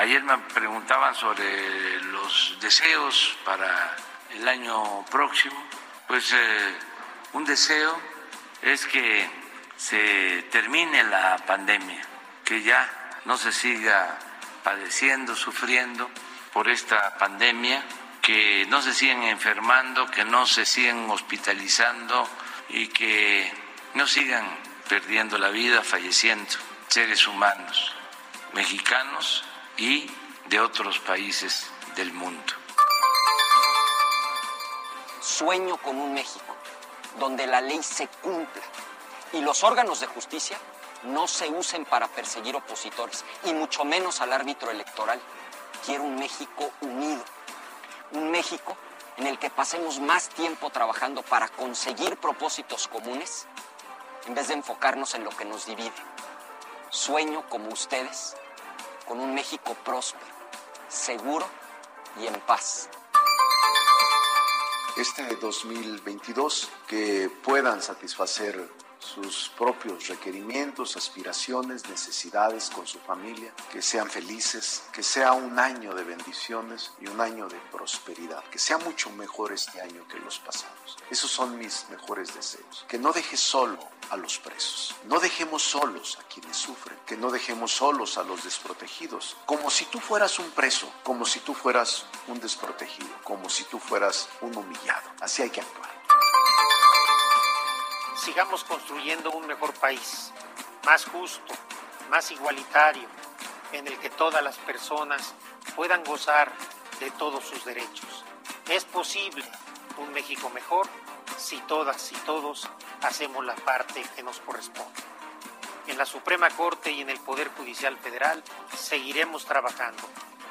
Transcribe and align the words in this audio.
Ayer 0.00 0.22
me 0.22 0.38
preguntaban 0.38 1.14
sobre 1.14 2.02
los 2.04 2.56
deseos 2.58 3.36
para 3.44 3.94
el 4.30 4.48
año 4.48 5.04
próximo. 5.10 5.62
Pues 6.08 6.32
eh, 6.32 6.74
un 7.34 7.44
deseo 7.44 8.00
es 8.62 8.86
que 8.86 9.28
se 9.76 10.44
termine 10.50 11.04
la 11.04 11.36
pandemia, 11.46 12.00
que 12.46 12.62
ya 12.62 13.20
no 13.26 13.36
se 13.36 13.52
siga 13.52 14.18
padeciendo, 14.64 15.36
sufriendo 15.36 16.10
por 16.54 16.70
esta 16.70 17.18
pandemia, 17.18 17.84
que 18.22 18.64
no 18.70 18.80
se 18.80 18.94
sigan 18.94 19.24
enfermando, 19.24 20.10
que 20.10 20.24
no 20.24 20.46
se 20.46 20.64
sigan 20.64 21.10
hospitalizando 21.10 22.26
y 22.70 22.86
que 22.86 23.52
no 23.92 24.06
sigan 24.06 24.48
perdiendo 24.88 25.36
la 25.36 25.50
vida, 25.50 25.84
falleciendo 25.84 26.54
seres 26.88 27.26
humanos 27.26 27.94
mexicanos 28.54 29.44
y 29.80 30.06
de 30.50 30.60
otros 30.60 30.98
países 30.98 31.66
del 31.96 32.12
mundo. 32.12 32.52
Sueño 35.22 35.78
con 35.78 35.96
un 35.96 36.12
México 36.12 36.54
donde 37.18 37.46
la 37.46 37.62
ley 37.62 37.82
se 37.82 38.06
cumpla 38.06 38.62
y 39.32 39.40
los 39.40 39.64
órganos 39.64 40.00
de 40.00 40.06
justicia 40.06 40.58
no 41.04 41.26
se 41.26 41.48
usen 41.48 41.86
para 41.86 42.08
perseguir 42.08 42.54
opositores 42.56 43.24
y 43.44 43.54
mucho 43.54 43.86
menos 43.86 44.20
al 44.20 44.34
árbitro 44.34 44.70
electoral. 44.70 45.18
Quiero 45.86 46.04
un 46.04 46.16
México 46.16 46.70
unido, 46.82 47.24
un 48.12 48.30
México 48.30 48.76
en 49.16 49.28
el 49.28 49.38
que 49.38 49.48
pasemos 49.48 49.98
más 49.98 50.28
tiempo 50.28 50.68
trabajando 50.68 51.22
para 51.22 51.48
conseguir 51.48 52.18
propósitos 52.18 52.86
comunes 52.86 53.46
en 54.26 54.34
vez 54.34 54.48
de 54.48 54.54
enfocarnos 54.54 55.14
en 55.14 55.24
lo 55.24 55.30
que 55.30 55.46
nos 55.46 55.64
divide. 55.64 55.90
Sueño 56.90 57.48
como 57.48 57.70
ustedes 57.70 58.36
con 59.10 59.18
un 59.18 59.34
México 59.34 59.76
próspero, 59.84 60.32
seguro 60.88 61.44
y 62.22 62.28
en 62.28 62.40
paz. 62.42 62.88
Este 64.96 65.34
2022 65.34 66.70
que 66.86 67.28
puedan 67.42 67.82
satisfacer 67.82 68.70
sus 69.00 69.50
propios 69.56 70.08
requerimientos, 70.08 70.96
aspiraciones, 70.96 71.88
necesidades 71.88 72.70
con 72.70 72.86
su 72.86 72.98
familia, 73.00 73.52
que 73.72 73.82
sean 73.82 74.08
felices, 74.08 74.84
que 74.92 75.02
sea 75.02 75.32
un 75.32 75.58
año 75.58 75.94
de 75.94 76.04
bendiciones 76.04 76.92
y 77.00 77.08
un 77.08 77.20
año 77.20 77.48
de 77.48 77.56
prosperidad, 77.72 78.44
que 78.44 78.58
sea 78.58 78.78
mucho 78.78 79.10
mejor 79.10 79.52
este 79.52 79.80
año 79.80 80.06
que 80.06 80.18
los 80.18 80.38
pasados. 80.38 80.98
Esos 81.10 81.30
son 81.30 81.58
mis 81.58 81.86
mejores 81.88 82.34
deseos. 82.34 82.84
Que 82.88 82.98
no 82.98 83.12
deje 83.12 83.36
solo 83.36 83.78
a 84.10 84.16
los 84.16 84.38
presos, 84.38 84.94
no 85.04 85.20
dejemos 85.20 85.62
solos 85.62 86.18
a 86.20 86.24
quienes 86.24 86.56
sufren, 86.56 86.98
que 87.06 87.16
no 87.16 87.30
dejemos 87.30 87.72
solos 87.72 88.18
a 88.18 88.24
los 88.24 88.44
desprotegidos, 88.44 89.36
como 89.46 89.70
si 89.70 89.84
tú 89.86 90.00
fueras 90.00 90.38
un 90.38 90.50
preso, 90.50 90.92
como 91.04 91.24
si 91.24 91.40
tú 91.40 91.54
fueras 91.54 92.06
un 92.26 92.40
desprotegido, 92.40 93.10
como 93.22 93.48
si 93.48 93.64
tú 93.64 93.78
fueras 93.78 94.28
un 94.40 94.56
humillado. 94.56 95.10
Así 95.20 95.42
hay 95.42 95.50
que 95.50 95.60
actuar 95.60 95.99
sigamos 98.20 98.64
construyendo 98.64 99.30
un 99.30 99.46
mejor 99.46 99.72
país, 99.74 100.30
más 100.84 101.06
justo, 101.06 101.54
más 102.10 102.30
igualitario, 102.30 103.08
en 103.72 103.86
el 103.86 103.98
que 103.98 104.10
todas 104.10 104.42
las 104.42 104.58
personas 104.58 105.34
puedan 105.74 106.04
gozar 106.04 106.52
de 106.98 107.10
todos 107.12 107.44
sus 107.44 107.64
derechos. 107.64 108.24
Es 108.68 108.84
posible 108.84 109.44
un 109.96 110.12
México 110.12 110.50
mejor 110.50 110.86
si 111.38 111.58
todas 111.62 112.12
y 112.12 112.16
todos 112.16 112.68
hacemos 113.02 113.44
la 113.46 113.54
parte 113.54 114.04
que 114.14 114.22
nos 114.22 114.38
corresponde. 114.40 115.00
En 115.86 115.96
la 115.96 116.04
Suprema 116.04 116.50
Corte 116.50 116.92
y 116.92 117.00
en 117.00 117.08
el 117.08 117.20
Poder 117.20 117.48
Judicial 117.56 117.96
Federal 117.96 118.42
seguiremos 118.76 119.46
trabajando 119.46 120.02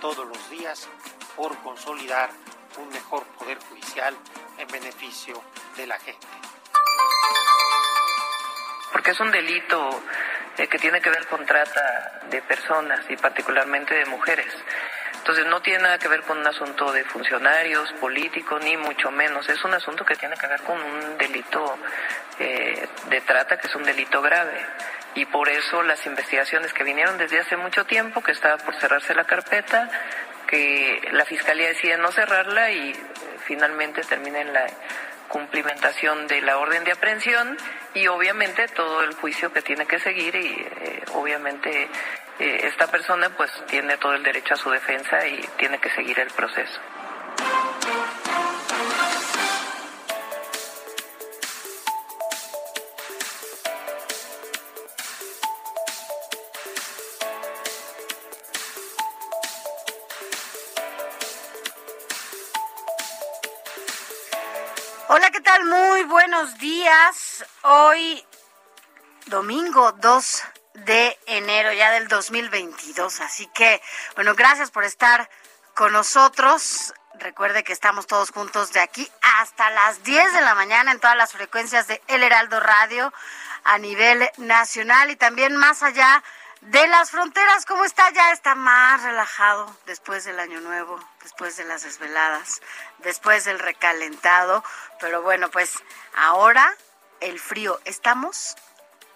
todos 0.01 0.27
los 0.27 0.49
días 0.49 0.87
por 1.35 1.55
consolidar 1.59 2.31
un 2.77 2.89
mejor 2.89 3.25
Poder 3.37 3.59
Judicial 3.69 4.15
en 4.57 4.67
beneficio 4.69 5.41
de 5.77 5.85
la 5.85 5.99
gente 5.99 6.27
porque 8.91 9.11
es 9.11 9.19
un 9.19 9.31
delito 9.31 10.03
eh, 10.57 10.67
que 10.67 10.77
tiene 10.77 11.01
que 11.01 11.09
ver 11.09 11.25
con 11.27 11.45
trata 11.45 12.19
de 12.29 12.41
personas 12.41 13.01
y 13.09 13.15
particularmente 13.15 13.95
de 13.95 14.05
mujeres. 14.05 14.53
Entonces 15.19 15.45
no 15.47 15.61
tiene 15.61 15.83
nada 15.83 15.97
que 15.97 16.07
ver 16.07 16.21
con 16.21 16.39
un 16.39 16.47
asunto 16.47 16.91
de 16.91 17.03
funcionarios, 17.03 17.91
políticos, 17.93 18.63
ni 18.63 18.77
mucho 18.77 19.11
menos. 19.11 19.47
Es 19.49 19.63
un 19.63 19.73
asunto 19.73 20.05
que 20.05 20.15
tiene 20.15 20.35
que 20.35 20.47
ver 20.47 20.61
con 20.61 20.81
un 20.81 21.17
delito 21.17 21.77
eh, 22.39 22.87
de 23.09 23.21
trata, 23.21 23.57
que 23.57 23.67
es 23.67 23.75
un 23.75 23.83
delito 23.83 24.21
grave. 24.21 24.65
Y 25.15 25.25
por 25.25 25.49
eso 25.49 25.83
las 25.83 26.05
investigaciones 26.05 26.73
que 26.73 26.83
vinieron 26.83 27.17
desde 27.17 27.39
hace 27.39 27.57
mucho 27.57 27.85
tiempo, 27.85 28.21
que 28.23 28.31
estaba 28.31 28.57
por 28.57 28.73
cerrarse 28.75 29.13
la 29.13 29.25
carpeta, 29.25 29.89
que 30.47 30.99
la 31.11 31.25
Fiscalía 31.25 31.67
decide 31.67 31.97
no 31.97 32.11
cerrarla 32.11 32.71
y 32.71 32.91
eh, 32.91 32.95
finalmente 33.45 34.01
termina 34.01 34.39
en 34.39 34.53
la 34.53 34.65
cumplimentación 35.29 36.27
de 36.27 36.41
la 36.41 36.57
orden 36.57 36.83
de 36.83 36.91
aprehensión 36.91 37.57
y 37.93 38.07
obviamente 38.07 38.67
todo 38.67 39.03
el 39.03 39.13
juicio 39.13 39.53
que 39.53 39.61
tiene 39.61 39.85
que 39.85 39.99
seguir 39.99 40.35
y 40.35 40.47
eh, 40.47 41.03
obviamente 41.13 41.89
eh, 42.39 42.61
esta 42.63 42.87
persona 42.87 43.29
pues 43.29 43.51
tiene 43.67 43.97
todo 43.97 44.13
el 44.13 44.23
derecho 44.23 44.55
a 44.55 44.57
su 44.57 44.69
defensa 44.69 45.25
y 45.25 45.39
tiene 45.57 45.79
que 45.79 45.89
seguir 45.91 46.19
el 46.19 46.29
proceso. 46.31 46.81
Muy 65.99 66.07
buenos 66.07 66.57
días. 66.59 67.45
Hoy, 67.61 68.25
domingo 69.25 69.91
2 69.91 70.43
de 70.85 71.19
enero 71.25 71.73
ya 71.73 71.91
del 71.91 72.07
2022. 72.07 73.19
Así 73.19 73.47
que, 73.47 73.81
bueno, 74.15 74.33
gracias 74.33 74.71
por 74.71 74.85
estar 74.85 75.29
con 75.75 75.91
nosotros. 75.91 76.93
Recuerde 77.15 77.65
que 77.65 77.73
estamos 77.73 78.07
todos 78.07 78.31
juntos 78.31 78.71
de 78.71 78.79
aquí 78.79 79.11
hasta 79.39 79.69
las 79.71 80.01
10 80.03 80.31
de 80.35 80.39
la 80.39 80.55
mañana 80.55 80.93
en 80.93 81.01
todas 81.01 81.17
las 81.17 81.33
frecuencias 81.33 81.87
de 81.87 82.01
El 82.07 82.23
Heraldo 82.23 82.61
Radio 82.61 83.11
a 83.65 83.77
nivel 83.77 84.25
nacional 84.37 85.11
y 85.11 85.17
también 85.17 85.57
más 85.57 85.83
allá 85.83 86.23
de 86.61 86.87
las 86.87 87.11
fronteras, 87.11 87.65
¿cómo 87.65 87.85
está? 87.85 88.09
Ya 88.11 88.31
está 88.31 88.53
más 88.53 89.01
relajado 89.03 89.73
después 89.85 90.25
del 90.25 90.39
año 90.39 90.59
nuevo, 90.59 90.99
después 91.23 91.55
de 91.57 91.63
las 91.63 91.83
desveladas, 91.83 92.61
después 92.99 93.45
del 93.45 93.59
recalentado. 93.59 94.63
Pero 94.99 95.21
bueno, 95.21 95.49
pues 95.49 95.73
ahora 96.15 96.75
el 97.21 97.39
frío. 97.39 97.79
Estamos 97.85 98.55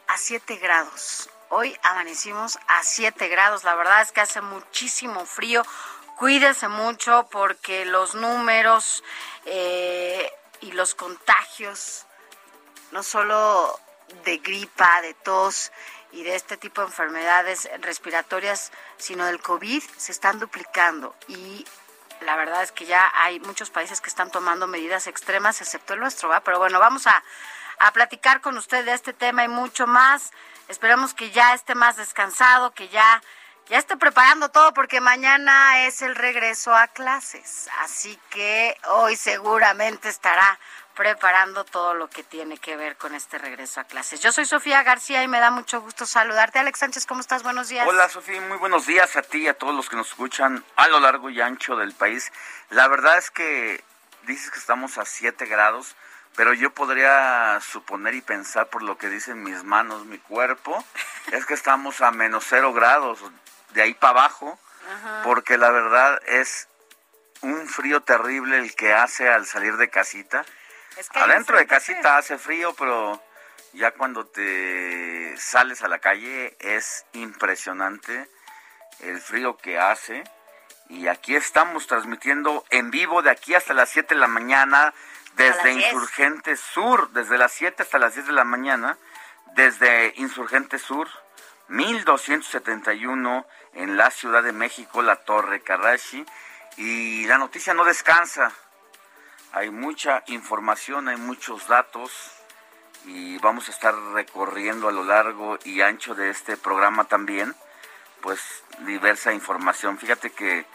a 0.07 0.18
7 0.18 0.56
grados. 0.57 1.30
Hoy 1.50 1.78
amanecimos 1.84 2.57
a 2.68 2.84
7 2.84 3.28
grados. 3.28 3.63
La 3.63 3.75
verdad 3.75 4.01
es 4.01 4.12
que 4.12 4.22
hace 4.22 4.42
muchísimo 4.42 5.25
frío. 5.25 5.66
Cuídese 6.18 6.68
mucho 6.68 7.28
porque 7.31 7.86
los 7.86 8.16
números 8.16 9.04
eh, 9.45 10.31
y 10.62 10.72
los 10.72 10.95
contagios, 10.95 12.06
no 12.92 13.04
solo 13.04 13.80
de 14.24 14.38
gripa, 14.38 15.01
de 15.01 15.13
tos, 15.13 15.72
y 16.13 16.24
de 16.24 16.36
este 16.36 16.57
tipo 16.57 16.81
de 16.81 16.88
enfermedades 16.88 17.69
respiratorias, 17.81 18.71
sino 18.98 19.25
del 19.25 19.42
COVID, 19.42 19.83
se 19.98 20.12
están 20.12 20.39
duplicando 20.39 21.15
y 21.27 21.65
la 22.21 22.36
verdad 22.36 22.63
es 22.63 22.71
que 22.71 22.86
ya 22.86 23.12
hay 23.15 23.39
muchos 23.42 23.69
países 23.69 24.00
que 24.00 24.10
están 24.10 24.31
tomando 24.31 24.68
medidas 24.68 25.07
extremas, 25.07 25.60
excepto 25.60 25.94
el 25.94 26.00
nuestro, 26.00 26.30
¿va? 26.30 26.39
Pero 26.42 26.60
bueno, 26.60 26.80
vamos 26.80 27.07
a, 27.07 27.24
a 27.80 27.92
platicar 27.92 28.39
con 28.39 28.57
usted 28.57 28.86
de 28.86 28.94
este 28.94 29.12
tema 29.13 29.44
y 29.44 29.50
mucho 29.50 29.88
más. 29.88 30.31
Esperemos 30.69 31.13
que 31.13 31.31
ya 31.31 31.54
esté 31.54 31.75
más 31.75 31.98
descansado, 31.98 32.71
que 32.71 32.88
ya 32.88 33.21
ya 33.69 33.77
esté 33.77 33.95
preparando 33.95 34.50
todo 34.50 34.74
porque 34.74 35.00
mañana 35.00 35.86
es 35.86 36.01
el 36.01 36.16
regreso 36.16 36.75
a 36.75 36.88
clases. 36.88 37.69
Así 37.80 38.19
que 38.30 38.77
hoy 38.89 39.16
seguramente 39.16 40.09
estará 40.09 40.59
preparando 40.95 41.63
todo 41.63 41.94
lo 41.94 42.10
que 42.10 42.24
tiene 42.24 42.57
que 42.57 42.75
ver 42.75 42.95
con 42.98 43.16
este 43.16 43.38
regreso 43.38 43.80
a 43.80 43.84
clases. 43.86 44.19
Yo 44.22 44.31
soy 44.31 44.45
Sofía 44.45 44.84
García 44.84 45.24
y 45.24 45.28
me 45.28 45.40
da 45.40 45.51
mucho 45.51 45.81
gusto 45.81 46.06
saludarte. 46.06 46.60
Alex 46.60 46.80
Sánchez, 46.80 47.06
¿cómo 47.06 47.22
estás? 47.22 47.44
Buenos 47.44 47.69
días. 47.69 47.88
Hola 47.88 48.10
Sofía, 48.10 48.42
muy 48.42 48.57
buenos 48.57 48.86
días 48.86 49.16
a 49.16 49.22
ti 49.22 49.40
y 49.40 49.48
a 49.48 49.57
todos 49.57 49.74
los 49.74 49.90
que 49.90 49.95
nos 49.95 50.10
escuchan 50.10 50.63
a 50.75 50.88
lo 50.88 51.00
largo 51.00 51.30
y 51.30 51.42
ancho 51.42 51.75
del 51.75 51.94
país. 51.94 52.31
La 52.69 52.88
verdad 52.88 53.18
es 53.18 53.31
que 53.31 53.84
dices 54.28 54.51
que 54.51 54.60
estamos 54.60 54.98
a 54.98 55.06
7 55.06 55.45
grados, 55.48 55.95
pero 56.36 56.54
yo 56.54 56.72
podría 56.74 57.60
suponer 57.62 58.13
y 58.16 58.22
pensar 58.22 58.68
por 58.68 58.84
lo 58.84 58.98
que 58.98 59.10
dicen 59.10 59.44
mis 59.44 59.63
manos, 59.63 60.06
mi 60.06 60.19
cuerpo, 60.19 60.84
es 61.31 61.45
que 61.45 61.54
estamos 61.54 62.01
a 62.01 62.12
menos 62.12 62.45
0 62.48 62.74
grados, 62.74 63.19
de 63.69 63.81
ahí 63.81 63.94
para 63.94 64.19
abajo, 64.19 64.60
porque 65.24 65.57
la 65.57 65.72
verdad 65.72 66.22
es 66.28 66.68
un 67.42 67.68
frío 67.68 68.01
terrible 68.01 68.57
el 68.57 68.75
que 68.75 68.94
hace 68.94 69.30
al 69.30 69.45
salir 69.45 69.78
de 69.78 69.90
casita. 69.90 70.45
Adentro 71.13 71.57
de 71.57 71.68
casita 71.68 72.18
hace 72.18 72.38
frío, 72.38 72.74
pero 72.78 73.22
ya 73.74 73.92
cuando 73.92 74.25
te 74.25 75.36
sales 75.38 75.81
a 75.81 75.88
la 75.88 76.00
calle 76.00 76.56
es 76.60 77.06
impresionante 77.13 78.28
el 79.00 79.19
frío 79.19 79.57
que 79.57 79.80
hace. 79.80 80.24
Y 80.90 81.07
aquí 81.07 81.36
estamos 81.36 81.88
transmitiendo 81.88 82.66
en 82.69 82.92
vivo 82.92 83.22
de 83.22 83.31
aquí 83.31 83.56
hasta 83.56 83.74
las 83.74 83.90
7 83.90 84.13
de 84.13 84.19
la 84.19 84.28
mañana, 84.28 84.94
desde 85.36 85.72
Insurgente 85.72 86.56
Sur, 86.56 87.10
desde 87.12 87.38
las 87.38 87.51
7 87.54 87.81
hasta 87.81 87.98
las 87.98 88.13
10 88.13 88.28
de 88.28 88.34
la 88.34 88.44
mañana, 88.44 88.98
desde 89.56 90.13
Insurgente 90.18 90.78
Sur, 90.78 91.10
1271 91.69 93.48
en 93.74 93.98
la 93.98 94.12
Ciudad 94.12 94.44
de 94.44 94.51
México, 94.51 95.01
la 95.01 95.16
Torre 95.16 95.62
Karashi. 95.62 96.25
Y 96.78 97.25
la 97.25 97.38
noticia 97.38 97.74
no 97.74 97.86
descansa. 97.86 98.51
Hay 99.55 99.69
mucha 99.69 100.23
información, 100.25 101.07
hay 101.07 101.17
muchos 101.17 101.67
datos 101.67 102.11
y 103.05 103.38
vamos 103.38 103.67
a 103.67 103.71
estar 103.71 103.94
recorriendo 104.13 104.88
a 104.88 104.91
lo 104.91 105.03
largo 105.03 105.59
y 105.63 105.81
ancho 105.81 106.15
de 106.15 106.31
este 106.31 106.57
programa 106.57 107.05
también, 107.05 107.55
pues 108.21 108.63
diversa 108.79 109.31
información. 109.31 110.00
Fíjate 110.00 110.31
que 110.31 110.65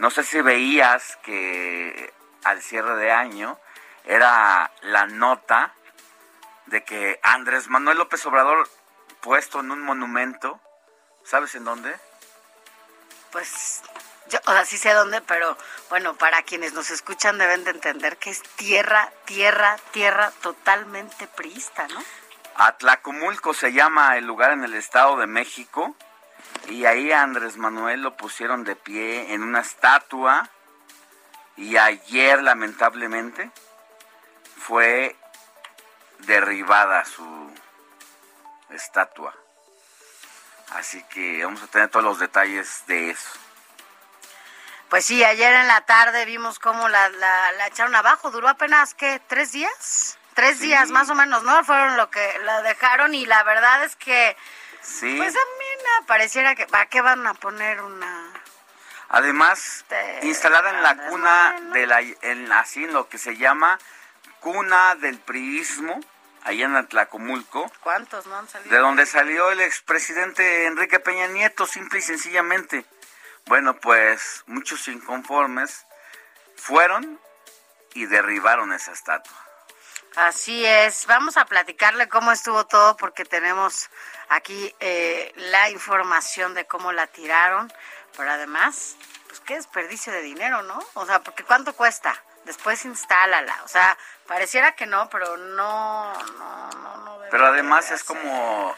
no 0.00 0.10
sé 0.10 0.24
si 0.24 0.40
veías 0.40 1.16
que 1.22 2.12
al 2.42 2.60
cierre 2.60 2.96
de 2.96 3.12
año 3.12 3.56
era 4.04 4.72
la 4.82 5.06
nota 5.06 5.72
de 6.66 6.82
que 6.82 7.20
Andrés 7.22 7.68
Manuel 7.68 7.98
López 7.98 8.26
Obrador 8.26 8.68
puesto 9.20 9.60
en 9.60 9.70
un 9.70 9.80
monumento, 9.80 10.60
¿sabes 11.22 11.54
en 11.54 11.64
dónde? 11.64 11.94
Pues 13.30 13.80
yo, 14.28 14.38
o 14.46 14.52
sea, 14.52 14.64
sí 14.64 14.78
sé 14.78 14.92
dónde, 14.92 15.20
pero 15.22 15.56
bueno, 15.90 16.14
para 16.14 16.42
quienes 16.42 16.72
nos 16.72 16.90
escuchan 16.90 17.38
deben 17.38 17.64
de 17.64 17.70
entender 17.70 18.16
que 18.16 18.30
es 18.30 18.42
tierra, 18.56 19.12
tierra, 19.24 19.76
tierra 19.92 20.32
totalmente 20.42 21.26
priista, 21.26 21.86
¿no? 21.88 22.02
Atlacomulco 22.56 23.52
se 23.52 23.72
llama 23.72 24.16
el 24.16 24.26
lugar 24.26 24.52
en 24.52 24.64
el 24.64 24.74
Estado 24.74 25.16
de 25.16 25.26
México 25.26 25.94
y 26.68 26.84
ahí 26.84 27.10
Andrés 27.12 27.56
Manuel 27.56 28.02
lo 28.02 28.16
pusieron 28.16 28.64
de 28.64 28.76
pie 28.76 29.34
en 29.34 29.42
una 29.42 29.60
estatua 29.60 30.48
y 31.56 31.76
ayer 31.76 32.42
lamentablemente 32.42 33.50
fue 34.56 35.16
derribada 36.20 37.04
su 37.04 37.52
estatua. 38.70 39.34
Así 40.70 41.02
que 41.04 41.44
vamos 41.44 41.62
a 41.62 41.66
tener 41.66 41.88
todos 41.88 42.04
los 42.04 42.18
detalles 42.18 42.84
de 42.86 43.10
eso. 43.10 43.30
Pues 44.94 45.06
sí, 45.06 45.24
ayer 45.24 45.52
en 45.52 45.66
la 45.66 45.80
tarde 45.80 46.24
vimos 46.24 46.60
cómo 46.60 46.88
la, 46.88 47.08
la, 47.08 47.66
echaron 47.66 47.96
abajo. 47.96 48.30
Duró 48.30 48.48
apenas, 48.48 48.94
¿qué? 48.94 49.20
¿Tres 49.26 49.50
días? 49.50 50.20
Tres 50.34 50.60
días 50.60 50.90
más 50.90 51.10
o 51.10 51.16
menos, 51.16 51.42
¿no? 51.42 51.64
Fueron 51.64 51.96
lo 51.96 52.10
que 52.10 52.24
la 52.44 52.62
dejaron 52.62 53.12
y 53.12 53.26
la 53.26 53.42
verdad 53.42 53.82
es 53.82 53.96
que... 53.96 54.36
Sí. 54.82 55.16
Pues 55.16 55.34
a 55.34 55.38
mí 55.58 55.64
me 55.82 56.06
pareciera 56.06 56.54
que... 56.54 56.68
¿Para 56.68 56.86
qué 56.86 57.00
van 57.00 57.26
a 57.26 57.34
poner 57.34 57.80
una...? 57.80 58.32
Además, 59.08 59.84
instalada 60.22 60.70
en 60.70 60.82
la 60.84 61.08
cuna 61.08 61.56
de 61.72 61.88
la... 61.88 62.00
En, 62.00 62.52
así 62.52 62.84
en 62.84 62.92
lo 62.92 63.08
que 63.08 63.18
se 63.18 63.36
llama 63.36 63.80
cuna 64.38 64.94
del 64.94 65.18
priismo, 65.18 65.98
allá 66.44 66.66
en 66.66 66.76
Atlacomulco. 66.76 67.68
¿Cuántos 67.80 68.26
no 68.26 68.36
han 68.36 68.48
salido? 68.48 68.70
De 68.70 68.78
donde 68.78 69.06
salió 69.06 69.50
el 69.50 69.60
expresidente 69.60 70.66
Enrique 70.66 71.00
Peña 71.00 71.26
Nieto, 71.26 71.66
simple 71.66 71.98
y 71.98 72.02
sencillamente. 72.02 72.86
Bueno, 73.46 73.78
pues 73.78 74.42
muchos 74.46 74.88
inconformes 74.88 75.86
fueron 76.56 77.20
y 77.92 78.06
derribaron 78.06 78.72
esa 78.72 78.92
estatua. 78.92 79.36
Así 80.16 80.64
es, 80.64 81.06
vamos 81.06 81.36
a 81.36 81.44
platicarle 81.44 82.08
cómo 82.08 82.30
estuvo 82.30 82.66
todo 82.66 82.96
porque 82.96 83.24
tenemos 83.24 83.90
aquí 84.28 84.74
eh, 84.78 85.32
la 85.36 85.70
información 85.70 86.54
de 86.54 86.66
cómo 86.66 86.92
la 86.92 87.08
tiraron, 87.08 87.72
pero 88.16 88.30
además, 88.30 88.96
pues 89.26 89.40
qué 89.40 89.56
desperdicio 89.56 90.12
de 90.12 90.22
dinero, 90.22 90.62
¿no? 90.62 90.80
O 90.94 91.04
sea, 91.04 91.20
porque 91.22 91.42
¿cuánto 91.42 91.74
cuesta? 91.74 92.22
Después 92.44 92.84
instálala, 92.84 93.60
o 93.64 93.68
sea, 93.68 93.98
pareciera 94.26 94.76
que 94.76 94.86
no, 94.86 95.10
pero 95.10 95.36
no, 95.36 96.12
no, 96.38 96.70
no, 96.70 96.96
no 96.98 97.18
Pero 97.30 97.46
además 97.46 97.90
es 97.90 98.04
como 98.04 98.76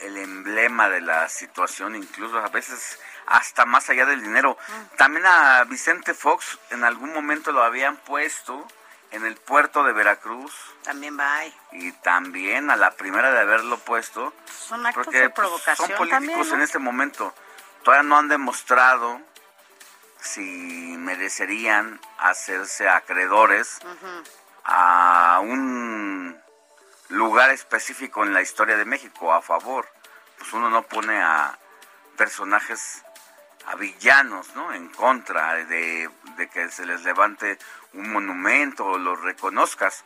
el 0.00 0.16
emblema 0.18 0.90
de 0.90 1.00
la 1.00 1.28
situación, 1.28 1.96
incluso 1.96 2.38
a 2.38 2.48
veces 2.48 2.98
hasta 3.28 3.66
más 3.66 3.88
allá 3.90 4.06
del 4.06 4.22
dinero. 4.22 4.56
También 4.96 5.26
a 5.26 5.64
Vicente 5.64 6.14
Fox 6.14 6.58
en 6.70 6.84
algún 6.84 7.12
momento 7.12 7.52
lo 7.52 7.62
habían 7.62 7.96
puesto 7.96 8.66
en 9.10 9.24
el 9.24 9.36
puerto 9.36 9.84
de 9.84 9.92
Veracruz. 9.92 10.52
También 10.82 11.18
va 11.18 11.36
ahí. 11.36 11.54
Y 11.72 11.92
también 11.92 12.70
a 12.70 12.76
la 12.76 12.92
primera 12.92 13.30
de 13.30 13.40
haberlo 13.40 13.78
puesto. 13.78 14.32
Son 14.46 14.84
actos 14.86 15.06
de 15.12 15.30
pues, 15.30 15.34
provocación. 15.34 15.88
Son 15.88 15.96
políticos 15.96 16.52
en 16.52 16.60
este 16.62 16.78
momento. 16.78 17.34
Todavía 17.82 18.08
no 18.08 18.18
han 18.18 18.28
demostrado 18.28 19.20
si 20.20 20.96
merecerían 20.98 22.00
hacerse 22.18 22.88
acreedores 22.88 23.78
a 24.64 25.40
un 25.42 26.38
lugar 27.08 27.50
específico 27.50 28.24
en 28.24 28.34
la 28.34 28.42
historia 28.42 28.76
de 28.76 28.84
México 28.84 29.32
a 29.32 29.42
favor. 29.42 29.88
Pues 30.38 30.52
uno 30.52 30.70
no 30.70 30.82
pone 30.82 31.20
a 31.20 31.58
personajes 32.16 33.02
a 33.68 33.76
villanos, 33.76 34.54
¿no? 34.54 34.72
En 34.72 34.88
contra 34.88 35.54
de, 35.54 36.10
que 36.52 36.70
se 36.70 36.86
les 36.86 37.02
levante 37.04 37.58
un 37.92 38.10
monumento 38.12 38.86
o 38.86 38.98
los 38.98 39.20
reconozcas. 39.20 40.04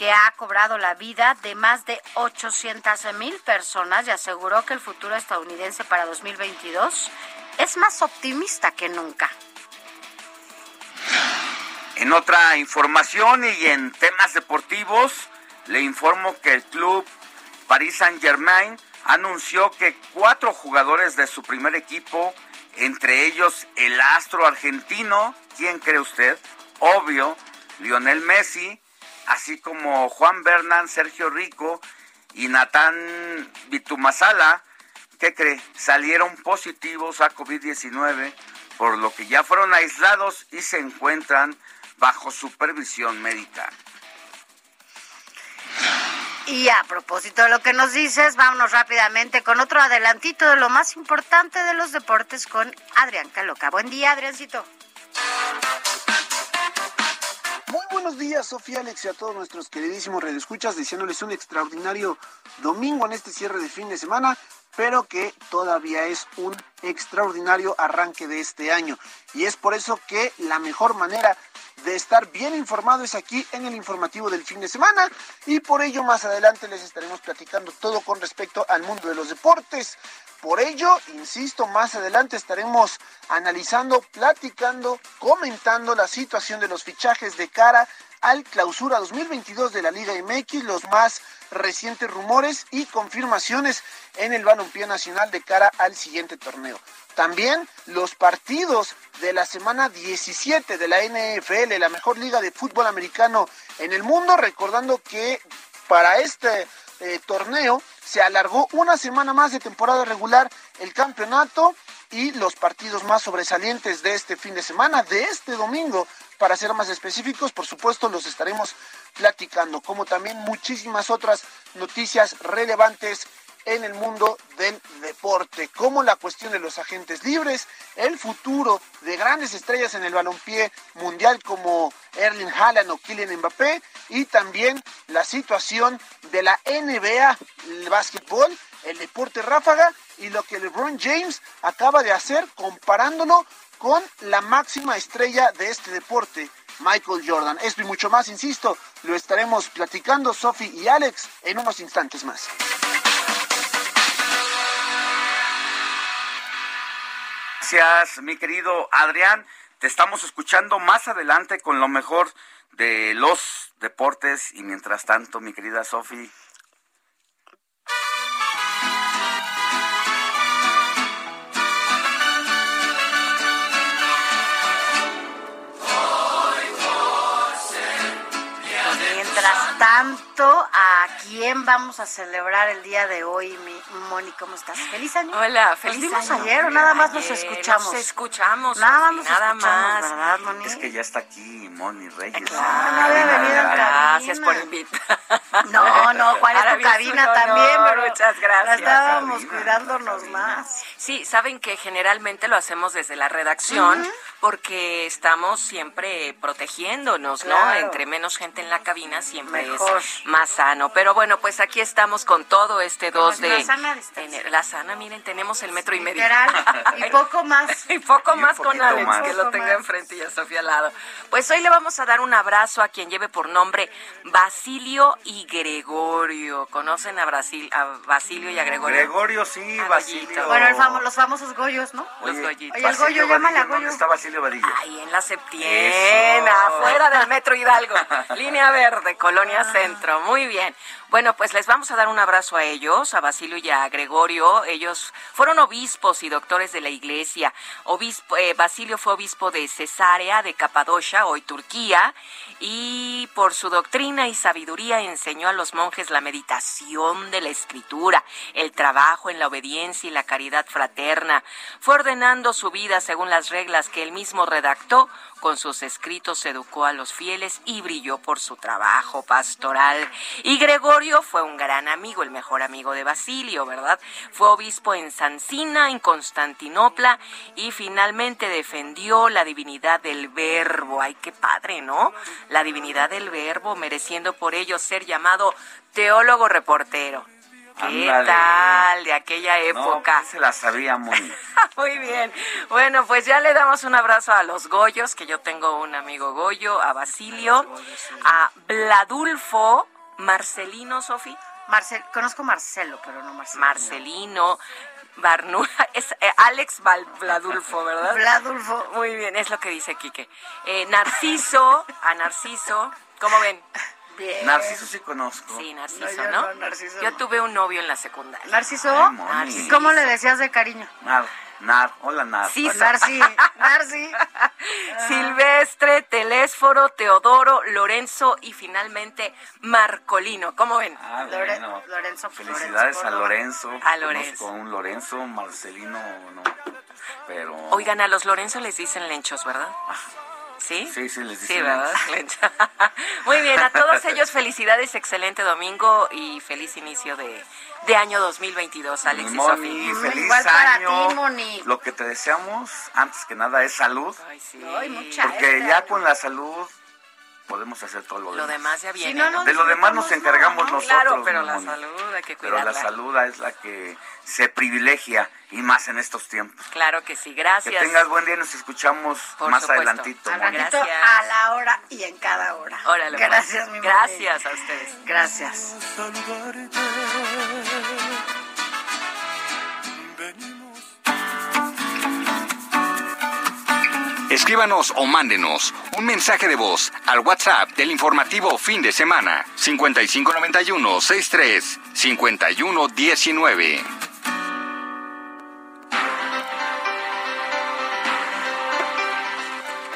que 0.00 0.10
ha 0.10 0.32
cobrado 0.38 0.78
la 0.78 0.94
vida 0.94 1.36
de 1.42 1.54
más 1.54 1.84
de 1.84 2.00
800 2.14 3.12
mil 3.18 3.34
personas 3.40 4.06
y 4.06 4.10
aseguró 4.10 4.64
que 4.64 4.72
el 4.72 4.80
futuro 4.80 5.14
estadounidense 5.14 5.84
para 5.84 6.06
2022 6.06 7.10
es 7.58 7.76
más 7.76 8.00
optimista 8.00 8.70
que 8.70 8.88
nunca. 8.88 9.30
En 11.96 12.14
otra 12.14 12.56
información 12.56 13.44
y 13.44 13.66
en 13.66 13.92
temas 13.92 14.32
deportivos, 14.32 15.12
le 15.66 15.82
informo 15.82 16.34
que 16.40 16.54
el 16.54 16.62
club 16.62 17.04
Paris 17.68 17.98
Saint-Germain 17.98 18.80
anunció 19.04 19.70
que 19.72 19.94
cuatro 20.14 20.54
jugadores 20.54 21.14
de 21.14 21.26
su 21.26 21.42
primer 21.42 21.74
equipo, 21.74 22.32
entre 22.76 23.26
ellos 23.26 23.66
el 23.76 24.00
astro 24.00 24.46
argentino, 24.46 25.34
¿quién 25.58 25.78
cree 25.78 26.00
usted? 26.00 26.38
Obvio, 26.78 27.36
Lionel 27.80 28.22
Messi, 28.22 28.80
así 29.30 29.58
como 29.58 30.08
Juan 30.08 30.42
Bernán, 30.42 30.88
Sergio 30.88 31.30
Rico 31.30 31.80
y 32.34 32.48
Natán 32.48 32.94
Vitumasala, 33.68 34.62
¿qué 35.20 35.34
cree? 35.34 35.60
Salieron 35.76 36.36
positivos 36.38 37.20
a 37.20 37.30
COVID-19, 37.30 38.32
por 38.76 38.98
lo 38.98 39.14
que 39.14 39.26
ya 39.26 39.44
fueron 39.44 39.72
aislados 39.72 40.46
y 40.50 40.60
se 40.62 40.78
encuentran 40.78 41.56
bajo 41.98 42.32
supervisión 42.32 43.22
médica. 43.22 43.70
Y 46.46 46.68
a 46.68 46.82
propósito 46.88 47.44
de 47.44 47.50
lo 47.50 47.62
que 47.62 47.72
nos 47.72 47.92
dices, 47.92 48.34
vámonos 48.34 48.72
rápidamente 48.72 49.42
con 49.42 49.60
otro 49.60 49.80
adelantito 49.80 50.48
de 50.48 50.56
lo 50.56 50.68
más 50.70 50.96
importante 50.96 51.62
de 51.62 51.74
los 51.74 51.92
deportes 51.92 52.48
con 52.48 52.74
Adrián 52.96 53.28
Caloca. 53.30 53.70
Buen 53.70 53.90
día, 53.90 54.10
Adriancito. 54.10 54.64
Buenos 58.10 58.28
días, 58.28 58.46
Sofía 58.46 58.80
Alex 58.80 59.04
y 59.04 59.08
a 59.08 59.12
todos 59.12 59.36
nuestros 59.36 59.68
queridísimos 59.68 60.20
redescuchas, 60.20 60.74
deseándoles 60.74 61.22
un 61.22 61.30
extraordinario 61.30 62.18
domingo 62.60 63.06
en 63.06 63.12
este 63.12 63.30
cierre 63.30 63.60
de 63.60 63.68
fin 63.68 63.88
de 63.88 63.96
semana, 63.96 64.36
pero 64.76 65.04
que 65.04 65.32
todavía 65.48 66.06
es 66.06 66.26
un 66.36 66.56
extraordinario 66.82 67.76
arranque 67.78 68.26
de 68.26 68.40
este 68.40 68.72
año. 68.72 68.98
Y 69.32 69.44
es 69.44 69.56
por 69.56 69.74
eso 69.74 70.00
que 70.08 70.32
la 70.38 70.58
mejor 70.58 70.94
manera 70.94 71.38
de 71.84 71.96
estar 71.96 72.30
bien 72.30 72.54
informado 72.54 73.04
es 73.04 73.14
aquí 73.14 73.46
en 73.52 73.66
el 73.66 73.74
informativo 73.74 74.30
del 74.30 74.44
fin 74.44 74.60
de 74.60 74.68
semana 74.68 75.08
y 75.46 75.60
por 75.60 75.82
ello 75.82 76.02
más 76.02 76.24
adelante 76.24 76.68
les 76.68 76.82
estaremos 76.82 77.20
platicando 77.20 77.72
todo 77.80 78.00
con 78.00 78.20
respecto 78.20 78.64
al 78.68 78.82
mundo 78.82 79.08
de 79.08 79.14
los 79.14 79.28
deportes. 79.28 79.98
Por 80.40 80.60
ello, 80.60 80.96
insisto, 81.14 81.66
más 81.66 81.94
adelante 81.94 82.36
estaremos 82.36 82.98
analizando, 83.28 84.00
platicando, 84.00 84.98
comentando 85.18 85.94
la 85.94 86.06
situación 86.06 86.60
de 86.60 86.68
los 86.68 86.82
fichajes 86.82 87.36
de 87.36 87.48
cara 87.48 87.86
al 88.20 88.44
clausura 88.44 88.98
2022 88.98 89.72
de 89.72 89.82
la 89.82 89.90
Liga 89.90 90.12
MX, 90.14 90.64
los 90.64 90.84
más 90.90 91.20
recientes 91.50 92.10
rumores 92.10 92.66
y 92.70 92.86
confirmaciones 92.86 93.82
en 94.16 94.32
el 94.32 94.44
balompié 94.44 94.86
nacional 94.86 95.30
de 95.30 95.42
cara 95.42 95.70
al 95.78 95.94
siguiente 95.94 96.36
torneo. 96.36 96.78
También 97.14 97.68
los 97.86 98.14
partidos 98.14 98.94
de 99.20 99.32
la 99.32 99.44
semana 99.44 99.88
17 99.88 100.78
de 100.78 100.88
la 100.88 101.02
NFL, 101.02 101.78
la 101.78 101.88
mejor 101.88 102.18
liga 102.18 102.40
de 102.40 102.52
fútbol 102.52 102.86
americano 102.86 103.48
en 103.78 103.92
el 103.92 104.02
mundo, 104.02 104.36
recordando 104.36 104.98
que 104.98 105.40
para 105.88 106.18
este 106.18 106.66
eh, 107.00 107.18
torneo 107.26 107.82
se 108.04 108.22
alargó 108.22 108.68
una 108.72 108.96
semana 108.96 109.32
más 109.32 109.52
de 109.52 109.58
temporada 109.58 110.04
regular 110.04 110.50
el 110.78 110.92
campeonato 110.92 111.74
y 112.10 112.32
los 112.32 112.56
partidos 112.56 113.04
más 113.04 113.22
sobresalientes 113.22 114.02
de 114.02 114.14
este 114.14 114.36
fin 114.36 114.54
de 114.54 114.62
semana, 114.62 115.02
de 115.04 115.22
este 115.22 115.52
domingo, 115.52 116.06
para 116.38 116.56
ser 116.56 116.72
más 116.74 116.88
específicos, 116.88 117.52
por 117.52 117.66
supuesto 117.66 118.08
los 118.08 118.26
estaremos 118.26 118.74
platicando, 119.16 119.80
como 119.80 120.04
también 120.04 120.36
muchísimas 120.38 121.10
otras 121.10 121.42
noticias 121.74 122.38
relevantes 122.40 123.26
en 123.64 123.84
el 123.84 123.94
mundo 123.94 124.38
del 124.56 124.80
deporte, 125.02 125.68
como 125.68 126.02
la 126.02 126.16
cuestión 126.16 126.52
de 126.52 126.58
los 126.58 126.78
agentes 126.78 127.24
libres, 127.24 127.66
el 127.96 128.18
futuro 128.18 128.80
de 129.02 129.16
grandes 129.16 129.54
estrellas 129.54 129.94
en 129.94 130.04
el 130.04 130.14
balompié 130.14 130.72
mundial 130.94 131.42
como 131.42 131.92
Erling 132.16 132.48
Haaland 132.48 132.90
o 132.90 132.98
Kylian 132.98 133.36
Mbappé 133.36 133.82
y 134.08 134.24
también 134.24 134.82
la 135.08 135.24
situación 135.24 136.00
de 136.32 136.42
la 136.42 136.58
NBA, 136.64 137.38
el 137.68 137.88
básquetbol, 137.88 138.56
el 138.84 138.98
deporte 138.98 139.42
ráfaga 139.42 139.92
y 140.18 140.28
lo 140.30 140.42
que 140.42 140.58
LeBron 140.58 140.98
James 140.98 141.42
acaba 141.62 142.02
de 142.02 142.12
hacer 142.12 142.46
comparándolo 142.54 143.46
con 143.78 144.02
la 144.20 144.42
máxima 144.42 144.96
estrella 144.96 145.52
de 145.52 145.70
este 145.70 145.90
deporte, 145.90 146.50
Michael 146.80 147.22
Jordan. 147.26 147.58
Esto 147.62 147.80
y 147.80 147.84
mucho 147.84 148.10
más, 148.10 148.28
insisto, 148.28 148.76
lo 149.04 149.14
estaremos 149.14 149.68
platicando 149.70 150.34
Sophie 150.34 150.68
y 150.68 150.88
Alex 150.88 151.28
en 151.42 151.58
unos 151.58 151.80
instantes 151.80 152.24
más. 152.24 152.48
Gracias, 157.72 158.20
mi 158.24 158.36
querido 158.36 158.88
Adrián. 158.90 159.46
Te 159.78 159.86
estamos 159.86 160.24
escuchando 160.24 160.80
más 160.80 161.06
adelante 161.06 161.60
con 161.60 161.78
lo 161.78 161.86
mejor 161.86 162.28
de 162.72 163.14
los 163.14 163.72
deportes 163.78 164.52
y 164.54 164.64
mientras 164.64 165.04
tanto, 165.04 165.40
mi 165.40 165.52
querida 165.52 165.84
Sofi. 165.84 166.28
Mientras 179.14 179.78
tanto, 179.78 180.68
¿a 180.69 180.69
quién 181.30 181.64
vamos 181.64 182.00
a 182.00 182.06
celebrar 182.06 182.68
el 182.70 182.82
día 182.82 183.06
de 183.06 183.22
hoy, 183.22 183.56
mi 183.64 183.80
Moni? 184.08 184.32
¿Cómo 184.32 184.56
estás? 184.56 184.76
¿Feliz 184.90 185.14
año? 185.14 185.30
Hola, 185.38 185.76
feliz 185.76 186.00
¿Nos 186.00 186.10
vimos 186.10 186.30
año. 186.30 186.42
ayer 186.42 186.64
o 186.64 186.70
nada 186.70 186.92
más 186.94 187.12
nos 187.12 187.30
escuchamos? 187.30 187.92
Nos 187.92 187.94
escuchamos. 188.02 188.76
Nada 188.78 188.98
más 188.98 189.12
nos 189.14 189.24
nada 189.26 189.46
escuchamos, 189.50 189.62
más. 189.64 190.10
¿verdad, 190.10 190.38
Moni? 190.40 190.64
Es 190.66 190.76
que 190.76 190.90
ya 190.90 191.00
está 191.00 191.20
aquí 191.20 191.68
Moni 191.70 192.08
Reyes. 192.08 192.42
Claro, 192.50 192.92
no 192.92 193.00
había 193.02 193.26
venido 193.26 193.60
en 193.60 193.70
Gracias 193.70 194.40
por 194.40 194.56
invitar. 194.56 195.20
No, 195.70 196.12
no, 196.14 196.36
¿cuál 196.40 196.56
es 196.56 196.76
tu 196.76 196.82
cabina 196.82 197.32
también? 197.32 197.78
Pero 197.88 198.08
Muchas 198.08 198.40
gracias. 198.40 198.66
la 198.66 198.74
estábamos 198.74 199.44
Cabina, 199.44 199.50
cuidándonos 199.56 200.24
más. 200.30 200.82
Sí, 200.96 201.24
saben 201.24 201.60
que 201.60 201.76
generalmente 201.76 202.48
lo 202.48 202.56
hacemos 202.56 202.92
desde 202.92 203.14
la 203.14 203.28
redacción 203.28 204.04
porque 204.40 205.06
estamos 205.06 205.60
siempre 205.60 206.34
protegiéndonos, 206.40 207.44
¿no? 207.44 207.54
Claro. 207.56 207.80
Entre 207.80 208.06
menos 208.06 208.36
gente 208.38 208.60
en 208.62 208.70
la 208.70 208.78
cabina 208.80 209.20
siempre 209.22 209.62
Mejor. 209.62 209.98
es 209.98 210.22
más 210.26 210.48
sano. 210.50 210.92
Pero 210.92 211.12
bueno, 211.14 211.38
pues 211.38 211.60
aquí 211.60 211.80
estamos 211.80 212.24
con 212.24 212.44
todo 212.46 212.80
este 212.80 213.10
2 213.10 213.36
Con 213.36 213.48
la 213.48 213.54
de 213.56 213.64
sana 213.64 213.94
distancia. 213.94 214.24
enero. 214.24 214.50
La 214.50 214.62
sana, 214.62 214.96
miren, 214.96 215.22
tenemos 215.22 215.62
el 215.62 215.72
metro 215.72 215.94
y 215.94 216.00
medio. 216.00 216.22
Literal, 216.22 216.50
y 216.96 217.10
poco 217.10 217.44
más. 217.44 217.90
y 217.90 217.98
poco 217.98 218.34
Y 218.34 218.38
más 218.38 218.56
con 218.56 218.80
Alex, 218.80 219.06
más. 219.06 219.22
que 219.22 219.34
lo 219.34 219.50
tenga 219.50 219.66
más. 219.66 219.74
enfrente 219.76 220.16
y 220.16 220.22
a 220.22 220.30
Sofía 220.30 220.60
al 220.60 220.66
lado. 220.66 220.92
Pues 221.28 221.50
hoy 221.50 221.60
le 221.60 221.68
vamos 221.70 221.98
a 222.00 222.06
dar 222.06 222.20
un 222.20 222.32
abrazo 222.32 222.82
a 222.82 222.88
quien 222.88 223.10
lleve 223.10 223.28
por 223.28 223.48
nombre 223.48 223.90
Basilio 224.24 225.16
y 225.24 225.44
Gregorio. 225.46 226.66
¿Conocen 226.66 227.18
a, 227.18 227.24
Brasil, 227.26 227.68
a 227.72 227.84
Basilio 228.06 228.50
y 228.50 228.58
a 228.58 228.64
Gregorio? 228.64 228.96
Gregorio, 228.96 229.44
sí, 229.44 229.78
Basilio. 229.88 230.24
Goyito. 230.26 230.46
Bueno, 230.46 230.66
el 230.68 230.76
famo- 230.76 231.00
los 231.02 231.14
famosos 231.14 231.54
Goyos, 231.54 231.94
¿no? 231.94 232.06
Los 232.22 232.30
Oye, 232.30 232.42
Goyitos. 232.42 232.76
Oye, 232.78 232.88
el 232.88 232.96
Goyo, 232.96 233.26
llámale 233.26 233.58
a 233.58 233.60
Vadillo, 233.62 233.74
¿Dónde 233.74 233.86
Goyo. 233.86 233.88
está 233.90 234.06
Basilio 234.06 234.29
Vadillo? 234.38 234.66
Ahí 234.78 235.00
en 235.00 235.10
la 235.12 235.20
Septiena, 235.20 236.50
Eso. 236.50 236.66
afuera 236.76 237.10
del 237.10 237.26
Metro 237.28 237.54
Hidalgo, 237.54 237.94
línea 238.36 238.70
verde, 238.70 239.16
Colonia 239.16 239.64
Centro. 239.64 240.20
Muy 240.20 240.46
bien. 240.46 240.74
Bueno, 241.10 241.34
pues 241.34 241.52
les 241.54 241.66
vamos 241.66 241.90
a 241.90 241.96
dar 241.96 242.06
un 242.06 242.20
abrazo 242.20 242.56
a 242.56 242.62
ellos, 242.62 243.14
a 243.14 243.20
Basilio 243.20 243.56
y 243.56 243.68
a 243.68 243.88
Gregorio. 243.88 244.62
Ellos 244.62 245.12
fueron 245.32 245.58
obispos 245.58 246.22
y 246.22 246.28
doctores 246.28 246.70
de 246.70 246.80
la 246.80 246.88
iglesia. 246.88 247.52
Obispo, 247.82 248.36
eh, 248.36 248.54
Basilio 248.54 248.96
fue 248.96 249.14
obispo 249.14 249.50
de 249.50 249.66
Cesarea, 249.66 250.44
de 250.44 250.54
Capadocia, 250.54 251.26
hoy 251.26 251.40
Turquía, 251.40 252.14
y 252.60 253.28
por 253.34 253.54
su 253.54 253.70
doctrina 253.70 254.28
y 254.28 254.36
sabiduría 254.36 255.00
enseñó 255.00 255.48
a 255.48 255.52
los 255.52 255.74
monjes 255.74 256.10
la 256.10 256.20
meditación 256.20 257.32
de 257.32 257.40
la 257.40 257.48
escritura, 257.48 258.24
el 258.54 258.70
trabajo 258.70 259.30
en 259.30 259.40
la 259.40 259.48
obediencia 259.48 260.08
y 260.08 260.12
la 260.12 260.22
caridad 260.22 260.64
fraterna. 260.68 261.42
Fue 261.80 261.96
ordenando 261.96 262.52
su 262.52 262.70
vida 262.70 263.00
según 263.00 263.30
las 263.30 263.48
reglas 263.48 263.88
que 263.88 264.04
él 264.04 264.12
mismo 264.12 264.46
redactó. 264.46 265.08
Con 265.40 265.56
sus 265.56 265.82
escritos 265.82 266.44
educó 266.44 266.84
a 266.84 266.92
los 266.92 267.14
fieles 267.14 267.62
y 267.64 267.80
brilló 267.80 268.18
por 268.18 268.38
su 268.38 268.56
trabajo 268.56 269.22
pastoral. 269.22 270.06
Y 270.44 270.58
fue 271.22 271.42
un 271.42 271.56
gran 271.56 271.88
amigo, 271.88 272.22
el 272.22 272.30
mejor 272.30 272.62
amigo 272.62 272.92
de 272.92 273.04
Basilio, 273.04 273.64
¿verdad? 273.64 273.98
Fue 274.32 274.48
obispo 274.48 274.92
en 274.94 275.10
Sancina, 275.10 275.88
en 275.90 275.98
Constantinopla, 275.98 277.18
y 277.56 277.72
finalmente 277.72 278.48
defendió 278.48 279.30
la 279.30 279.44
divinidad 279.44 280.00
del 280.00 280.28
verbo. 280.28 281.00
Ay, 281.00 281.14
qué 281.22 281.32
padre, 281.32 281.80
¿no? 281.80 282.12
La 282.50 282.62
divinidad 282.64 283.08
del 283.08 283.30
verbo, 283.30 283.76
mereciendo 283.76 284.34
por 284.34 284.54
ello 284.54 284.78
ser 284.78 285.06
llamado 285.06 285.54
teólogo 285.94 286.48
reportero. 286.48 287.24
¿Qué 287.78 288.06
tal 288.26 289.04
de 289.04 289.12
aquella 289.14 289.56
No, 289.72 289.80
época? 289.80 290.16
pues 290.18 290.28
se 290.28 290.38
la 290.40 290.52
sabía 290.52 290.98
Moni. 290.98 291.32
Muy 291.78 291.98
bien. 291.98 292.30
Bueno, 292.68 293.06
pues 293.06 293.24
ya 293.24 293.40
le 293.40 293.54
damos 293.54 293.84
un 293.84 293.94
abrazo 293.94 294.34
a 294.34 294.42
los 294.42 294.66
Goyos, 294.68 295.14
que 295.14 295.24
yo 295.24 295.40
tengo 295.40 295.80
un 295.80 295.94
amigo 295.94 296.34
Goyo, 296.34 296.78
a 296.82 296.92
Basilio, 296.92 297.64
a 298.22 298.50
Bladulfo, 298.66 299.88
Marcelino, 300.20 301.02
Sofi, 301.02 301.36
Marcel, 301.68 302.02
conozco 302.12 302.42
Marcelo, 302.44 303.00
pero 303.04 303.22
no 303.22 303.34
Marcelo. 303.34 303.60
Marcelino, 303.60 304.58
Barnula, 305.16 305.68
es 305.94 306.12
eh, 306.20 306.32
Alex 306.36 306.80
Val- 306.82 307.04
Bladulfo, 307.20 307.84
¿verdad? 307.84 308.14
Bladulfo. 308.16 308.86
Muy 308.94 309.14
bien, 309.16 309.36
es 309.36 309.50
lo 309.50 309.58
que 309.60 309.70
dice 309.70 309.94
Quique. 309.96 310.28
Eh, 310.66 310.86
Narciso, 310.86 311.84
a 312.02 312.14
Narciso, 312.14 312.92
¿cómo 313.20 313.38
ven? 313.40 313.60
Bien. 314.16 314.44
Narciso 314.46 314.84
sí 314.86 314.98
conozco. 315.00 315.56
Sí, 315.58 315.72
Narciso, 315.74 316.04
No, 316.04 316.10
yo 316.12 316.30
¿no? 316.30 316.42
no, 316.42 316.54
Narciso 316.54 317.00
Yo 317.00 317.10
no. 317.12 317.16
tuve 317.16 317.40
un 317.40 317.54
novio 317.54 317.80
en 317.80 317.88
la 317.88 317.96
secundaria. 317.96 318.46
¿Narciso? 318.50 318.90
Ay, 318.94 319.12
Moni. 319.12 319.56
¿Y 319.56 319.68
cómo 319.68 319.92
le 319.92 320.04
decías 320.04 320.38
de 320.38 320.50
cariño? 320.50 320.86
Nada. 321.02 321.26
Nar, 321.60 321.92
hola 322.02 322.24
Nar. 322.24 322.48
Sí, 322.50 322.70
Narci, 322.78 323.20
Narci. 323.56 324.10
Silvestre, 325.08 326.02
Telésforo, 326.02 326.88
Teodoro, 326.90 327.62
Lorenzo 327.66 328.36
y 328.40 328.52
finalmente 328.52 329.34
Marcolino. 329.60 330.54
¿Cómo 330.56 330.78
ven? 330.78 330.96
Ah, 331.00 331.24
Lore- 331.30 331.46
bueno. 331.58 331.82
Lorenzo, 331.86 332.30
Felicidades 332.30 332.96
Lorenzo 332.96 333.06
a. 333.06 333.10
Lorenzo. 333.10 333.70
A 333.84 333.96
Lorenzo. 333.96 334.48
A 334.48 334.50
un 334.52 334.70
Lorenzo, 334.70 335.16
Marcelino, 335.26 335.98
no. 336.32 336.42
Pero. 337.26 337.54
Oigan, 337.70 338.00
a 338.00 338.08
los 338.08 338.24
Lorenzo 338.24 338.60
les 338.60 338.76
dicen 338.76 339.06
lenchos, 339.08 339.44
¿verdad? 339.44 339.68
¿Sí? 340.70 340.88
Sí, 340.94 341.08
sí, 341.08 341.24
les 341.24 341.38
Sí, 341.38 341.54
lenchos. 341.60 342.06
Lencho. 342.12 342.38
Muy 343.26 343.40
bien, 343.42 343.58
a 343.58 343.70
todos 343.70 344.04
ellos 344.04 344.30
felicidades, 344.38 344.94
excelente 344.94 345.42
domingo 345.42 346.08
y 346.12 346.38
feliz 346.40 346.76
inicio 346.76 347.16
de, 347.16 347.44
de 347.88 347.96
año 347.96 348.20
2022, 348.20 349.04
Alex 349.06 349.32
y 349.32 349.34
Moni, 349.34 349.90
Sofía. 349.90 350.10
feliz 350.10 350.24
Igual 350.26 350.44
para 350.44 350.74
año. 350.74 351.08
ti, 351.08 351.14
Moni. 351.14 351.62
Lo 351.64 351.80
que 351.80 351.90
te 351.90 352.04
deseamos, 352.04 352.70
antes 352.94 353.24
que 353.24 353.34
nada, 353.34 353.64
es 353.64 353.72
salud. 353.72 354.14
Ay, 354.28 354.38
sí. 354.40 354.62
Ay, 354.78 354.88
mucha. 354.90 355.24
Porque 355.24 355.56
este 355.58 355.68
ya 355.68 355.78
año. 355.78 355.86
con 355.88 356.04
la 356.04 356.14
salud 356.14 356.66
podemos 357.50 357.82
hacer 357.82 358.02
todo 358.04 358.20
lo, 358.20 358.34
Lo 358.34 358.46
demás 358.46 358.80
ya 358.80 358.92
viene. 358.92 359.12
Si 359.12 359.18
no, 359.18 359.24
¿no? 359.30 359.38
no 359.40 359.44
De 359.44 359.52
lo 359.52 359.64
demás 359.66 359.92
nos 359.92 360.10
encargamos 360.12 360.64
nosotros. 360.70 360.84
Claro, 360.86 361.22
pero 361.24 361.42
la 361.42 361.60
salud 361.60 362.14
hay 362.14 362.22
que 362.22 362.36
Pero 362.36 362.54
la 362.56 362.62
cuidarla. 362.62 362.80
salud 362.80 363.16
es 363.24 363.38
la 363.38 363.52
que 363.52 363.96
se 364.24 364.48
privilegia 364.48 365.28
y 365.50 365.56
más 365.62 365.88
en 365.88 365.98
estos 365.98 366.28
tiempos. 366.28 366.64
Claro 366.70 367.02
que 367.02 367.16
sí, 367.16 367.34
Que 367.34 367.42
gracias. 367.42 367.82
tengas 367.82 368.06
buen 368.08 368.24
día 368.24 368.34
y 368.34 368.38
nos 368.38 368.54
escuchamos 368.54 369.18
Por 369.36 369.50
más 369.50 369.62
supuesto. 369.62 369.82
adelantito. 369.82 370.30
Gracias. 370.30 370.74
a 371.02 371.22
la 371.24 371.54
hora 371.54 371.80
y 371.88 372.04
en 372.04 372.16
cada 372.18 372.54
hora. 372.54 372.78
Órale, 372.86 373.18
pues. 373.18 373.28
Gracias, 373.28 373.68
mi. 373.70 373.80
Gracias 373.80 374.46
a 374.46 374.50
ustedes. 374.50 375.04
Gracias. 375.04 375.74
Escríbanos 384.30 384.92
o 384.94 385.06
mándenos 385.06 385.74
un 385.98 386.04
mensaje 386.04 386.46
de 386.46 386.54
voz 386.54 386.92
al 387.06 387.18
WhatsApp 387.18 387.70
del 387.70 387.90
informativo 387.90 388.56
fin 388.58 388.80
de 388.80 388.92
semana 388.92 389.44
5591 389.56 391.00
63 391.00 391.80
51 391.92 392.88
19. 392.88 393.84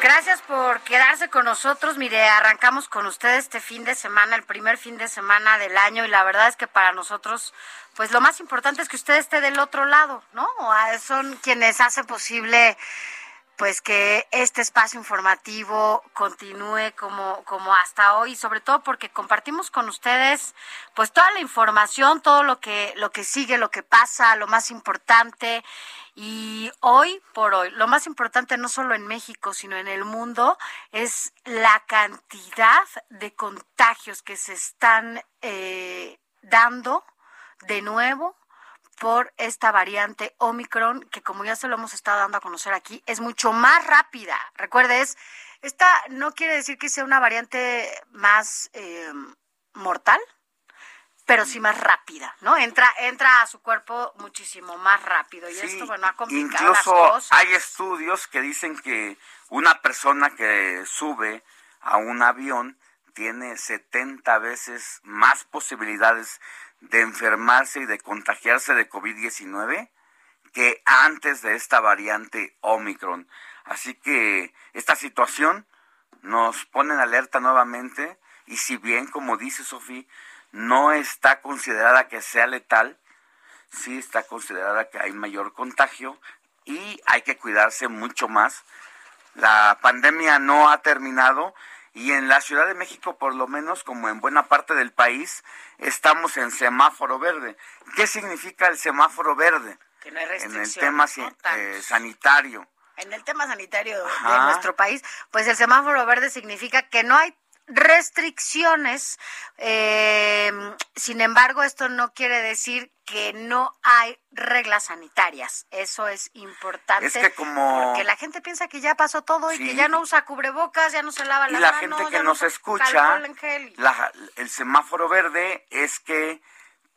Gracias 0.03 0.43
por 0.43 0.81
quedarse 0.81 1.31
con 1.31 1.45
nosotros. 1.45 1.97
Mire, 1.97 2.21
arrancamos 2.29 2.89
con 2.89 3.07
ustedes 3.07 3.45
este 3.45 3.61
fin 3.61 3.85
de 3.85 3.95
semana, 3.95 4.35
el 4.35 4.43
primer 4.43 4.79
fin 4.79 4.99
de 4.99 5.07
semana 5.07 5.59
del 5.59 5.79
año, 5.79 6.05
y 6.05 6.09
la 6.09 6.25
verdad 6.25 6.49
es 6.49 6.57
que 6.57 6.67
para 6.67 6.93
nosotros, 6.93 7.55
pues 7.95 8.11
lo 8.11 8.21
más 8.21 8.41
importante 8.41 8.83
es 8.83 8.89
que 8.89 8.97
usted 8.97 9.15
esté 9.15 9.41
del 9.41 9.61
otro 9.61 9.85
lado, 9.85 10.25
¿no? 10.33 10.49
Ah, 10.61 10.99
Son 10.99 11.37
quienes 11.37 11.81
hacen 11.81 12.05
posible 12.05 12.77
pues 13.57 13.81
que 13.81 14.27
este 14.31 14.61
espacio 14.61 14.99
informativo 14.99 16.03
continúe 16.13 16.93
como, 16.99 17.45
como 17.45 17.75
hasta 17.75 18.15
hoy, 18.15 18.35
sobre 18.35 18.61
todo 18.61 18.83
porque 18.83 19.11
compartimos 19.11 19.71
con 19.71 19.89
ustedes 19.89 20.55
pues 20.95 21.13
toda 21.13 21.31
la 21.33 21.41
información, 21.41 22.21
todo 22.21 22.43
lo 22.43 22.61
que, 22.61 22.93
lo 22.97 23.11
que 23.11 23.25
sigue, 23.25 23.59
lo 23.59 23.71
que 23.71 23.83
pasa, 23.83 24.37
lo 24.37 24.47
más 24.47 24.71
importante. 24.71 25.65
Y 26.17 26.71
hoy 26.81 27.21
por 27.33 27.55
hoy, 27.55 27.71
lo 27.71 27.87
más 27.89 28.07
importante 28.07 28.57
no 28.57 28.69
solo 28.69 28.95
en 28.95 29.07
México, 29.07 29.53
sino 29.53 29.77
en 29.77 29.89
el 29.89 30.05
mundo, 30.05 30.59
es 30.93 31.33
la 31.45 31.83
cantidad 31.87 32.85
de 33.09 33.35
contagios 33.35 34.23
que 34.23 34.37
se 34.37 34.53
están 34.53 35.23
eh, 35.43 36.19
dando 36.43 37.05
de 37.67 37.83
nuevo 37.83 38.37
por 38.95 39.33
esta 39.37 39.73
variante 39.73 40.35
Omicron, 40.39 41.03
que 41.11 41.23
como 41.23 41.45
ya 41.45 41.57
se 41.57 41.69
lo 41.69 41.75
hemos 41.75 41.95
estado 41.95 42.19
dando 42.21 42.39
a 42.39 42.41
conocer 42.41 42.73
aquí, 42.73 43.03
es 43.07 43.21
mucho 43.21 43.53
más 43.53 43.87
rápida. 43.87 44.39
Recuerde, 44.55 45.01
es, 45.01 45.17
esta 45.63 45.87
no 46.11 46.33
quiere 46.33 46.55
decir 46.55 46.79
que 46.79 46.89
sea 46.89 47.05
una 47.05 47.21
variante 47.21 47.91
más 48.11 48.71
eh, 48.73 49.13
mortal, 49.75 50.21
pero 51.27 51.47
sí 51.47 51.59
más 51.59 51.79
rápida, 51.81 52.37
¿no? 52.43 52.57
Entra, 52.57 52.93
entra 52.99 53.41
a 53.43 53.47
su 53.47 53.63
cuerpo 53.63 54.13
muchísimo 54.19 54.77
más 54.77 55.03
rápido. 55.03 55.49
Y 55.49 55.55
Sí, 55.55 55.67
esto, 55.67 55.87
bueno, 55.87 56.07
ha 56.07 56.15
complicado 56.15 56.71
las 56.71 56.87
incluso 56.87 56.93
cosas. 56.93 57.29
hay 57.33 57.53
estudios 57.55 58.27
que 58.27 58.43
dicen 58.43 58.79
que 58.79 59.17
una 59.49 59.81
persona 59.81 60.35
que 60.37 60.85
sube 60.87 61.43
a 61.81 61.97
un 61.97 62.23
avión 62.23 62.79
tiene 63.15 63.57
70 63.57 64.39
veces 64.39 65.01
más 65.05 65.45
posibilidades 65.45 66.41
de 66.91 67.01
enfermarse 67.01 67.81
y 67.81 67.87
de 67.87 67.99
contagiarse 67.99 68.75
de 68.75 68.89
COVID-19 68.89 69.91
que 70.53 70.83
antes 70.85 71.43
de 71.43 71.55
esta 71.55 71.81
variante 71.81 72.57
Omicron. 72.61 73.29
Así 73.65 73.95
que 73.95 74.55
esta 74.73 74.95
situación 74.95 75.67
nos 76.23 76.65
pone 76.67 76.95
en 76.95 77.01
alerta 77.01 77.41
nuevamente 77.41 78.19
y 78.47 78.57
si 78.59 78.77
bien, 78.77 79.07
como 79.07 79.37
dice 79.37 79.65
Sofía, 79.65 80.05
no 80.53 80.93
está 80.93 81.41
considerada 81.41 82.09
que 82.09 82.23
sea 82.23 82.47
letal, 82.47 82.99
sí 83.71 83.99
está 83.99 84.23
considerada 84.23 84.89
que 84.91 84.99
hay 84.99 85.13
mayor 85.13 85.53
contagio 85.55 86.21
y 86.65 87.01
hay 87.07 87.23
que 87.23 87.37
cuidarse 87.37 87.89
mucho 87.89 88.29
más. 88.29 88.63
La 89.35 89.79
pandemia 89.83 90.39
no 90.39 90.71
ha 90.71 90.83
terminado 90.83 91.55
y 91.95 92.11
en 92.11 92.29
la 92.29 92.41
Ciudad 92.41 92.67
de 92.67 92.75
México, 92.75 93.17
por 93.17 93.35
lo 93.35 93.47
menos 93.47 93.85
como 93.85 94.09
en 94.09 94.21
buena 94.21 94.47
parte 94.47 94.75
del 94.75 94.93
país, 94.93 95.45
estamos 95.79 96.37
en 96.37 96.51
semáforo 96.51 97.21
verde. 97.21 97.57
¿Qué 97.95 98.09
significa 98.09 98.67
el 98.67 98.77
semáforo 98.77 99.37
verde? 99.37 99.79
Que 100.03 100.11
no 100.11 100.19
hay 100.19 100.27
En 100.43 100.57
el 100.57 100.75
tema 100.75 101.07
eh, 101.07 101.81
sanitario. 101.83 102.69
en 102.97 103.13
el 103.13 103.23
tema 103.23 103.47
sanitario 103.47 103.97
de 104.05 104.39
nuestro 104.41 104.75
país, 104.75 105.03
pues 105.31 105.47
el 105.47 105.57
semáforo 105.57 106.05
verde 106.05 106.31
significa 106.31 106.83
que 106.83 107.05
no 107.05 107.17
hay 107.17 107.35
restricciones. 107.67 109.19
eh, 109.57 110.53
sin 110.97 111.21
embargo, 111.21 111.63
esto 111.63 111.89
no 111.89 112.13
quiere 112.13 112.41
decir 112.41 112.93
que 113.05 113.33
no 113.33 113.73
hay 113.83 114.19
reglas 114.33 114.85
sanitarias. 114.85 115.67
Eso 115.71 116.09
es 116.09 116.31
importante. 116.35 117.07
Es 117.07 117.13
que 117.13 117.31
como- 117.35 117.85
Porque 117.85 118.05
la 118.05 118.17
gente 118.17 118.41
piensa 118.41 118.67
que 118.69 118.81
ya 118.81 118.95
pasó 118.97 119.23
todo 119.23 119.53
y 119.53 119.59
que 119.59 119.75
ya 119.77 119.89
no 119.89 120.01
usa 120.01 120.25
cubrebocas, 120.25 120.93
ya 120.93 121.03
no 121.03 121.13
se 121.13 121.25
lava 121.25 121.49
y 121.49 121.53
las 121.53 121.61
la 121.61 121.73
gente 121.75 122.05
que 122.11 122.19
no 122.19 122.25
nos 122.25 122.39
usa 122.39 122.49
escucha, 122.49 122.85
la- 123.77 124.13
el 124.37 124.51
semáforo 124.51 125.09
verde 125.09 125.67
es 125.71 126.01
que 126.01 126.43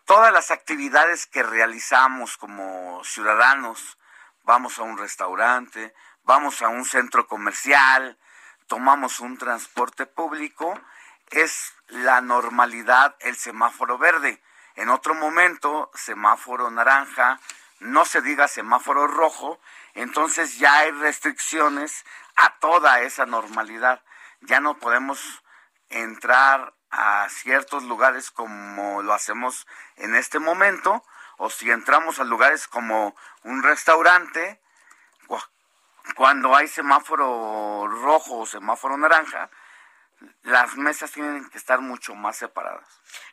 todas 0.05 0.31
las 0.33 0.49
actividades 0.51 1.27
que 1.27 1.43
realizamos 1.43 2.37
como 2.37 3.03
ciudadanos, 3.03 3.97
vamos 4.43 4.79
a 4.79 4.83
un 4.83 4.97
restaurante, 4.97 5.93
vamos 6.23 6.61
a 6.61 6.69
un 6.69 6.85
centro 6.85 7.27
comercial, 7.27 8.17
tomamos 8.67 9.19
un 9.19 9.37
transporte 9.37 10.05
público, 10.05 10.79
es 11.31 11.73
la 11.87 12.21
normalidad 12.21 13.15
el 13.19 13.35
semáforo 13.35 13.97
verde. 13.97 14.41
En 14.75 14.89
otro 14.89 15.15
momento, 15.15 15.91
semáforo 15.95 16.69
naranja, 16.69 17.39
no 17.79 18.05
se 18.05 18.21
diga 18.21 18.47
semáforo 18.47 19.07
rojo, 19.07 19.59
entonces 19.93 20.57
ya 20.59 20.79
hay 20.79 20.91
restricciones 20.91 22.05
a 22.35 22.57
toda 22.59 23.01
esa 23.01 23.25
normalidad. 23.25 24.03
Ya 24.41 24.59
no 24.59 24.77
podemos 24.77 25.43
entrar 25.89 26.73
a 26.91 27.27
ciertos 27.29 27.83
lugares 27.83 28.31
como 28.31 29.01
lo 29.01 29.13
hacemos 29.13 29.67
en 29.95 30.15
este 30.15 30.39
momento, 30.39 31.03
o 31.37 31.49
si 31.49 31.69
entramos 31.69 32.19
a 32.19 32.23
lugares 32.23 32.67
como 32.67 33.15
un 33.43 33.63
restaurante, 33.63 34.61
cuando 36.15 36.55
hay 36.55 36.67
semáforo 36.67 37.87
rojo 37.87 38.39
o 38.39 38.45
semáforo 38.45 38.97
naranja, 38.97 39.49
las 40.43 40.75
mesas 40.77 41.11
tienen 41.11 41.47
que 41.49 41.57
estar 41.57 41.79
mucho 41.79 42.15
más 42.15 42.37
separadas. 42.37 42.87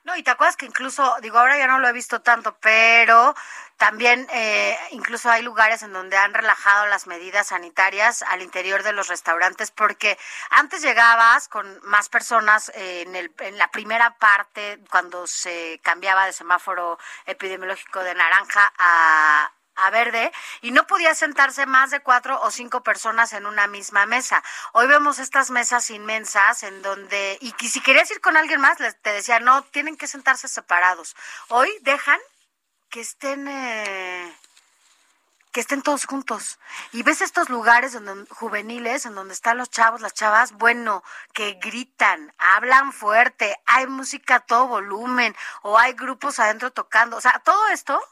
No, 0.05 0.15
y 0.17 0.23
te 0.23 0.31
acuerdas 0.31 0.57
que 0.57 0.67
incluso, 0.67 1.17
digo, 1.23 1.39
ahora 1.39 1.57
ya 1.57 1.67
no 1.67 1.79
lo 1.79 1.89
he 1.89 1.93
visto 1.93 2.21
tanto, 2.21 2.57
pero 2.61 3.35
también 3.79 4.27
eh, 4.33 4.77
incluso 4.91 5.31
hay 5.31 5.43
lugares 5.43 5.83
en 5.83 5.93
donde 5.93 6.17
han 6.17 6.35
relajado 6.35 6.87
las 6.87 7.07
medidas 7.07 7.49
sanitarias 7.49 8.23
al 8.23 8.43
interior 8.43 8.83
de 8.83 8.93
los 8.93 9.09
restaurantes, 9.09 9.71
porque 9.71 10.19
antes 10.51 10.83
llegabas 10.83 11.49
con 11.49 11.81
más 11.85 12.09
personas 12.09 12.71
en, 12.75 13.17
el, 13.17 13.33
en 13.39 13.57
la 13.57 13.69
primera 13.69 14.19
parte, 14.19 14.79
cuando 14.91 15.27
se 15.27 15.81
cambiaba 15.83 16.27
de 16.27 16.33
semáforo 16.33 16.99
epidemiológico 17.25 18.01
de 18.01 18.15
naranja 18.15 18.73
a 18.79 19.51
a 19.77 19.91
verde 19.91 20.33
y 20.61 20.71
no 20.71 20.87
podía 20.87 21.15
sentarse 21.15 21.67
más 21.67 21.91
de 21.91 22.01
cuatro 22.01 22.41
o 22.43 22.51
cinco 22.51 22.83
personas 22.83 23.33
en 23.33 23.47
una 23.47 23.67
misma 23.67 24.07
mesa. 24.07 24.43
Hoy 24.73 24.87
vemos 24.87 25.19
estas 25.19 25.51
mesas 25.51 25.91
inmensas 25.91 26.63
en 26.63 26.83
donde, 26.83 27.39
y 27.41 27.53
si 27.69 27.81
querías 27.81 28.11
ir 28.11 28.21
con 28.21 28.37
alguien 28.37 28.61
más, 28.61 28.79
te 28.79 29.13
decía, 29.13 29.41
no, 29.41 29.63
tienen 29.63 29.97
que 29.97 30.07
sentarse 30.07 30.49
separados. 30.49 31.17
Hoy 31.49 31.71
dejan 31.83 32.19
que 32.91 33.01
estén... 33.01 33.49
eh, 33.49 34.35
que 35.55 35.61
estén 35.61 35.83
todos 35.83 36.05
juntos. 36.05 36.59
Y 36.91 37.05
ves 37.05 37.21
estos 37.21 37.49
lugares 37.49 37.93
donde, 37.93 38.27
juveniles 38.35 39.07
en 39.07 39.15
donde 39.15 39.35
están 39.35 39.57
los 39.57 39.71
chavos, 39.71 40.01
las 40.01 40.13
chavas, 40.13 40.51
bueno, 40.51 41.05
que 41.33 41.53
gritan, 41.63 42.35
hablan 42.39 42.93
fuerte, 42.93 43.57
hay 43.65 43.87
música 43.87 44.35
a 44.35 44.41
todo 44.41 44.67
volumen, 44.67 45.35
o 45.63 45.79
hay 45.79 45.93
grupos 45.93 46.41
adentro 46.41 46.73
tocando. 46.73 47.17
O 47.17 47.21
sea, 47.21 47.41
todo 47.45 47.69
esto 47.69 48.03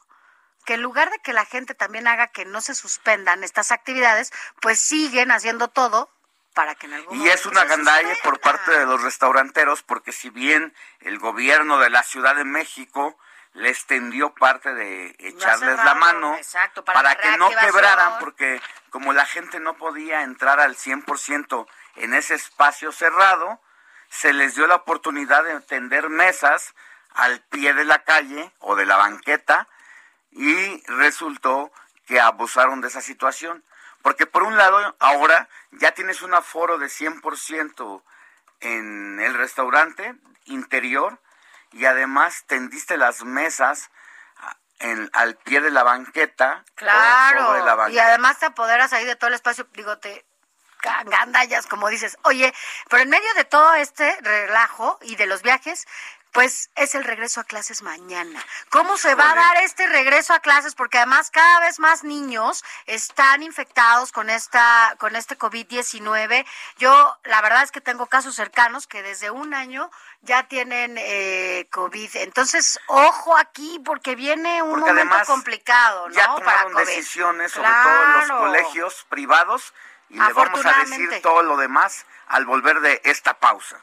que 0.64 0.74
en 0.74 0.82
lugar 0.82 1.10
de 1.10 1.18
que 1.18 1.32
la 1.32 1.44
gente 1.44 1.74
también 1.74 2.06
haga 2.06 2.28
que 2.28 2.44
no 2.44 2.60
se 2.60 2.74
suspendan 2.74 3.44
estas 3.44 3.72
actividades, 3.72 4.32
pues 4.60 4.80
siguen 4.80 5.30
haciendo 5.30 5.68
todo 5.68 6.10
para 6.54 6.74
que 6.74 6.86
en 6.86 6.94
algún 6.94 7.20
Y 7.20 7.28
es 7.28 7.46
una 7.46 7.64
gandalle 7.64 8.14
por 8.22 8.40
parte 8.40 8.78
de 8.78 8.86
los 8.86 9.02
restauranteros, 9.02 9.82
porque 9.82 10.12
si 10.12 10.30
bien 10.30 10.74
el 11.00 11.18
gobierno 11.18 11.78
de 11.78 11.90
la 11.90 12.02
Ciudad 12.02 12.36
de 12.36 12.44
México 12.44 13.16
les 13.54 13.86
tendió 13.86 14.34
parte 14.34 14.72
de 14.74 15.14
echarles 15.18 15.76
la 15.76 15.94
mano 15.94 16.38
para, 16.86 17.16
que 17.16 17.36
no 17.36 17.50
quebraran, 17.50 18.18
porque 18.18 18.60
como 18.90 19.12
la 19.12 19.26
gente 19.26 19.60
no 19.60 19.76
podía 19.76 20.22
entrar 20.22 20.58
al 20.58 20.76
100% 20.76 21.66
en 21.96 22.14
ese 22.14 22.34
espacio 22.34 22.92
cerrado, 22.92 23.60
se 24.08 24.32
les 24.32 24.54
dio 24.54 24.66
la 24.66 24.76
oportunidad 24.76 25.44
de 25.44 25.60
tender 25.60 26.08
mesas 26.08 26.74
al 27.10 27.40
pie 27.40 27.74
de 27.74 27.84
la 27.84 28.04
calle 28.04 28.50
o 28.58 28.74
de 28.74 28.86
la 28.86 28.96
banqueta 28.96 29.68
y 30.32 30.82
resultó 30.86 31.72
que 32.06 32.20
abusaron 32.20 32.80
de 32.80 32.88
esa 32.88 33.00
situación. 33.00 33.64
Porque 34.02 34.26
por 34.26 34.42
un 34.42 34.56
lado, 34.56 34.96
ahora 34.98 35.48
ya 35.70 35.92
tienes 35.92 36.22
un 36.22 36.34
aforo 36.34 36.78
de 36.78 36.86
100% 36.86 38.02
en 38.60 39.20
el 39.20 39.34
restaurante 39.34 40.14
interior 40.46 41.20
y 41.70 41.84
además 41.84 42.44
tendiste 42.46 42.96
las 42.96 43.24
mesas 43.24 43.90
en, 44.80 45.08
al 45.12 45.36
pie 45.36 45.60
de 45.60 45.70
la 45.70 45.84
banqueta. 45.84 46.64
Claro, 46.74 47.88
y 47.88 47.98
además 47.98 48.38
te 48.38 48.46
apoderas 48.46 48.92
ahí 48.92 49.04
de 49.04 49.16
todo 49.16 49.28
el 49.28 49.34
espacio, 49.34 49.66
digo, 49.72 49.98
te 49.98 50.24
gandallas, 50.82 51.66
como 51.66 51.88
dices. 51.88 52.18
Oye, 52.24 52.52
pero 52.88 53.02
en 53.02 53.08
medio 53.08 53.32
de 53.34 53.44
todo 53.44 53.74
este 53.74 54.18
relajo 54.20 54.98
y 55.02 55.14
de 55.16 55.26
los 55.26 55.42
viajes, 55.42 55.86
pues 56.32 56.70
es 56.76 56.94
el 56.94 57.04
regreso 57.04 57.40
a 57.40 57.44
clases 57.44 57.82
mañana. 57.82 58.42
¿Cómo 58.70 58.96
se 58.96 59.14
va 59.14 59.30
a 59.30 59.34
dar 59.34 59.56
este 59.58 59.86
regreso 59.86 60.32
a 60.32 60.40
clases? 60.40 60.74
Porque 60.74 60.98
además 60.98 61.30
cada 61.30 61.60
vez 61.60 61.78
más 61.78 62.04
niños 62.04 62.64
están 62.86 63.42
infectados 63.42 64.12
con 64.12 64.30
esta 64.30 64.96
con 64.98 65.14
este 65.14 65.38
COVID-19. 65.38 66.46
Yo 66.78 67.18
la 67.24 67.42
verdad 67.42 67.62
es 67.62 67.70
que 67.70 67.82
tengo 67.82 68.06
casos 68.06 68.34
cercanos 68.34 68.86
que 68.86 69.02
desde 69.02 69.30
un 69.30 69.52
año 69.52 69.90
ya 70.22 70.44
tienen 70.44 70.96
eh, 70.98 71.68
COVID. 71.70 72.16
Entonces, 72.16 72.80
ojo 72.86 73.36
aquí 73.36 73.80
porque 73.84 74.14
viene 74.14 74.62
un 74.62 74.80
momento 74.80 75.16
complicado, 75.26 76.08
¿no? 76.08 76.14
Ya 76.14 76.34
tomaron 76.34 76.74
decisiones, 76.76 77.52
sobre 77.52 77.68
todo 77.68 78.02
en 78.02 78.28
los 78.28 78.38
colegios 78.38 79.06
privados, 79.10 79.74
y 80.08 80.18
le 80.18 80.32
vamos 80.32 80.64
a 80.64 80.72
decir 80.80 81.20
todo 81.22 81.42
lo 81.42 81.56
demás 81.56 82.06
al 82.28 82.46
volver 82.46 82.80
de 82.80 83.02
esta 83.04 83.34
pausa. 83.34 83.82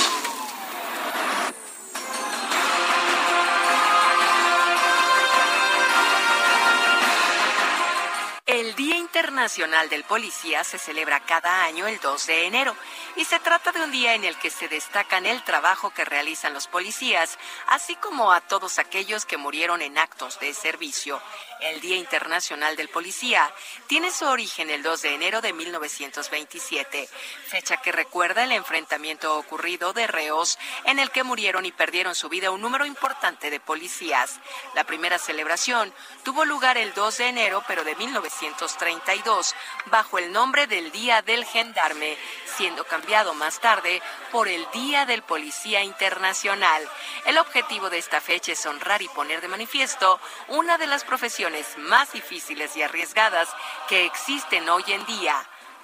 Internacional 9.21 9.87
del 9.87 10.03
Policía 10.03 10.63
se 10.63 10.79
celebra 10.79 11.19
cada 11.19 11.63
año 11.63 11.85
el 11.85 11.99
2 11.99 12.25
de 12.25 12.47
enero 12.47 12.75
y 13.15 13.23
se 13.23 13.37
trata 13.37 13.71
de 13.71 13.83
un 13.83 13.91
día 13.91 14.15
en 14.15 14.23
el 14.23 14.35
que 14.35 14.49
se 14.49 14.67
destacan 14.67 15.27
el 15.27 15.43
trabajo 15.43 15.91
que 15.91 16.03
realizan 16.03 16.55
los 16.55 16.65
policías, 16.65 17.37
así 17.67 17.95
como 17.97 18.31
a 18.31 18.41
todos 18.41 18.79
aquellos 18.79 19.27
que 19.27 19.37
murieron 19.37 19.83
en 19.83 19.99
actos 19.99 20.39
de 20.39 20.55
servicio. 20.55 21.21
El 21.61 21.79
Día 21.79 21.97
Internacional 21.97 22.75
del 22.75 22.89
Policía 22.89 23.53
tiene 23.85 24.09
su 24.09 24.25
origen 24.25 24.71
el 24.71 24.81
2 24.81 25.03
de 25.03 25.13
enero 25.13 25.41
de 25.41 25.53
1927, 25.53 27.07
fecha 27.45 27.77
que 27.77 27.91
recuerda 27.91 28.43
el 28.43 28.51
enfrentamiento 28.51 29.37
ocurrido 29.37 29.93
de 29.93 30.07
reos 30.07 30.57
en 30.85 30.97
el 30.97 31.11
que 31.11 31.23
murieron 31.23 31.67
y 31.67 31.71
perdieron 31.71 32.15
su 32.15 32.29
vida 32.29 32.49
un 32.49 32.61
número 32.61 32.87
importante 32.87 33.51
de 33.51 33.59
policías. 33.59 34.39
La 34.73 34.85
primera 34.85 35.19
celebración 35.19 35.93
tuvo 36.23 36.45
lugar 36.45 36.79
el 36.79 36.95
2 36.95 37.17
de 37.17 37.27
enero, 37.27 37.63
pero 37.67 37.83
de 37.83 37.95
1932, 37.95 39.53
bajo 39.85 40.17
el 40.17 40.31
nombre 40.31 40.65
del 40.65 40.91
Día 40.91 41.21
del 41.21 41.45
Gendarme, 41.45 42.17
siendo 42.57 42.85
cambiado 42.85 43.35
más 43.35 43.59
tarde 43.59 44.01
por 44.31 44.47
el 44.47 44.65
Día 44.73 45.05
del 45.05 45.21
Policía 45.21 45.83
Internacional. 45.83 46.89
El 47.27 47.37
objetivo 47.37 47.91
de 47.91 47.99
esta 47.99 48.19
fecha 48.19 48.51
es 48.53 48.65
honrar 48.65 49.03
y 49.03 49.09
poner 49.09 49.41
de 49.41 49.47
manifiesto 49.47 50.19
una 50.47 50.79
de 50.79 50.87
las 50.87 51.03
profesiones 51.03 51.50
más 51.77 52.13
difíciles 52.13 52.75
y 52.75 52.81
arriesgadas 52.81 53.49
que 53.87 54.05
existen 54.05 54.67
hoy 54.69 54.83
en 54.87 55.05
día, 55.05 55.35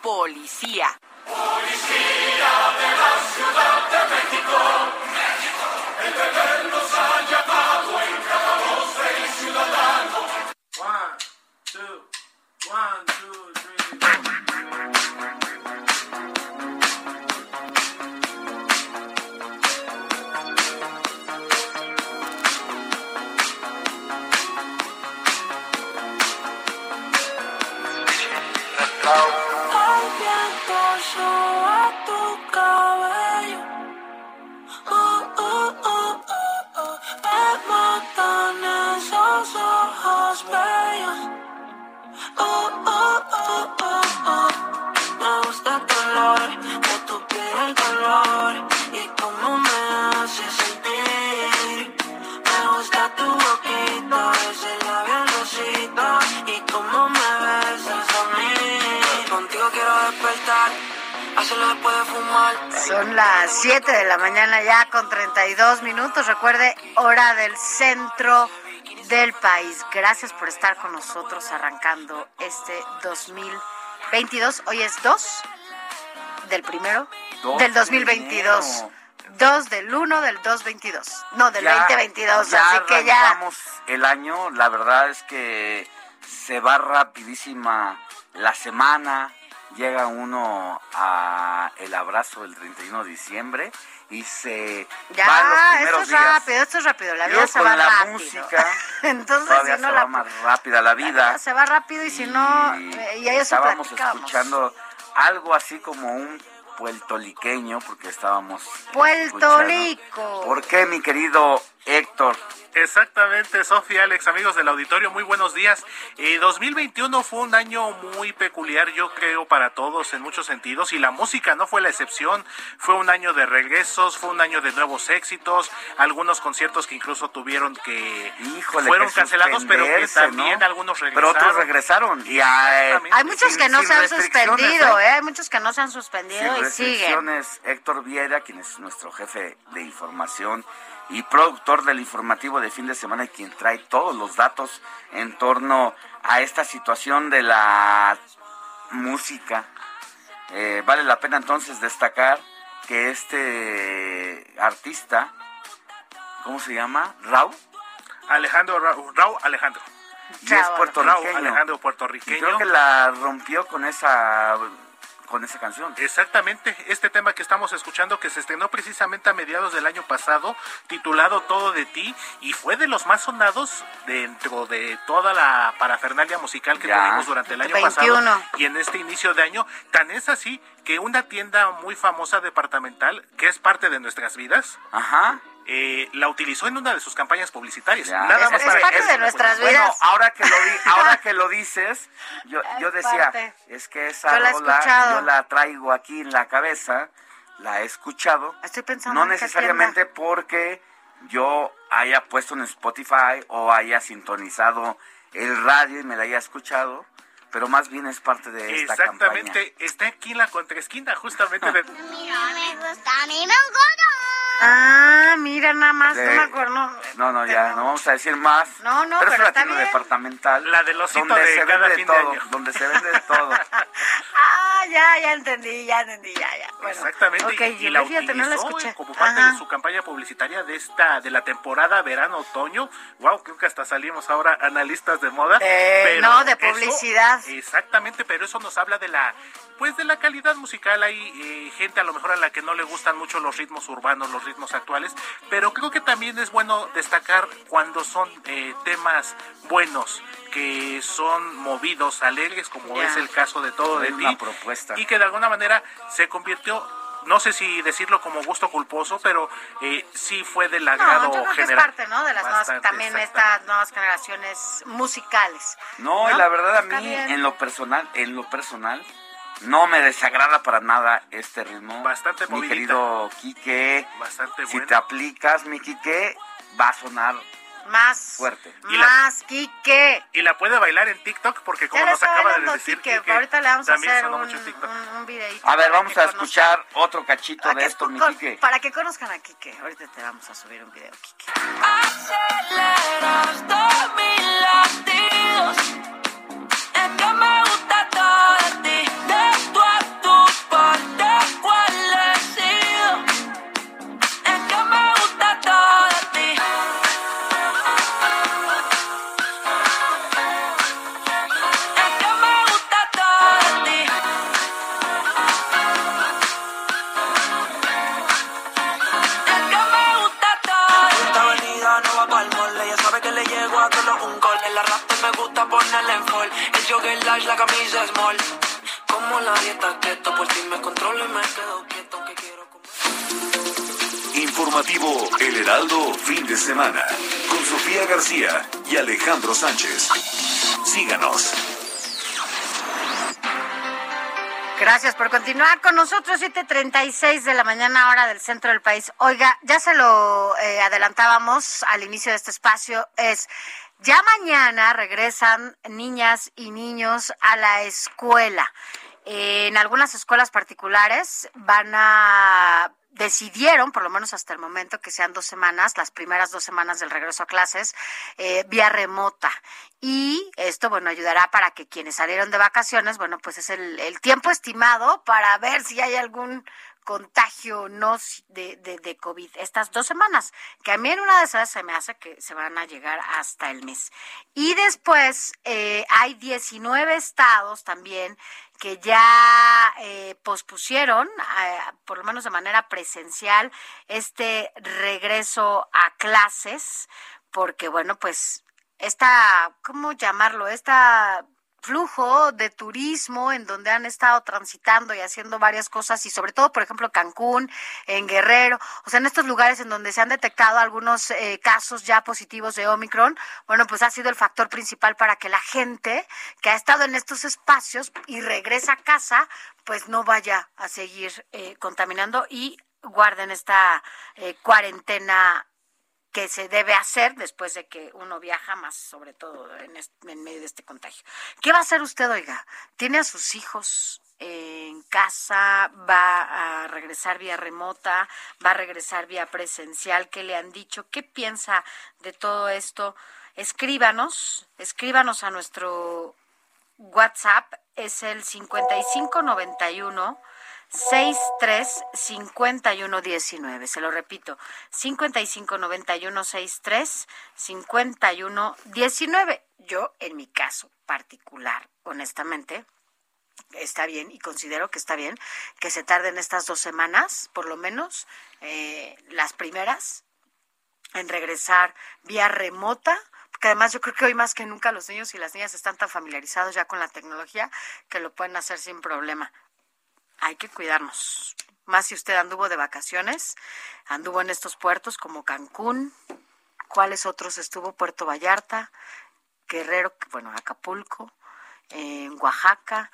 policía. 0.02 0.88
Policía 1.26 2.52
de 2.80 2.90
la 3.02 3.14
Ciudad 3.34 3.80
de 3.92 4.02
México, 4.16 4.58
el 6.06 6.14
deber 6.14 6.72
nos 6.72 6.94
ha 6.94 7.22
llamado 7.30 8.02
en 8.02 8.16
cada 8.24 8.54
voz 8.66 8.90
del 8.98 9.30
ciudadano. 9.40 10.20
One, 10.80 11.18
two, 11.72 12.10
one, 12.72 13.17
Son 62.88 63.16
las 63.16 63.52
7 63.62 63.92
de 63.92 64.06
la 64.06 64.18
mañana 64.18 64.64
ya 64.64 64.90
con 64.90 65.08
32 65.08 65.84
minutos. 65.84 66.26
Recuerde, 66.26 66.76
hora 66.96 67.36
del 67.36 67.56
centro 67.56 68.50
del 69.08 69.34
país. 69.34 69.86
Gracias 69.94 70.34
por 70.34 70.50
estar 70.50 70.76
con 70.78 70.94
nosotros 70.94 71.52
arrancando 71.52 72.28
este 72.40 72.84
2022. 73.04 74.64
Hoy 74.66 74.82
es 74.82 75.02
2 75.04 75.42
del 76.50 76.64
primero 76.64 77.08
Dos 77.44 77.60
del 77.60 77.72
de 77.74 77.80
2022. 77.82 78.66
enero. 78.66 78.92
2 79.38 79.70
del 79.70 79.94
1 79.94 80.22
del 80.22 80.42
222. 80.42 81.26
No, 81.34 81.52
del 81.52 81.64
Ya- 81.66 81.76
2022. 81.82 82.50
ya 82.50 82.70
así 82.72 82.80
que 82.88 83.04
ya. 83.04 83.40
el 83.86 84.06
año, 84.06 84.50
la 84.52 84.70
verdad 84.70 85.10
es 85.12 85.22
que 85.24 85.88
se 86.28 86.60
va 86.60 86.80
rapidísima 86.80 88.00
la 88.34 88.56
semana, 88.56 89.32
llega 89.78 90.08
uno 90.08 90.82
a 90.94 91.72
el 91.78 91.94
abrazo 91.94 92.42
del 92.42 92.56
31 92.56 93.04
de 93.06 93.10
diciembre 93.10 93.72
y 94.10 94.24
se 94.24 94.88
Ya, 95.12 95.28
van 95.28 95.50
los 95.50 95.60
esto 95.60 95.72
primeros 95.76 96.02
es 96.02 96.08
días. 96.10 96.22
rápido, 96.26 96.64
esto 96.64 96.78
es 96.80 96.84
rápido. 96.84 97.16
La 97.16 97.28
vida 97.28 97.48
se 97.48 97.60
con 97.60 97.68
va 97.68 97.76
la 97.76 97.90
rápido. 97.90 98.14
música, 98.14 98.66
Entonces, 99.04 99.48
todavía 99.48 99.76
si 99.76 99.82
no 99.82 99.88
se 99.90 99.94
la 99.94 100.02
va 100.02 100.08
más 100.08 100.42
rápida 100.44 100.82
la 100.82 100.94
vida. 100.94 101.38
se 101.38 101.54
va 101.54 101.66
rápido 101.66 102.04
y 102.04 102.10
si 102.10 102.26
no, 102.26 102.76
y 102.80 103.28
ahí 103.30 103.38
estábamos 103.38 103.92
escuchando 103.92 104.74
algo 105.16 105.54
así 105.54 105.80
como 105.80 106.12
un 106.14 106.42
puertoliqueño 106.78 107.80
porque 107.80 108.10
estábamos 108.10 108.62
Puerto 108.94 109.24
escuchando. 109.26 109.64
Rico. 109.64 110.42
¿Por 110.46 110.64
qué, 110.64 110.86
mi 110.86 111.02
querido 111.02 111.62
Héctor? 111.88 112.36
Exactamente, 112.74 113.64
Sofía, 113.64 114.04
Alex, 114.04 114.28
amigos 114.28 114.56
del 114.56 114.68
auditorio, 114.68 115.10
muy 115.10 115.24
buenos 115.24 115.56
días. 115.56 115.84
Eh, 116.18 116.38
2021 116.38 117.24
fue 117.24 117.40
un 117.40 117.56
año 117.56 117.90
muy 117.92 118.34
peculiar, 118.34 118.90
yo 118.90 119.12
creo, 119.16 119.46
para 119.46 119.72
todos 119.72 120.14
en 120.14 120.22
muchos 120.22 120.46
sentidos, 120.46 120.94
y 120.94 121.00
la 121.00 121.10
música 121.10 121.56
no 121.56 121.66
fue 121.66 121.82
la 121.82 121.90
excepción. 121.90 122.46
Fue 122.78 122.94
un 122.94 123.10
año 123.10 123.34
de 123.34 123.48
regresos, 123.48 124.18
fue 124.18 124.30
un 124.30 124.42
año 124.42 124.62
de 124.62 124.74
nuevos 124.74 125.10
éxitos, 125.10 125.72
algunos 125.98 126.40
conciertos 126.40 126.86
que 126.86 126.94
incluso 126.94 127.30
tuvieron 127.30 127.76
que 127.84 128.32
Híjole, 128.58 128.88
fueron 128.88 129.08
que 129.08 129.14
cancelados, 129.16 129.66
pero 129.66 129.86
que 129.86 130.08
también 130.10 130.60
¿no? 130.60 130.66
algunos 130.66 131.00
Pero 131.00 131.10
regresaron. 131.10 131.36
otros 131.36 131.56
regresaron 131.56 132.28
y 132.28 132.40
hay, 132.42 133.00
Hay 133.12 133.24
muchos 133.24 133.58
que 133.58 133.70
no 133.70 133.82
se 133.82 133.94
han 133.94 134.08
suspendido, 134.10 135.00
¿eh? 135.00 135.04
¿eh? 135.04 135.10
Hay 135.14 135.22
muchos 135.24 135.50
que 135.50 135.60
no 135.60 135.74
se 135.74 135.82
han 135.82 135.90
suspendido 135.90 136.56
Sin 136.58 136.66
y 136.66 136.70
siguen. 136.70 136.92
restricciones, 136.92 137.62
Héctor 137.64 138.04
Viera, 138.04 138.42
quien 138.42 138.60
es 138.60 138.78
nuestro 138.78 139.12
jefe 139.12 139.58
de 139.72 139.82
información 139.82 140.64
y 141.10 141.24
productor 141.24 141.84
del 141.86 142.00
informativo 142.00 142.60
de 142.60 142.70
fin 142.70 142.88
de 142.88 142.96
semana 142.96 143.26
y 143.26 143.30
quien 143.30 143.52
trae 143.52 143.78
todos 143.78 144.16
los 144.16 144.36
datos 144.36 144.82
en 145.14 145.38
torno 145.38 145.94
a 146.24 146.42
esta 146.42 146.64
situación 146.66 147.30
de 147.30 147.44
la 147.44 148.18
música. 148.92 149.66
Eh, 150.52 150.84
vale 150.86 151.04
la 151.04 151.20
pena 151.20 151.38
entonces 151.38 151.82
destacar 151.82 152.40
que 152.88 153.10
este 153.10 154.56
artista, 154.60 155.34
¿cómo 156.44 156.60
se 156.60 156.74
llama? 156.74 157.16
¿Rau? 157.24 157.52
Alejandro 158.30 158.80
Rau, 159.14 159.38
Alejandro. 159.44 159.82
Y 160.42 160.54
es 160.54 160.70
puertorriqueño. 160.70 161.24
Rau 161.24 161.38
Alejandro 161.38 161.78
puertorriqueño. 161.78 162.38
Y 162.38 162.40
creo 162.40 162.58
que 162.58 162.66
la 162.66 163.12
rompió 163.12 163.66
con 163.68 163.86
esa 163.86 164.58
con 165.28 165.44
esa 165.44 165.60
canción. 165.60 165.94
Exactamente, 165.98 166.76
este 166.88 167.10
tema 167.10 167.34
que 167.34 167.42
estamos 167.42 167.74
escuchando 167.74 168.20
que 168.20 168.30
se 168.30 168.40
estrenó 168.40 168.70
precisamente 168.70 169.30
a 169.30 169.34
mediados 169.34 169.74
del 169.74 169.86
año 169.86 170.04
pasado, 170.04 170.56
titulado 170.88 171.42
Todo 171.42 171.72
de 171.72 171.86
ti, 171.86 172.16
y 172.42 172.54
fue 172.54 172.78
de 172.78 172.88
los 172.88 173.06
más 173.06 173.22
sonados 173.22 173.84
dentro 174.06 174.66
de 174.66 174.98
toda 175.06 175.34
la 175.34 175.74
parafernalia 175.78 176.38
musical 176.40 176.80
que 176.80 176.88
tuvimos 176.88 177.26
durante 177.26 177.54
el 177.54 177.62
año 177.62 177.74
21. 177.74 178.16
pasado 178.16 178.44
y 178.58 178.66
en 178.66 178.78
este 178.78 178.98
inicio 178.98 179.34
de 179.34 179.44
año. 179.44 179.68
Tan 179.92 180.12
es 180.12 180.30
así 180.30 180.60
que 180.84 181.00
una 181.00 181.24
tienda 181.24 181.72
muy 181.84 181.96
famosa 181.96 182.40
departamental, 182.40 183.26
que 183.38 183.48
es 183.48 183.60
parte 183.60 183.90
de 183.90 184.00
nuestras 184.00 184.38
vidas, 184.38 184.80
Ajá. 184.92 185.40
Eh, 185.68 186.10
la 186.14 186.30
utilizó 186.30 186.68
en 186.68 186.78
una 186.78 186.94
de 186.94 187.00
sus 187.02 187.14
campañas 187.14 187.52
publicitarias. 187.52 188.08
Ya. 188.08 188.24
Nada 188.24 188.46
Es- 188.46 188.52
más 188.52 188.62
es 188.62 188.68
para 188.68 188.80
parte 188.80 188.98
eso, 189.00 189.08
de 189.08 189.18
nuestras 189.18 189.58
pues, 189.60 189.70
vidas. 189.70 189.82
Bueno, 189.82 189.96
ahora 190.02 190.30
que 190.32 190.44
lo 190.46 190.56
di- 190.56 190.78
ahora 190.86 191.18
que 191.18 191.34
lo 191.34 191.50
dices, 191.50 192.10
yo, 192.46 192.62
yo 192.80 192.88
Es 192.88 192.94
decía, 192.94 193.24
parte. 193.32 193.54
es 193.68 193.88
que 193.88 194.08
esa 194.08 194.32
Yo 194.32 194.40
la 194.40 194.52
rola 194.54 195.12
yo 195.12 195.22
la 195.22 195.44
traigo 195.48 195.92
aquí 195.92 196.22
en 196.22 196.32
la 196.32 196.48
cabeza, 196.48 197.10
la 197.60 197.82
he 197.82 197.86
escuchado. 197.86 198.56
Estoy 198.64 198.84
pensando 198.84 199.20
No 199.20 199.24
en 199.26 199.30
qué 199.30 199.34
necesariamente 199.44 200.06
porque 200.06 200.82
yo 201.30 201.74
haya 201.92 202.24
puesto 202.26 202.54
en 202.54 202.62
Spotify 202.62 203.44
o 203.48 203.72
haya 203.74 204.00
sintonizado 204.00 204.98
el 205.34 205.62
radio 205.64 206.00
y 206.00 206.04
me 206.04 206.16
la 206.16 206.24
haya 206.24 206.38
escuchado, 206.38 207.06
pero 207.52 207.68
más 207.68 207.90
bien 207.90 208.06
es 208.08 208.20
parte 208.22 208.52
de 208.52 208.82
esta 208.84 208.96
campaña. 208.96 209.32
Exactamente, 209.42 209.76
está 209.80 210.08
aquí 210.08 210.32
en 210.32 210.38
la 210.38 210.48
contraesquina 210.48 211.16
justamente 211.16 211.72
de... 211.72 211.84
Ah, 214.62 215.36
mira, 215.40 215.74
nada 215.74 215.94
más, 215.94 216.16
De- 216.16 216.26
no 216.26 216.32
me 216.34 216.42
acuerdo. 216.42 216.92
No, 217.16 217.32
no, 217.32 217.46
ya, 217.46 217.70
no 217.70 217.86
vamos 217.86 218.08
a 218.08 218.14
decir 218.14 218.36
más. 218.36 218.68
No, 218.82 219.06
no, 219.06 219.20
pero, 219.20 219.32
pero 219.32 219.44
es 219.44 219.48
está 219.50 219.50
una 219.50 219.54
tienda 219.54 219.74
bien. 219.76 219.86
departamental. 219.88 220.72
La 220.72 220.84
del 220.84 221.00
osito 221.02 221.26
donde 221.26 221.44
de 221.44 221.54
se 221.56 221.66
cada 221.66 221.78
vende 221.80 221.96
fin 221.96 222.08
de 222.08 222.14
todo, 222.14 222.32
año. 222.32 222.42
donde 222.50 222.74
se 222.74 222.88
vende 222.88 223.12
de 223.12 223.20
todo. 223.22 223.50
Ah, 224.40 224.86
ya, 224.92 225.20
ya 225.20 225.34
entendí, 225.34 225.86
ya 225.88 226.02
entendí, 226.02 226.32
ya, 226.36 226.48
ya. 226.60 226.70
Bueno, 226.78 226.90
Exactamente, 226.92 227.46
ok, 227.46 227.62
y 227.82 227.90
la 227.90 228.06
fíjate, 228.06 228.28
no 228.28 228.34
la 228.46 228.56
utilizó 228.56 228.68
escuché. 228.68 228.94
como 228.94 229.14
parte 229.16 229.42
Ajá. 229.42 229.52
de 229.54 229.58
su 229.58 229.68
campaña 229.68 230.04
publicitaria 230.04 230.62
de 230.64 230.76
esta 230.76 231.20
de 231.20 231.32
la 231.32 231.42
temporada 231.44 232.04
verano-otoño. 232.04 232.88
Wow, 233.20 233.42
creo 233.44 233.58
que 233.58 233.66
hasta 233.66 233.86
salimos 233.86 234.30
ahora 234.30 234.56
analistas 234.62 235.20
de 235.20 235.32
moda. 235.32 235.58
Eh, 235.62 236.20
no, 236.22 236.44
de 236.44 236.56
publicidad. 236.58 237.42
exactamente, 237.48 238.24
pero 238.24 238.46
eso 238.46 238.60
nos 238.60 238.78
habla 238.78 239.00
de 239.00 239.08
la 239.08 239.34
pues 239.80 239.96
de 239.98 240.04
la 240.06 240.18
calidad 240.18 240.56
musical. 240.56 241.02
Hay 241.04 241.18
eh, 241.42 241.72
gente 241.78 242.00
a 242.00 242.04
lo 242.04 242.14
mejor 242.14 242.32
a 242.32 242.36
la 242.38 242.52
que 242.52 242.62
no 242.62 242.76
le 242.76 242.84
gustan 242.84 243.18
mucho 243.18 243.40
los 243.40 243.58
ritmos 243.58 243.90
urbanos, 243.90 244.30
los 244.30 244.46
ritmos 244.48 244.74
actuales, 244.74 245.14
pero 245.50 245.74
creo 245.74 245.92
que 245.92 246.02
también 246.02 246.38
es 246.40 246.52
bueno 246.52 246.88
destacar 246.96 247.48
cuando 247.70 248.04
son 248.04 248.30
eh, 248.46 248.74
temas 248.84 249.36
buenos 249.70 250.22
que 250.52 251.02
son 251.04 251.58
movidos, 251.58 252.24
alegres, 252.24 252.70
como 252.70 253.00
es 253.02 253.16
el 253.18 253.30
caso 253.30 253.62
de 253.62 253.72
todo 253.74 254.00
de 254.00 254.08
Es 254.08 254.18
ti, 254.18 254.26
una 254.26 254.38
propuesta. 254.38 254.94
y 254.98 255.06
que 255.06 255.18
de 255.20 255.26
alguna 255.26 255.50
manera 255.50 255.84
se 256.10 256.28
convirtió, 256.30 256.84
no 257.26 257.40
sé 257.40 257.52
si 257.52 257.82
decirlo 257.82 258.22
como 258.22 258.42
gusto 258.44 258.70
culposo, 258.72 259.20
pero 259.22 259.50
eh, 259.82 260.06
sí 260.14 260.44
fue 260.44 260.70
del 260.70 260.88
agrado 260.88 261.28
No, 261.28 261.34
yo 261.36 261.42
creo 261.44 261.44
que 261.56 261.62
es 261.62 261.68
general. 261.68 261.86
parte, 261.86 262.08
¿no? 262.08 262.24
De 262.24 262.34
las 262.34 262.44
nuevas, 262.44 262.60
Bastante, 262.60 262.82
también 262.88 263.18
estas 263.18 263.66
nuevas 263.66 263.92
generaciones 263.92 264.84
musicales. 264.86 265.78
No, 266.00 266.32
y 266.32 266.34
la 266.34 266.48
verdad 266.48 266.78
a 266.78 266.82
mí 266.84 267.14
en 267.14 267.44
lo 267.44 267.56
personal, 267.58 268.10
en 268.14 268.36
lo 268.36 268.50
personal, 268.50 269.04
no 269.62 269.88
me 269.88 270.02
desagrada 270.02 270.62
para 270.64 270.80
nada 270.80 271.24
este 271.32 271.64
ritmo. 271.64 272.04
Bastante 272.04 272.46
Mi 272.48 272.52
movidita. 272.56 272.74
querido 272.74 273.30
Quique, 273.42 274.08
Bastante 274.20 274.66
si 274.66 274.74
bueno. 274.74 274.88
te 274.88 274.96
aplicas, 274.96 275.66
mi 275.66 275.80
Quique, 275.80 276.38
va 276.80 276.90
a 276.90 276.94
sonar 276.94 277.36
Más, 277.88 278.36
fuerte. 278.38 278.74
Y 278.90 278.98
la- 278.98 279.06
más, 279.08 279.44
Quique. 279.44 280.24
Y 280.34 280.42
la 280.42 280.58
puede 280.58 280.78
bailar 280.78 281.08
en 281.08 281.24
TikTok 281.24 281.62
porque 281.62 281.88
como 281.88 282.06
nos 282.06 282.22
acaba 282.22 282.60
de 282.60 282.72
decir 282.74 282.98
Quique, 283.02 283.18
Quique, 283.20 283.32
ahorita 283.32 283.62
le 283.62 283.68
vamos 283.70 283.88
a 283.90 283.94
también 283.94 284.12
hacer 284.12 284.26
sonó 284.26 284.36
un, 284.38 284.42
mucho 284.46 284.58
en 284.58 284.66
TikTok. 284.66 284.90
un, 284.90 285.18
un 285.18 285.26
videíto 285.26 285.68
A 285.70 285.76
ver, 285.78 285.92
vamos 285.92 286.12
a 286.18 286.22
conozcan- 286.26 286.30
escuchar 286.34 286.86
otro 286.94 287.26
cachito 287.26 287.74
de 287.74 287.86
esto, 287.86 288.10
mi 288.10 288.20
Quique. 288.20 288.58
Para 288.60 288.80
que 288.80 288.92
conozcan 288.92 289.32
a 289.32 289.40
Quique. 289.40 289.74
Ahorita 289.82 290.06
te 290.08 290.22
vamos 290.22 290.50
a 290.50 290.54
subir 290.56 290.84
un 290.84 290.92
video, 290.92 291.12
Quique. 291.12 291.52
La 327.46 327.56
camisa 327.56 328.08
small. 328.08 328.38
Como 329.12 329.40
la 329.42 329.54
dieta 329.62 330.00
keto, 330.00 330.36
por 330.36 330.48
ti 330.48 330.60
me 330.70 330.82
controlo 330.82 331.26
y 331.26 331.28
me 331.28 331.42
quedo 331.42 331.86
quieto, 331.88 332.18
aunque 332.18 332.34
quiero 332.36 332.68
Informativo 334.36 335.30
El 335.40 335.58
Heraldo 335.58 336.14
Fin 336.14 336.46
de 336.46 336.56
Semana 336.56 337.04
con 337.50 337.64
Sofía 337.66 338.06
García 338.06 338.70
y 338.90 338.98
Alejandro 338.98 339.54
Sánchez. 339.54 340.10
Síganos. 340.86 341.54
Gracias 344.80 345.16
por 345.16 345.32
continuar 345.32 345.82
con 345.82 345.96
nosotros, 345.96 346.40
7.36 346.40 347.42
de 347.42 347.54
la 347.56 347.64
mañana, 347.64 348.12
hora 348.12 348.28
del 348.28 348.40
centro 348.40 348.70
del 348.70 348.82
país. 348.82 349.12
Oiga, 349.18 349.58
ya 349.64 349.80
se 349.80 349.96
lo 349.96 350.56
eh, 350.58 350.82
adelantábamos 350.82 351.82
al 351.84 352.04
inicio 352.04 352.32
de 352.32 352.36
este 352.36 352.52
espacio, 352.52 353.08
es 353.18 353.50
ya 354.00 354.22
mañana 354.40 354.94
regresan 354.94 355.78
niñas 355.90 356.52
y 356.56 356.72
niños 356.72 357.34
a 357.42 357.56
la 357.58 357.84
escuela. 357.84 358.72
En 359.26 359.76
algunas 359.76 360.16
escuelas 360.16 360.52
particulares 360.52 361.50
van 361.54 361.94
a 361.94 362.94
decidieron, 363.18 363.92
por 363.92 364.04
lo 364.04 364.10
menos 364.10 364.34
hasta 364.34 364.54
el 364.54 364.60
momento, 364.60 365.00
que 365.00 365.12
sean 365.12 365.34
dos 365.34 365.46
semanas, 365.46 365.98
las 365.98 366.12
primeras 366.12 366.52
dos 366.52 366.64
semanas 366.64 367.00
del 367.00 367.10
regreso 367.10 367.44
a 367.44 367.48
clases, 367.48 367.96
eh, 368.38 368.64
vía 368.68 368.90
remota. 368.90 369.52
Y 370.00 370.52
esto, 370.56 370.90
bueno, 370.90 371.10
ayudará 371.10 371.50
para 371.52 371.72
que 371.72 371.88
quienes 371.88 372.16
salieron 372.16 372.52
de 372.52 372.58
vacaciones, 372.58 373.18
bueno, 373.18 373.40
pues 373.40 373.58
es 373.58 373.70
el 373.72 374.22
tiempo 374.22 374.52
estimado 374.52 375.24
para 375.24 375.58
ver 375.58 375.84
si 375.84 376.00
hay 376.00 376.16
algún 376.16 376.64
contagio 377.08 377.88
no 377.88 378.18
de, 378.50 378.76
de 378.76 379.16
COVID 379.16 379.50
estas 379.56 379.92
dos 379.92 380.06
semanas, 380.06 380.52
que 380.84 380.92
a 380.92 380.98
mí 380.98 381.10
en 381.10 381.22
una 381.22 381.40
de 381.40 381.46
esas 381.46 381.70
se 381.70 381.82
me 381.82 381.94
hace 381.94 382.16
que 382.16 382.36
se 382.42 382.54
van 382.54 382.78
a 382.78 382.84
llegar 382.84 383.22
hasta 383.38 383.72
el 383.72 383.86
mes. 383.86 384.12
Y 384.54 384.76
después 384.76 385.54
eh, 385.64 386.06
hay 386.10 386.34
19 386.34 387.16
estados 387.16 387.86
también 387.86 388.38
que 388.78 388.98
ya 388.98 389.94
eh, 390.00 390.36
pospusieron, 390.44 391.30
eh, 391.30 391.80
por 392.04 392.18
lo 392.18 392.26
menos 392.26 392.44
de 392.44 392.50
manera 392.50 392.90
presencial, 392.90 393.72
este 394.10 394.74
regreso 394.76 395.88
a 395.94 396.14
clases, 396.18 397.08
porque 397.52 397.88
bueno, 397.88 398.20
pues 398.20 398.66
esta, 399.00 399.78
¿cómo 399.82 400.12
llamarlo? 400.12 400.68
Esta 400.68 401.46
flujo 401.82 402.52
de 402.52 402.70
turismo 402.70 403.52
en 403.52 403.66
donde 403.66 403.92
han 403.92 404.06
estado 404.06 404.42
transitando 404.42 405.14
y 405.14 405.20
haciendo 405.20 405.60
varias 405.60 405.90
cosas 405.90 406.26
y 406.26 406.30
sobre 406.30 406.52
todo, 406.52 406.72
por 406.72 406.84
ejemplo, 406.84 407.12
Cancún, 407.12 407.70
en 408.06 408.28
Guerrero, 408.28 408.80
o 409.06 409.10
sea, 409.10 409.20
en 409.20 409.26
estos 409.26 409.46
lugares 409.46 409.80
en 409.80 409.90
donde 409.90 410.12
se 410.12 410.22
han 410.22 410.30
detectado 410.30 410.80
algunos 410.80 411.32
eh, 411.32 411.60
casos 411.64 412.04
ya 412.04 412.24
positivos 412.24 412.76
de 412.76 412.88
Omicron, 412.88 413.38
bueno, 413.68 413.88
pues 413.88 414.02
ha 414.02 414.10
sido 414.10 414.30
el 414.30 414.36
factor 414.36 414.70
principal 414.70 415.16
para 415.16 415.36
que 415.36 415.50
la 415.50 415.60
gente 415.60 416.28
que 416.62 416.70
ha 416.70 416.76
estado 416.76 417.04
en 417.04 417.16
estos 417.16 417.46
espacios 417.46 418.12
y 418.26 418.42
regresa 418.42 418.94
a 418.94 418.98
casa, 418.98 419.48
pues 419.84 420.08
no 420.08 420.24
vaya 420.24 420.70
a 420.76 420.88
seguir 420.88 421.46
eh, 421.52 421.76
contaminando 421.78 422.46
y 422.50 422.78
guarden 423.02 423.52
esta 423.52 424.04
eh, 424.36 424.56
cuarentena 424.62 425.66
que 426.38 426.48
se 426.48 426.70
debe 426.70 426.94
hacer 426.94 427.34
después 427.34 427.74
de 427.74 427.88
que 427.88 428.12
uno 428.14 428.40
viaja, 428.40 428.76
más 428.76 428.94
sobre 428.94 429.34
todo 429.34 429.76
en, 429.78 430.44
medio 430.44 430.60
de 430.60 430.68
este 430.68 430.84
contagio. 430.84 431.26
¿Qué 431.62 431.72
va 431.72 431.80
a 431.80 431.82
hacer 431.82 432.00
usted, 432.04 432.30
oiga? 432.30 432.64
¿Tiene 432.96 433.18
a 433.18 433.24
sus 433.24 433.56
hijos 433.56 434.22
en 434.38 435.02
casa, 435.10 435.92
va 436.08 436.84
a 436.84 436.88
regresar 436.90 437.40
vía 437.40 437.58
remota, 437.58 438.30
va 438.64 438.70
a 438.70 438.76
regresar 438.76 439.26
vía 439.26 439.48
presencial, 439.48 440.30
¿qué 440.30 440.44
le 440.44 440.56
han 440.56 440.72
dicho? 440.72 441.10
¿Qué 441.10 441.24
piensa 441.24 441.84
de 442.20 442.34
todo 442.34 442.70
esto? 442.70 443.16
Escríbanos, 443.56 444.68
escríbanos 444.78 445.44
a 445.44 445.50
nuestro 445.50 446.36
WhatsApp, 447.00 447.74
es 447.96 448.22
el 448.22 448.44
5591 448.44 450.40
63 450.90 452.04
51 452.14 453.22
19. 453.22 453.88
Se 453.88 454.02
lo 454.02 454.12
repito, 454.12 454.58
55 454.92 455.78
91 455.78 456.44
63 456.44 457.28
51 457.56 458.76
19. 458.86 459.64
Yo, 459.80 460.16
en 460.20 460.36
mi 460.36 460.48
caso 460.48 460.90
particular, 461.06 461.90
honestamente, 462.04 462.86
está 463.74 464.06
bien 464.06 464.32
y 464.32 464.40
considero 464.40 464.90
que 464.90 465.00
está 465.00 465.16
bien 465.16 465.38
que 465.80 465.90
se 465.90 466.04
tarden 466.04 466.38
estas 466.38 466.66
dos 466.66 466.80
semanas, 466.80 467.50
por 467.54 467.68
lo 467.68 467.78
menos, 467.78 468.28
eh, 468.62 469.16
las 469.30 469.54
primeras, 469.54 470.24
en 471.14 471.30
regresar 471.30 471.96
vía 472.24 472.48
remota 472.48 473.18
porque 473.58 473.70
además 473.70 473.92
yo 473.92 474.02
creo 474.02 474.14
que 474.14 474.26
hoy 474.26 474.36
más 474.36 474.54
que 474.54 474.68
nunca 474.68 474.92
los 474.92 475.10
niños 475.10 475.34
y 475.34 475.40
las 475.40 475.56
niñas 475.56 475.74
están 475.74 475.98
tan 475.98 476.10
familiarizados 476.10 476.76
ya 476.76 476.86
con 476.86 477.00
la 477.00 477.08
tecnología 477.08 477.72
que 478.08 478.20
lo 478.20 478.32
pueden 478.32 478.56
hacer 478.56 478.78
sin 478.78 479.02
problema 479.02 479.52
hay 480.40 480.56
que 480.56 480.70
cuidarnos. 480.70 481.56
Más 481.86 482.08
si 482.08 482.16
usted 482.16 482.36
anduvo 482.36 482.70
de 482.70 482.76
vacaciones, 482.76 483.56
anduvo 484.08 484.42
en 484.42 484.50
estos 484.50 484.76
puertos 484.76 485.18
como 485.18 485.44
Cancún, 485.44 486.14
¿cuáles 486.88 487.26
otros 487.26 487.58
estuvo? 487.58 487.94
Puerto 487.94 488.26
Vallarta, 488.26 488.92
Guerrero, 489.68 490.14
bueno, 490.32 490.52
Acapulco, 490.52 491.32
en 491.90 492.38
Oaxaca. 492.42 493.12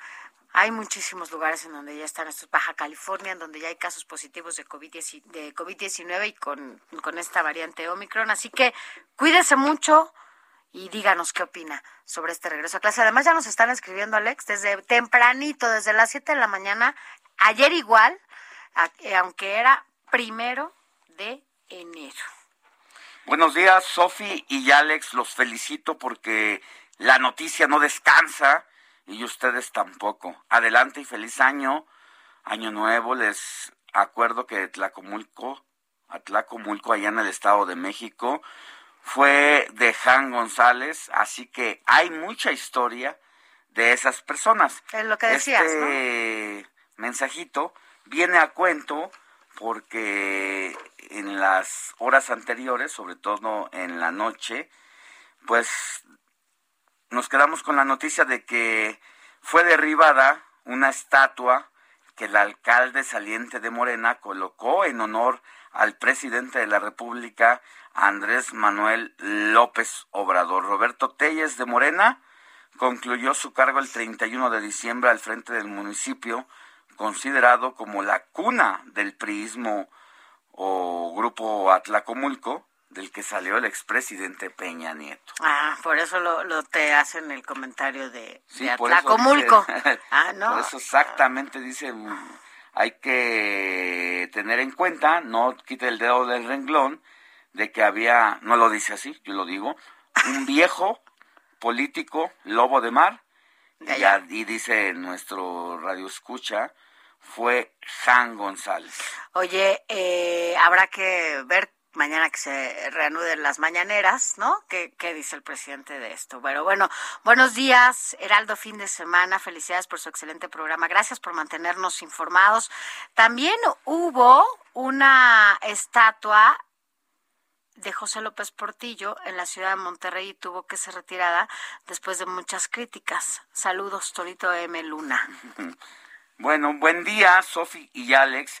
Hay 0.52 0.70
muchísimos 0.70 1.32
lugares 1.32 1.64
en 1.64 1.72
donde 1.72 1.96
ya 1.96 2.04
están 2.04 2.28
estos, 2.28 2.48
Baja 2.50 2.74
California, 2.74 3.32
en 3.32 3.38
donde 3.38 3.60
ya 3.60 3.68
hay 3.68 3.76
casos 3.76 4.04
positivos 4.04 4.56
de 4.56 4.64
COVID-19 4.66 6.28
y 6.28 6.32
con, 6.34 6.80
con 7.02 7.18
esta 7.18 7.42
variante 7.42 7.88
Omicron. 7.88 8.30
Así 8.30 8.50
que 8.50 8.72
cuídese 9.16 9.56
mucho 9.56 10.12
y 10.74 10.88
díganos 10.88 11.32
qué 11.32 11.44
opina 11.44 11.82
sobre 12.04 12.32
este 12.32 12.50
regreso 12.50 12.76
a 12.76 12.80
clase. 12.80 13.00
Además, 13.00 13.24
ya 13.24 13.32
nos 13.32 13.46
están 13.46 13.70
escribiendo, 13.70 14.16
Alex, 14.16 14.44
desde 14.46 14.76
tempranito, 14.82 15.70
desde 15.70 15.92
las 15.92 16.10
7 16.10 16.32
de 16.32 16.40
la 16.40 16.48
mañana, 16.48 16.96
ayer 17.38 17.72
igual, 17.72 18.20
eh, 18.98 19.14
aunque 19.14 19.54
era 19.54 19.86
primero 20.10 20.74
de 21.16 21.44
enero. 21.68 22.18
Buenos 23.24 23.54
días, 23.54 23.84
Sofi 23.84 24.44
y 24.48 24.72
Alex, 24.72 25.14
los 25.14 25.32
felicito 25.32 25.96
porque 25.96 26.60
la 26.98 27.18
noticia 27.18 27.68
no 27.68 27.78
descansa 27.78 28.66
y 29.06 29.22
ustedes 29.22 29.70
tampoco. 29.70 30.44
Adelante 30.48 31.00
y 31.00 31.04
feliz 31.04 31.40
año, 31.40 31.86
año 32.42 32.72
nuevo. 32.72 33.14
Les 33.14 33.72
acuerdo 33.92 34.48
que 34.48 34.66
Tlacomulco, 34.66 35.64
Atlacomulco, 36.08 36.92
allá 36.92 37.10
en 37.10 37.20
el 37.20 37.28
Estado 37.28 37.64
de 37.64 37.76
México, 37.76 38.42
fue 39.04 39.68
de 39.74 39.92
Jan 39.92 40.30
González, 40.30 41.10
así 41.12 41.46
que 41.46 41.82
hay 41.86 42.10
mucha 42.10 42.50
historia 42.52 43.20
de 43.68 43.92
esas 43.92 44.22
personas. 44.22 44.82
Es 44.92 45.04
lo 45.04 45.18
que 45.18 45.26
decías, 45.26 45.62
este 45.62 46.66
mensajito 46.96 47.74
viene 48.06 48.38
a 48.38 48.48
cuento 48.48 49.12
porque 49.56 50.76
en 51.10 51.38
las 51.38 51.94
horas 51.98 52.30
anteriores, 52.30 52.92
sobre 52.92 53.14
todo 53.14 53.68
en 53.72 54.00
la 54.00 54.10
noche, 54.10 54.70
pues 55.46 55.68
nos 57.10 57.28
quedamos 57.28 57.62
con 57.62 57.76
la 57.76 57.84
noticia 57.84 58.24
de 58.24 58.44
que 58.44 59.00
fue 59.42 59.64
derribada 59.64 60.44
una 60.64 60.88
estatua 60.88 61.70
que 62.16 62.24
el 62.24 62.36
alcalde 62.36 63.04
saliente 63.04 63.60
de 63.60 63.70
Morena 63.70 64.20
colocó 64.20 64.86
en 64.86 65.00
honor 65.00 65.42
al 65.72 65.96
presidente 65.98 66.60
de 66.60 66.66
la 66.66 66.78
República, 66.78 67.60
Andrés 67.94 68.52
Manuel 68.52 69.14
López 69.18 70.06
Obrador. 70.10 70.64
Roberto 70.64 71.10
Telles 71.10 71.56
de 71.56 71.64
Morena 71.64 72.20
concluyó 72.76 73.34
su 73.34 73.52
cargo 73.52 73.78
el 73.78 73.90
31 73.90 74.50
de 74.50 74.60
diciembre 74.60 75.10
al 75.10 75.20
frente 75.20 75.52
del 75.52 75.68
municipio, 75.68 76.46
considerado 76.96 77.74
como 77.74 78.02
la 78.02 78.24
cuna 78.26 78.82
del 78.86 79.16
priismo 79.16 79.88
o 80.50 81.14
grupo 81.16 81.72
Atlacomulco, 81.72 82.66
del 82.90 83.10
que 83.10 83.22
salió 83.22 83.58
el 83.58 83.64
expresidente 83.64 84.50
Peña 84.50 84.94
Nieto. 84.94 85.32
Ah, 85.40 85.76
por 85.82 85.98
eso 85.98 86.20
lo, 86.20 86.62
te 86.64 86.92
hacen 86.94 87.30
el 87.30 87.44
comentario 87.44 88.10
de, 88.10 88.42
Atlacomulco. 88.70 89.66
ah, 90.10 90.32
no. 90.34 90.52
Por 90.52 90.60
eso 90.60 90.76
exactamente 90.76 91.60
dice, 91.60 91.92
hay 92.72 92.92
que 93.00 94.30
tener 94.32 94.60
en 94.60 94.72
cuenta, 94.72 95.20
no 95.20 95.56
quite 95.56 95.88
el 95.88 95.98
dedo 95.98 96.26
del 96.26 96.46
renglón, 96.46 97.02
de 97.54 97.72
que 97.72 97.82
había, 97.82 98.38
no 98.42 98.56
lo 98.56 98.68
dice 98.68 98.92
así, 98.92 99.18
yo 99.24 99.32
lo 99.32 99.46
digo, 99.46 99.74
un 100.26 100.46
viejo 100.46 101.02
político 101.58 102.30
lobo 102.44 102.80
de 102.80 102.90
mar, 102.90 103.24
y, 104.28 104.44
dice 104.44 104.92
nuestro 104.94 105.78
radio 105.78 106.06
escucha, 106.06 106.72
fue 107.18 107.74
Jan 108.04 108.36
González. 108.36 108.94
Oye, 109.32 109.82
eh, 109.88 110.54
habrá 110.58 110.86
que 110.86 111.42
ver 111.46 111.72
mañana 111.92 112.28
que 112.30 112.38
se 112.38 112.90
reanuden 112.90 113.42
las 113.42 113.58
mañaneras, 113.58 114.34
¿no? 114.36 114.64
¿Qué, 114.68 114.94
¿Qué, 114.98 115.14
dice 115.14 115.36
el 115.36 115.42
presidente 115.42 115.98
de 115.98 116.12
esto? 116.12 116.40
Bueno, 116.40 116.64
bueno, 116.64 116.88
buenos 117.24 117.54
días, 117.54 118.16
Heraldo, 118.20 118.56
fin 118.56 118.78
de 118.78 118.88
semana, 118.88 119.38
felicidades 119.38 119.86
por 119.86 120.00
su 120.00 120.08
excelente 120.08 120.48
programa, 120.48 120.88
gracias 120.88 121.20
por 121.20 121.34
mantenernos 121.34 122.02
informados. 122.02 122.70
También 123.14 123.56
hubo 123.84 124.44
una 124.72 125.58
estatua 125.62 126.58
de 127.76 127.92
José 127.92 128.20
López 128.20 128.50
Portillo 128.50 129.16
en 129.24 129.36
la 129.36 129.46
ciudad 129.46 129.70
de 129.70 129.76
Monterrey 129.76 130.30
y 130.30 130.34
tuvo 130.34 130.66
que 130.66 130.76
ser 130.76 130.94
retirada 130.94 131.48
después 131.86 132.18
de 132.18 132.26
muchas 132.26 132.68
críticas. 132.68 133.42
Saludos, 133.52 134.12
Torito 134.12 134.52
M. 134.52 134.82
Luna. 134.82 135.20
Bueno, 136.36 136.74
buen 136.74 137.04
día, 137.04 137.40
Sofi 137.42 137.88
y 137.92 138.12
Alex. 138.12 138.60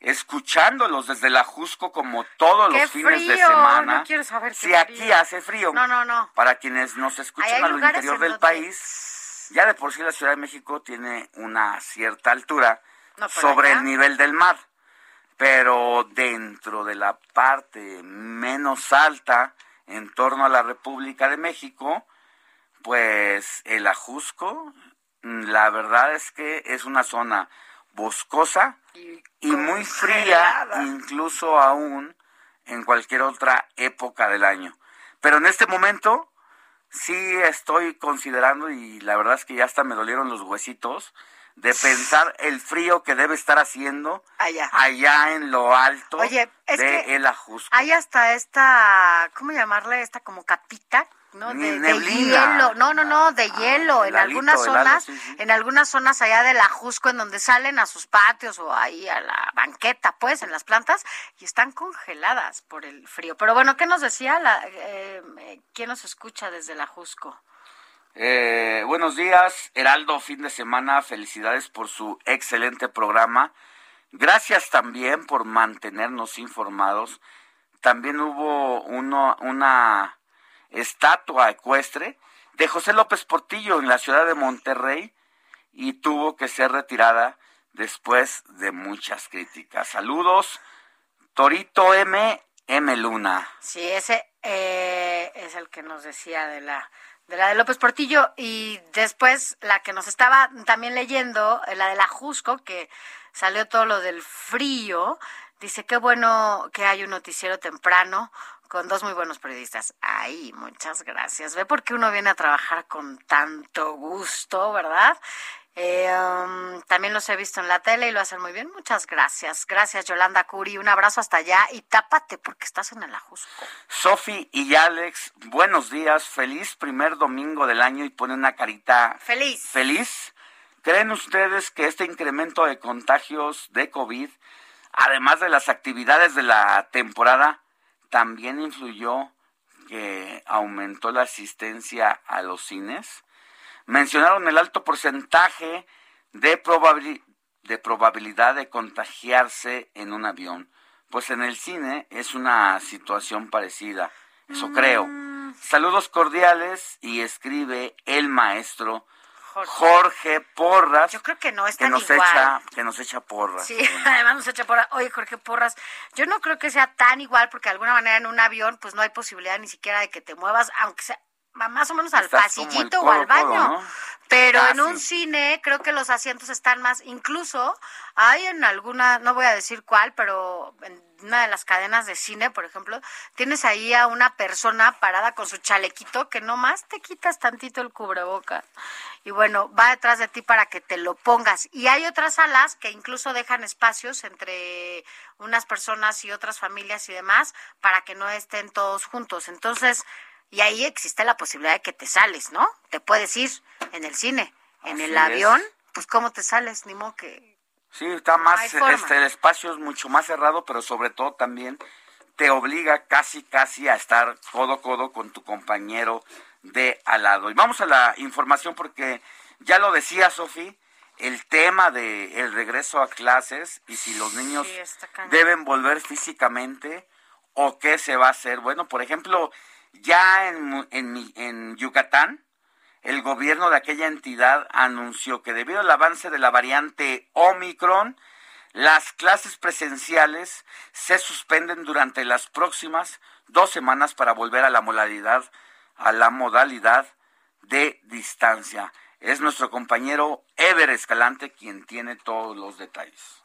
Escuchándolos 0.00 1.06
desde 1.06 1.28
la 1.28 1.44
Jusco 1.44 1.92
como 1.92 2.24
todos 2.38 2.72
los 2.72 2.90
fines 2.90 3.28
de 3.28 3.36
semana. 3.36 3.98
No 3.98 4.04
quiero 4.04 4.24
saber 4.24 4.54
si 4.54 4.74
aquí 4.74 5.12
hace 5.12 5.42
frío. 5.42 5.70
No, 5.74 5.86
no, 5.86 6.06
no. 6.06 6.30
Para 6.34 6.54
quienes 6.54 6.96
nos 6.96 7.18
escuchan 7.18 7.62
al 7.62 7.74
interior 7.78 8.18
del 8.18 8.38
país, 8.38 9.48
ya 9.50 9.66
de 9.66 9.74
por 9.74 9.92
sí 9.92 10.02
la 10.02 10.12
Ciudad 10.12 10.32
de 10.32 10.38
México 10.38 10.80
tiene 10.80 11.28
una 11.34 11.78
cierta 11.82 12.30
altura 12.30 12.80
sobre 13.28 13.72
el 13.72 13.84
nivel 13.84 14.16
del 14.16 14.32
mar 14.32 14.56
pero 15.40 16.06
dentro 16.12 16.84
de 16.84 16.94
la 16.94 17.18
parte 17.32 18.02
menos 18.02 18.92
alta, 18.92 19.54
en 19.86 20.12
torno 20.12 20.44
a 20.44 20.50
la 20.50 20.62
República 20.62 21.30
de 21.30 21.38
México, 21.38 22.06
pues 22.82 23.62
el 23.64 23.86
Ajusco, 23.86 24.74
la 25.22 25.70
verdad 25.70 26.14
es 26.14 26.30
que 26.32 26.62
es 26.66 26.84
una 26.84 27.04
zona 27.04 27.48
boscosa 27.94 28.76
y, 29.40 29.50
muy 29.52 29.82
fría, 29.86 30.68
incluso 30.82 31.58
aún 31.58 32.14
en 32.66 32.84
cualquier 32.84 33.22
otra 33.22 33.66
época 33.76 34.28
del 34.28 34.44
año. 34.44 34.76
Pero 35.22 35.38
en 35.38 35.46
este 35.46 35.66
momento 35.66 36.30
sí 36.90 37.16
estoy 37.44 37.94
considerando, 37.94 38.68
y 38.68 39.00
la 39.00 39.16
verdad 39.16 39.36
es 39.36 39.46
que 39.46 39.54
ya 39.54 39.64
hasta 39.64 39.84
me 39.84 39.94
dolieron 39.94 40.28
los 40.28 40.42
huesitos, 40.42 41.14
de 41.56 41.74
pensar 41.74 42.34
el 42.38 42.60
frío 42.60 43.02
que 43.02 43.14
debe 43.14 43.34
estar 43.34 43.58
haciendo 43.58 44.24
allá, 44.38 44.70
allá 44.72 45.32
en 45.32 45.50
lo 45.50 45.74
alto 45.74 46.18
Oye, 46.18 46.50
de 46.66 47.16
El 47.16 47.26
Ajusco. 47.26 47.68
Hay 47.72 47.92
hasta 47.92 48.34
esta, 48.34 49.30
¿cómo 49.34 49.52
llamarle? 49.52 50.02
Esta 50.02 50.20
como 50.20 50.44
capita 50.44 51.08
¿no? 51.32 51.54
De, 51.54 51.78
hielo, 52.00 52.74
no, 52.74 52.92
no, 52.92 53.04
no, 53.04 53.32
de 53.32 53.44
ah, 53.44 53.56
hielo, 53.58 54.04
en 54.04 54.16
algunas 54.16 54.62
zonas, 54.62 55.06
en 55.38 55.50
algunas 55.50 55.88
zonas 55.88 56.20
allá 56.22 56.42
del 56.42 56.58
Ajusco, 56.58 57.08
en 57.08 57.18
donde 57.18 57.38
salen 57.38 57.78
a 57.78 57.86
sus 57.86 58.06
patios 58.06 58.58
o 58.58 58.72
ahí 58.72 59.08
a 59.08 59.20
la 59.20 59.50
banqueta, 59.54 60.16
pues, 60.18 60.42
en 60.42 60.50
las 60.50 60.64
plantas, 60.64 61.04
y 61.38 61.44
están 61.44 61.72
congeladas 61.72 62.62
por 62.62 62.84
el 62.84 63.06
frío. 63.06 63.36
Pero 63.36 63.54
bueno, 63.54 63.76
¿qué 63.76 63.86
nos 63.86 64.00
decía? 64.00 64.40
La, 64.40 64.60
eh, 64.66 65.22
eh, 65.38 65.60
¿Quién 65.72 65.88
nos 65.88 66.04
escucha 66.04 66.50
desde 66.50 66.72
el 66.72 66.80
Ajusco? 66.80 67.40
Eh, 68.14 68.82
buenos 68.86 69.14
días, 69.14 69.70
Heraldo, 69.74 70.18
fin 70.18 70.42
de 70.42 70.50
semana. 70.50 71.00
Felicidades 71.02 71.68
por 71.68 71.88
su 71.88 72.18
excelente 72.24 72.88
programa. 72.88 73.52
Gracias 74.10 74.70
también 74.70 75.26
por 75.26 75.44
mantenernos 75.44 76.38
informados. 76.38 77.20
También 77.80 78.20
hubo 78.20 78.82
uno, 78.82 79.36
una 79.40 80.18
estatua 80.70 81.50
ecuestre 81.50 82.18
de 82.54 82.66
José 82.66 82.92
López 82.92 83.24
Portillo 83.24 83.78
en 83.78 83.88
la 83.88 83.98
ciudad 83.98 84.26
de 84.26 84.34
Monterrey 84.34 85.14
y 85.72 85.94
tuvo 85.94 86.34
que 86.36 86.48
ser 86.48 86.72
retirada 86.72 87.38
después 87.72 88.42
de 88.58 88.72
muchas 88.72 89.28
críticas. 89.28 89.88
Saludos, 89.88 90.60
Torito 91.34 91.94
M 91.94 92.42
M. 92.66 92.96
Luna. 92.96 93.48
Sí, 93.60 93.82
ese 93.82 94.24
eh, 94.42 95.32
es 95.34 95.54
el 95.54 95.68
que 95.70 95.82
nos 95.82 96.02
decía 96.02 96.46
de 96.46 96.60
la 96.60 96.90
de 97.30 97.36
la 97.36 97.48
de 97.48 97.54
López 97.54 97.78
Portillo 97.78 98.32
y 98.36 98.80
después 98.92 99.56
la 99.60 99.78
que 99.80 99.92
nos 99.92 100.08
estaba 100.08 100.50
también 100.66 100.96
leyendo, 100.96 101.62
la 101.76 101.88
de 101.88 101.94
la 101.94 102.08
Jusco, 102.08 102.58
que 102.58 102.90
salió 103.32 103.68
todo 103.68 103.86
lo 103.86 104.00
del 104.00 104.20
frío, 104.20 105.16
dice 105.60 105.84
qué 105.84 105.96
bueno 105.96 106.68
que 106.72 106.84
hay 106.84 107.04
un 107.04 107.10
noticiero 107.10 107.58
temprano 107.60 108.32
con 108.66 108.88
dos 108.88 109.04
muy 109.04 109.12
buenos 109.12 109.38
periodistas. 109.38 109.94
Ay, 110.00 110.52
muchas 110.54 111.02
gracias. 111.04 111.54
Ve 111.54 111.64
por 111.66 111.84
qué 111.84 111.94
uno 111.94 112.10
viene 112.10 112.30
a 112.30 112.34
trabajar 112.34 112.86
con 112.86 113.18
tanto 113.18 113.92
gusto, 113.92 114.72
¿verdad? 114.72 115.16
Eh, 115.82 116.12
um, 116.14 116.82
también 116.82 117.14
los 117.14 117.26
he 117.30 117.36
visto 117.36 117.58
en 117.58 117.66
la 117.66 117.80
tele 117.80 118.08
y 118.08 118.12
lo 118.12 118.20
hacen 118.20 118.38
muy 118.42 118.52
bien. 118.52 118.70
Muchas 118.74 119.06
gracias. 119.06 119.64
Gracias, 119.64 120.04
Yolanda 120.04 120.44
Curi. 120.44 120.76
Un 120.76 120.88
abrazo 120.88 121.22
hasta 121.22 121.38
allá 121.38 121.58
y 121.72 121.80
tápate 121.80 122.36
porque 122.36 122.66
estás 122.66 122.92
en 122.92 123.02
el 123.02 123.14
ajusco. 123.14 123.64
Sofi 123.88 124.50
y 124.52 124.74
Alex, 124.74 125.32
buenos 125.46 125.88
días. 125.88 126.24
Feliz 126.24 126.76
primer 126.76 127.16
domingo 127.16 127.66
del 127.66 127.80
año 127.80 128.04
y 128.04 128.10
pone 128.10 128.34
una 128.34 128.56
carita. 128.56 129.16
Feliz. 129.20 129.62
Feliz. 129.70 130.34
¿Creen 130.82 131.12
ustedes 131.12 131.70
que 131.70 131.86
este 131.86 132.04
incremento 132.04 132.66
de 132.66 132.78
contagios 132.78 133.68
de 133.70 133.88
COVID, 133.88 134.28
además 134.92 135.40
de 135.40 135.48
las 135.48 135.70
actividades 135.70 136.34
de 136.34 136.42
la 136.42 136.90
temporada, 136.90 137.62
también 138.10 138.60
influyó 138.60 139.32
que 139.88 140.42
aumentó 140.44 141.10
la 141.10 141.22
asistencia 141.22 142.20
a 142.26 142.42
los 142.42 142.66
cines? 142.66 143.24
Mencionaron 143.90 144.46
el 144.48 144.56
alto 144.58 144.84
porcentaje 144.84 145.86
de, 146.32 146.62
de 147.62 147.78
probabilidad 147.78 148.54
de 148.54 148.68
contagiarse 148.68 149.90
en 149.94 150.12
un 150.12 150.24
avión. 150.24 150.70
Pues 151.10 151.30
en 151.30 151.42
el 151.42 151.56
cine 151.56 152.06
es 152.10 152.34
una 152.34 152.78
situación 152.80 153.50
parecida, 153.50 154.10
eso 154.48 154.68
Mm. 154.68 154.74
creo. 154.74 155.08
Saludos 155.60 156.08
cordiales 156.08 156.98
y 157.00 157.20
escribe 157.22 157.96
el 158.04 158.28
maestro 158.28 159.06
Jorge, 159.52 160.40
Porras. 160.54 161.10
Yo 161.10 161.20
creo 161.22 161.36
que 161.38 161.50
no 161.50 161.66
es 161.66 161.76
que 161.76 161.84
tan 161.84 161.90
nos 161.90 162.08
igual. 162.08 162.20
echa 162.30 162.62
que 162.72 162.84
nos 162.84 162.98
echa 163.00 163.20
porras. 163.20 163.66
Sí, 163.66 163.76
además 164.06 164.36
nos 164.36 164.46
echa 164.46 164.64
porras. 164.64 164.86
Oye, 164.92 165.10
Jorge 165.10 165.38
Porras, 165.38 165.74
yo 166.14 166.26
no 166.26 166.40
creo 166.40 166.58
que 166.60 166.70
sea 166.70 166.94
tan 166.94 167.20
igual 167.20 167.48
porque 167.50 167.68
de 167.68 167.72
alguna 167.72 167.92
manera 167.94 168.16
en 168.16 168.26
un 168.26 168.38
avión 168.38 168.78
pues 168.80 168.94
no 168.94 169.02
hay 169.02 169.08
posibilidad 169.10 169.58
ni 169.58 169.66
siquiera 169.66 169.98
de 169.98 170.08
que 170.08 170.20
te 170.20 170.36
muevas, 170.36 170.70
aunque 170.82 171.02
sea 171.02 171.20
más 171.54 171.90
o 171.90 171.94
menos 171.94 172.14
al 172.14 172.24
Estás 172.24 172.42
pasillito 172.42 173.00
o 173.00 173.10
al 173.10 173.26
baño. 173.26 173.68
¿no? 173.68 173.84
Pero 174.30 174.64
en 174.68 174.80
un 174.80 175.00
cine 175.00 175.60
creo 175.60 175.82
que 175.82 175.90
los 175.90 176.08
asientos 176.08 176.50
están 176.50 176.80
más, 176.80 177.02
incluso 177.04 177.76
hay 178.14 178.46
en 178.46 178.62
alguna, 178.62 179.18
no 179.18 179.34
voy 179.34 179.44
a 179.44 179.56
decir 179.56 179.82
cuál, 179.82 180.14
pero 180.14 180.72
en 180.82 181.02
una 181.22 181.42
de 181.42 181.48
las 181.48 181.64
cadenas 181.64 182.06
de 182.06 182.14
cine, 182.14 182.48
por 182.52 182.64
ejemplo, 182.64 183.00
tienes 183.34 183.64
ahí 183.64 183.92
a 183.92 184.06
una 184.06 184.36
persona 184.36 185.00
parada 185.00 185.32
con 185.32 185.48
su 185.48 185.56
chalequito 185.56 186.28
que 186.28 186.40
nomás 186.40 186.86
te 186.86 187.00
quitas 187.00 187.40
tantito 187.40 187.80
el 187.80 187.92
cubreboca 187.92 188.62
y 189.24 189.32
bueno, 189.32 189.68
va 189.74 189.90
detrás 189.90 190.20
de 190.20 190.28
ti 190.28 190.42
para 190.42 190.66
que 190.66 190.80
te 190.80 190.96
lo 190.96 191.16
pongas. 191.16 191.68
Y 191.72 191.88
hay 191.88 192.06
otras 192.06 192.34
salas 192.34 192.76
que 192.76 192.90
incluso 192.90 193.32
dejan 193.32 193.64
espacios 193.64 194.22
entre 194.22 195.04
unas 195.38 195.66
personas 195.66 196.24
y 196.24 196.30
otras 196.30 196.60
familias 196.60 197.08
y 197.08 197.14
demás 197.14 197.52
para 197.80 198.02
que 198.02 198.14
no 198.14 198.28
estén 198.30 198.70
todos 198.70 199.06
juntos. 199.06 199.48
Entonces, 199.48 200.04
y 200.50 200.60
ahí 200.60 200.84
existe 200.84 201.24
la 201.24 201.36
posibilidad 201.36 201.74
de 201.74 201.82
que 201.82 201.92
te 201.92 202.06
sales, 202.06 202.52
¿no? 202.52 202.68
Te 202.90 203.00
puedes 203.00 203.36
ir 203.36 203.50
en 203.92 204.04
el 204.04 204.14
cine, 204.14 204.52
en 204.84 204.94
Así 204.96 205.04
el 205.04 205.12
es. 205.12 205.18
avión, 205.18 205.62
pues 205.92 206.06
cómo 206.06 206.32
te 206.32 206.42
sales, 206.42 206.86
ni 206.86 206.94
modo 206.94 207.14
que... 207.16 207.58
Sí, 207.92 208.06
está 208.06 208.36
más, 208.36 208.72
este, 208.72 209.16
el 209.16 209.24
espacio 209.24 209.72
es 209.72 209.78
mucho 209.78 210.08
más 210.08 210.26
cerrado, 210.26 210.64
pero 210.64 210.80
sobre 210.80 211.10
todo 211.10 211.34
también 211.34 211.76
te 212.36 212.50
obliga 212.50 213.06
casi, 213.06 213.42
casi 213.42 213.88
a 213.88 213.96
estar 213.96 214.38
codo 214.52 214.74
a 214.74 214.80
codo 214.82 215.12
con 215.12 215.30
tu 215.32 215.42
compañero 215.42 216.24
de 216.62 217.00
al 217.04 217.24
lado. 217.24 217.50
Y 217.50 217.54
vamos 217.54 217.80
a 217.80 217.86
la 217.86 218.14
información 218.18 218.74
porque 218.74 219.20
ya 219.58 219.78
lo 219.78 219.90
decía 219.92 220.30
Sofi, 220.30 220.78
el 221.18 221.44
tema 221.46 221.90
de 221.90 222.40
el 222.40 222.52
regreso 222.52 223.02
a 223.02 223.08
clases 223.08 223.82
y 223.88 223.96
si 223.96 224.14
los 224.14 224.34
niños 224.34 224.66
Sí, 224.66 225.06
deben 225.30 225.64
volver 225.64 226.00
físicamente 226.00 227.08
o 227.54 227.78
qué 227.78 227.98
se 227.98 228.16
va 228.16 228.28
a 228.28 228.30
hacer. 228.30 228.60
Bueno, 228.60 228.88
por 228.88 229.02
ejemplo, 229.02 229.50
ya 229.92 230.48
en, 230.48 230.86
en, 230.90 231.32
en 231.36 231.76
Yucatán, 231.76 232.44
el 233.02 233.22
gobierno 233.22 233.70
de 233.70 233.76
aquella 233.76 234.06
entidad 234.06 234.66
anunció 234.70 235.42
que 235.42 235.54
debido 235.54 235.80
al 235.80 235.90
avance 235.90 236.28
de 236.30 236.38
la 236.38 236.50
variante 236.50 237.30
Omicron, 237.32 238.16
las 238.72 239.12
clases 239.12 239.56
presenciales 239.56 240.64
se 240.92 241.18
suspenden 241.18 241.84
durante 241.84 242.24
las 242.24 242.48
próximas 242.48 243.20
dos 243.48 243.70
semanas 243.70 244.14
para 244.14 244.32
volver 244.32 244.64
a 244.64 244.70
la 244.70 244.80
modalidad, 244.80 245.50
a 245.96 246.12
la 246.12 246.30
modalidad 246.30 247.06
de 247.62 248.00
distancia. 248.04 248.92
Es 249.18 249.40
nuestro 249.40 249.70
compañero 249.70 250.44
Ever 250.56 250.90
Escalante 250.90 251.52
quien 251.52 251.84
tiene 251.84 252.16
todos 252.16 252.56
los 252.56 252.78
detalles. 252.78 253.39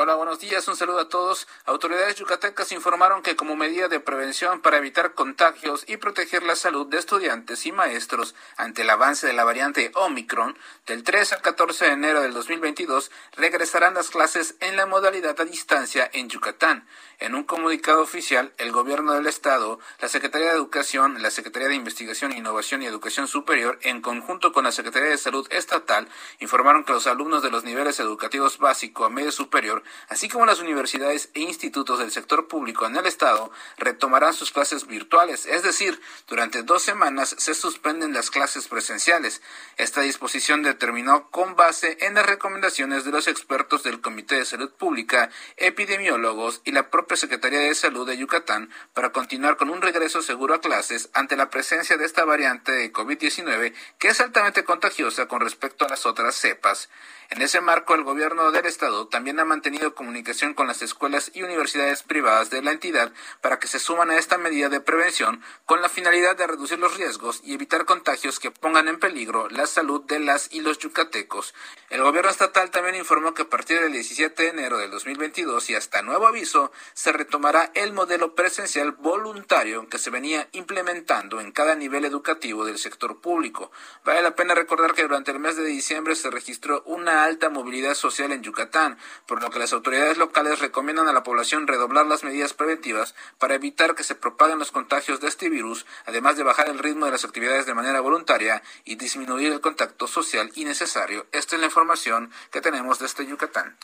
Hola, 0.00 0.14
buenos 0.14 0.38
días, 0.38 0.68
un 0.68 0.76
saludo 0.76 1.00
a 1.00 1.08
todos. 1.08 1.48
Autoridades 1.64 2.14
yucatecas 2.14 2.70
informaron 2.70 3.20
que 3.20 3.34
como 3.34 3.56
medida 3.56 3.88
de 3.88 3.98
prevención 3.98 4.60
para 4.60 4.76
evitar 4.76 5.14
contagios 5.14 5.82
y 5.88 5.96
proteger 5.96 6.44
la 6.44 6.54
salud 6.54 6.86
de 6.86 6.98
estudiantes 6.98 7.66
y 7.66 7.72
maestros 7.72 8.36
ante 8.56 8.82
el 8.82 8.90
avance 8.90 9.26
de 9.26 9.32
la 9.32 9.42
variante 9.42 9.90
Omicron, 9.96 10.56
del 10.86 11.02
3 11.02 11.32
al 11.32 11.42
14 11.42 11.86
de 11.86 11.90
enero 11.90 12.22
del 12.22 12.32
2022 12.32 13.10
regresarán 13.34 13.94
las 13.94 14.10
clases 14.10 14.54
en 14.60 14.76
la 14.76 14.86
modalidad 14.86 15.40
a 15.40 15.44
distancia 15.44 16.08
en 16.12 16.28
Yucatán. 16.28 16.86
En 17.20 17.34
un 17.34 17.42
comunicado 17.42 18.00
oficial, 18.00 18.52
el 18.58 18.70
gobierno 18.70 19.12
del 19.12 19.26
estado, 19.26 19.80
la 20.00 20.08
Secretaría 20.08 20.50
de 20.50 20.54
Educación, 20.54 21.20
la 21.20 21.32
Secretaría 21.32 21.66
de 21.66 21.74
Investigación, 21.74 22.30
Innovación 22.30 22.80
y 22.80 22.86
Educación 22.86 23.26
Superior, 23.26 23.80
en 23.82 24.00
conjunto 24.00 24.52
con 24.52 24.62
la 24.62 24.70
Secretaría 24.70 25.10
de 25.10 25.18
Salud 25.18 25.44
Estatal, 25.50 26.08
informaron 26.38 26.84
que 26.84 26.92
los 26.92 27.08
alumnos 27.08 27.42
de 27.42 27.50
los 27.50 27.64
niveles 27.64 27.98
educativos 27.98 28.58
básico 28.58 29.04
a 29.04 29.10
medio 29.10 29.32
superior, 29.32 29.82
así 30.08 30.28
como 30.28 30.46
las 30.46 30.60
universidades 30.60 31.30
e 31.34 31.40
institutos 31.40 31.98
del 31.98 32.12
sector 32.12 32.46
público 32.46 32.86
en 32.86 32.94
el 32.94 33.06
estado, 33.06 33.50
retomarán 33.78 34.32
sus 34.32 34.52
clases 34.52 34.86
virtuales, 34.86 35.44
es 35.46 35.64
decir, 35.64 36.00
durante 36.28 36.62
dos 36.62 36.82
semanas 36.82 37.34
se 37.36 37.54
suspenden 37.54 38.12
las 38.12 38.30
clases 38.30 38.68
presenciales. 38.68 39.42
Esta 39.76 40.02
disposición 40.02 40.62
determinó 40.62 41.28
con 41.30 41.56
base 41.56 41.98
en 42.00 42.14
las 42.14 42.26
recomendaciones 42.26 43.04
de 43.04 43.10
los 43.10 43.26
expertos 43.26 43.82
del 43.82 44.00
Comité 44.00 44.36
de 44.36 44.44
Salud 44.44 44.70
Pública, 44.70 45.30
epidemiólogos 45.56 46.60
y 46.64 46.70
la 46.70 46.90
propia 47.08 47.16
Secretaría 47.22 47.60
de 47.60 47.74
Salud 47.74 48.06
de 48.06 48.18
Yucatán 48.18 48.68
para 48.92 49.12
continuar 49.12 49.56
con 49.56 49.70
un 49.70 49.80
regreso 49.80 50.20
seguro 50.20 50.54
a 50.54 50.60
clases 50.60 51.08
ante 51.14 51.36
la 51.36 51.48
presencia 51.48 51.96
de 51.96 52.04
esta 52.04 52.26
variante 52.26 52.70
de 52.70 52.92
COVID-19 52.92 53.72
que 53.98 54.08
es 54.08 54.20
altamente 54.20 54.62
contagiosa 54.62 55.26
con 55.26 55.40
respecto 55.40 55.86
a 55.86 55.88
las 55.88 56.04
otras 56.04 56.34
cepas. 56.34 56.90
En 57.30 57.42
ese 57.42 57.60
marco, 57.60 57.94
el 57.94 58.04
gobierno 58.04 58.50
del 58.52 58.64
estado 58.64 59.06
también 59.06 59.38
ha 59.38 59.44
mantenido 59.44 59.94
comunicación 59.94 60.54
con 60.54 60.66
las 60.66 60.80
escuelas 60.80 61.30
y 61.34 61.42
universidades 61.42 62.02
privadas 62.02 62.48
de 62.48 62.62
la 62.62 62.72
entidad 62.72 63.12
para 63.42 63.58
que 63.58 63.68
se 63.68 63.78
suman 63.78 64.08
a 64.08 64.16
esta 64.16 64.38
medida 64.38 64.70
de 64.70 64.80
prevención 64.80 65.42
con 65.66 65.82
la 65.82 65.90
finalidad 65.90 66.36
de 66.36 66.46
reducir 66.46 66.78
los 66.78 66.96
riesgos 66.96 67.42
y 67.44 67.52
evitar 67.52 67.84
contagios 67.84 68.40
que 68.40 68.50
pongan 68.50 68.88
en 68.88 68.98
peligro 68.98 69.50
la 69.50 69.66
salud 69.66 70.02
de 70.06 70.20
las 70.20 70.50
y 70.54 70.62
los 70.62 70.78
yucatecos. 70.78 71.54
El 71.90 72.02
gobierno 72.02 72.30
estatal 72.30 72.70
también 72.70 72.96
informó 72.96 73.34
que 73.34 73.42
a 73.42 73.50
partir 73.50 73.78
del 73.78 73.92
17 73.92 74.44
de 74.44 74.48
enero 74.48 74.78
del 74.78 74.90
2022 74.90 75.68
y 75.68 75.74
hasta 75.74 76.00
nuevo 76.00 76.26
aviso, 76.26 76.72
se 76.94 77.12
retomará 77.12 77.70
el 77.74 77.92
modelo 77.92 78.34
presencial 78.34 78.92
voluntario 78.92 79.86
que 79.90 79.98
se 79.98 80.08
venía 80.08 80.48
implementando 80.52 81.42
en 81.42 81.52
cada 81.52 81.74
nivel 81.74 82.06
educativo 82.06 82.64
del 82.64 82.78
sector 82.78 83.20
público. 83.20 83.70
Vale 84.02 84.22
la 84.22 84.34
pena 84.34 84.54
recordar 84.54 84.94
que 84.94 85.02
durante 85.02 85.30
el 85.30 85.40
mes 85.40 85.56
de 85.56 85.64
diciembre 85.64 86.16
se 86.16 86.30
registró 86.30 86.82
una 86.86 87.17
alta 87.24 87.50
movilidad 87.50 87.94
social 87.94 88.32
en 88.32 88.42
Yucatán, 88.42 88.98
por 89.26 89.42
lo 89.42 89.50
que 89.50 89.58
las 89.58 89.72
autoridades 89.72 90.18
locales 90.18 90.58
recomiendan 90.58 91.08
a 91.08 91.12
la 91.12 91.22
población 91.22 91.66
redoblar 91.66 92.06
las 92.06 92.24
medidas 92.24 92.54
preventivas 92.54 93.14
para 93.38 93.54
evitar 93.54 93.94
que 93.94 94.04
se 94.04 94.14
propaguen 94.14 94.58
los 94.58 94.72
contagios 94.72 95.20
de 95.20 95.28
este 95.28 95.48
virus, 95.48 95.86
además 96.06 96.36
de 96.36 96.42
bajar 96.42 96.68
el 96.68 96.78
ritmo 96.78 97.06
de 97.06 97.12
las 97.12 97.24
actividades 97.24 97.66
de 97.66 97.74
manera 97.74 98.00
voluntaria 98.00 98.62
y 98.84 98.96
disminuir 98.96 99.52
el 99.52 99.60
contacto 99.60 100.06
social 100.06 100.50
innecesario. 100.54 101.26
Esta 101.32 101.56
es 101.56 101.60
la 101.60 101.66
información 101.66 102.32
que 102.50 102.60
tenemos 102.60 102.98
desde 102.98 103.26
Yucatán. 103.26 103.76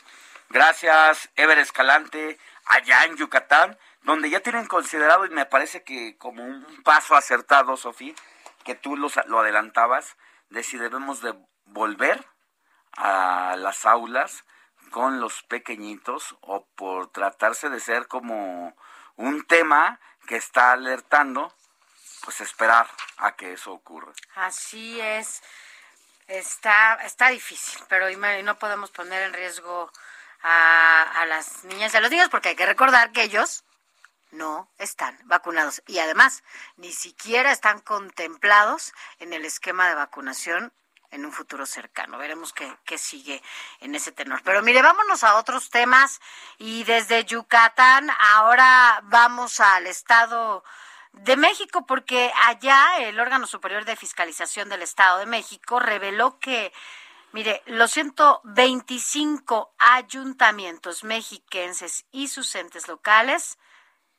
Gracias, 0.49 1.29
Ever 1.35 1.57
Escalante, 1.57 2.37
allá 2.65 3.05
en 3.05 3.15
Yucatán, 3.17 3.77
donde 4.03 4.29
ya 4.29 4.39
tienen 4.41 4.67
considerado, 4.67 5.25
y 5.25 5.29
me 5.29 5.45
parece 5.45 5.83
que 5.83 6.17
como 6.17 6.43
un 6.45 6.63
paso 6.83 7.15
acertado, 7.15 7.75
Sofía, 7.77 8.13
que 8.63 8.75
tú 8.75 8.95
los- 8.95 9.19
lo 9.25 9.39
adelantabas, 9.39 10.15
de 10.49 10.61
si 10.63 10.77
debemos 10.77 11.21
de 11.21 11.33
volver 11.65 12.23
a 12.97 13.55
las 13.57 13.85
aulas 13.85 14.43
con 14.91 15.19
los 15.19 15.43
pequeñitos 15.43 16.35
o 16.41 16.65
por 16.75 17.11
tratarse 17.11 17.69
de 17.69 17.79
ser 17.79 18.07
como 18.07 18.75
un 19.15 19.45
tema 19.45 19.99
que 20.27 20.37
está 20.37 20.71
alertando, 20.71 21.53
pues 22.23 22.41
esperar 22.41 22.87
a 23.17 23.35
que 23.35 23.53
eso 23.53 23.73
ocurra. 23.73 24.13
Así 24.35 24.99
es. 24.99 25.41
Está, 26.27 26.95
está 27.03 27.29
difícil, 27.29 27.83
pero 27.87 28.07
no 28.17 28.57
podemos 28.57 28.89
poner 28.89 29.23
en 29.23 29.33
riesgo 29.33 29.91
a, 30.41 31.21
a 31.21 31.25
las 31.27 31.63
niñas 31.65 31.93
y 31.93 31.97
a 31.97 32.01
los 32.01 32.09
niños 32.09 32.29
porque 32.29 32.49
hay 32.49 32.55
que 32.55 32.65
recordar 32.65 33.11
que 33.11 33.23
ellos 33.23 33.63
no 34.31 34.69
están 34.77 35.17
vacunados 35.25 35.83
y 35.87 35.99
además 35.99 36.43
ni 36.77 36.91
siquiera 36.91 37.51
están 37.51 37.79
contemplados 37.79 38.93
en 39.19 39.33
el 39.33 39.45
esquema 39.45 39.87
de 39.87 39.95
vacunación 39.95 40.73
en 41.15 41.25
un 41.25 41.31
futuro 41.31 41.65
cercano. 41.65 42.17
Veremos 42.17 42.53
qué, 42.53 42.71
qué, 42.85 42.97
sigue 42.97 43.41
en 43.79 43.95
ese 43.95 44.11
tenor. 44.11 44.41
Pero 44.43 44.61
mire, 44.61 44.81
vámonos 44.81 45.23
a 45.23 45.35
otros 45.35 45.69
temas 45.69 46.21
y 46.57 46.83
desde 46.83 47.25
Yucatán 47.25 48.09
ahora 48.33 49.01
vamos 49.05 49.59
al 49.59 49.87
estado 49.87 50.63
de 51.13 51.37
México 51.37 51.85
porque 51.85 52.31
allá 52.43 52.99
el 52.99 53.19
órgano 53.19 53.47
superior 53.47 53.85
de 53.85 53.95
fiscalización 53.95 54.69
del 54.69 54.81
Estado 54.81 55.19
de 55.19 55.25
México 55.25 55.79
reveló 55.79 56.39
que 56.39 56.71
Mire, 57.35 57.61
los 57.65 57.91
125 57.91 59.75
ayuntamientos 59.77 61.03
mexiquenses 61.03 62.05
y 62.09 62.29
sus 62.29 62.55
entes 62.55 62.87
locales 62.87 63.57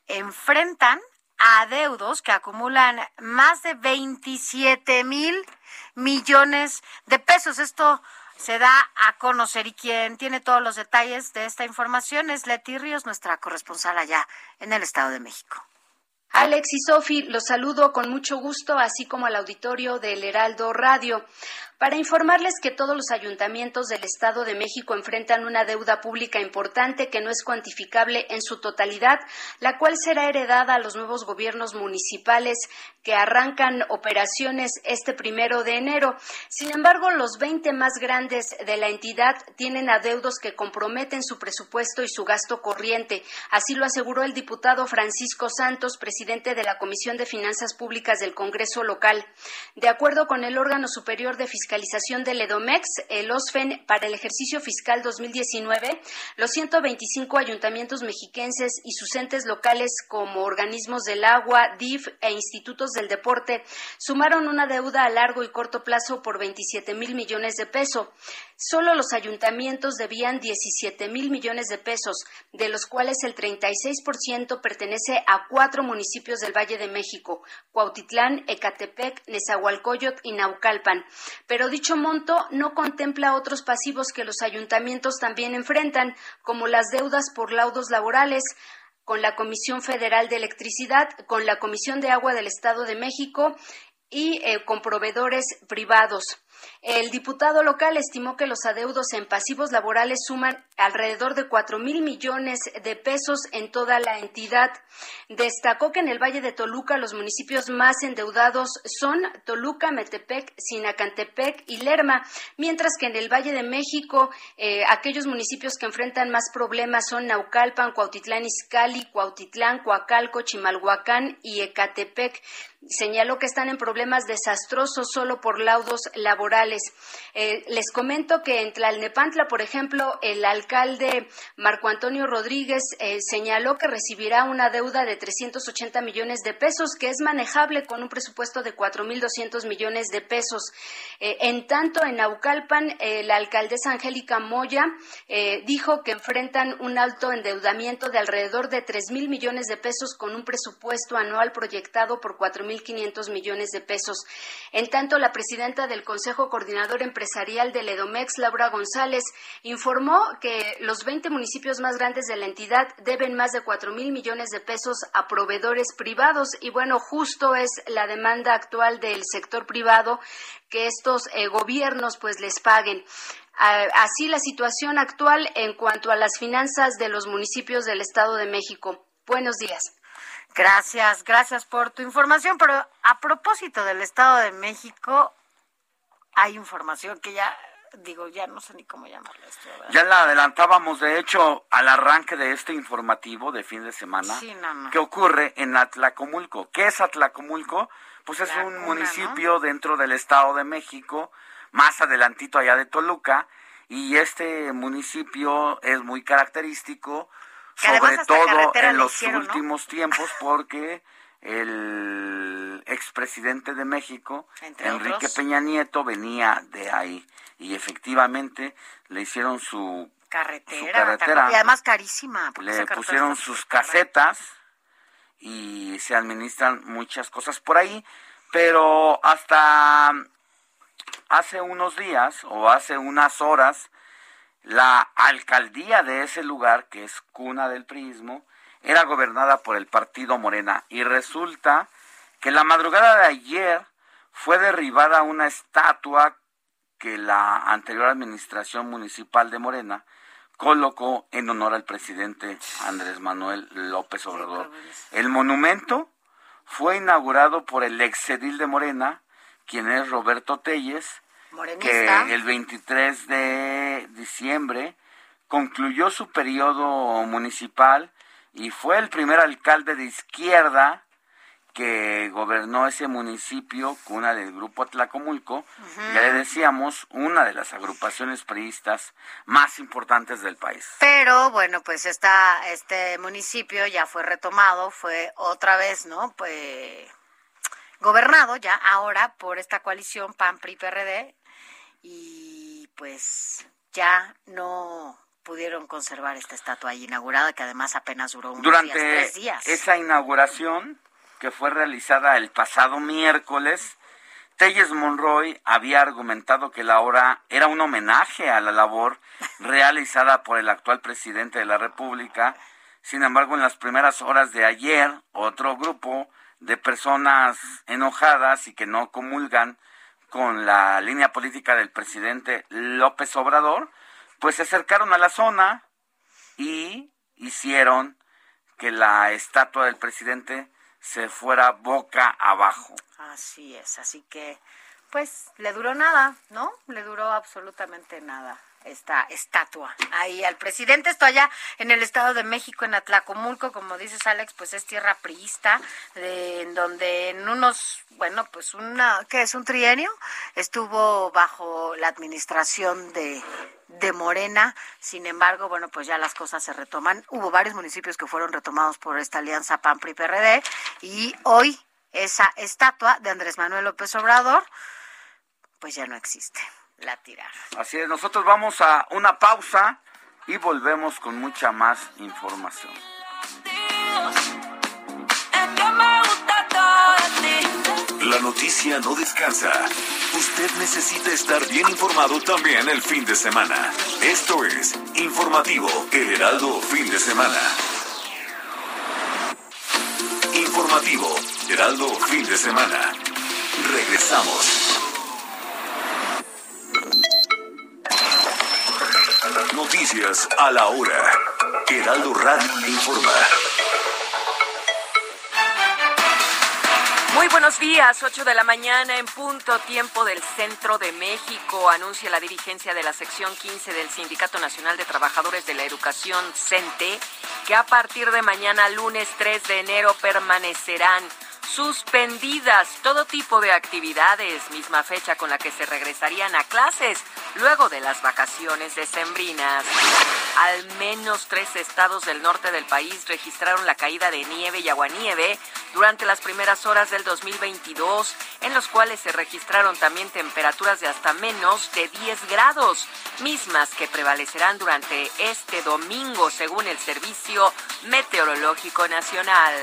enfrentan 0.05 1.01
adeudos 1.37 2.21
que 2.21 2.31
acumulan 2.31 2.99
más 3.19 3.61
de 3.63 3.73
27 3.75 5.03
mil 5.03 5.35
millones 5.95 6.81
de 7.05 7.19
pesos. 7.19 7.59
Esto 7.59 8.01
se 8.37 8.59
da 8.59 8.91
a 8.95 9.17
conocer 9.17 9.67
y 9.67 9.73
quien 9.73 10.17
tiene 10.17 10.39
todos 10.39 10.61
los 10.61 10.75
detalles 10.75 11.33
de 11.33 11.45
esta 11.45 11.65
información 11.65 12.29
es 12.29 12.47
Leti 12.47 12.77
Ríos, 12.77 13.05
nuestra 13.05 13.37
corresponsal 13.37 13.97
allá 13.97 14.27
en 14.59 14.73
el 14.73 14.83
Estado 14.83 15.09
de 15.09 15.19
México. 15.19 15.63
Alex 16.31 16.73
y 16.73 16.79
Sofi, 16.79 17.23
los 17.23 17.45
saludo 17.45 17.91
con 17.93 18.09
mucho 18.09 18.37
gusto, 18.37 18.77
así 18.77 19.05
como 19.05 19.25
al 19.25 19.35
auditorio 19.35 19.97
del 19.97 20.23
Heraldo 20.23 20.71
Radio 20.73 21.25
para 21.77 21.95
informarles 21.95 22.55
que 22.61 22.71
todos 22.71 22.95
los 22.95 23.11
ayuntamientos 23.11 23.87
del 23.87 24.03
Estado 24.03 24.45
de 24.45 24.55
México 24.55 24.95
enfrentan 24.95 25.45
una 25.45 25.63
deuda 25.63 26.01
pública 26.01 26.39
importante 26.39 27.09
que 27.09 27.21
no 27.21 27.29
es 27.29 27.43
cuantificable 27.43 28.25
en 28.29 28.41
su 28.41 28.59
totalidad, 28.59 29.19
la 29.59 29.77
cual 29.77 29.95
será 29.95 30.27
heredada 30.27 30.73
a 30.73 30.79
los 30.79 30.95
nuevos 30.95 31.25
gobiernos 31.25 31.75
municipales 31.75 32.57
que 33.07 33.13
arrancan 33.13 33.85
operaciones 33.87 34.73
este 34.83 35.13
primero 35.13 35.63
de 35.63 35.77
enero. 35.77 36.17
Sin 36.49 36.71
embargo, 36.75 37.09
los 37.09 37.37
20 37.39 37.71
más 37.71 37.93
grandes 38.01 38.47
de 38.65 38.75
la 38.75 38.89
entidad 38.89 39.35
tienen 39.55 39.89
adeudos 39.89 40.39
que 40.41 40.55
comprometen 40.55 41.23
su 41.23 41.39
presupuesto 41.39 42.03
y 42.03 42.09
su 42.09 42.25
gasto 42.25 42.61
corriente. 42.61 43.23
Así 43.49 43.75
lo 43.75 43.85
aseguró 43.85 44.23
el 44.23 44.33
diputado 44.33 44.87
Francisco 44.87 45.47
Santos, 45.49 45.97
presidente 45.97 46.53
de 46.53 46.65
la 46.65 46.77
Comisión 46.79 47.15
de 47.15 47.25
Finanzas 47.25 47.75
Públicas 47.75 48.19
del 48.19 48.33
Congreso 48.33 48.83
local. 48.83 49.25
De 49.77 49.87
acuerdo 49.87 50.27
con 50.27 50.43
el 50.43 50.57
órgano 50.57 50.89
superior 50.89 51.37
de 51.37 51.47
fiscalización, 51.47 52.25
del 52.25 52.41
EDOMEX, 52.41 52.87
el 53.07 53.31
OSFEN, 53.31 53.85
para 53.87 54.07
el 54.07 54.15
ejercicio 54.15 54.59
fiscal 54.59 55.01
2019, 55.01 56.01
los 56.35 56.51
125 56.51 57.37
ayuntamientos 57.37 58.01
mexiquenses 58.01 58.81
y 58.83 58.91
sus 58.91 59.15
entes 59.15 59.45
locales 59.45 59.91
como 60.09 60.41
organismos 60.41 61.03
del 61.03 61.23
agua, 61.23 61.69
DIF 61.79 62.09
e 62.19 62.33
institutos 62.33 62.96
del 62.97 63.07
deporte 63.07 63.63
sumaron 63.97 64.49
una 64.49 64.67
deuda 64.67 65.05
a 65.05 65.09
largo 65.09 65.43
y 65.43 65.49
corto 65.49 65.85
plazo 65.85 66.21
por 66.21 66.37
27 66.37 66.93
mil 66.93 67.15
millones 67.15 67.55
de 67.55 67.65
pesos. 67.65 68.09
Solo 68.57 68.93
los 68.93 69.13
ayuntamientos 69.13 69.95
debían 69.95 70.39
17 70.39 71.07
mil 71.07 71.29
millones 71.29 71.67
de 71.67 71.77
pesos, 71.77 72.25
de 72.51 72.67
los 72.67 72.85
cuales 72.85 73.17
el 73.23 73.35
36% 73.35 74.61
pertenece 74.61 75.23
a 75.25 75.47
cuatro 75.49 75.83
municipios 75.83 76.39
del 76.39 76.51
Valle 76.51 76.77
de 76.77 76.87
México, 76.87 77.43
Cuautitlán, 77.71 78.43
Ecatepec, 78.47 79.21
Nezahualcóyotl 79.27 80.19
y 80.23 80.33
Naucalpan 80.33 81.05
pero 81.45 81.69
dicho 81.69 81.95
monto 81.95 82.45
no 82.51 82.73
contempla 82.73 83.35
otros 83.35 83.61
pasivos 83.61 84.07
que 84.13 84.23
los 84.23 84.41
ayuntamientos 84.41 85.15
también 85.19 85.53
enfrentan, 85.53 86.15
como 86.41 86.67
las 86.67 86.87
deudas 86.91 87.25
por 87.33 87.51
laudos 87.51 87.89
laborales, 87.89 88.43
con 89.07 89.21
la 89.21 89.37
Comisión 89.37 89.81
Federal 89.81 90.27
de 90.27 90.35
Electricidad, 90.35 91.07
con 91.27 91.45
la 91.45 91.59
Comisión 91.59 92.01
de 92.01 92.09
Agua 92.09 92.33
del 92.33 92.45
Estado 92.45 92.83
de 92.83 92.97
México 92.97 93.55
y 94.09 94.41
eh, 94.43 94.65
con 94.65 94.81
proveedores 94.81 95.45
privados. 95.69 96.23
El 96.87 97.11
diputado 97.11 97.63
local 97.63 97.97
estimó 97.97 98.37
que 98.37 98.47
los 98.47 98.63
adeudos 98.63 99.11
en 99.11 99.25
pasivos 99.25 99.73
laborales 99.73 100.19
suman 100.25 100.63
alrededor 100.77 101.35
de 101.35 101.49
cuatro 101.49 101.79
mil 101.79 102.01
millones 102.01 102.59
de 102.81 102.95
pesos 102.95 103.41
en 103.51 103.71
toda 103.71 103.99
la 103.99 104.19
entidad. 104.19 104.69
Destacó 105.27 105.91
que 105.91 105.99
en 105.99 106.07
el 106.07 106.17
Valle 106.17 106.39
de 106.39 106.53
Toluca 106.53 106.97
los 106.97 107.13
municipios 107.13 107.69
más 107.69 107.97
endeudados 108.03 108.69
son 108.85 109.19
Toluca, 109.43 109.91
Metepec, 109.91 110.53
Sinacantepec 110.57 111.65
y 111.67 111.83
Lerma, 111.83 112.25
mientras 112.55 112.93
que 112.97 113.07
en 113.07 113.17
el 113.17 113.27
Valle 113.27 113.51
de 113.51 113.63
México 113.63 114.29
eh, 114.55 114.85
aquellos 114.87 115.27
municipios 115.27 115.73
que 115.77 115.87
enfrentan 115.87 116.29
más 116.29 116.45
problemas 116.53 117.09
son 117.09 117.27
Naucalpan, 117.27 117.91
Cuautitlán 117.91 118.45
Izcalli, 118.45 119.11
Cuautitlán, 119.11 119.83
Coacalco, 119.83 120.41
Chimalhuacán 120.41 121.37
y 121.43 121.59
Ecatepec. 121.59 122.41
Señaló 122.87 123.39
que 123.39 123.47
están 123.47 123.67
en 123.67 123.77
problemas 123.77 124.23
desastrosos 124.25 125.07
solo 125.11 125.41
por 125.41 125.59
laudos 125.59 126.01
laborales. 126.15 126.76
Eh, 127.33 127.63
les 127.69 127.91
comento 127.91 128.41
que 128.43 128.61
en 128.61 128.73
Tlalnepantla, 128.73 129.47
por 129.47 129.61
ejemplo, 129.61 130.17
el 130.21 130.43
alcalde 130.45 131.27
Marco 131.55 131.87
Antonio 131.87 132.25
Rodríguez 132.25 132.83
eh, 132.99 133.17
señaló 133.21 133.77
que 133.77 133.87
recibirá 133.87 134.45
una 134.45 134.69
deuda 134.69 135.05
de 135.05 135.15
380 135.15 136.01
millones 136.01 136.39
de 136.43 136.53
pesos, 136.53 136.95
que 136.99 137.09
es 137.09 137.17
manejable 137.21 137.85
con 137.85 138.01
un 138.01 138.09
presupuesto 138.09 138.63
de 138.63 138.75
4.200 138.75 139.67
millones 139.67 140.07
de 140.07 140.21
pesos. 140.21 140.71
Eh, 141.19 141.37
en 141.41 141.67
tanto, 141.67 142.03
en 142.03 142.17
Naucalpan, 142.17 142.97
la 143.23 143.35
alcaldesa 143.35 143.91
Angélica 143.91 144.39
Moya 144.39 144.83
dijo 145.65 146.03
que 146.03 146.11
enfrentan 146.11 146.79
un 146.81 146.97
alto 146.97 147.31
endeudamiento 147.31 148.09
de 148.09 148.19
alrededor 148.19 148.69
de 148.69 148.85
3.000 148.85 149.27
millones 149.27 149.67
de 149.67 149.77
pesos 149.77 150.15
con 150.17 150.35
un 150.35 150.43
presupuesto 150.43 151.17
anual 151.17 151.51
proyectado 151.51 152.19
por 152.19 152.37
4.500 152.37 153.31
millones 153.31 153.69
de 153.71 153.81
pesos. 153.81 154.25
En 154.71 154.89
tanto, 154.89 155.17
la 155.17 155.31
presidenta 155.31 155.87
del 155.87 156.03
Consejo 156.03 156.49
Coordinador 156.49 156.66
Empresarial 157.01 157.71
del 157.71 157.89
Edomex, 157.89 158.37
Laura 158.37 158.69
González, 158.69 159.23
informó 159.63 160.21
que 160.41 160.77
los 160.81 161.03
20 161.05 161.29
municipios 161.29 161.79
más 161.79 161.97
grandes 161.97 162.25
de 162.25 162.35
la 162.35 162.45
entidad 162.45 162.87
deben 163.03 163.35
más 163.35 163.51
de 163.51 163.61
4 163.61 163.93
mil 163.93 164.11
millones 164.11 164.49
de 164.49 164.59
pesos 164.59 164.97
a 165.13 165.27
proveedores 165.27 165.87
privados 165.97 166.49
y 166.59 166.69
bueno, 166.69 166.99
justo 166.99 167.55
es 167.55 167.69
la 167.87 168.07
demanda 168.07 168.53
actual 168.53 168.99
del 168.99 169.21
sector 169.23 169.65
privado 169.65 170.19
que 170.69 170.87
estos 170.87 171.27
eh, 171.33 171.47
gobiernos 171.47 172.17
pues 172.17 172.39
les 172.39 172.59
paguen. 172.59 173.03
así 173.93 174.27
la 174.27 174.39
situación 174.39 174.99
actual 174.99 175.49
en 175.55 175.73
cuanto 175.75 176.11
a 176.11 176.15
las 176.15 176.37
finanzas 176.37 176.95
de 176.99 177.09
los 177.09 177.27
municipios 177.27 177.85
del 177.85 178.01
Estado 178.01 178.35
de 178.35 178.45
México. 178.45 179.05
Buenos 179.25 179.55
días. 179.57 179.97
Gracias, 180.57 181.23
gracias 181.23 181.65
por 181.65 181.91
tu 181.91 182.01
información. 182.01 182.57
Pero 182.57 182.73
a 183.03 183.19
propósito 183.19 183.85
del 183.85 184.01
Estado 184.01 184.37
de 184.37 184.51
México, 184.51 185.31
hay 186.37 186.55
información 186.55 187.19
que 187.19 187.33
ya 187.33 187.57
digo, 188.03 188.27
ya 188.27 188.45
no 188.45 188.59
sé 188.61 188.75
ni 188.75 188.83
cómo 188.83 189.07
llamarla 189.07 189.47
esto. 189.47 189.69
Ya 189.89 190.03
la 190.03 190.23
adelantábamos, 190.23 190.99
de 190.99 191.17
hecho, 191.17 191.65
al 191.71 191.87
arranque 191.87 192.35
de 192.35 192.51
este 192.51 192.73
informativo 192.73 193.51
de 193.51 193.63
fin 193.63 193.83
de 193.83 193.91
semana. 193.91 194.35
Sí, 194.35 194.55
¿Qué 194.91 194.99
ocurre 194.99 195.53
en 195.57 195.75
Atlacomulco? 195.75 196.69
¿Qué 196.71 196.87
es 196.87 197.01
Atlacomulco? 197.01 197.89
Pues 198.23 198.41
es 198.41 198.51
un 198.57 198.83
municipio 198.83 199.59
dentro 199.59 199.97
del 199.97 200.11
Estado 200.11 200.53
de 200.53 200.63
México, 200.63 201.31
más 201.71 201.99
adelantito 202.01 202.59
allá 202.59 202.75
de 202.75 202.85
Toluca, 202.85 203.47
y 203.87 204.17
este 204.17 204.71
municipio 204.73 205.81
es 205.81 206.03
muy 206.03 206.23
característico, 206.23 207.29
sobre 207.75 208.17
todo 208.25 208.73
en 208.75 208.97
los 208.97 209.21
últimos 209.23 209.87
tiempos, 209.87 210.29
porque 210.39 211.01
el 211.47 212.83
expresidente 212.87 213.73
de 213.73 213.85
México, 213.85 214.47
Enrique 214.79 215.29
Peña 215.29 215.61
Nieto, 215.61 216.03
venía 216.03 216.61
de 216.71 216.91
ahí. 216.91 217.25
Y 217.57 217.73
efectivamente 217.73 218.75
le 219.07 219.21
hicieron 219.21 219.59
su 219.59 220.11
carretera, 220.27 221.17
y 221.49 221.55
además 221.55 221.81
carísima. 221.81 222.51
Le 222.59 222.85
pusieron 222.87 223.37
sus 223.37 223.65
casetas 223.65 224.39
y 225.39 225.97
se 225.99 226.15
administran 226.15 226.81
muchas 226.83 227.29
cosas 227.29 227.61
por 227.61 227.77
ahí, 227.77 228.03
pero 228.51 229.23
hasta 229.23 230.11
hace 231.29 231.61
unos 231.61 231.95
días 231.95 232.43
o 232.43 232.69
hace 232.69 232.97
unas 232.97 233.39
horas 233.39 233.89
la 234.63 234.99
alcaldía 235.15 236.03
de 236.03 236.23
ese 236.23 236.43
lugar, 236.43 236.89
que 236.89 237.05
es 237.05 237.21
cuna 237.31 237.69
del 237.69 237.85
prismo, 237.85 238.45
era 238.81 239.03
gobernada 239.03 239.57
por 239.63 239.75
el 239.77 239.87
partido 239.87 240.37
Morena 240.37 240.85
y 240.89 241.03
resulta 241.03 241.87
que 242.39 242.51
la 242.51 242.63
madrugada 242.63 243.17
de 243.17 243.25
ayer 243.25 243.85
fue 244.31 244.57
derribada 244.57 245.23
una 245.23 245.47
estatua 245.47 246.37
que 246.97 247.17
la 247.17 247.57
anterior 247.57 248.07
administración 248.07 248.89
municipal 248.89 249.51
de 249.51 249.59
Morena 249.59 250.05
colocó 250.57 251.27
en 251.31 251.49
honor 251.49 251.73
al 251.73 251.83
presidente 251.83 252.57
Andrés 252.85 253.19
Manuel 253.19 253.67
López 253.71 254.25
Obrador. 254.25 254.71
El 255.11 255.29
monumento 255.29 256.09
fue 256.65 256.97
inaugurado 256.97 257.65
por 257.65 257.83
el 257.83 258.01
exedil 258.01 258.57
de 258.57 258.67
Morena, 258.67 259.21
quien 259.65 259.89
es 259.89 260.09
Roberto 260.09 260.59
Telles, 260.59 261.21
que 261.79 262.33
el 262.33 262.43
23 262.43 263.27
de 263.27 264.07
diciembre 264.11 264.95
concluyó 265.47 266.09
su 266.09 266.29
periodo 266.29 267.23
municipal 267.25 268.11
y 268.57 268.71
fue 268.71 268.97
el 268.97 269.09
primer 269.09 269.39
alcalde 269.39 269.95
de 269.95 270.05
izquierda 270.05 271.03
que 271.73 272.29
gobernó 272.29 272.87
ese 272.87 273.07
municipio, 273.07 273.95
cuna 274.03 274.33
del 274.33 274.51
grupo 274.51 274.87
Tlacomulco, 274.87 275.63
ya 276.11 276.21
le 276.21 276.33
decíamos, 276.33 277.05
una 277.11 277.45
de 277.45 277.53
las 277.53 277.71
agrupaciones 277.73 278.43
priistas 278.43 279.13
más 279.45 279.77
importantes 279.77 280.41
del 280.41 280.55
país. 280.55 280.89
Pero 280.99 281.51
bueno, 281.51 281.83
pues 281.83 282.07
esta, 282.07 282.67
este 282.69 283.19
municipio 283.19 283.85
ya 283.85 284.07
fue 284.07 284.23
retomado, 284.23 284.89
fue 284.89 285.31
otra 285.35 285.77
vez, 285.77 286.07
¿no? 286.07 286.33
Pues 286.35 287.07
gobernado 287.99 288.55
ya 288.55 288.73
ahora 288.73 289.35
por 289.37 289.59
esta 289.59 289.81
coalición 289.81 290.33
PAN 290.33 290.57
PRI 290.57 290.77
PRD 290.77 291.35
y 292.01 292.89
pues 292.95 293.67
ya 293.93 294.35
no 294.47 295.26
pudieron 295.47 295.87
conservar 295.87 296.35
esta 296.35 296.55
estatua 296.55 296.89
ahí 296.89 297.05
inaugurada 297.05 297.53
que 297.53 297.63
además 297.63 297.95
apenas 297.95 298.33
duró 298.33 298.51
unos 298.51 298.63
Durante 298.63 298.99
días, 298.99 299.15
tres 299.15 299.33
días. 299.35 299.67
esa 299.69 299.95
inauguración 299.95 300.99
que 301.39 301.51
fue 301.51 301.69
realizada 301.69 302.35
el 302.35 302.51
pasado 302.51 302.99
miércoles, 302.99 303.97
Telles 304.57 304.91
Monroy 304.91 305.57
había 305.63 306.01
argumentado 306.01 306.71
que 306.71 306.83
la 306.83 306.99
obra 306.99 307.43
era 307.47 307.67
un 307.67 307.79
homenaje 307.79 308.49
a 308.49 308.59
la 308.59 308.73
labor 308.73 309.21
realizada 309.59 310.43
por 310.43 310.57
el 310.57 310.67
actual 310.67 310.99
presidente 310.99 311.59
de 311.59 311.65
la 311.65 311.77
República. 311.77 312.57
Sin 313.01 313.23
embargo, 313.23 313.55
en 313.55 313.61
las 313.61 313.77
primeras 313.77 314.21
horas 314.21 314.51
de 314.51 314.65
ayer, 314.65 315.09
otro 315.31 315.77
grupo 315.77 316.27
de 316.59 316.75
personas 316.75 317.57
enojadas 317.85 318.67
y 318.67 318.73
que 318.73 318.85
no 318.85 319.11
comulgan 319.11 319.77
con 320.29 320.65
la 320.65 320.99
línea 320.99 321.31
política 321.31 321.73
del 321.75 321.89
presidente 321.89 322.65
López 322.67 323.33
Obrador, 323.37 323.89
pues 324.39 324.55
se 324.55 324.63
acercaron 324.63 325.13
a 325.13 325.17
la 325.17 325.29
zona 325.29 325.83
y 326.57 327.11
hicieron 327.35 328.17
que 328.77 328.91
la 328.91 329.31
estatua 329.31 329.85
del 329.85 329.95
presidente 329.95 330.71
se 330.99 331.29
fuera 331.29 331.71
boca 331.71 332.35
abajo. 332.39 332.95
Así 333.17 333.75
es, 333.75 333.99
así 333.99 334.23
que 334.23 334.59
pues 335.11 335.51
le 335.57 335.73
duró 335.73 335.95
nada, 335.95 336.35
¿no? 336.49 336.71
Le 336.87 337.03
duró 337.03 337.31
absolutamente 337.31 338.21
nada 338.21 338.59
esta 338.85 339.23
estatua 339.29 339.95
ahí 340.13 340.43
al 340.43 340.55
presidente. 340.57 341.09
Esto 341.09 341.25
allá 341.25 341.49
en 341.77 341.91
el 341.91 342.01
Estado 342.01 342.33
de 342.33 342.43
México, 342.43 342.85
en 342.85 342.95
Atlacomulco, 342.95 343.71
como 343.71 343.97
dices 343.97 344.25
Alex, 344.25 344.53
pues 344.53 344.73
es 344.73 344.85
tierra 344.85 345.15
priista, 345.21 345.81
de, 346.15 346.61
en 346.61 346.73
donde 346.73 347.29
en 347.29 347.47
unos, 347.47 348.03
bueno, 348.11 348.47
pues 348.51 348.73
una, 348.73 349.25
¿qué 349.29 349.41
es? 349.41 349.55
Un 349.55 349.65
trienio, 349.65 350.11
estuvo 350.55 351.31
bajo 351.31 351.95
la 351.97 352.07
administración 352.07 353.13
de, 353.13 353.41
de 353.87 354.13
Morena. 354.13 354.75
Sin 354.99 355.25
embargo, 355.25 355.69
bueno, 355.69 355.89
pues 355.89 356.07
ya 356.07 356.17
las 356.17 356.33
cosas 356.33 356.63
se 356.63 356.73
retoman. 356.73 357.23
Hubo 357.29 357.51
varios 357.51 357.75
municipios 357.75 358.17
que 358.17 358.27
fueron 358.27 358.53
retomados 358.53 358.97
por 358.97 359.19
esta 359.19 359.39
alianza 359.39 359.79
PAN-PRI-PRD 359.79 360.63
y 361.01 361.35
hoy 361.43 361.79
esa 362.11 362.51
estatua 362.55 363.19
de 363.19 363.29
Andrés 363.29 363.57
Manuel 363.57 363.85
López 363.85 364.13
Obrador, 364.15 364.65
pues 365.79 365.95
ya 365.95 366.07
no 366.07 366.15
existe. 366.15 366.59
La 366.99 367.15
tiraron. 367.17 367.53
Así 367.77 367.97
es, 367.97 368.07
nosotros 368.07 368.43
vamos 368.43 368.81
a 368.81 369.07
una 369.11 369.37
pausa 369.37 369.99
y 370.47 370.57
volvemos 370.57 371.19
con 371.19 371.39
mucha 371.39 371.71
más 371.71 372.09
información. 372.17 372.93
La 378.21 378.39
noticia 378.39 378.99
no 378.99 379.15
descansa. 379.15 379.71
Usted 380.33 380.71
necesita 380.79 381.31
estar 381.31 381.65
bien 381.67 381.87
informado 381.89 382.41
también 382.41 382.89
el 382.89 383.01
fin 383.01 383.23
de 383.25 383.35
semana. 383.35 383.91
Esto 384.21 384.65
es 384.65 384.99
Informativo 385.15 385.89
El 386.11 386.33
Heraldo 386.33 386.81
Fin 386.81 387.09
de 387.09 387.19
Semana. 387.19 387.59
Informativo 390.53 391.35
Heraldo 391.69 392.09
Fin 392.15 392.45
de 392.45 392.57
Semana. 392.57 393.13
Regresamos. 393.93 394.86
A 400.19 400.71
la 400.71 400.87
hora. 400.87 401.31
Heraldo 401.87 402.33
Radio 402.33 402.87
informa. 402.87 403.31
Muy 407.35 407.47
buenos 407.49 407.79
días, 407.79 408.23
8 408.23 408.43
de 408.43 408.55
la 408.55 408.63
mañana 408.63 409.19
en 409.19 409.27
punto 409.27 409.77
tiempo 409.81 410.25
del 410.25 410.41
centro 410.41 410.97
de 410.97 411.11
México. 411.11 411.87
Anuncia 411.91 412.31
la 412.31 412.39
dirigencia 412.39 412.95
de 412.95 413.03
la 413.03 413.13
sección 413.13 413.55
15 413.57 413.93
del 413.93 414.09
Sindicato 414.09 414.57
Nacional 414.57 414.97
de 414.97 415.05
Trabajadores 415.05 415.67
de 415.67 415.75
la 415.75 415.83
Educación, 415.83 416.43
CENTE, 416.55 417.19
que 417.67 417.75
a 417.75 417.85
partir 417.85 418.31
de 418.31 418.41
mañana, 418.41 418.89
lunes 418.89 419.29
3 419.37 419.67
de 419.67 419.79
enero, 419.81 420.15
permanecerán 420.19 421.23
suspendidas 421.67 422.87
todo 423.03 423.25
tipo 423.25 423.59
de 423.61 423.71
actividades, 423.71 424.69
misma 424.71 425.03
fecha 425.03 425.35
con 425.35 425.49
la 425.49 425.57
que 425.57 425.71
se 425.71 425.85
regresarían 425.85 426.55
a 426.55 426.63
clases 426.63 427.19
luego 427.55 427.89
de 427.89 427.99
las 427.99 428.21
vacaciones 428.21 428.95
decembrinas. 428.95 429.83
Al 430.57 430.85
menos 430.97 431.47
tres 431.47 431.75
estados 431.75 432.25
del 432.25 432.41
norte 432.41 432.71
del 432.71 432.85
país 432.85 433.27
registraron 433.27 433.85
la 433.85 433.95
caída 433.95 434.31
de 434.31 434.43
nieve 434.45 434.79
y 434.79 434.89
aguanieve 434.89 435.59
durante 435.93 436.25
las 436.25 436.41
primeras 436.41 436.85
horas 436.85 437.11
del 437.11 437.23
2022, 437.23 438.35
en 438.61 438.73
los 438.73 438.87
cuales 438.87 439.19
se 439.19 439.31
registraron 439.31 439.95
también 439.97 440.29
temperaturas 440.29 440.99
de 440.99 441.07
hasta 441.07 441.33
menos 441.33 441.91
de 441.93 442.07
10 442.07 442.49
grados, 442.49 443.07
mismas 443.39 443.89
que 443.91 444.07
prevalecerán 444.07 444.77
durante 444.77 445.31
este 445.39 445.81
domingo, 445.81 446.49
según 446.49 446.87
el 446.87 446.97
Servicio 446.97 447.73
Meteorológico 448.03 449.07
Nacional. 449.07 449.73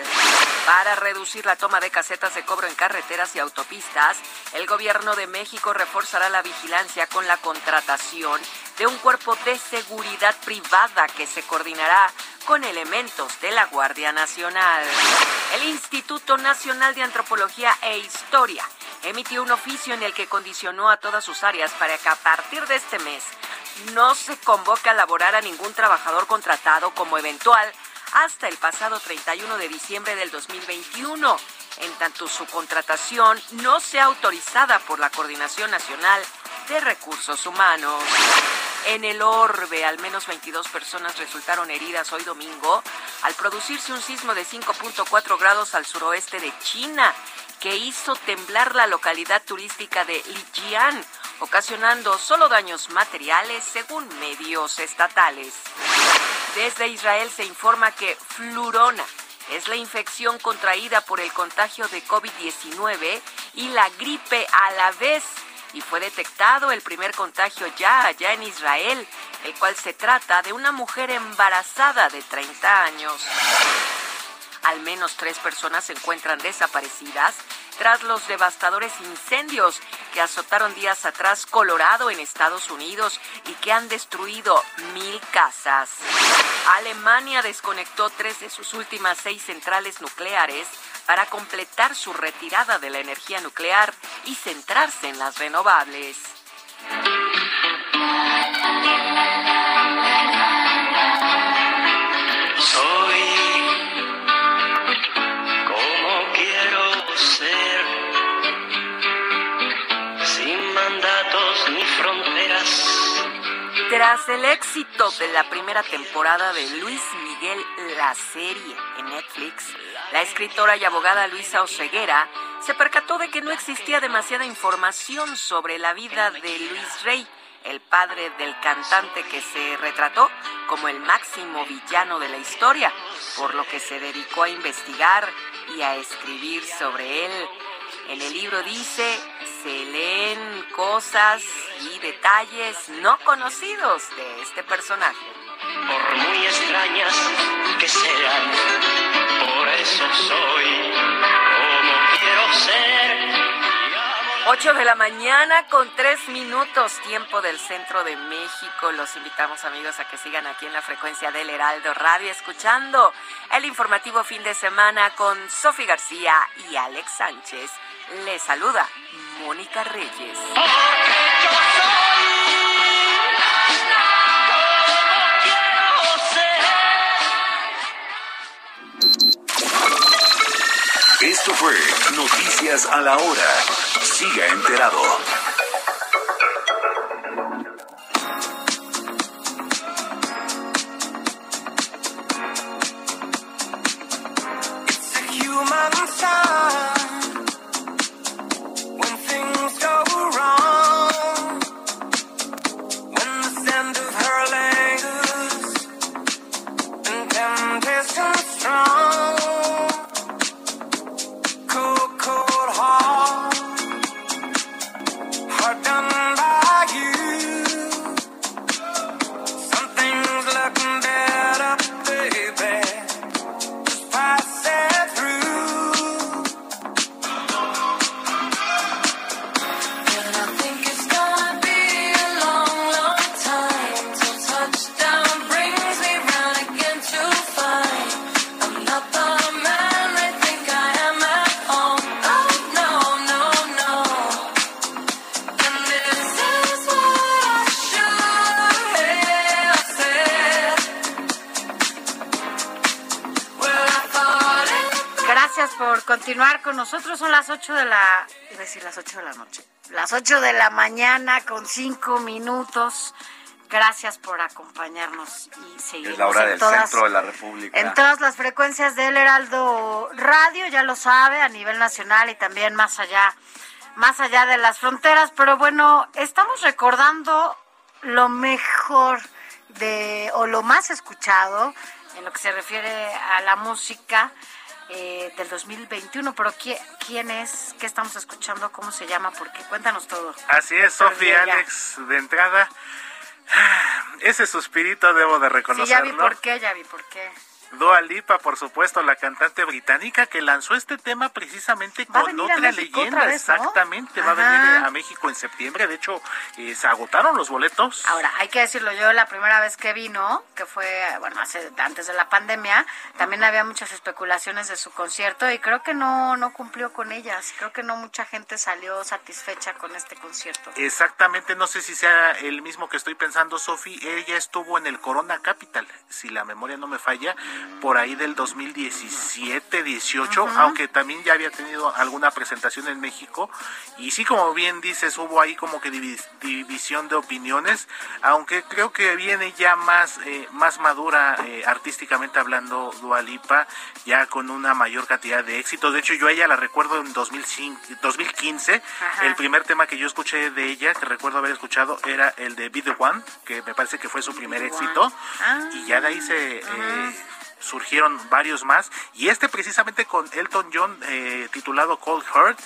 Para 0.66 0.96
reducir 0.96 1.44
la 1.46 1.56
toma 1.56 1.73
de 1.80 1.90
casetas 1.90 2.34
de 2.34 2.44
cobro 2.44 2.66
en 2.66 2.74
carreteras 2.74 3.34
y 3.34 3.38
autopistas, 3.38 4.16
el 4.54 4.66
gobierno 4.66 5.16
de 5.16 5.26
México 5.26 5.72
reforzará 5.72 6.28
la 6.28 6.42
vigilancia 6.42 7.06
con 7.06 7.26
la 7.26 7.36
contratación 7.38 8.40
de 8.78 8.86
un 8.86 8.96
cuerpo 8.98 9.36
de 9.44 9.58
seguridad 9.58 10.34
privada 10.44 11.06
que 11.08 11.26
se 11.26 11.42
coordinará 11.42 12.12
con 12.44 12.64
elementos 12.64 13.40
de 13.40 13.50
la 13.52 13.66
Guardia 13.66 14.12
Nacional. 14.12 14.84
El 15.54 15.64
Instituto 15.64 16.36
Nacional 16.36 16.94
de 16.94 17.02
Antropología 17.02 17.76
e 17.82 17.98
Historia 17.98 18.64
emitió 19.02 19.42
un 19.42 19.50
oficio 19.50 19.94
en 19.94 20.02
el 20.02 20.14
que 20.14 20.26
condicionó 20.26 20.90
a 20.90 20.96
todas 20.96 21.24
sus 21.24 21.44
áreas 21.44 21.72
para 21.72 21.96
que 21.98 22.08
a 22.08 22.16
partir 22.16 22.66
de 22.66 22.76
este 22.76 22.98
mes 23.00 23.22
no 23.92 24.14
se 24.14 24.36
convoque 24.38 24.90
a 24.90 24.94
laborar 24.94 25.34
a 25.34 25.40
ningún 25.40 25.72
trabajador 25.74 26.26
contratado 26.26 26.90
como 26.94 27.18
eventual 27.18 27.72
hasta 28.14 28.48
el 28.48 28.56
pasado 28.56 29.00
31 29.00 29.58
de 29.58 29.68
diciembre 29.68 30.14
del 30.14 30.30
2021, 30.30 31.36
en 31.78 31.92
tanto 31.94 32.28
su 32.28 32.46
contratación 32.46 33.40
no 33.62 33.80
sea 33.80 34.04
autorizada 34.04 34.78
por 34.80 34.98
la 34.98 35.10
Coordinación 35.10 35.70
Nacional 35.70 36.22
de 36.68 36.80
Recursos 36.80 37.46
Humanos. 37.46 38.02
En 38.86 39.04
el 39.04 39.22
orbe, 39.22 39.84
al 39.84 39.98
menos 39.98 40.26
22 40.26 40.68
personas 40.68 41.18
resultaron 41.18 41.70
heridas 41.70 42.12
hoy 42.12 42.22
domingo 42.24 42.82
al 43.22 43.34
producirse 43.34 43.92
un 43.92 44.02
sismo 44.02 44.34
de 44.34 44.44
5.4 44.44 45.38
grados 45.38 45.74
al 45.74 45.86
suroeste 45.86 46.38
de 46.38 46.52
China, 46.62 47.12
que 47.60 47.76
hizo 47.76 48.14
temblar 48.26 48.74
la 48.74 48.86
localidad 48.86 49.42
turística 49.42 50.04
de 50.04 50.22
Lijian, 50.26 51.02
ocasionando 51.40 52.18
solo 52.18 52.48
daños 52.48 52.90
materiales 52.90 53.64
según 53.64 54.06
medios 54.20 54.78
estatales. 54.78 55.54
Desde 56.54 56.88
Israel 56.88 57.30
se 57.34 57.44
informa 57.44 57.90
que 57.92 58.16
flurona 58.16 59.04
es 59.52 59.68
la 59.68 59.76
infección 59.76 60.38
contraída 60.38 61.00
por 61.02 61.20
el 61.20 61.32
contagio 61.32 61.86
de 61.88 62.02
COVID-19 62.04 63.20
y 63.54 63.68
la 63.68 63.88
gripe 63.98 64.46
a 64.52 64.70
la 64.72 64.92
vez. 64.92 65.24
Y 65.72 65.80
fue 65.80 65.98
detectado 66.00 66.70
el 66.70 66.82
primer 66.82 67.12
contagio 67.14 67.66
ya 67.76 68.06
allá 68.06 68.32
en 68.32 68.44
Israel, 68.44 69.06
el 69.44 69.54
cual 69.54 69.74
se 69.74 69.92
trata 69.92 70.40
de 70.42 70.52
una 70.52 70.70
mujer 70.70 71.10
embarazada 71.10 72.08
de 72.08 72.22
30 72.22 72.84
años. 72.84 73.26
Al 74.64 74.80
menos 74.80 75.14
tres 75.16 75.38
personas 75.38 75.84
se 75.84 75.92
encuentran 75.92 76.38
desaparecidas 76.38 77.34
tras 77.78 78.02
los 78.02 78.26
devastadores 78.28 78.92
incendios 79.00 79.80
que 80.12 80.20
azotaron 80.20 80.74
días 80.74 81.04
atrás 81.04 81.44
Colorado 81.44 82.10
en 82.10 82.18
Estados 82.20 82.70
Unidos 82.70 83.20
y 83.46 83.52
que 83.54 83.72
han 83.72 83.88
destruido 83.88 84.62
mil 84.94 85.20
casas. 85.32 85.90
Alemania 86.76 87.42
desconectó 87.42 88.08
tres 88.10 88.40
de 88.40 88.48
sus 88.48 88.74
últimas 88.74 89.18
seis 89.18 89.42
centrales 89.42 90.00
nucleares 90.00 90.66
para 91.06 91.26
completar 91.26 91.94
su 91.94 92.12
retirada 92.12 92.78
de 92.78 92.90
la 92.90 93.00
energía 93.00 93.40
nuclear 93.40 93.92
y 94.24 94.34
centrarse 94.34 95.08
en 95.08 95.18
las 95.18 95.38
renovables. 95.38 96.16
Tras 113.94 114.28
el 114.28 114.44
éxito 114.46 115.08
de 115.20 115.28
la 115.28 115.48
primera 115.48 115.84
temporada 115.84 116.52
de 116.52 116.68
Luis 116.80 117.00
Miguel 117.22 117.64
la 117.96 118.12
serie 118.16 118.76
en 118.98 119.08
Netflix, 119.08 119.72
la 120.10 120.20
escritora 120.20 120.76
y 120.76 120.84
abogada 120.84 121.28
Luisa 121.28 121.62
Oceguera 121.62 122.26
se 122.60 122.74
percató 122.74 123.18
de 123.18 123.30
que 123.30 123.40
no 123.40 123.52
existía 123.52 124.00
demasiada 124.00 124.44
información 124.44 125.36
sobre 125.36 125.78
la 125.78 125.94
vida 125.94 126.32
de 126.32 126.58
Luis 126.58 127.02
Rey, 127.04 127.24
el 127.62 127.80
padre 127.80 128.30
del 128.30 128.58
cantante 128.58 129.22
que 129.30 129.40
se 129.40 129.76
retrató 129.76 130.28
como 130.66 130.88
el 130.88 130.98
máximo 130.98 131.64
villano 131.64 132.18
de 132.18 132.30
la 132.30 132.38
historia, 132.38 132.92
por 133.36 133.54
lo 133.54 133.64
que 133.64 133.78
se 133.78 134.00
dedicó 134.00 134.42
a 134.42 134.48
investigar 134.48 135.28
y 135.76 135.82
a 135.82 135.94
escribir 135.94 136.64
sobre 136.64 137.26
él. 137.26 137.48
En 138.08 138.20
el 138.20 138.32
libro 138.32 138.62
dice, 138.62 139.18
se 139.62 139.84
leen 139.86 140.62
cosas 140.76 141.42
y 141.80 141.98
detalles 141.98 142.88
no 143.00 143.18
conocidos 143.20 144.02
de 144.16 144.42
este 144.42 144.62
personaje. 144.62 145.26
Por 145.88 146.16
muy 146.16 146.46
extrañas 146.46 147.14
que 147.78 147.88
sean, 147.88 148.52
por 149.56 149.68
eso 149.68 150.04
soy 150.28 150.92
como 151.56 152.18
quiero 152.20 152.52
ser. 152.52 153.64
8 154.46 154.74
de 154.74 154.84
la 154.84 154.94
mañana 154.94 155.66
con 155.68 155.88
3 155.96 156.28
minutos, 156.28 157.00
tiempo 157.06 157.40
del 157.40 157.58
centro 157.58 158.04
de 158.04 158.14
México. 158.14 158.92
Los 158.92 159.16
invitamos 159.16 159.64
amigos 159.64 159.98
a 159.98 160.06
que 160.06 160.18
sigan 160.18 160.46
aquí 160.46 160.66
en 160.66 160.74
la 160.74 160.82
frecuencia 160.82 161.30
del 161.30 161.48
Heraldo 161.48 161.94
Radio, 161.94 162.30
escuchando 162.30 163.14
el 163.56 163.64
informativo 163.64 164.22
fin 164.22 164.42
de 164.42 164.52
semana 164.52 165.14
con 165.16 165.38
Sofi 165.48 165.86
García 165.86 166.36
y 166.70 166.76
Alex 166.76 167.10
Sánchez. 167.10 167.70
Les 168.10 168.42
saluda 168.42 168.86
Mónica 169.40 169.82
Reyes. 169.84 170.38
Esto 181.22 181.54
fue 181.54 181.74
Noticias 182.14 182.86
a 182.86 183.00
la 183.00 183.16
Hora. 183.16 183.54
Siga 184.02 184.48
enterado. 184.48 185.00
8 260.14 260.40
de 260.40 260.52
la 260.52 260.70
mañana 260.70 261.44
con 261.44 261.66
5 261.66 262.20
minutos. 262.20 263.12
Gracias 263.68 264.16
por 264.18 264.40
acompañarnos 264.40 265.50
y 265.56 265.80
seguirnos 265.80 266.12
Es 266.12 266.18
la 266.18 266.28
hora 266.28 266.42
en 266.44 266.50
del 266.50 266.58
todas, 266.60 266.88
centro 266.88 267.04
de 267.04 267.10
la 267.10 267.20
República. 267.20 267.80
en 267.80 267.92
todas 267.94 268.20
las 268.20 268.36
frecuencias 268.36 268.94
del 268.94 269.16
Heraldo 269.16 270.08
Radio, 270.14 270.68
ya 270.68 270.84
lo 270.84 270.94
sabe, 270.94 271.40
a 271.42 271.48
nivel 271.48 271.80
nacional 271.80 272.30
y 272.30 272.36
también 272.36 272.76
más 272.76 273.00
allá, 273.00 273.34
más 273.96 274.20
allá 274.20 274.46
de 274.46 274.56
las 274.56 274.78
fronteras. 274.78 275.32
Pero 275.34 275.56
bueno, 275.56 276.06
estamos 276.14 276.60
recordando 276.62 277.56
lo 278.02 278.28
mejor 278.28 279.20
de, 279.70 280.30
o 280.34 280.46
lo 280.46 280.62
más 280.62 280.90
escuchado 280.90 281.74
en 282.16 282.24
lo 282.24 282.32
que 282.32 282.38
se 282.38 282.52
refiere 282.52 283.12
a 283.12 283.40
la 283.40 283.56
música 283.56 284.30
eh, 284.90 285.32
del 285.36 285.48
2021. 285.48 286.34
Pero 286.34 286.52
¿quién, 286.60 286.78
¿quién 287.06 287.30
es? 287.30 287.74
¿Qué 287.78 287.86
estamos 287.86 288.14
escuchando? 288.16 288.70
¿Cómo 288.72 288.92
se 288.92 289.06
llama? 289.06 289.30
Porque 289.32 289.58
cuéntanos 289.68 290.06
todo. 290.06 290.34
Así 290.48 290.74
es, 290.76 290.92
Sofía. 290.94 291.42
Alex, 291.42 291.96
de 292.08 292.18
entrada. 292.18 292.68
Ese 294.20 294.46
suspirito 294.46 295.12
debo 295.14 295.38
de 295.38 295.48
Sí, 295.48 295.52
ya 295.86 296.00
vi 296.00 296.10
reconocerlo. 296.10 296.16
por 296.18 296.36
qué, 296.40 296.60
ya 296.60 296.72
vi 296.72 296.84
por 296.84 297.04
qué. 297.04 297.30
Dua 297.78 298.00
Lipa, 298.00 298.38
por 298.38 298.56
supuesto, 298.56 299.02
la 299.02 299.16
cantante 299.16 299.64
británica 299.64 300.26
que 300.26 300.40
lanzó 300.42 300.74
este 300.74 300.98
tema 300.98 301.28
precisamente 301.30 302.06
con 302.06 302.40
otra 302.40 302.72
leyenda. 302.72 303.18
otra 303.18 303.26
vez, 303.26 303.48
¿no? 303.48 303.54
Exactamente, 303.54 304.20
va 304.20 304.30
a 304.32 304.34
venir 304.34 304.84
a 304.86 304.90
México 304.90 305.28
en 305.28 305.34
septiembre. 305.34 305.86
De 305.86 305.94
hecho, 305.94 306.20
eh, 306.56 306.74
se 306.74 306.86
agotaron 306.86 307.36
los 307.36 307.50
boletos. 307.50 308.04
Ahora, 308.06 308.32
hay 308.38 308.48
que 308.48 308.60
decirlo, 308.60 308.92
yo 308.92 309.12
la 309.12 309.26
primera 309.26 309.60
vez 309.60 309.76
que 309.76 309.92
vino, 309.92 310.44
que 310.54 310.66
fue, 310.66 310.86
bueno, 311.20 311.40
hace, 311.40 311.70
antes 311.78 312.06
de 312.06 312.14
la 312.14 312.28
pandemia, 312.28 312.86
también 313.16 313.44
había 313.44 313.64
muchas 313.64 313.92
especulaciones 313.92 314.68
de 314.68 314.76
su 314.76 314.90
concierto 314.92 315.50
y 315.50 315.58
creo 315.58 315.82
que 315.82 315.94
no, 315.94 316.36
no 316.36 316.52
cumplió 316.52 316.92
con 316.92 317.12
ellas. 317.12 317.52
Creo 317.58 317.72
que 317.72 317.82
no 317.82 317.96
mucha 317.96 318.24
gente 318.24 318.58
salió 318.58 319.02
satisfecha 319.04 319.74
con 319.74 319.94
este 319.96 320.16
concierto. 320.16 320.70
Exactamente, 320.76 321.56
no 321.56 321.66
sé 321.66 321.82
si 321.82 321.94
sea 321.94 322.32
el 322.32 322.62
mismo 322.62 322.88
que 322.88 322.96
estoy 322.96 323.14
pensando, 323.14 323.58
Sofi. 323.58 323.98
Ella 324.02 324.36
estuvo 324.36 324.78
en 324.78 324.86
el 324.86 325.00
Corona 325.00 325.40
Capital, 325.40 325.86
si 326.08 326.28
la 326.28 326.44
memoria 326.44 326.76
no 326.76 326.86
me 326.86 326.98
falla, 326.98 327.34
por 327.80 327.96
ahí 327.98 328.14
del 328.14 328.34
2017, 328.34 329.82
18, 329.82 330.44
Ujú. 330.44 330.58
aunque 330.58 330.88
también 330.88 331.22
ya 331.24 331.34
había 331.34 331.50
tenido 331.50 331.94
alguna 331.96 332.30
presentación 332.30 332.88
en 332.88 333.00
México. 333.00 333.50
Y 333.98 334.10
sí, 334.10 334.24
como 334.24 334.54
bien 334.54 334.80
dices, 334.80 335.16
hubo 335.18 335.40
ahí 335.40 335.54
como 335.56 335.80
que 335.80 335.90
divi- 335.92 336.20
división 336.40 337.08
de 337.08 337.16
opiniones, 337.16 337.88
aunque 338.22 338.62
creo 338.64 338.92
que 338.92 339.16
viene 339.16 339.52
ya 339.58 339.76
más, 339.76 340.18
eh, 340.24 340.48
más 340.52 340.78
madura 340.80 341.36
eh, 341.44 341.62
artísticamente 341.66 342.38
hablando 342.38 342.92
Dua 343.00 343.22
Lipa, 343.22 343.66
ya 344.06 344.26
con 344.26 344.50
una 344.50 344.74
mayor 344.74 345.06
cantidad 345.06 345.44
de 345.44 345.58
éxitos. 345.58 345.92
De 345.92 345.98
hecho, 346.00 346.14
yo 346.14 346.28
a 346.28 346.32
ella 346.32 346.48
la 346.48 346.56
recuerdo 346.56 347.00
en 347.00 347.12
2005, 347.12 347.80
2015. 348.02 348.82
Ajá. 349.00 349.26
El 349.26 349.34
primer 349.34 349.64
tema 349.64 349.86
que 349.86 349.98
yo 349.98 350.06
escuché 350.06 350.50
de 350.50 350.64
ella, 350.66 350.94
que 350.94 351.06
recuerdo 351.06 351.38
haber 351.38 351.52
escuchado, 351.52 351.98
era 352.06 352.30
el 352.38 352.56
de 352.56 352.68
Be 352.68 352.82
The 352.82 352.94
One, 352.98 353.22
que 353.44 353.62
me 353.62 353.74
parece 353.74 353.98
que 353.98 354.08
fue 354.08 354.22
su 354.22 354.34
primer 354.34 354.60
Be 354.60 354.66
éxito. 354.68 355.12
Ah. 355.40 355.68
Y 355.74 355.86
ya 355.86 356.00
de 356.00 356.08
ahí 356.08 356.20
se... 356.20 356.58
eh, 356.58 357.16
surgieron 357.64 358.18
varios 358.30 358.64
más 358.64 358.90
y 359.14 359.28
este 359.28 359.48
precisamente 359.48 360.04
con 360.04 360.26
Elton 360.32 360.70
John 360.72 360.96
eh, 361.08 361.48
titulado 361.52 361.98
Cold 361.98 362.24
Heart 362.24 362.60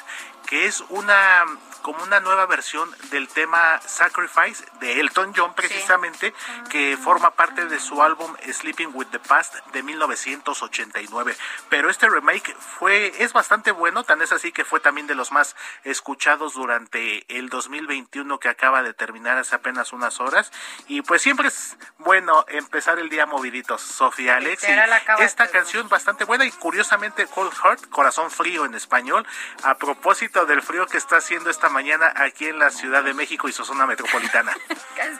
que 0.49 0.66
es 0.66 0.82
una 0.88 1.44
como 1.82 2.03
una 2.03 2.20
nueva 2.20 2.46
versión 2.46 2.90
del 3.11 3.28
tema 3.28 3.80
Sacrifice 3.86 4.64
de 4.80 5.01
Elton 5.01 5.32
John 5.34 5.55
precisamente 5.55 6.34
que 6.70 6.96
forma 6.96 7.30
parte 7.30 7.66
de 7.66 7.78
su 7.78 8.03
álbum 8.03 8.34
Sleeping 8.51 8.90
with 8.92 9.07
the 9.07 9.20
Past 9.20 9.55
de 9.72 9.82
1989 9.82 11.36
pero 11.68 11.88
este 11.88 12.09
remake 12.09 12.55
fue 12.57 13.12
es 13.22 13.32
bastante 13.32 13.70
bueno 13.70 14.05
tan 14.05 14.20
es 14.22 14.32
así 14.32 14.53
que 14.53 14.64
fue 14.64 14.80
también 14.80 15.07
de 15.07 15.14
los 15.14 15.32
más 15.32 15.55
escuchados 15.84 16.55
durante 16.55 17.24
el 17.36 17.49
2021 17.49 18.38
que 18.38 18.49
acaba 18.49 18.82
de 18.82 18.94
terminar 18.94 19.38
hace 19.38 19.57
apenas 19.57 19.92
unas 19.92 20.20
horas. 20.20 20.53
Y 20.86 21.03
pues 21.03 21.22
siempre 21.22 21.49
es 21.49 21.76
bueno 21.99 22.44
empezar 22.49 22.99
el 22.99 23.09
día 23.09 23.26
moviditos 23.26 23.82
Sofía 23.82 24.36
Alex 24.36 24.64
y 24.68 25.22
esta 25.22 25.49
canción 25.49 25.88
bastante 25.88 26.24
buena 26.24 26.44
y 26.44 26.51
curiosamente 26.51 27.26
Cold 27.26 27.53
Heart, 27.53 27.88
corazón 27.88 28.30
frío 28.30 28.64
en 28.64 28.74
español, 28.74 29.26
a 29.62 29.76
propósito 29.76 30.38
del 30.47 30.62
frío 30.62 30.86
que 30.86 30.99
está 30.99 31.16
haciendo 31.16 31.51
esta 31.51 31.68
mañana 31.68 32.12
aquí 32.16 32.47
en 32.47 32.59
la 32.59 32.70
Ciudad 32.70 33.03
de 33.03 33.14
México 33.14 33.49
y 33.49 33.53
su 33.53 33.64
zona 33.64 33.86
metropolitana. 33.86 34.57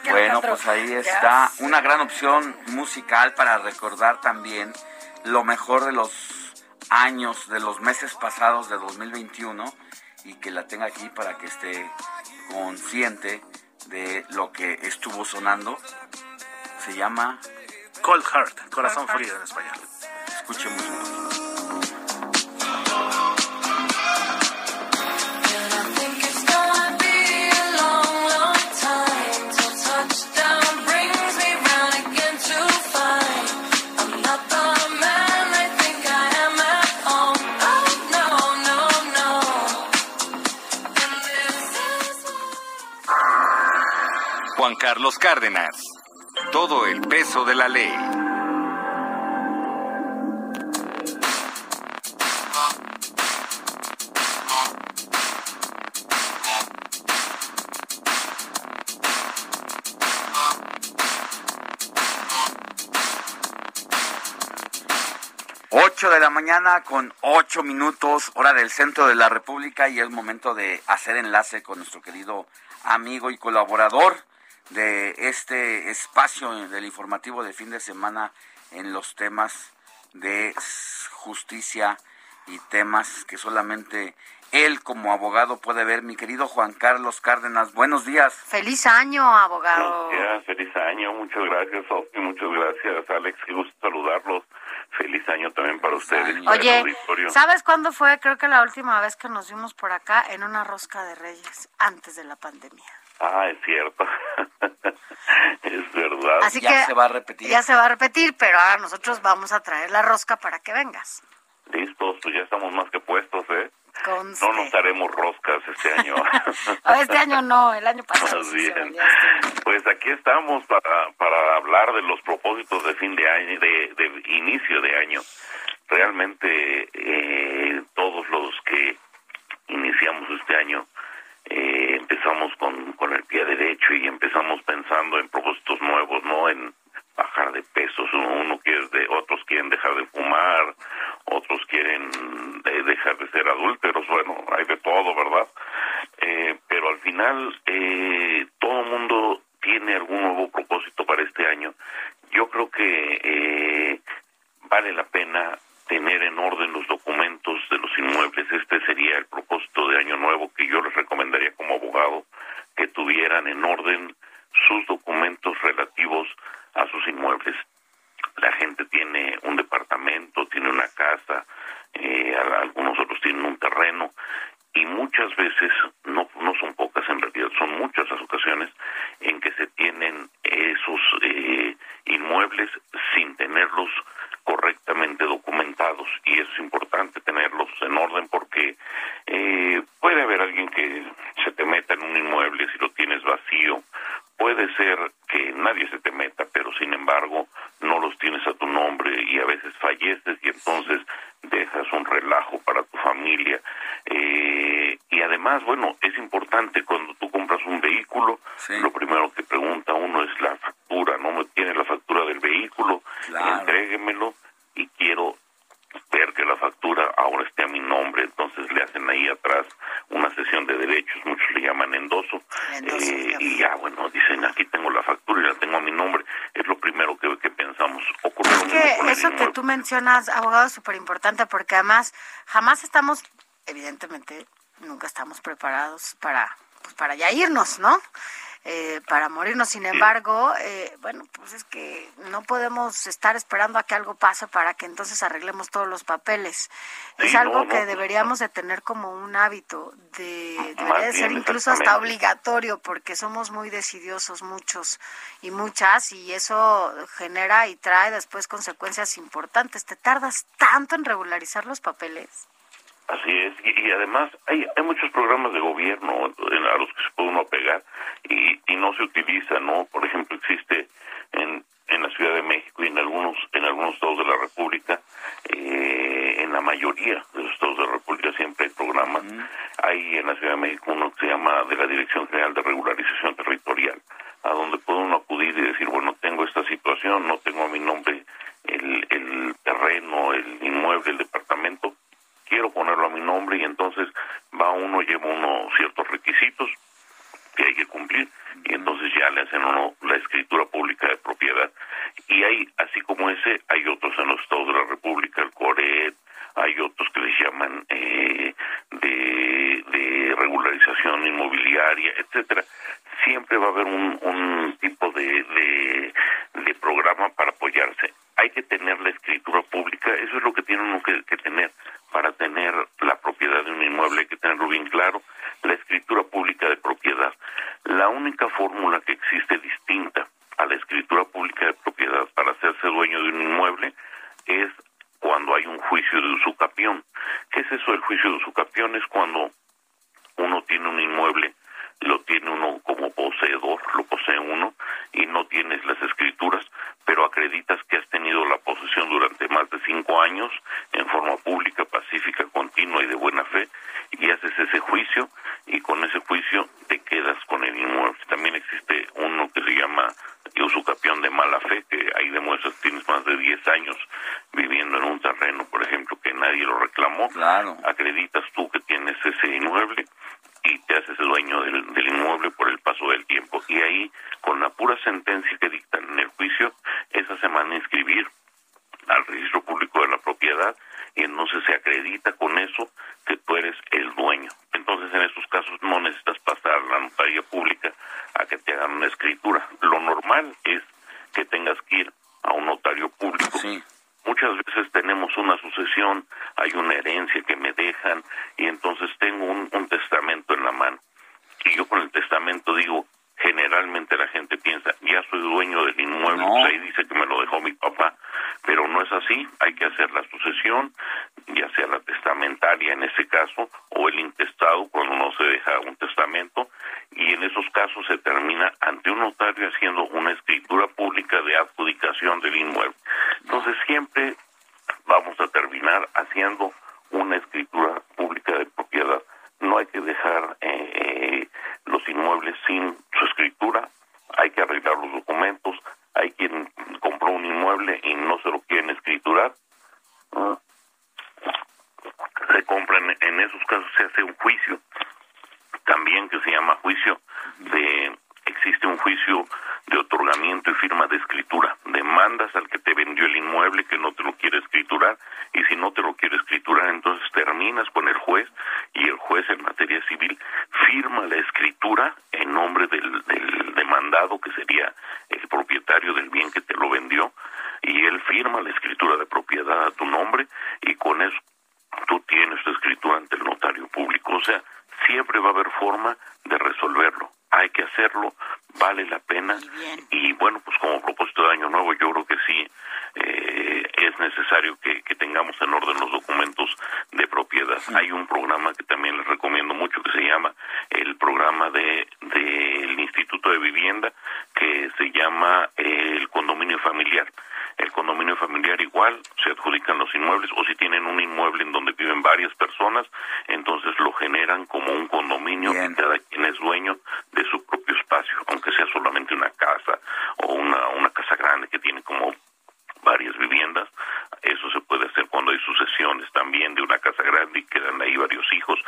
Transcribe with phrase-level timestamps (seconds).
[0.09, 4.73] Bueno, pues ahí está una gran opción musical para recordar también
[5.23, 6.11] lo mejor de los
[6.89, 9.63] años, de los meses pasados de 2021
[10.25, 11.89] y que la tenga aquí para que esté
[12.51, 13.41] consciente
[13.87, 15.77] de lo que estuvo sonando.
[16.85, 17.39] Se llama
[18.01, 19.79] Cold Heart, corazón frío en español.
[20.27, 21.58] Escuchemos.
[44.59, 45.73] Juan Carlos Cárdenas.
[46.51, 47.95] Todo el peso de la ley.
[65.69, 70.09] Ocho de la mañana con ocho minutos, hora del centro de la República y es
[70.09, 72.45] momento de hacer enlace con nuestro querido
[72.83, 74.27] amigo y colaborador
[74.69, 78.31] de este espacio del informativo de fin de semana
[78.71, 79.71] en los temas
[80.13, 80.53] de
[81.11, 81.97] justicia
[82.47, 84.15] y temas que solamente
[84.51, 86.01] él como abogado puede ver.
[86.01, 88.33] Mi querido Juan Carlos Cárdenas, buenos días.
[88.33, 90.07] Feliz año, abogado.
[90.07, 91.13] Buenos días, feliz año.
[91.13, 92.19] Muchas gracias, Sofi.
[92.19, 93.39] Muchas gracias, Alex.
[93.45, 94.43] Qué gusto saludarlos.
[94.97, 96.37] Feliz año también para ustedes.
[96.37, 97.29] y para el Oye, auditorio.
[97.29, 98.19] ¿sabes cuándo fue?
[98.19, 101.69] Creo que la última vez que nos vimos por acá en una rosca de reyes,
[101.77, 102.98] antes de la pandemia.
[103.19, 104.05] Ah, es cierto.
[105.63, 106.39] es verdad.
[106.43, 110.37] Así que Ya se va a repetir, pero ahora nosotros vamos a traer la rosca
[110.37, 111.21] para que vengas.
[111.71, 113.69] Listos, pues ya estamos más que puestos, ¿eh?
[114.03, 114.45] Conste.
[114.45, 116.15] No nos haremos roscas este año.
[117.01, 118.37] Este año no, el año pasado.
[118.37, 118.95] Más sí se bien.
[118.95, 119.61] este.
[119.63, 124.21] Pues aquí estamos para, para hablar de los propósitos de fin de año, de, de
[124.37, 125.21] inicio de año.
[125.87, 128.97] Realmente eh, todos los que
[129.67, 130.87] iniciamos este año
[131.49, 136.49] eh, empezamos con, con el pie derecho y empezamos pensando en propósitos nuevos, ¿no?
[136.49, 136.73] En
[137.15, 140.73] bajar de pesos, uno, uno quiere de, otros quieren dejar de fumar,
[141.25, 142.09] otros quieren
[142.63, 145.47] eh, dejar de ser adúlteros, bueno, hay de todo, ¿verdad?
[146.21, 151.73] Eh, pero al final eh, todo mundo tiene algún nuevo propósito para este año.
[152.31, 153.99] Yo creo que eh,
[154.69, 155.57] vale la pena
[155.89, 158.49] tener en orden los documentos de los inmuebles.
[158.51, 162.25] Este sería el propósito de Año Nuevo que yo les recomendaría como abogado
[162.77, 164.15] que tuvieran en orden
[164.67, 166.27] sus documentos relativos
[166.75, 167.55] a sus inmuebles.
[168.37, 171.43] La gente tiene un departamento, tiene una casa,
[171.93, 174.11] eh, algunos otros tienen un terreno
[174.75, 175.71] y muchas veces,
[176.05, 178.69] no, no son pocas en realidad, son muchas las ocasiones
[179.21, 181.75] en que se tienen esos eh,
[182.05, 182.69] inmuebles
[183.15, 183.89] sin tenerlos
[184.43, 188.75] correctamente documentados y eso es importante tenerlos en orden porque
[189.27, 191.03] eh, puede haber alguien que
[191.43, 193.83] se te meta en un inmueble si lo tienes vacío.
[194.37, 197.47] Puede ser que nadie se te meta pero sin embargo
[197.81, 201.01] no los tienes a tu nombre y a veces falleces y entonces
[201.43, 203.61] dejas un relajo para tu familia.
[204.05, 208.39] Eh, y además bueno es importante cuando tú compras un vehículo
[208.81, 213.01] lo primero que pregunta uno es la factura no me tiene la factura del vehículo
[213.79, 214.33] entréguemelo
[214.75, 215.35] y quiero
[216.11, 219.65] ver que la factura ahora esté a mi nombre, entonces le hacen ahí atrás
[220.09, 222.41] una sesión de derechos, muchos le llaman endoso,
[222.73, 226.23] eh, y ya bueno, dicen aquí tengo la factura y la tengo a mi nombre,
[226.53, 228.03] es lo primero que, que pensamos.
[228.21, 232.13] Ocurre Es que eso que tú mencionas, abogado, es súper importante porque además
[232.45, 233.23] jamás estamos,
[233.65, 234.45] evidentemente,
[234.81, 237.99] nunca estamos preparados para, pues, para ya irnos, ¿no?
[238.65, 239.69] Eh, para morirnos.
[239.69, 244.47] Sin embargo, eh, bueno, pues es que no podemos estar esperando a que algo pase
[244.47, 246.69] para que entonces arreglemos todos los papeles.
[247.17, 251.13] es algo no, no, que pues, deberíamos de tener como un hábito, de, debería de
[251.13, 254.99] ser bien, incluso hasta obligatorio porque somos muy decidiosos muchos
[255.41, 259.85] y muchas y eso genera y trae después consecuencias importantes.
[259.85, 262.27] ¿Te tardas tanto en regularizar los papeles?
[263.09, 267.03] Así es, y, y además hay, hay muchos programas de gobierno en- a los que
[267.03, 267.83] se puede uno apegar
[268.29, 269.85] y, y no se utiliza, ¿no?
[269.91, 270.87] Por ejemplo, existe
[271.31, 275.01] en, en la Ciudad de México y en algunos en algunos estados de la República,
[275.45, 279.23] eh, en la mayoría de los estados de la República siempre hay programas.
[279.81, 282.61] Hay en la Ciudad de México uno que se llama de la Dirección General de
[282.61, 283.99] Regularización Territorial,
[284.43, 287.79] a donde puede uno acudir y decir, bueno, tengo esta situación, no tengo a mi
[287.79, 288.23] nombre
[288.65, 291.95] el, el terreno, el inmueble, el departamento,
[292.49, 294.07] quiero ponerlo a mi nombre y entonces
[294.59, 296.69] va uno, lleva uno ciertos requisitos
[297.55, 298.27] que hay que cumplir
[298.65, 301.71] y entonces ya le hacen uno la escritura pública de propiedad.
[302.27, 306.13] Y hay, así como ese, hay otros en los estados de la República, el CORED,
[306.55, 308.53] hay otros que les llaman eh,
[308.91, 312.63] de, regularización inmobiliaria, etcétera.
[313.25, 315.43] siempre va a haber un, un tipo de,
[316.53, 318.13] de, programa para apoyarse.
[318.37, 321.71] Hay que tener la escritura pública, eso es lo que tiene uno que tener
[322.11, 325.21] para tener la propiedad de un inmueble, hay que tenerlo bien claro,
[325.63, 327.33] la escritura pública de propiedad.
[327.85, 330.27] La única fórmula que existe distinta
[330.57, 333.93] a la escritura pública de propiedad para hacerse dueño de un inmueble
[334.45, 334.69] es
[335.19, 337.03] cuando hay un juicio de usucapión.
[337.51, 338.95] ¿Qué es eso del juicio de usucapión?
[338.95, 339.51] Es cuando
[340.37, 341.53] uno tiene un inmueble,
[342.01, 344.73] lo tiene uno como poseedor, lo posee uno,
[345.11, 346.65] y no tienes las escrituras,
[347.05, 350.51] pero acreditas que has tenido la posesión durante más de cinco años
[350.93, 353.67] en forma pública, pacífica, continua y de buena fe,
[354.11, 355.29] y haces ese juicio,
[355.67, 358.17] y con ese juicio te quedas con el inmueble.
[358.27, 360.07] También existe uno que se llama
[360.63, 363.97] usucapión de mala fe, que ahí demuestras que tienes más de 10 años
[364.53, 367.29] viviendo en un terreno, por ejemplo, que nadie lo reclamó.
[367.85, 370.05] Acreditas tú que tienes ese inmueble
[370.63, 373.61] y te haces dueño del, del, inmueble por el paso del tiempo.
[373.67, 376.73] Y ahí, con la pura sentencia que dictan en el juicio,
[377.11, 378.27] esa se manda a inscribir
[379.09, 380.75] al registro público de la propiedad
[381.15, 382.89] y entonces se acredita con eso
[383.25, 384.49] que tú eres el dueño.
[384.73, 387.93] Entonces, en esos casos no necesitas pasar a la notaría pública
[388.35, 389.67] a que te hagan una escritura.
[389.81, 390.81] Lo normal es
[391.33, 393.59] que tengas que ir a un notario público.
[394.25, 398.23] Muchas veces tenemos una sucesión, hay una herencia que me dejan
[398.57, 400.99] y entonces tengo un, un testamento en la mano.
[401.65, 403.05] Y yo con el testamento digo,
[403.39, 407.41] generalmente la gente piensa, ya soy dueño del inmueble, pues ahí dice que me lo
[407.41, 408.13] dejó mi papá,
[408.65, 410.93] pero no es así, hay que hacer la sucesión,
[411.47, 415.95] ya sea la testamentaria en ese caso, o el intestado cuando no se deja un
[415.95, 416.69] testamento,
[417.11, 422.39] y en esos casos se termina ante un notario haciendo una escritura pública de adjudicación
[422.41, 422.95] del inmueble.
[423.41, 424.35] Entonces siempre
[425.05, 426.71] vamos a terminar haciendo
[427.11, 429.21] una escritura pública de propiedad.
[429.59, 431.47] No hay que dejar eh,
[431.85, 433.89] los inmuebles sin su escritura,
[434.37, 435.75] hay que arreglar los documentos,
[436.13, 439.53] hay quien compró un inmueble y no se lo quieren escriturar.
[442.53, 444.79] Se compran, en esos casos se hace un juicio,
[445.85, 447.19] también que se llama juicio
[447.59, 448.17] de,
[448.59, 449.45] existe un juicio
[449.87, 451.77] de otorgamiento y firma de escritura.
[451.85, 455.17] Demandas al que te vendió el inmueble que no te lo quiere escriturar
[455.53, 458.47] y si no te lo quiere escriturar entonces terminas con el juez
[458.93, 460.37] y el juez en materia civil
[460.87, 463.23] firma la escritura en nombre del,
[463.75, 464.93] demandado que sería
[465.29, 467.31] el propietario del bien que te lo vendió
[467.81, 470.47] y él firma la escritura de propiedad a tu nombre
[470.81, 471.39] y con eso
[472.07, 474.35] tú tienes tu escritura ante el notario público.
[474.35, 474.61] O sea,
[475.07, 478.33] siempre va a haber forma de resolverlo hay que hacerlo,
[478.79, 479.57] vale la pena.
[480.11, 482.67] Y bueno, pues como propósito de Año Nuevo, yo creo que sí
[483.15, 486.69] eh, es necesario que, que, tengamos en orden los documentos
[487.11, 487.81] de propiedad.
[487.95, 490.53] Hay un programa que también les recomiendo mucho que se llama
[490.89, 494.13] el programa de del Instituto de Vivienda,
[494.53, 497.27] que se llama el condominio familiar
[497.79, 501.93] el condominio familiar igual, se adjudican los inmuebles o si tienen un inmueble en donde
[501.93, 503.07] viven varias personas,
[503.47, 506.97] entonces lo generan como un condominio y cada quien es dueño
[507.31, 509.99] de su propio espacio, aunque sea solamente una casa
[510.37, 512.33] o una, una casa grande que tiene como
[513.03, 513.87] varias viviendas.
[514.41, 514.81] Eso se
[515.49, 518.79] cuando hay sucesiones también de una casa grande y quedan ahí varios hijos.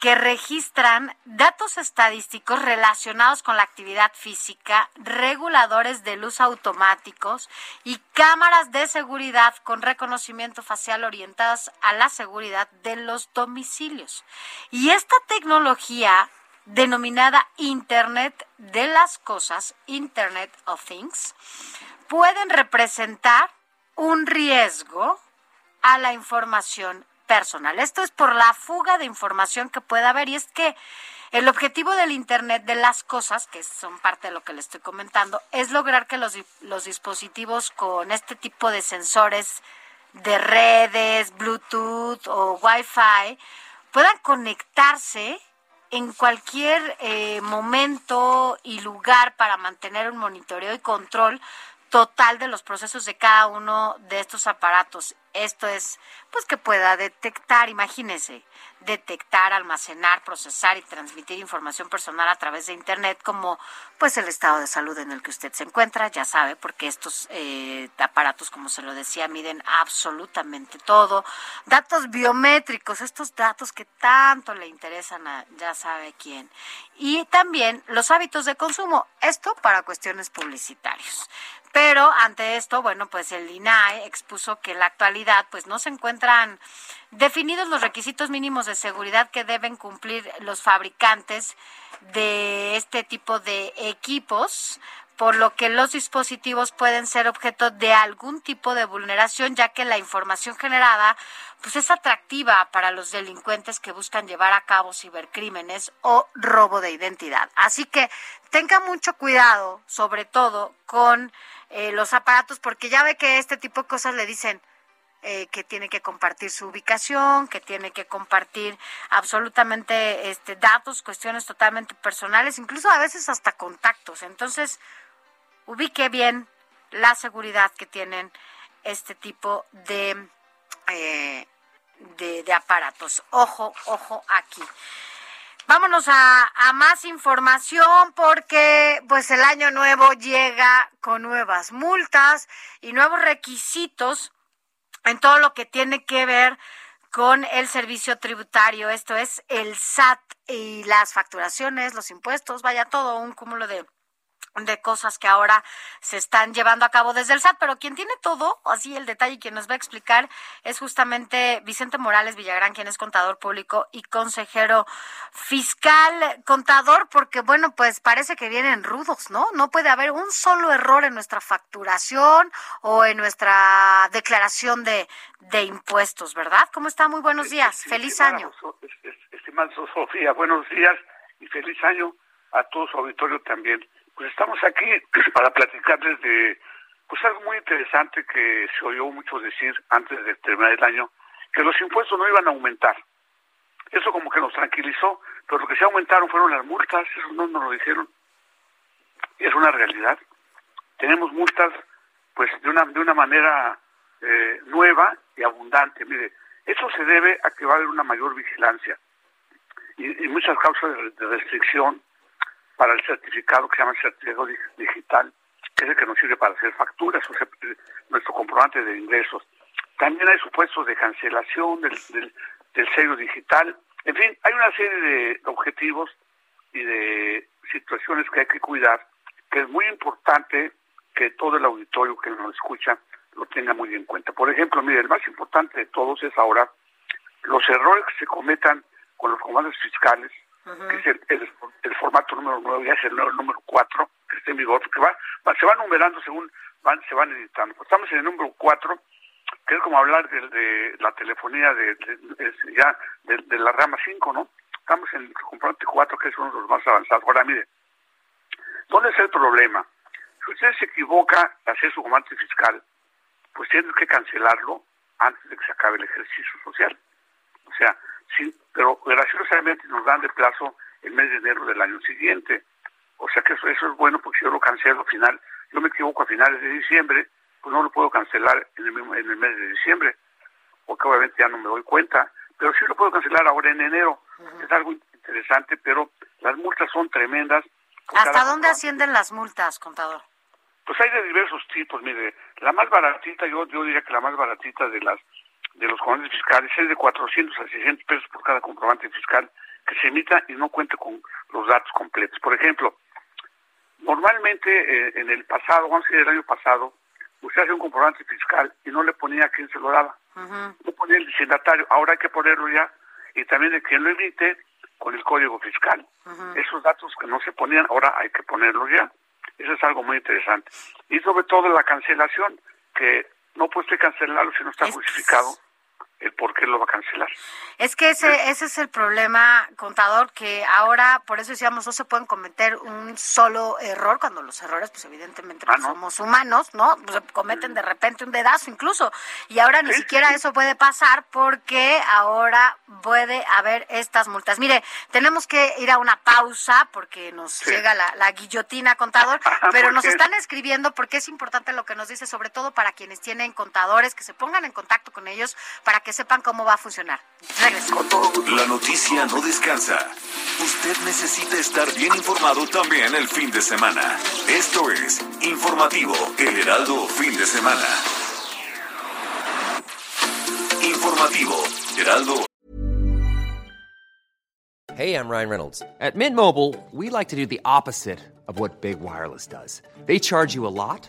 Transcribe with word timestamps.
que 0.00 0.14
registran 0.14 1.14
datos 1.26 1.76
estadísticos 1.76 2.60
relacionados 2.62 3.42
con 3.42 3.58
la 3.58 3.62
actividad 3.62 4.10
física, 4.14 4.88
reguladores 4.96 6.04
de 6.04 6.16
luz 6.16 6.40
automáticos 6.40 7.50
y 7.84 7.98
cámaras 8.14 8.72
de 8.72 8.88
seguridad 8.88 9.54
con 9.62 9.82
reconocimiento 9.82 10.62
facial 10.62 11.04
orientadas 11.04 11.70
a 11.82 11.92
la 11.92 12.08
seguridad 12.08 12.68
de 12.82 12.96
los 12.96 13.28
domicilios. 13.34 14.24
Y 14.70 14.88
esta 14.88 15.16
tecnología 15.28 16.30
denominada 16.74 17.48
Internet 17.56 18.46
de 18.58 18.86
las 18.86 19.18
Cosas, 19.18 19.74
Internet 19.86 20.50
of 20.66 20.84
Things, 20.84 21.34
pueden 22.08 22.50
representar 22.50 23.50
un 23.96 24.26
riesgo 24.26 25.20
a 25.82 25.98
la 25.98 26.12
información 26.12 27.04
personal. 27.26 27.78
Esto 27.78 28.02
es 28.02 28.10
por 28.10 28.34
la 28.34 28.54
fuga 28.54 28.98
de 28.98 29.04
información 29.04 29.68
que 29.68 29.80
pueda 29.80 30.10
haber 30.10 30.28
y 30.28 30.36
es 30.36 30.46
que 30.46 30.76
el 31.30 31.48
objetivo 31.48 31.92
del 31.92 32.10
Internet 32.10 32.64
de 32.64 32.74
las 32.74 33.04
cosas, 33.04 33.46
que 33.46 33.62
son 33.62 33.98
parte 34.00 34.28
de 34.28 34.34
lo 34.34 34.42
que 34.42 34.52
le 34.52 34.60
estoy 34.60 34.80
comentando, 34.80 35.40
es 35.52 35.70
lograr 35.70 36.08
que 36.08 36.18
los, 36.18 36.36
los 36.60 36.84
dispositivos 36.84 37.70
con 37.70 38.10
este 38.10 38.34
tipo 38.34 38.70
de 38.70 38.82
sensores 38.82 39.62
de 40.12 40.38
redes, 40.38 41.32
Bluetooth 41.36 42.26
o 42.26 42.58
Wi-Fi 42.60 43.38
puedan 43.92 44.18
conectarse 44.22 45.40
en 45.90 46.12
cualquier 46.12 46.96
eh, 47.00 47.40
momento 47.40 48.58
y 48.62 48.80
lugar 48.80 49.34
para 49.36 49.56
mantener 49.56 50.10
un 50.10 50.18
monitoreo 50.18 50.74
y 50.74 50.78
control 50.78 51.40
total 51.90 52.38
de 52.38 52.48
los 52.48 52.62
procesos 52.62 53.04
de 53.04 53.16
cada 53.16 53.48
uno 53.48 53.96
de 54.08 54.20
estos 54.20 54.46
aparatos. 54.46 55.16
Esto 55.32 55.68
es, 55.68 56.00
pues 56.30 56.44
que 56.44 56.56
pueda 56.56 56.96
detectar, 56.96 57.68
imagínese, 57.68 58.42
detectar, 58.80 59.52
almacenar, 59.52 60.24
procesar 60.24 60.76
y 60.76 60.82
transmitir 60.82 61.38
información 61.38 61.88
personal 61.88 62.28
a 62.28 62.36
través 62.36 62.66
de 62.66 62.72
Internet, 62.72 63.20
como 63.22 63.58
pues 63.98 64.16
el 64.16 64.26
estado 64.26 64.58
de 64.58 64.66
salud 64.66 64.96
en 64.98 65.12
el 65.12 65.22
que 65.22 65.30
usted 65.30 65.52
se 65.52 65.64
encuentra, 65.64 66.08
ya 66.08 66.24
sabe, 66.24 66.56
porque 66.56 66.88
estos 66.88 67.28
eh, 67.30 67.88
aparatos, 67.98 68.50
como 68.50 68.68
se 68.68 68.82
lo 68.82 68.94
decía, 68.94 69.28
miden 69.28 69.62
absolutamente 69.80 70.78
todo. 70.78 71.24
Datos 71.66 72.10
biométricos, 72.10 73.00
estos 73.00 73.34
datos 73.34 73.72
que 73.72 73.84
tanto 73.84 74.54
le 74.54 74.66
interesan 74.66 75.26
a 75.28 75.44
ya 75.58 75.74
sabe 75.74 76.14
quién. 76.18 76.50
Y 76.96 77.24
también 77.26 77.84
los 77.88 78.10
hábitos 78.10 78.46
de 78.46 78.56
consumo, 78.56 79.06
esto 79.20 79.54
para 79.62 79.82
cuestiones 79.82 80.30
publicitarias. 80.30 81.28
Pero 81.72 82.10
ante 82.18 82.56
esto, 82.56 82.82
bueno, 82.82 83.06
pues 83.06 83.30
el 83.30 83.48
INAE 83.48 84.04
expuso 84.04 84.60
que 84.60 84.72
en 84.72 84.80
la 84.80 84.86
actualidad 84.86 85.46
pues 85.50 85.68
no 85.68 85.78
se 85.78 85.88
encuentran 85.88 86.58
definidos 87.12 87.68
los 87.68 87.80
requisitos 87.80 88.28
mínimos 88.28 88.66
de 88.66 88.74
seguridad 88.74 89.30
que 89.30 89.44
deben 89.44 89.76
cumplir 89.76 90.28
los 90.40 90.62
fabricantes 90.62 91.56
de 92.12 92.76
este 92.76 93.04
tipo 93.04 93.38
de 93.38 93.72
equipos, 93.76 94.80
por 95.20 95.36
lo 95.36 95.54
que 95.54 95.68
los 95.68 95.92
dispositivos 95.92 96.72
pueden 96.72 97.06
ser 97.06 97.28
objeto 97.28 97.70
de 97.70 97.92
algún 97.92 98.40
tipo 98.40 98.74
de 98.74 98.86
vulneración, 98.86 99.54
ya 99.54 99.68
que 99.68 99.84
la 99.84 99.98
información 99.98 100.56
generada 100.56 101.14
pues 101.60 101.76
es 101.76 101.90
atractiva 101.90 102.70
para 102.72 102.90
los 102.90 103.10
delincuentes 103.10 103.80
que 103.80 103.92
buscan 103.92 104.26
llevar 104.26 104.54
a 104.54 104.62
cabo 104.62 104.94
cibercrímenes 104.94 105.92
o 106.00 106.26
robo 106.36 106.80
de 106.80 106.92
identidad. 106.92 107.50
Así 107.54 107.84
que 107.84 108.08
tenga 108.48 108.80
mucho 108.80 109.12
cuidado, 109.12 109.82
sobre 109.86 110.24
todo 110.24 110.74
con 110.86 111.30
eh, 111.68 111.92
los 111.92 112.14
aparatos, 112.14 112.58
porque 112.58 112.88
ya 112.88 113.02
ve 113.02 113.18
que 113.18 113.36
este 113.36 113.58
tipo 113.58 113.82
de 113.82 113.88
cosas 113.88 114.14
le 114.14 114.24
dicen 114.24 114.62
eh, 115.22 115.48
que 115.48 115.64
tiene 115.64 115.90
que 115.90 116.00
compartir 116.00 116.50
su 116.50 116.68
ubicación, 116.68 117.46
que 117.46 117.60
tiene 117.60 117.90
que 117.90 118.06
compartir 118.06 118.78
absolutamente 119.10 120.30
este, 120.30 120.56
datos, 120.56 121.02
cuestiones 121.02 121.44
totalmente 121.44 121.94
personales, 121.96 122.58
incluso 122.58 122.88
a 122.88 122.98
veces 122.98 123.28
hasta 123.28 123.52
contactos. 123.52 124.22
Entonces, 124.22 124.80
ubique 125.66 126.08
bien 126.08 126.48
la 126.90 127.14
seguridad 127.14 127.70
que 127.72 127.86
tienen 127.86 128.32
este 128.82 129.14
tipo 129.14 129.66
de, 129.72 130.28
eh, 130.88 131.46
de, 132.18 132.42
de 132.42 132.52
aparatos. 132.52 133.22
Ojo, 133.30 133.72
ojo 133.86 134.22
aquí. 134.28 134.62
Vámonos 135.66 136.08
a, 136.08 136.50
a 136.54 136.72
más 136.72 137.04
información 137.04 138.12
porque 138.14 139.00
pues 139.08 139.30
el 139.30 139.42
año 139.42 139.70
nuevo 139.70 140.12
llega 140.14 140.90
con 141.00 141.22
nuevas 141.22 141.70
multas 141.70 142.48
y 142.80 142.92
nuevos 142.92 143.20
requisitos 143.20 144.32
en 145.04 145.20
todo 145.20 145.38
lo 145.38 145.54
que 145.54 145.66
tiene 145.66 146.04
que 146.04 146.26
ver 146.26 146.58
con 147.10 147.44
el 147.44 147.66
servicio 147.66 148.18
tributario, 148.18 148.88
esto 148.88 149.16
es 149.16 149.42
el 149.48 149.76
SAT 149.76 150.20
y 150.46 150.84
las 150.84 151.12
facturaciones, 151.12 151.94
los 151.94 152.10
impuestos, 152.10 152.62
vaya 152.62 152.84
todo 152.84 153.18
un 153.18 153.32
cúmulo 153.32 153.66
de 153.66 153.84
de 154.56 154.80
cosas 154.80 155.18
que 155.18 155.28
ahora 155.28 155.62
se 156.00 156.16
están 156.16 156.52
llevando 156.52 156.84
a 156.84 156.90
cabo 156.90 157.12
desde 157.12 157.34
el 157.34 157.40
SAT, 157.40 157.56
pero 157.58 157.78
quien 157.78 157.94
tiene 157.94 158.12
todo, 158.20 158.60
así 158.64 158.96
el 158.96 159.06
detalle, 159.06 159.38
quien 159.38 159.54
nos 159.54 159.68
va 159.68 159.74
a 159.74 159.76
explicar 159.76 160.28
es 160.64 160.78
justamente 160.78 161.62
Vicente 161.64 161.98
Morales 161.98 162.36
Villagrán, 162.36 162.74
quien 162.74 162.88
es 162.88 162.98
contador 162.98 163.38
público 163.38 163.88
y 163.92 164.02
consejero 164.02 164.86
fiscal, 165.32 166.42
contador, 166.44 167.08
porque 167.08 167.40
bueno, 167.42 167.74
pues 167.76 168.00
parece 168.00 168.36
que 168.36 168.48
vienen 168.48 168.84
rudos, 168.84 169.30
¿no? 169.30 169.46
No 169.54 169.70
puede 169.70 169.88
haber 169.88 170.10
un 170.10 170.30
solo 170.30 170.72
error 170.72 171.04
en 171.04 171.14
nuestra 171.14 171.40
facturación 171.40 172.50
o 172.82 173.04
en 173.04 173.16
nuestra 173.16 174.08
declaración 174.12 174.84
de, 174.84 175.08
de 175.40 175.62
impuestos, 175.62 176.34
¿verdad? 176.34 176.68
¿Cómo 176.72 176.88
está? 176.88 177.08
Muy 177.08 177.20
buenos 177.20 177.50
días, 177.50 177.84
feliz 177.84 178.20
año. 178.20 178.50
Estimada 179.30 179.70
Sofía, 179.74 180.32
buenos 180.32 180.68
días 180.68 180.98
y 181.40 181.46
feliz 181.46 181.82
año 181.84 182.14
a 182.52 182.64
todo 182.64 182.86
su 182.88 182.98
auditorio 182.98 183.40
también. 183.42 183.80
Pues 184.20 184.32
estamos 184.32 184.62
aquí 184.62 184.84
para 185.32 185.48
platicarles 185.48 186.20
de 186.20 186.60
pues 187.08 187.24
algo 187.24 187.40
muy 187.40 187.56
interesante 187.56 188.22
que 188.26 188.68
se 188.78 188.84
oyó 188.84 189.06
mucho 189.06 189.38
decir 189.38 189.74
antes 189.88 190.22
de 190.26 190.34
terminar 190.34 190.72
el 190.72 190.84
año, 190.84 191.10
que 191.54 191.62
los 191.62 191.80
impuestos 191.80 192.18
no 192.18 192.28
iban 192.28 192.46
a 192.46 192.50
aumentar. 192.50 193.02
Eso 193.90 194.12
como 194.12 194.30
que 194.30 194.40
nos 194.40 194.52
tranquilizó, 194.52 195.22
pero 195.48 195.62
lo 195.62 195.66
que 195.66 195.74
se 195.74 195.84
aumentaron 195.84 196.28
fueron 196.28 196.50
las 196.50 196.66
multas, 196.66 197.08
eso 197.16 197.32
no 197.32 197.46
nos 197.46 197.64
lo 197.64 197.70
dijeron. 197.70 198.10
Y 199.38 199.46
es 199.46 199.54
una 199.54 199.70
realidad. 199.70 200.18
Tenemos 200.98 201.32
multas 201.32 201.72
pues 202.34 202.50
de 202.60 202.68
una, 202.68 202.84
de 202.84 203.00
una 203.00 203.14
manera 203.14 203.78
eh, 204.20 204.60
nueva 204.66 205.16
y 205.34 205.44
abundante. 205.44 206.04
Mire, 206.04 206.34
eso 206.66 206.90
se 206.90 207.06
debe 207.06 207.40
a 207.42 207.50
que 207.52 207.64
va 207.64 207.72
a 207.72 207.76
haber 207.76 207.88
una 207.88 208.04
mayor 208.04 208.34
vigilancia 208.34 208.98
y, 209.96 210.28
muchas 210.28 210.58
causas 210.58 210.94
de 211.16 211.26
restricción 211.26 212.02
para 212.80 212.94
el 212.94 213.04
certificado 213.04 213.68
que 213.68 213.76
se 213.76 213.82
llama 213.82 213.92
el 213.92 214.00
certificado 214.00 214.48
dig- 214.48 214.76
digital, 214.78 215.30
que 215.76 215.84
es 215.84 215.90
el 215.90 215.96
que 215.96 216.06
nos 216.06 216.18
sirve 216.18 216.38
para 216.38 216.54
hacer 216.54 216.72
facturas, 216.72 217.22
o 217.28 217.34
sea, 217.34 217.46
nuestro 218.08 218.32
comprobante 218.32 218.82
de 218.82 218.96
ingresos. 218.96 219.46
También 219.98 220.26
hay 220.30 220.38
supuestos 220.38 220.86
de 220.86 220.96
cancelación 220.96 221.82
del, 221.82 221.92
del, 222.08 222.32
del 222.72 222.88
sello 222.94 223.16
digital. 223.16 223.76
En 224.06 224.16
fin, 224.16 224.34
hay 224.44 224.52
una 224.54 224.72
serie 224.72 224.98
de 224.98 225.40
objetivos 225.44 226.10
y 226.72 226.82
de 226.82 227.48
situaciones 227.70 228.30
que 228.30 228.40
hay 228.40 228.46
que 228.46 228.60
cuidar, 228.60 229.06
que 229.50 229.60
es 229.60 229.68
muy 229.68 229.84
importante 229.88 230.72
que 231.14 231.32
todo 231.32 231.58
el 231.58 231.64
auditorio 231.66 232.16
que 232.16 232.30
nos 232.30 232.54
escucha 232.54 232.96
lo 233.36 233.44
tenga 233.44 233.74
muy 233.74 233.94
en 233.94 234.06
cuenta. 234.06 234.32
Por 234.32 234.48
ejemplo, 234.48 234.80
mire, 234.82 235.00
el 235.00 235.08
más 235.08 235.20
importante 235.28 235.80
de 235.80 235.86
todos 235.86 236.22
es 236.22 236.32
ahora 236.38 236.70
los 237.42 237.62
errores 237.68 238.06
que 238.06 238.20
se 238.20 238.26
cometan 238.26 238.82
con 239.18 239.32
los 239.32 239.40
comandos 239.40 239.76
fiscales, 239.82 240.32
que 240.76 240.96
es 240.96 241.06
el, 241.06 241.20
el, 241.28 241.52
el 241.82 241.94
formato 241.96 242.36
número 242.36 242.60
9, 242.62 242.84
ya 242.86 242.92
es 242.94 243.04
el 243.04 243.16
número 243.16 243.60
4, 243.66 244.10
que 244.28 244.36
está 244.36 244.50
en 244.50 244.56
vigor, 244.56 244.80
que 244.90 245.00
va, 245.00 245.16
va, 245.46 245.54
se 245.54 245.66
va 245.66 245.74
numerando 245.76 246.20
según 246.22 246.50
van, 246.82 247.00
se 247.08 247.14
van 247.14 247.32
editando. 247.32 247.74
Estamos 247.82 248.10
en 248.12 248.18
el 248.18 248.24
número 248.24 248.52
4, 248.58 248.98
que 249.66 249.74
es 249.74 249.80
como 249.80 249.98
hablar 249.98 250.28
de, 250.30 250.48
de 250.48 250.96
la 250.98 251.12
telefonía 251.12 251.72
de, 251.74 251.94
de 251.94 252.54
ya 252.76 252.96
de, 253.24 253.36
de, 253.38 253.58
la 253.58 253.72
rama 253.72 253.96
5, 254.04 254.32
¿no? 254.32 254.48
Estamos 254.78 255.08
en 255.14 255.22
el 255.22 255.32
comprobante 255.34 255.86
4, 255.86 256.18
que 256.18 256.28
es 256.28 256.38
uno 256.38 256.52
de 256.52 256.60
los 256.60 256.68
más 256.68 256.86
avanzados. 256.86 257.24
Ahora, 257.24 257.44
mire, 257.44 257.66
¿dónde 258.88 259.10
es 259.10 259.18
el 259.18 259.30
problema? 259.30 259.84
Si 260.44 260.52
usted 260.52 260.72
se 260.78 260.84
equivoca 260.86 261.56
a 261.66 261.70
hacer 261.70 261.92
su 261.92 262.02
comprobante 262.02 262.36
fiscal, 262.36 262.82
pues 263.54 263.68
tiene 263.68 263.92
que 263.94 264.06
cancelarlo 264.06 264.82
antes 265.18 265.50
de 265.50 265.56
que 265.56 265.64
se 265.64 265.72
acabe 265.72 265.98
el 265.98 266.04
ejercicio 266.04 266.60
social. 266.64 266.96
O 267.66 267.72
sea, 267.74 267.96
sí, 268.36 268.54
pero 268.72 268.96
graciosamente 269.04 269.86
nos 269.88 270.04
dan 270.04 270.20
de 270.20 270.28
plazo 270.30 270.76
el 271.02 271.12
mes 271.12 271.30
de 271.30 271.36
enero 271.36 271.64
del 271.64 271.80
año 271.80 272.00
siguiente. 272.00 272.64
O 273.18 273.28
sea 273.28 273.42
que 273.42 273.52
eso, 273.54 273.68
eso 273.68 273.90
es 273.90 273.96
bueno 273.96 274.18
porque 274.18 274.38
si 274.38 274.44
yo 274.44 274.50
lo 274.50 274.60
cancelo 274.60 275.00
al 275.00 275.06
final, 275.06 275.40
yo 275.72 275.80
me 275.80 275.88
equivoco 275.88 276.22
a 276.22 276.26
finales 276.26 276.60
de 276.60 276.68
diciembre, 276.68 277.28
pues 277.60 277.72
no 277.72 277.82
lo 277.82 277.90
puedo 277.90 278.10
cancelar 278.10 278.66
en 278.76 278.86
el, 278.86 278.92
mismo, 278.92 279.14
en 279.14 279.30
el 279.30 279.36
mes 279.36 279.56
de 279.56 279.68
diciembre, 279.68 280.16
porque 280.86 281.08
obviamente 281.08 281.36
ya 281.38 281.48
no 281.48 281.58
me 281.58 281.64
doy 281.64 281.82
cuenta, 281.82 282.30
pero 282.58 282.72
sí 282.72 282.84
lo 282.88 282.94
puedo 282.94 283.10
cancelar 283.10 283.46
ahora 283.46 283.70
en 283.70 283.80
enero. 283.80 284.22
Uh 284.38 284.44
-huh. 284.44 284.64
Es 284.64 284.72
algo 284.72 284.92
interesante, 284.92 285.76
pero 285.76 286.10
las 286.40 286.56
multas 286.56 286.90
son 286.90 287.08
tremendas. 287.10 287.64
¿Hasta 288.14 288.44
dónde 288.44 288.68
ascienden 288.68 289.12
las 289.12 289.32
multas, 289.32 289.78
contador? 289.78 290.22
Pues 290.84 291.00
hay 291.00 291.10
de 291.10 291.22
diversos 291.22 291.62
tipos, 291.72 292.02
mire, 292.02 292.34
la 292.56 292.72
más 292.72 292.88
baratita, 292.90 293.46
yo, 293.46 293.66
yo 293.66 293.84
diría 293.84 294.02
que 294.02 294.12
la 294.12 294.20
más 294.20 294.36
baratita 294.36 294.88
de 294.88 295.00
las 295.00 295.20
de 295.80 295.88
los 295.88 295.98
comprobantes 295.98 296.32
fiscales 296.32 296.70
es 296.76 296.88
de 296.88 296.94
400 296.96 297.58
a 297.58 297.68
600 297.68 298.04
pesos 298.04 298.28
por 298.30 298.42
cada 298.42 298.60
comprobante 298.60 299.08
fiscal 299.08 299.50
que 299.86 299.94
se 299.96 300.08
emita 300.08 300.44
y 300.48 300.52
no 300.52 300.68
cuente 300.68 300.96
con 300.98 301.20
los 301.52 301.66
datos 301.66 301.90
completos. 301.92 302.38
Por 302.40 302.54
ejemplo, 302.54 302.96
normalmente 304.00 304.68
eh, 304.70 305.12
en 305.16 305.30
el 305.30 305.44
pasado, 305.46 305.88
vamos 305.88 306.04
a 306.04 306.08
decir 306.08 306.20
el 306.20 306.34
año 306.34 306.42
pasado, 306.42 306.92
usted 307.40 307.62
hace 307.62 307.72
un 307.72 307.78
comprobante 307.78 308.22
fiscal 308.24 308.72
y 308.84 308.90
no 308.90 309.02
le 309.02 309.14
ponía 309.14 309.46
a 309.46 309.48
quién 309.48 309.68
se 309.70 309.78
lo 309.78 309.90
daba. 309.90 310.14
Uh 310.36 310.40
-huh. 310.40 310.76
No 310.84 310.92
ponía 310.92 311.16
el 311.16 311.26
destinatario, 311.26 311.86
ahora 311.88 312.12
hay 312.12 312.18
que 312.18 312.28
ponerlo 312.28 312.68
ya 312.68 312.92
y 313.34 313.44
también 313.46 313.72
de 313.72 313.82
quién 313.82 314.04
lo 314.04 314.10
emite 314.10 314.58
con 314.98 315.14
el 315.14 315.24
código 315.24 315.58
fiscal. 315.60 316.06
Uh 316.26 316.30
-huh. 316.30 316.56
Esos 316.60 316.82
datos 316.82 317.10
que 317.18 317.26
no 317.26 317.40
se 317.40 317.52
ponían, 317.52 317.86
ahora 317.88 318.12
hay 318.18 318.28
que 318.28 318.42
ponerlos 318.42 318.90
ya. 318.90 319.10
Eso 319.56 319.72
es 319.72 319.82
algo 319.82 320.02
muy 320.02 320.18
interesante. 320.18 320.70
Y 321.08 321.20
sobre 321.20 321.44
todo 321.44 321.68
la 321.70 321.84
cancelación, 321.84 322.60
que 322.94 323.26
no 323.54 323.68
puede 323.68 323.86
usted 323.86 323.98
cancelarlo 323.98 324.52
si 324.52 324.62
no 324.62 324.70
está 324.70 324.86
es... 324.86 324.94
justificado 324.94 325.48
el 326.20 326.32
por 326.34 326.54
qué 326.54 326.66
lo 326.66 326.78
va 326.78 326.84
a 326.84 326.88
cancelar. 326.88 327.28
Es 327.78 327.96
que 327.96 328.10
ese, 328.10 328.50
ese 328.50 328.66
es 328.66 328.78
el 328.78 328.88
problema, 328.88 329.68
contador, 329.76 330.30
que 330.32 330.64
ahora, 330.66 331.22
por 331.26 331.40
eso 331.40 331.52
decíamos, 331.52 331.86
no 331.86 331.92
se 331.92 332.04
pueden 332.04 332.26
cometer 332.26 332.76
un 332.76 333.16
solo 333.16 333.78
error, 333.80 334.18
cuando 334.20 334.42
los 334.42 334.60
errores, 334.62 334.90
pues 334.90 335.06
evidentemente 335.06 335.64
ah, 335.68 335.76
no. 335.78 335.88
somos 335.88 336.20
humanos, 336.20 336.74
¿no? 336.74 336.96
Pues, 337.06 337.22
cometen 337.32 337.72
de 337.72 337.80
repente 337.80 338.24
un 338.24 338.32
dedazo 338.32 338.70
incluso. 338.70 339.10
Y 339.48 339.58
ahora 339.60 339.80
ni 339.80 339.94
sí, 339.94 340.00
siquiera 340.00 340.30
eso 340.34 340.52
puede 340.52 340.74
pasar 340.74 341.24
porque 341.30 342.00
ahora 342.10 342.76
puede 343.02 343.42
haber 343.52 343.86
estas 343.88 344.28
multas. 344.28 344.58
Mire, 344.58 344.84
tenemos 345.10 345.46
que 345.46 345.74
ir 345.78 345.90
a 345.90 345.98
una 345.98 346.16
pausa 346.16 346.88
porque 346.92 347.32
nos 347.32 347.52
sí. 347.52 347.70
llega 347.70 347.94
la, 347.94 348.14
la, 348.16 348.30
guillotina, 348.32 348.96
contador, 348.96 349.40
pero 349.72 349.90
nos 349.90 350.04
están 350.04 350.34
escribiendo 350.34 350.92
porque 350.92 351.16
es 351.16 351.28
importante 351.28 351.72
lo 351.72 351.86
que 351.86 351.94
nos 351.94 352.08
dice, 352.08 352.26
sobre 352.26 352.50
todo 352.50 352.72
para 352.72 352.92
quienes 352.92 353.20
tienen 353.20 353.52
contadores, 353.52 354.14
que 354.14 354.24
se 354.24 354.34
pongan 354.34 354.66
en 354.66 354.72
contacto 354.72 355.12
con 355.12 355.26
ellos 355.28 355.56
para 355.82 356.00
que 356.00 356.09
sepan 356.12 356.42
cómo 356.42 356.64
va 356.64 356.74
a 356.74 356.78
funcionar. 356.78 357.20
Regreso. 357.60 357.94
La 358.56 358.66
noticia 358.66 359.26
no 359.26 359.40
descansa. 359.40 359.98
Usted 360.62 360.96
necesita 361.04 361.58
estar 361.58 361.92
bien 361.94 362.14
informado 362.14 362.66
también 362.66 363.14
el 363.14 363.26
fin 363.26 363.50
de 363.50 363.62
semana. 363.62 364.18
Esto 364.48 364.90
es 364.90 365.20
Informativo 365.42 366.14
El 366.38 366.58
Heraldo 366.60 367.06
Fin 367.06 367.36
de 367.36 367.46
Semana. 367.46 367.86
Informativo 370.82 371.56
Heraldo. 371.98 372.46
Hey, 374.96 375.14
I'm 375.14 375.28
Ryan 375.30 375.48
Reynolds. 375.48 375.82
At 375.98 376.14
Mint 376.14 376.36
Mobile, 376.36 376.74
we 376.92 377.08
like 377.08 377.28
to 377.28 377.36
do 377.36 377.46
the 377.46 377.60
opposite 377.64 378.18
of 378.48 378.58
what 378.58 378.82
Big 378.82 379.00
Wireless 379.00 379.46
does. 379.46 379.80
They 380.04 380.18
charge 380.18 380.54
you 380.54 380.66
a 380.66 380.68
lot 380.68 381.08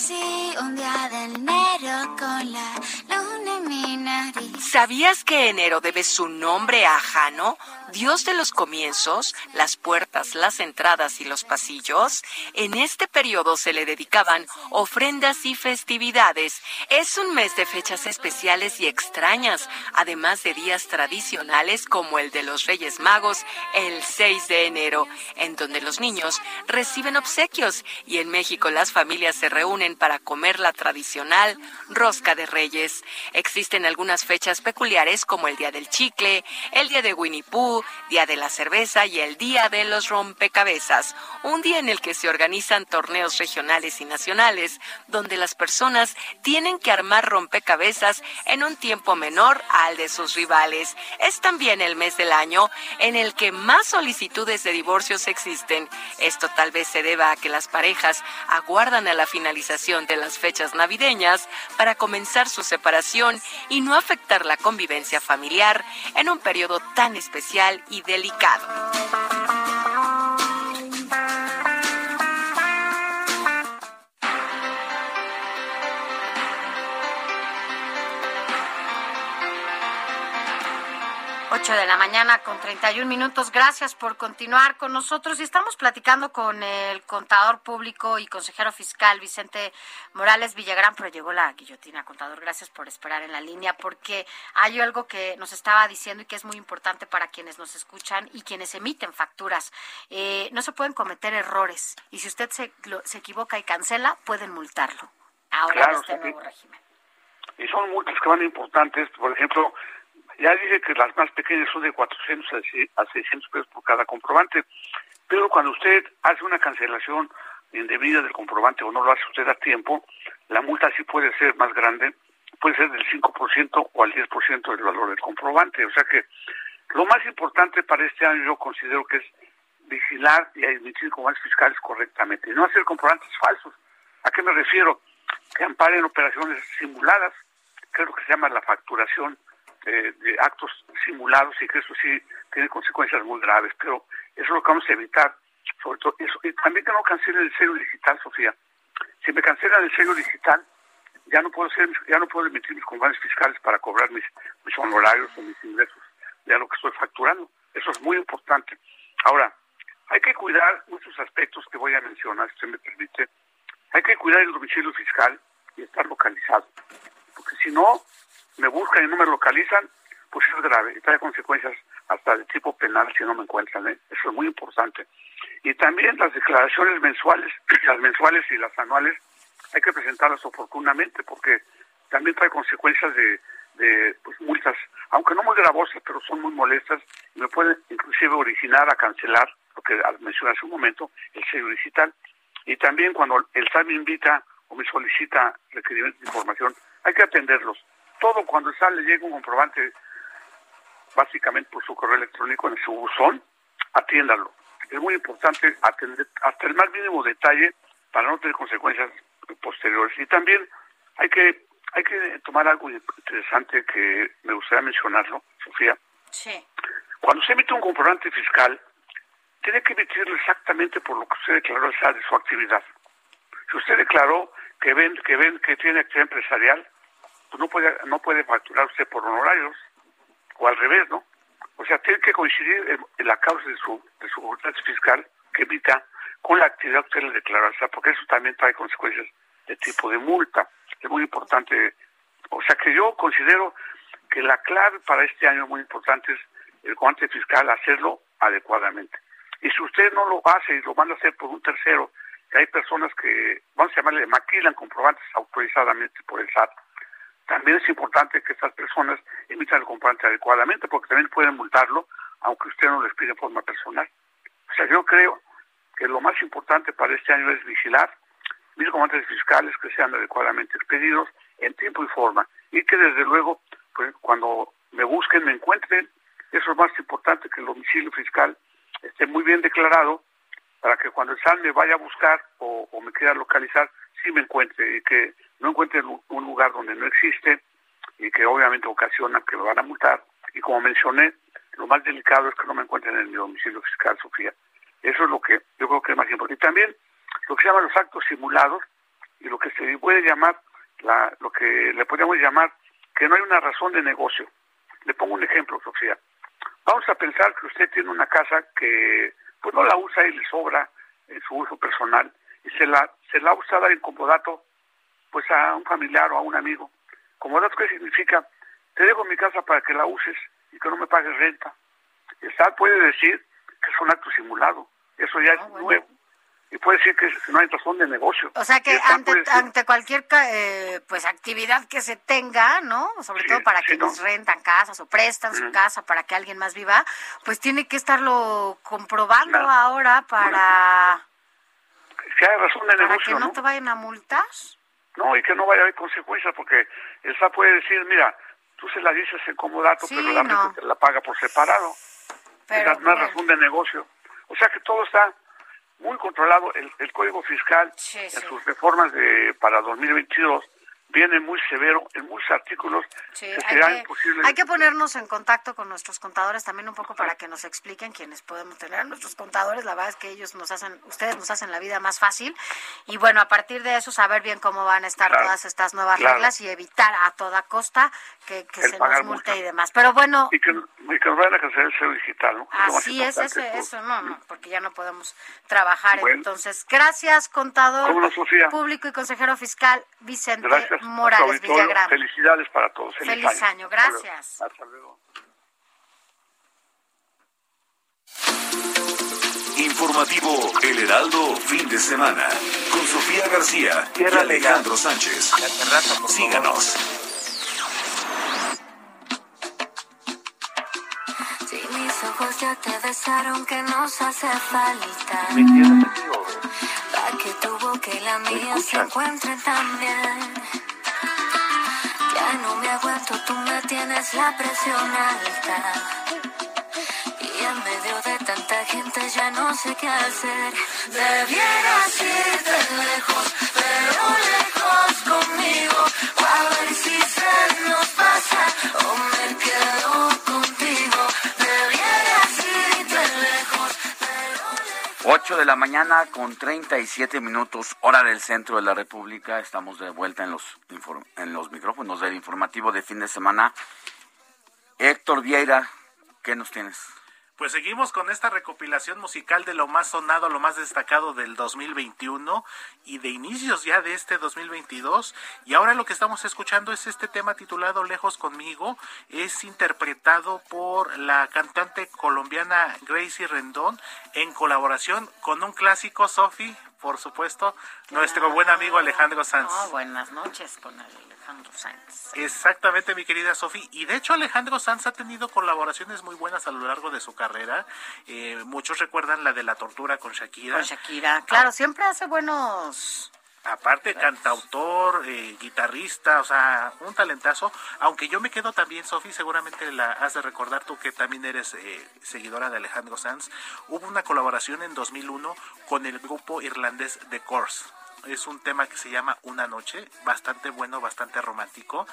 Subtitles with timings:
[0.00, 2.72] Conocí un día de enero con la
[4.70, 7.58] ¿Sabías que enero debe su nombre a Jano,
[7.92, 12.22] dios de los comienzos, las puertas, las entradas y los pasillos?
[12.54, 16.62] En este periodo se le dedicaban ofrendas y festividades.
[16.88, 22.44] Es un mes de fechas especiales y extrañas, además de días tradicionales como el de
[22.44, 28.28] los Reyes Magos, el 6 de enero, en donde los niños reciben obsequios y en
[28.28, 31.58] México las familias se reúnen para comer la tradicional
[31.88, 33.02] rosca de reyes.
[33.50, 38.24] Existen algunas fechas peculiares como el Día del Chicle, el Día de Winnie Pooh, Día
[38.24, 42.28] de la Cerveza y el Día de los Rompecabezas, un día en el que se
[42.28, 49.16] organizan torneos regionales y nacionales, donde las personas tienen que armar rompecabezas en un tiempo
[49.16, 50.96] menor al de sus rivales.
[51.18, 52.70] Es también el mes del año
[53.00, 55.88] en el que más solicitudes de divorcios existen.
[56.20, 60.38] Esto tal vez se deba a que las parejas aguardan a la finalización de las
[60.38, 63.29] fechas navideñas para comenzar su separación
[63.68, 65.84] y no afectar la convivencia familiar
[66.16, 68.66] en un periodo tan especial y delicado.
[81.52, 83.50] 8 de la mañana con 31 minutos.
[83.50, 85.40] Gracias por continuar con nosotros.
[85.40, 89.72] Y estamos platicando con el contador público y consejero fiscal Vicente
[90.12, 92.40] Morales Villagrán, pero llegó la guillotina, contador.
[92.40, 96.36] Gracias por esperar en la línea, porque hay algo que nos estaba diciendo y que
[96.36, 99.72] es muy importante para quienes nos escuchan y quienes emiten facturas.
[100.08, 104.16] Eh, no se pueden cometer errores y si usted se, lo, se equivoca y cancela,
[104.24, 105.10] pueden multarlo.
[105.50, 106.20] Ahora claro, este sí.
[106.20, 106.80] nuevo régimen.
[107.58, 109.74] Y son multas que van importantes, por ejemplo,
[110.40, 112.50] ya dije que las más pequeñas son de 400
[112.96, 114.64] a 600 pesos por cada comprobante,
[115.28, 117.30] pero cuando usted hace una cancelación
[117.72, 120.04] indebida del comprobante o no lo hace usted a tiempo,
[120.48, 122.14] la multa sí puede ser más grande,
[122.60, 125.84] puede ser del 5% o al 10% del valor del comprobante.
[125.84, 126.24] O sea que
[126.94, 129.24] lo más importante para este año yo considero que es
[129.82, 133.74] vigilar y emitir comprobantes fiscales correctamente no hacer comprobantes falsos.
[134.24, 135.00] ¿A qué me refiero?
[135.56, 137.32] Que amparen operaciones simuladas,
[137.92, 139.36] que es lo que se llama la facturación
[139.84, 140.70] de, de actos
[141.04, 144.04] simulados y que eso sí tiene consecuencias muy graves, pero
[144.36, 145.34] eso es lo que vamos a evitar,
[145.82, 146.38] sobre todo eso.
[146.42, 148.54] Y también que no cancelen el sello digital, Sofía.
[149.24, 150.64] Si me cancelan el sello digital,
[151.26, 154.24] ya no puedo hacer, ya no puedo emitir mis comprobantes fiscales para cobrar mis,
[154.64, 156.02] mis honorarios o mis ingresos
[156.44, 157.50] de lo que estoy facturando.
[157.74, 158.78] Eso es muy importante.
[159.24, 159.54] Ahora,
[160.08, 163.28] hay que cuidar muchos aspectos que voy a mencionar, si usted me permite.
[163.92, 165.38] Hay que cuidar el domicilio fiscal
[165.76, 166.66] y estar localizado.
[167.36, 168.02] Porque si no,
[168.58, 169.88] me buscan y no me localizan,
[170.30, 171.76] pues es grave y trae consecuencias
[172.08, 173.88] hasta de tipo penal si no me encuentran.
[173.88, 173.98] ¿eh?
[174.10, 175.06] Eso es muy importante.
[175.62, 177.52] Y también las declaraciones mensuales,
[177.84, 179.16] las mensuales y las anuales,
[179.74, 181.60] hay que presentarlas oportunamente porque
[182.08, 183.40] también trae consecuencias de,
[183.74, 184.76] de pues, multas,
[185.10, 187.02] aunque no muy gravosas, pero son muy molestas
[187.34, 191.68] y me pueden inclusive originar a cancelar, lo que mencioné hace un momento, el sello
[191.68, 192.12] digital.
[192.66, 196.74] Y también cuando el SAT me invita o me solicita requerimientos de información,
[197.04, 197.78] hay que atenderlos.
[198.20, 199.92] Todo cuando el SAT le llega un comprobante,
[201.16, 203.42] básicamente por su correo electrónico en su buzón,
[203.94, 204.52] atiéndalo.
[204.90, 207.74] Es muy importante atender hasta el más mínimo detalle
[208.12, 209.10] para no tener consecuencias
[209.62, 210.18] posteriores.
[210.18, 210.68] Y también
[211.16, 215.96] hay que hay que tomar algo interesante que me gustaría mencionarlo, Sofía.
[216.30, 216.64] Sí.
[217.20, 218.80] Cuando se emite un comprobante fiscal,
[219.62, 222.82] tiene que emitirlo exactamente por lo que usted declaró SAT de su actividad.
[223.70, 226.88] Si usted declaró que ven que ven que tiene actividad empresarial,
[227.50, 229.76] pues no puede no puede facturar usted por honorarios
[230.58, 231.24] o al revés, ¿no?
[231.76, 235.62] O sea, tiene que coincidir en, la causa de su de su comprobante fiscal que
[235.62, 236.04] emita
[236.42, 239.26] con la actividad que usted le declaró al SAT, porque eso también trae consecuencias
[239.66, 240.68] de tipo de multa.
[241.00, 241.94] Es muy importante.
[242.50, 243.74] O sea que yo considero
[244.30, 246.40] que la clave para este año muy importante es
[246.84, 249.18] el comprobante fiscal, hacerlo adecuadamente.
[249.60, 252.10] Y si usted no lo hace y lo manda a hacer por un tercero,
[252.50, 256.70] que hay personas que, vamos a llamarle, maquilan comprobantes autorizadamente por el SAT,
[257.50, 259.18] también es importante que estas personas
[259.48, 262.06] emitan el comprobante adecuadamente, porque también pueden multarlo,
[262.42, 264.08] aunque usted no les pide en forma personal.
[264.70, 265.40] O sea, yo creo
[265.96, 268.08] que lo más importante para este año es vigilar
[268.76, 271.28] mis comprobantes fiscales que sean adecuadamente expedidos
[271.58, 273.60] en tiempo y forma y que desde luego
[273.96, 276.08] pues, cuando me busquen me encuentren
[276.52, 278.56] eso es más importante que el domicilio fiscal
[279.02, 280.22] esté muy bien declarado
[280.80, 283.90] para que cuando el SAT me vaya a buscar o, o me quiera localizar
[284.22, 287.60] sí me encuentre y que no encuentre un lugar donde no existe
[288.18, 290.22] y que obviamente ocasiona que me van a multar
[290.54, 291.32] y como mencioné
[291.78, 294.52] lo más delicado es que no me encuentren en mi domicilio fiscal Sofía
[295.02, 296.94] eso es lo que yo creo que es más importante y también
[297.48, 298.82] lo que se llaman los actos simulados
[299.40, 300.60] y lo que se puede llamar,
[301.00, 302.72] la, lo que le podríamos llamar
[303.16, 304.48] que no hay una razón de negocio.
[305.04, 306.16] Le pongo un ejemplo, Sofía.
[306.84, 310.44] Vamos a pensar que usted tiene una casa que pues no la usa y le
[310.44, 310.88] sobra
[311.28, 312.30] en su uso personal
[312.64, 314.64] y se la se la usa dar en comodato
[315.30, 316.90] pues a un familiar o a un amigo.
[317.38, 318.46] Comodato qué significa?
[318.94, 320.36] Te dejo mi casa para que la uses
[320.72, 321.72] y que no me pagues renta.
[322.56, 323.44] SAT puede decir
[323.82, 324.88] que es un acto simulado.
[325.18, 326.06] Eso ya es nuevo
[326.72, 328.52] y puede decir que no hay razón de negocio.
[328.54, 333.10] O sea que ante, decir- ante cualquier eh, pues actividad que se tenga, ¿no?
[333.22, 337.04] Sobre todo para quienes rentan casas o prestan su casa para que alguien más viva,
[337.44, 341.26] pues tiene que estarlo comprobando ahora para,
[342.38, 343.52] que hay razón de para negocio, que no, ¿no?
[343.52, 344.44] te vayan a multar.
[345.20, 346.86] No, y que no vaya a haber consecuencias, porque
[347.24, 348.34] el SAT puede decir, mira,
[348.76, 350.48] tú se la dices en comodato, Sí, pero la no.
[350.48, 351.92] renta te la paga por separado.
[352.66, 353.26] Pero, es una bueno.
[353.28, 354.06] razón de negocio.
[354.48, 355.32] O sea que todo está
[355.98, 356.72] muy controlado.
[356.74, 358.30] El, el Código Fiscal, en sí.
[358.48, 360.64] sus reformas de para 2022,
[361.12, 364.42] viene muy severo en muchos artículos Sí, que hay será que, imposible.
[364.46, 368.12] hay que ponernos en contacto con nuestros contadores también un poco para que nos expliquen
[368.12, 369.84] quiénes podemos tener nuestros contadores.
[369.84, 372.56] La verdad es que ellos nos hacen, ustedes nos hacen la vida más fácil.
[373.06, 375.94] Y bueno, a partir de eso saber bien cómo van a estar Claro, todas estas
[375.94, 376.34] nuevas claro.
[376.34, 378.10] reglas y evitar a toda costa
[378.46, 379.90] que, se nos multe y demás.
[379.92, 382.68] Pero bueno, Y que, y que nos vayan a cancelar el sello digital, ¿no?
[382.72, 385.34] así es ese, eso, no, no, porque ya no podemos
[385.66, 386.20] trabajar.
[386.20, 386.36] Bueno.
[386.36, 388.10] Entonces, gracias, contador
[388.70, 390.99] público y consejero fiscal Vicente Gracias.
[391.00, 391.60] Tu Morales.
[391.60, 392.08] Villagrán.
[392.08, 393.14] Felicidades para todos.
[393.16, 393.90] Feliz, Feliz año, luego.
[393.90, 394.60] gracias.
[394.62, 395.18] Hasta luego.
[399.76, 402.46] Informativo El Heraldo, fin de semana.
[402.90, 405.52] Con Sofía García y Alejandro Sánchez.
[406.28, 406.96] Síganos.
[411.68, 415.48] Si mis ojos ya te besaron, que nos hace falta.
[417.12, 420.54] para que tu boca y la mía se encuentren también.
[422.52, 425.78] No me aguanto, tú me tienes la presión alta.
[427.40, 430.72] Y en medio de tanta gente ya no sé qué hacer.
[431.06, 434.22] Debieras irte lejos, pero
[434.56, 436.04] lejos conmigo.
[436.38, 438.60] A ver si se nos pasa
[439.32, 439.39] me
[445.32, 449.60] 8 de la mañana con 37 minutos, hora del centro de la República.
[449.60, 450.64] Estamos de vuelta en los,
[451.36, 453.72] en los micrófonos del informativo de fin de semana.
[454.98, 455.88] Héctor Vieira,
[456.42, 456.98] ¿qué nos tienes?
[457.60, 462.64] Pues seguimos con esta recopilación musical de lo más sonado, lo más destacado del 2021
[463.04, 465.34] y de inicios ya de este 2022.
[465.66, 468.96] Y ahora lo que estamos escuchando es este tema titulado Lejos conmigo.
[469.28, 474.00] Es interpretado por la cantante colombiana Gracie Rendón
[474.32, 477.74] en colaboración con un clásico, Sofi, por supuesto,
[478.10, 479.70] nuestro buen amigo Alejandro Sanz.
[479.72, 482.32] Ah, buenas noches con Alejandro Sanz.
[482.34, 483.88] Exactamente, mi querida Sofi.
[483.92, 487.34] Y de hecho, Alejandro Sanz ha tenido colaboraciones muy buenas a lo largo de su
[487.34, 487.86] carrera.
[488.26, 490.76] Eh, muchos recuerdan la de la tortura con Shakira.
[490.76, 493.32] Con Shakira, claro, siempre hace buenos...
[493.62, 497.70] Aparte, cantautor, eh, guitarrista, o sea, un talentazo.
[497.98, 501.74] Aunque yo me quedo también, Sofi, seguramente la has de recordar tú que también eres
[501.74, 503.50] eh, seguidora de Alejandro Sanz.
[503.88, 505.54] Hubo una colaboración en 2001
[505.86, 507.84] con el grupo irlandés The Course.
[508.26, 512.06] Es un tema que se llama Una Noche, bastante bueno, bastante romántico.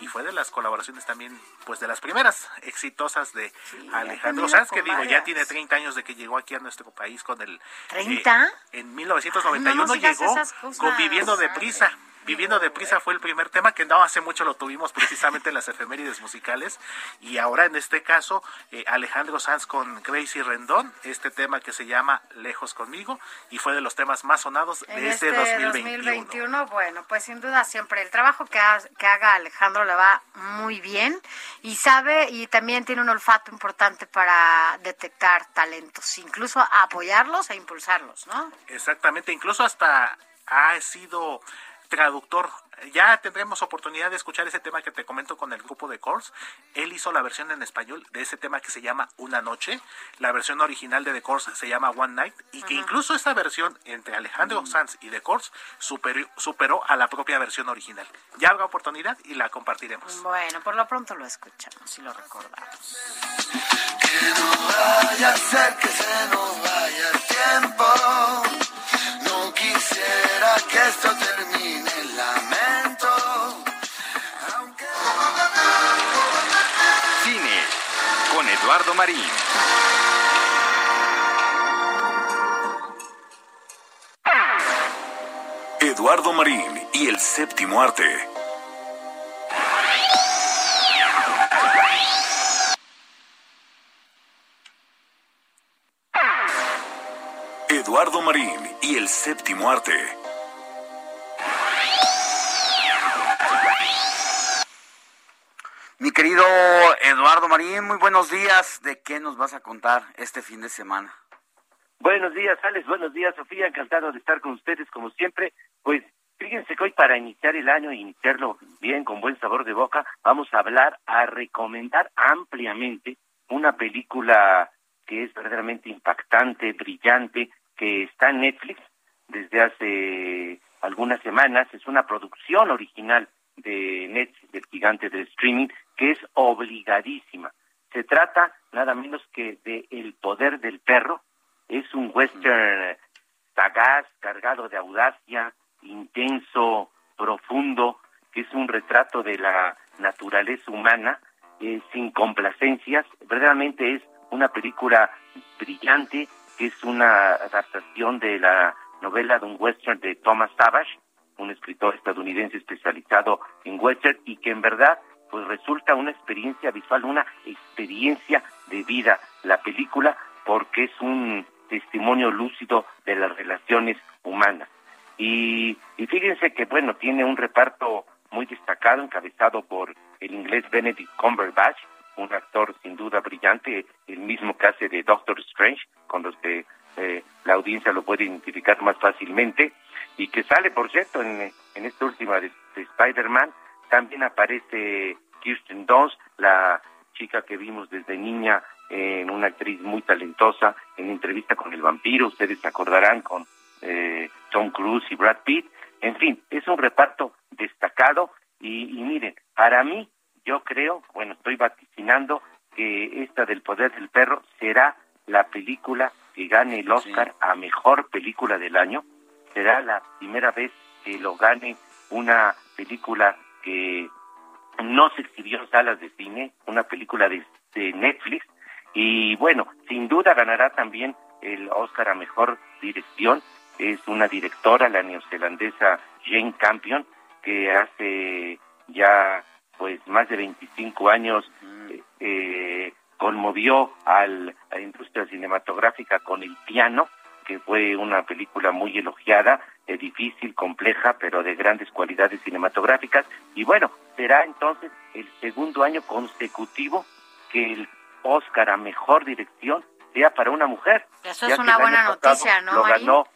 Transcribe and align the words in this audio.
Y 0.00 0.06
fue 0.06 0.22
de 0.22 0.32
las 0.32 0.50
colaboraciones 0.50 1.04
también, 1.06 1.38
pues 1.64 1.80
de 1.80 1.86
las 1.88 2.00
primeras 2.00 2.48
exitosas 2.62 3.32
de 3.32 3.52
Alejandro 3.92 4.48
Sanz, 4.48 4.70
que 4.70 4.82
digo, 4.82 5.04
ya 5.04 5.22
tiene 5.24 5.44
30 5.44 5.76
años 5.76 5.94
de 5.94 6.04
que 6.04 6.14
llegó 6.14 6.38
aquí 6.38 6.54
a 6.54 6.58
nuestro 6.58 6.90
país 6.90 7.22
con 7.22 7.40
el... 7.42 7.60
eh, 7.90 8.22
¿30? 8.24 8.50
en 8.72 8.94
1991 8.94 9.82
Ay, 9.82 9.88
no 9.88 9.94
llegó 9.94 10.24
esas 10.32 10.52
cosas. 10.54 10.78
con 10.78 10.96
Viviendo 10.96 11.36
Deprisa. 11.36 11.90
Viviendo 12.26 12.58
Deprisa 12.58 13.00
fue 13.00 13.14
el 13.14 13.20
primer 13.20 13.48
tema 13.48 13.72
que 13.72 13.84
no 13.86 14.02
hace 14.02 14.20
mucho 14.20 14.44
lo 14.44 14.54
tuvimos 14.54 14.92
precisamente 14.92 15.48
en 15.48 15.54
las 15.54 15.68
efemérides 15.68 16.20
musicales. 16.20 16.78
Y 17.20 17.38
ahora 17.38 17.64
en 17.64 17.76
este 17.76 18.02
caso, 18.02 18.42
eh, 18.70 18.84
Alejandro 18.86 19.40
Sanz 19.40 19.66
con 19.66 20.02
Gracie 20.02 20.42
Rendón, 20.42 20.92
este 21.04 21.30
tema 21.30 21.60
que 21.60 21.72
se 21.72 21.86
llama 21.86 22.22
Lejos 22.36 22.74
conmigo 22.74 23.18
y 23.50 23.58
fue 23.58 23.74
de 23.74 23.80
los 23.80 23.94
temas 23.94 24.24
más 24.24 24.42
sonados 24.42 24.84
En 24.88 24.96
de 24.96 25.08
este 25.10 25.28
este 25.28 25.64
2021. 25.64 26.02
2021, 26.04 26.66
bueno, 26.66 27.04
pues 27.08 27.24
sin 27.24 27.40
duda 27.40 27.64
siempre 27.64 28.02
el 28.02 28.10
trabajo 28.10 28.44
que, 28.46 28.58
ha- 28.58 28.82
que 28.98 29.06
haga 29.06 29.34
Alejandro 29.34 29.84
le 29.84 29.94
va 29.94 30.22
muy 30.34 30.80
bien 30.80 31.20
y 31.62 31.74
sabe 31.76 32.28
y 32.30 32.46
también 32.46 32.84
tiene 32.84 33.02
un 33.02 33.08
olfato 33.08 33.50
importante 33.50 34.06
para 34.06 34.78
detectar 34.82 35.46
talentos, 35.52 36.18
incluso 36.18 36.60
apoyarlos 36.82 37.50
e 37.50 37.56
impulsarlos, 37.56 38.26
¿no? 38.26 38.52
Exactamente, 38.68 39.32
incluso 39.32 39.64
hasta 39.64 40.16
ha 40.46 40.80
sido 40.80 41.40
traductor. 41.90 42.48
Ya 42.94 43.18
tendremos 43.18 43.60
oportunidad 43.60 44.08
de 44.08 44.16
escuchar 44.16 44.48
ese 44.48 44.58
tema 44.58 44.80
que 44.80 44.90
te 44.90 45.04
comento 45.04 45.36
con 45.36 45.52
el 45.52 45.62
grupo 45.62 45.86
de 45.86 45.98
Course. 45.98 46.32
Él 46.72 46.94
hizo 46.94 47.12
la 47.12 47.20
versión 47.20 47.50
en 47.50 47.62
español 47.62 48.06
de 48.12 48.22
ese 48.22 48.38
tema 48.38 48.60
que 48.60 48.70
se 48.70 48.80
llama 48.80 49.10
Una 49.18 49.42
Noche. 49.42 49.82
La 50.18 50.32
versión 50.32 50.62
original 50.62 51.04
de 51.04 51.12
The 51.12 51.20
Course 51.20 51.54
se 51.54 51.68
llama 51.68 51.90
One 51.90 52.14
Night. 52.14 52.34
Y 52.52 52.62
que 52.62 52.72
incluso 52.72 53.14
esa 53.14 53.34
versión 53.34 53.78
entre 53.84 54.16
Alejandro 54.16 54.64
Sanz 54.64 54.96
y 55.02 55.10
The 55.10 55.20
Course 55.20 55.50
superó, 55.78 56.26
superó 56.38 56.82
a 56.88 56.96
la 56.96 57.08
propia 57.08 57.38
versión 57.38 57.68
original. 57.68 58.06
Ya 58.38 58.48
habrá 58.48 58.64
oportunidad 58.64 59.18
y 59.24 59.34
la 59.34 59.50
compartiremos. 59.50 60.22
Bueno, 60.22 60.62
por 60.62 60.74
lo 60.74 60.86
pronto 60.86 61.14
lo 61.16 61.26
escuchamos 61.26 61.98
y 61.98 62.02
lo 62.02 62.14
recordamos. 62.14 62.96
vaya 64.68 65.34
a 65.34 65.36
ser 65.36 65.76
que 65.76 65.88
se 65.88 66.28
nos 66.28 66.62
vaya 66.62 67.10
el 67.12 67.20
tiempo. 67.26 68.59
Quisiera 69.90 70.54
que 70.68 70.88
esto 70.88 71.08
termine 71.16 71.90
en 72.00 72.16
lamento. 72.16 73.08
Cine 77.24 77.64
con 78.32 78.48
Eduardo 78.48 78.94
Marín. 78.94 79.30
Eduardo 85.80 86.32
Marín 86.34 86.88
y 86.92 87.08
el 87.08 87.18
séptimo 87.18 87.82
arte. 87.82 88.39
Eduardo 97.80 98.20
Marín 98.20 98.60
y 98.82 98.98
el 98.98 99.08
séptimo 99.08 99.70
arte. 99.70 99.92
Mi 105.98 106.10
querido 106.10 106.44
Eduardo 107.00 107.48
Marín, 107.48 107.84
muy 107.86 107.96
buenos 107.96 108.30
días. 108.30 108.82
¿De 108.82 109.00
qué 109.00 109.18
nos 109.18 109.38
vas 109.38 109.54
a 109.54 109.60
contar 109.60 110.02
este 110.16 110.42
fin 110.42 110.60
de 110.60 110.68
semana? 110.68 111.14
Buenos 112.00 112.34
días, 112.34 112.58
Alex. 112.62 112.86
Buenos 112.86 113.14
días, 113.14 113.34
Sofía. 113.34 113.68
Encantado 113.68 114.12
de 114.12 114.18
estar 114.18 114.42
con 114.42 114.52
ustedes, 114.52 114.90
como 114.90 115.08
siempre. 115.12 115.54
Pues 115.82 116.02
fíjense 116.38 116.76
que 116.76 116.84
hoy, 116.84 116.92
para 116.92 117.16
iniciar 117.16 117.56
el 117.56 117.70
año 117.70 117.92
e 117.92 117.96
iniciarlo 117.96 118.58
bien, 118.82 119.04
con 119.04 119.22
buen 119.22 119.40
sabor 119.40 119.64
de 119.64 119.72
boca, 119.72 120.04
vamos 120.22 120.52
a 120.52 120.58
hablar, 120.58 120.98
a 121.06 121.24
recomendar 121.24 122.10
ampliamente 122.14 123.16
una 123.48 123.76
película 123.76 124.70
que 125.06 125.24
es 125.24 125.34
verdaderamente 125.34 125.88
impactante, 125.88 126.72
brillante, 126.74 127.50
que 127.80 128.02
está 128.02 128.28
en 128.28 128.42
Netflix 128.42 128.78
desde 129.28 129.62
hace 129.62 130.60
algunas 130.82 131.18
semanas. 131.22 131.66
Es 131.72 131.86
una 131.86 132.06
producción 132.06 132.70
original 132.70 133.26
de 133.56 134.06
Netflix, 134.10 134.52
del 134.52 134.66
gigante 134.66 135.08
del 135.08 135.26
streaming, 135.28 135.68
que 135.96 136.10
es 136.10 136.18
obligadísima. 136.34 137.50
Se 137.90 138.04
trata 138.04 138.54
nada 138.72 138.94
menos 138.94 139.26
que 139.32 139.58
de 139.64 139.86
El 139.90 140.12
poder 140.12 140.60
del 140.60 140.80
perro. 140.80 141.22
Es 141.68 141.94
un 141.94 142.12
western 142.14 142.98
sagaz, 143.54 144.06
cargado 144.20 144.68
de 144.68 144.76
audacia, 144.76 145.54
intenso, 145.80 146.90
profundo, 147.16 147.98
que 148.30 148.42
es 148.42 148.52
un 148.52 148.68
retrato 148.68 149.22
de 149.22 149.38
la 149.38 149.74
naturaleza 149.98 150.70
humana, 150.70 151.18
eh, 151.60 151.80
sin 151.94 152.10
complacencias. 152.10 153.06
Verdaderamente 153.20 153.94
es 153.94 154.02
una 154.30 154.48
película 154.48 155.10
brillante, 155.58 156.28
que 156.60 156.66
es 156.66 156.84
una 156.84 157.36
adaptación 157.36 158.18
de 158.18 158.38
la 158.38 158.74
novela 159.00 159.38
de 159.38 159.46
un 159.46 159.56
western 159.58 159.98
de 159.98 160.14
Thomas 160.16 160.50
Savage, 160.58 160.90
un 161.38 161.50
escritor 161.50 161.94
estadounidense 161.94 162.58
especializado 162.58 163.40
en 163.64 163.78
western 163.80 164.18
y 164.26 164.36
que 164.36 164.50
en 164.50 164.60
verdad 164.60 164.98
pues 165.30 165.46
resulta 165.46 165.94
una 165.94 166.10
experiencia 166.10 166.70
visual, 166.70 167.06
una 167.06 167.24
experiencia 167.46 168.42
de 168.66 168.82
vida 168.82 169.18
la 169.42 169.62
película 169.62 170.18
porque 170.44 170.84
es 170.84 171.00
un 171.00 171.46
testimonio 171.70 172.30
lúcido 172.30 172.84
de 173.06 173.16
las 173.16 173.34
relaciones 173.34 173.96
humanas. 174.22 174.68
Y, 175.16 175.78
y 175.96 176.06
fíjense 176.08 176.52
que 176.52 176.66
bueno, 176.66 176.94
tiene 176.96 177.24
un 177.24 177.38
reparto 177.38 178.04
muy 178.32 178.44
destacado 178.44 179.02
encabezado 179.02 179.62
por 179.62 179.94
el 180.20 180.34
inglés 180.34 180.68
Benedict 180.70 181.10
Cumberbatch, 181.16 181.78
un 182.22 182.32
actor 182.32 182.74
sin 182.82 182.96
duda 182.96 183.20
brillante, 183.20 183.86
el 184.06 184.18
mismo 184.18 184.56
que 184.56 184.66
hace 184.66 184.88
de 184.88 185.02
Doctor 185.02 185.38
Strange, 185.40 185.82
con 186.06 186.22
los 186.22 186.36
que 186.36 186.64
eh, 186.96 187.22
la 187.44 187.54
audiencia 187.54 187.92
lo 187.92 188.02
puede 188.02 188.24
identificar 188.24 188.80
más 188.82 188.96
fácilmente, 188.98 189.72
y 190.16 190.28
que 190.28 190.42
sale, 190.42 190.70
por 190.70 190.90
cierto, 190.90 191.22
en, 191.22 191.52
en 191.74 191.84
esta 191.84 192.04
última 192.04 192.40
de, 192.40 192.50
de 192.74 192.82
Spider-Man. 192.82 193.50
También 193.88 194.22
aparece 194.22 195.16
Kirsten 195.40 195.86
Dunst, 195.86 196.18
la 196.36 196.80
chica 197.14 197.42
que 197.42 197.56
vimos 197.56 197.88
desde 197.90 198.16
niña 198.16 198.62
en 198.88 199.30
una 199.30 199.48
actriz 199.48 199.80
muy 199.80 200.02
talentosa 200.02 200.74
en 200.96 201.10
entrevista 201.10 201.54
con 201.54 201.72
el 201.72 201.80
vampiro, 201.80 202.26
ustedes 202.26 202.58
se 202.58 202.68
acordarán 202.68 203.22
con 203.22 203.46
eh, 203.82 204.28
Tom 204.50 204.70
Cruise 204.70 205.04
y 205.10 205.14
Brad 205.14 205.38
Pitt. 205.44 205.70
En 206.00 206.16
fin, 206.16 206.42
es 206.50 206.66
un 206.66 206.76
reparto 206.76 207.34
destacado 207.50 208.32
y, 208.58 208.98
y 208.98 209.02
miren, 209.02 209.34
para 209.54 209.84
mí, 209.84 210.08
yo 210.44 210.62
creo, 210.64 211.02
bueno, 211.14 211.34
estoy 211.34 211.56
vaticinando 211.56 212.42
que 212.74 213.22
esta 213.22 213.44
del 213.44 213.62
poder 213.62 213.92
del 213.92 214.08
perro 214.08 214.42
será 214.58 214.96
la 215.26 215.44
película 215.44 216.12
que 216.34 216.46
gane 216.46 216.80
el 216.80 216.90
Oscar 216.90 217.34
a 217.40 217.54
mejor 217.54 218.08
película 218.10 218.58
del 218.58 218.76
año. 218.76 219.04
Será 219.54 219.80
la 219.80 220.02
primera 220.18 220.50
vez 220.52 220.72
que 221.04 221.18
lo 221.18 221.36
gane 221.36 221.76
una 222.10 222.54
película 222.76 223.36
que 223.62 224.08
no 224.82 225.10
se 225.10 225.22
exhibió 225.22 225.60
en 225.60 225.70
salas 225.70 226.00
de 226.00 226.10
cine, 226.10 226.52
una 226.66 226.84
película 226.84 227.28
de, 227.28 227.44
de 227.74 227.92
Netflix. 227.92 228.46
Y 228.94 229.36
bueno, 229.36 229.66
sin 229.88 230.08
duda 230.08 230.34
ganará 230.34 230.70
también 230.70 231.14
el 231.42 231.68
Oscar 231.70 232.08
a 232.08 232.14
mejor 232.14 232.58
dirección. 232.80 233.42
Es 233.78 234.00
una 234.08 234.28
directora, 234.28 234.88
la 234.88 235.02
neozelandesa 235.02 236.00
Jane 236.24 236.54
Campion, 236.58 237.06
que 237.42 237.70
hace 237.72 238.58
ya 238.88 239.42
pues 239.80 239.98
más 240.06 240.28
de 240.28 240.36
25 240.36 241.08
años 241.08 241.50
eh, 241.88 242.02
eh, 242.20 242.92
conmovió 243.16 243.90
al, 244.04 244.54
a 244.70 244.74
la 244.74 244.80
industria 244.82 245.24
cinematográfica 245.24 246.18
con 246.18 246.42
El 246.42 246.54
piano, 246.66 247.08
que 247.46 247.58
fue 247.60 247.96
una 247.96 248.24
película 248.24 248.72
muy 248.72 248.98
elogiada, 248.98 249.58
eh, 249.86 249.96
difícil, 249.96 250.54
compleja, 250.54 251.16
pero 251.18 251.42
de 251.42 251.54
grandes 251.54 251.90
cualidades 251.92 252.42
cinematográficas. 252.42 253.24
Y 253.54 253.64
bueno, 253.64 253.90
será 254.16 254.44
entonces 254.44 254.92
el 255.14 255.26
segundo 255.40 255.82
año 255.82 256.02
consecutivo 256.02 257.06
que 257.50 257.72
el 257.72 257.88
Oscar 258.22 258.68
a 258.68 258.76
Mejor 258.76 259.24
Dirección 259.24 259.82
sea 260.12 260.34
para 260.34 260.50
una 260.50 260.66
mujer. 260.66 261.06
Eso 261.24 261.46
es 261.46 261.58
una 261.58 261.78
buena 261.78 262.04
noticia, 262.04 262.60
¿no, 262.60 262.74
Lo 262.74 262.82
Marín? 262.82 263.06
ganó, 263.06 263.26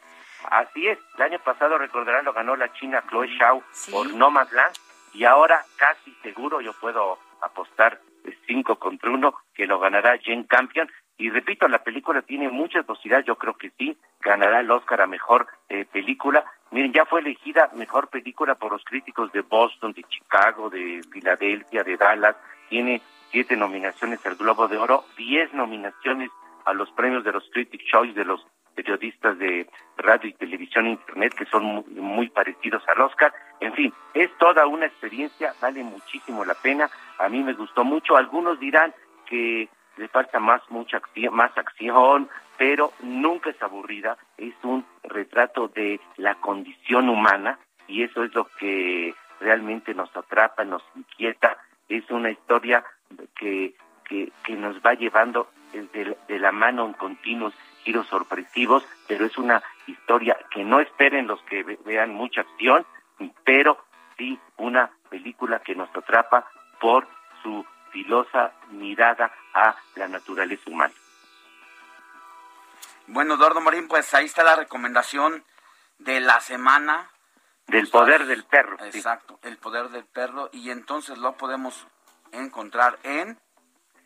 así 0.51 0.89
es, 0.89 0.99
el 1.17 1.23
año 1.23 1.39
pasado 1.39 1.79
recordarán, 1.79 2.27
lo 2.27 2.35
ganó 2.35 2.55
la 2.55 2.71
china 2.75 3.03
Chloe 3.09 3.31
Zhao 3.39 3.63
por 3.91 4.13
Nomadland 4.13 4.77
y 5.15 5.25
ahora 5.25 5.65
casi 5.77 6.13
seguro 6.23 6.61
yo 6.61 6.73
puedo 6.75 7.19
apostar 7.41 8.01
eh, 8.25 8.37
cinco 8.47 8.77
contra 8.77 9.11
uno 9.11 9.35
que 9.55 9.67
lo 9.67 9.79
ganará 9.79 10.19
Jane 10.23 10.47
Campion. 10.47 10.91
Y 11.17 11.31
repito, 11.31 11.69
la 11.69 11.85
película 11.85 12.23
tiene 12.23 12.49
mucha 12.49 12.83
velocidad, 12.83 13.23
yo 13.25 13.37
creo 13.37 13.55
que 13.55 13.71
sí, 13.79 13.97
ganará 14.21 14.61
el 14.61 14.71
Oscar 14.71 15.01
a 15.01 15.07
Mejor 15.07 15.47
eh, 15.69 15.85
Película. 15.85 16.45
Miren, 16.73 16.93
ya 16.93 17.05
fue 17.07 17.21
elegida 17.21 17.71
Mejor 17.75 18.09
Película 18.09 18.57
por 18.57 18.73
los 18.73 18.83
críticos 18.85 19.31
de 19.31 19.43
Boston, 19.43 19.93
de 19.93 20.03
Chicago, 20.03 20.69
de 20.71 21.03
Filadelfia, 21.13 21.85
de 21.85 21.97
Dallas. 21.97 22.37
Tiene 22.69 23.01
siete 23.31 23.57
nominaciones 23.57 24.27
al 24.27 24.35
Globo 24.35 24.67
de 24.67 24.77
Oro, 24.77 25.05
diez 25.17 25.53
nominaciones 25.55 26.31
a 26.65 26.73
los 26.73 26.91
premios 26.93 27.23
de 27.23 27.33
los 27.33 27.49
Critics' 27.51 27.85
Choice 27.87 28.15
de 28.15 28.25
los 28.25 28.45
periodistas 28.75 29.39
de 29.39 29.69
radio 29.97 30.31
y 30.31 30.33
televisión 30.33 30.87
e 30.87 30.91
internet 30.91 31.35
que 31.35 31.45
son 31.47 31.65
muy, 31.65 31.85
muy 31.95 32.29
parecidos 32.29 32.83
al 32.89 33.03
Oscar. 33.03 33.33
En 33.61 33.73
fin, 33.75 33.93
es 34.15 34.31
toda 34.39 34.67
una 34.67 34.87
experiencia, 34.87 35.55
vale 35.61 35.83
muchísimo 35.83 36.45
la 36.45 36.55
pena. 36.55 36.91
A 37.19 37.29
mí 37.29 37.43
me 37.43 37.55
gustó 37.55 37.85
mucho. 37.85 38.17
Algunos 38.17 38.59
dirán 38.61 38.93
que 39.27 39.69
le 39.97 40.09
falta 40.09 40.39
más 40.41 40.61
mucha 40.71 40.99
acción, 40.99 41.35
más 41.35 41.57
acción, 41.57 42.29
pero 42.59 42.93
nunca 43.01 43.51
es 43.51 43.63
aburrida. 43.63 44.17
Es 44.37 44.55
un 44.63 44.85
retrato 45.03 45.69
de 45.69 46.01
la 46.17 46.35
condición 46.37 47.09
humana 47.09 47.59
y 47.87 48.03
eso 48.03 48.25
es 48.25 48.35
lo 48.35 48.47
que 48.59 49.15
realmente 49.41 49.95
nos 49.95 50.15
atrapa, 50.17 50.65
nos 50.65 50.83
inquieta. 50.97 51.57
Es 51.89 52.11
una 52.11 52.31
historia 52.31 52.85
que 53.37 53.75
que, 54.07 54.31
que 54.45 54.53
nos 54.55 54.77
va 54.83 54.93
llevando 54.93 55.49
de, 55.73 56.15
de 56.29 56.39
la 56.39 56.53
mano 56.53 56.85
en 56.85 56.93
continuos 56.93 57.55
giros 57.85 58.07
sorpresivos, 58.09 58.87
pero 59.09 59.25
es 59.25 59.39
una 59.39 59.63
historia 59.87 60.37
que 60.51 60.63
no 60.63 60.79
esperen 60.81 61.27
los 61.27 61.41
que 61.45 61.63
ve- 61.63 61.79
vean 61.87 62.13
mucha 62.13 62.43
acción, 62.43 62.85
pero 63.45 63.85
sí 64.17 64.39
una 64.57 64.91
película 65.09 65.61
que 65.61 65.75
nos 65.75 65.89
atrapa 65.95 66.49
por 66.81 67.07
su 67.43 67.65
filosa 67.91 68.53
mirada 68.71 69.33
a 69.55 69.77
la 69.95 70.09
naturaleza 70.09 70.69
humana. 70.69 70.95
Bueno, 73.07 73.35
Eduardo 73.35 73.61
Marín, 73.61 73.87
pues 73.87 74.13
ahí 74.15 74.25
está 74.25 74.43
la 74.43 74.57
recomendación 74.57 75.45
de 75.99 76.21
la 76.21 76.41
semana. 76.41 77.11
Del 77.67 77.89
poder 77.89 78.27
del 78.27 78.45
perro. 78.45 78.77
sí. 78.91 78.99
Exacto, 78.99 79.39
el 79.43 79.57
poder 79.57 79.89
del 79.89 80.05
perro. 80.05 80.51
Y 80.53 80.71
entonces 80.71 81.17
lo 81.19 81.33
podemos 81.37 81.87
encontrar 82.33 82.99
en... 83.03 83.39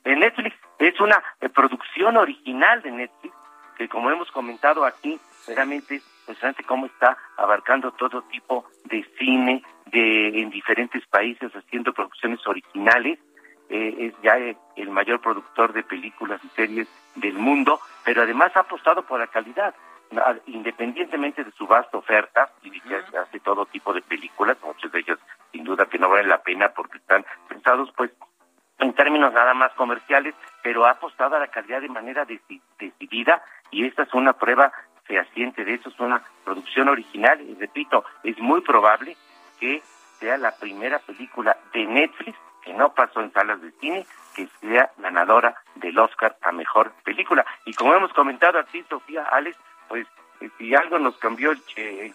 en 0.05 0.21
Netflix. 0.21 0.57
Es 0.79 1.01
una 1.01 1.23
eh, 1.41 1.49
producción 1.49 2.17
original 2.17 2.83
de 2.83 2.91
Netflix, 2.93 3.35
que 3.77 3.89
como 3.89 4.11
hemos 4.11 4.31
comentado 4.31 4.85
aquí, 4.85 5.21
realmente 5.49 5.97
es 5.97 6.05
impresionante 6.29 6.63
cómo 6.65 6.87
está 6.87 7.17
abarcando 7.39 7.91
todo 7.93 8.23
tipo 8.23 8.67
de 8.85 9.03
cine 9.19 9.63
de 9.87 10.41
en 10.43 10.51
diferentes 10.51 11.07
países, 11.07 11.51
haciendo 11.55 11.93
producciones 11.95 12.47
originales. 12.47 13.19
Eh, 13.71 13.95
es 13.99 14.15
ya 14.23 14.37
el 14.77 14.91
mayor 14.91 15.21
productor 15.21 15.73
de 15.73 15.83
películas 15.83 16.41
y 16.45 16.49
series 16.49 16.89
del 17.17 17.35
mundo, 17.35 17.81
pero 18.05 18.23
además 18.23 18.55
ha 18.57 18.61
apostado 18.61 19.03
por 19.03 19.21
la 19.21 19.27
calidad. 19.27 19.75
Independientemente 20.47 21.45
de 21.45 21.51
su 21.53 21.67
vasta 21.67 21.99
oferta, 21.99 22.51
y 22.63 22.81
que 22.81 22.95
hace 22.97 23.41
todo 23.41 23.67
tipo 23.67 23.93
de 23.93 24.01
películas, 24.01 24.57
muchas 24.65 24.91
de 24.93 25.01
ellas 25.01 25.19
sin 25.53 25.65
duda 25.65 25.85
que 25.87 25.99
no 25.99 26.09
valen 26.09 26.29
la 26.31 26.43
pena 26.43 26.71
porque 26.71 26.97
están 26.99 27.25
pensados 27.49 27.93
pues 27.97 28.11
en 28.79 28.95
términos 28.95 29.33
nada 29.35 29.53
más 29.55 29.73
comerciales, 29.75 30.35
pero 30.63 30.87
ha 30.87 30.93
apostado 30.93 31.37
a 31.37 31.41
la 31.41 31.49
calidad 31.49 31.81
de 31.83 31.89
manera 31.89 32.27
deci- 32.27 32.63
decidida 32.79 33.43
y 33.71 33.85
esta 33.87 34.05
es 34.05 34.15
una 34.15 34.33
prueba 34.35 34.73
fehaciente 35.09 35.65
de 35.65 35.75
eso, 35.75 35.89
es 35.89 35.99
una 35.99 36.23
producción 36.45 36.89
original 36.89 37.41
y 37.41 37.55
repito, 37.55 38.05
es 38.23 38.39
muy 38.39 38.61
probable 38.61 39.17
que 39.59 39.83
sea 40.21 40.37
la 40.37 40.55
primera 40.55 41.01
película 41.01 41.57
de 41.73 41.87
Netflix 41.87 42.37
que 42.63 42.75
no 42.75 42.93
pasó 42.93 43.21
en 43.21 43.33
salas 43.33 43.61
de 43.63 43.73
cine, 43.81 44.07
que 44.37 44.47
sea 44.61 44.91
ganadora 44.99 45.57
del 45.77 45.99
Oscar 45.99 46.37
a 46.43 46.53
Mejor 46.53 46.93
Película. 47.03 47.47
Y 47.65 47.73
como 47.73 47.95
hemos 47.95 48.13
comentado 48.13 48.59
aquí, 48.59 48.85
Sofía, 48.89 49.25
Alex, 49.25 49.57
pues 49.89 50.07
eh, 50.41 50.51
si 50.59 50.75
algo 50.75 50.99
nos 50.99 51.17
cambió 51.17 51.51
el, 51.51 51.63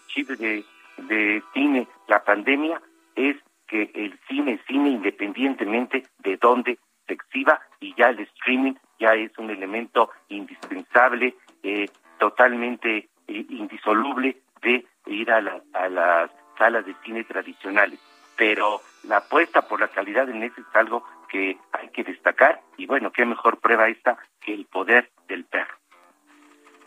chip 0.06 0.28
de, 0.28 0.64
de 0.98 1.42
cine, 1.52 1.88
la 2.06 2.22
pandemia, 2.22 2.80
es 3.16 3.36
que 3.66 3.90
el 3.94 4.18
cine 4.28 4.60
cine 4.68 4.90
independientemente 4.90 6.04
de 6.18 6.36
dónde 6.36 6.78
se 7.06 7.14
exhiba 7.14 7.60
y 7.80 7.94
ya 7.94 8.10
el 8.10 8.20
streaming 8.20 8.74
ya 8.98 9.14
es 9.14 9.36
un 9.38 9.50
elemento 9.50 10.10
indispensable, 10.28 11.34
eh, 11.62 11.88
totalmente 12.24 13.08
eh, 13.28 13.46
indisoluble 13.50 14.40
de 14.62 14.86
ir 15.06 15.30
a, 15.30 15.40
la- 15.42 15.60
a 15.74 15.88
las 15.88 16.30
salas 16.58 16.86
de 16.86 16.94
cine 17.04 17.24
tradicionales. 17.24 18.00
Pero 18.36 18.80
la 19.04 19.18
apuesta 19.18 19.62
por 19.68 19.78
la 19.80 19.88
calidad 19.88 20.26
de 20.26 20.32
Netflix 20.34 20.66
es 20.68 20.76
algo 20.76 21.04
que 21.28 21.58
hay 21.72 21.88
que 21.90 22.02
destacar 22.02 22.60
y 22.78 22.86
bueno, 22.86 23.12
qué 23.12 23.26
mejor 23.26 23.58
prueba 23.58 23.88
esta 23.88 24.16
que 24.40 24.54
el 24.54 24.64
poder 24.66 25.10
del 25.28 25.44
perro. 25.44 25.74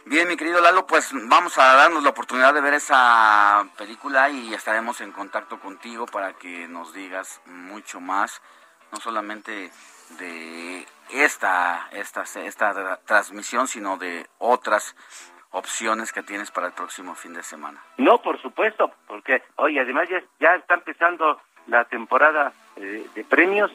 Bien, 0.05 0.27
mi 0.27 0.37
querido 0.37 0.59
Lalo, 0.61 0.87
pues 0.87 1.11
vamos 1.13 1.57
a 1.57 1.73
darnos 1.75 2.01
la 2.01 2.09
oportunidad 2.11 2.53
de 2.53 2.61
ver 2.61 2.73
esa 2.75 3.67
película 3.77 4.29
y 4.29 4.53
estaremos 4.53 5.01
en 5.01 5.11
contacto 5.11 5.59
contigo 5.59 6.05
para 6.07 6.33
que 6.33 6.67
nos 6.67 6.93
digas 6.93 7.41
mucho 7.45 7.99
más, 7.99 8.41
no 8.91 8.99
solamente 9.01 9.69
de 10.19 10.85
esta, 11.11 11.87
esta, 11.91 12.23
esta 12.23 12.73
tra- 12.73 12.99
transmisión, 13.05 13.67
sino 13.67 13.97
de 13.97 14.27
otras 14.37 14.95
opciones 15.51 16.11
que 16.11 16.23
tienes 16.23 16.51
para 16.51 16.67
el 16.67 16.73
próximo 16.73 17.15
fin 17.15 17.33
de 17.33 17.43
semana. 17.43 17.81
No, 17.97 18.21
por 18.21 18.41
supuesto, 18.41 18.91
porque, 19.07 19.43
oye, 19.55 19.79
además 19.79 20.09
ya, 20.39 20.55
está 20.55 20.75
empezando 20.75 21.41
la 21.67 21.85
temporada 21.85 22.53
eh, 22.75 23.07
de 23.15 23.23
premios, 23.23 23.71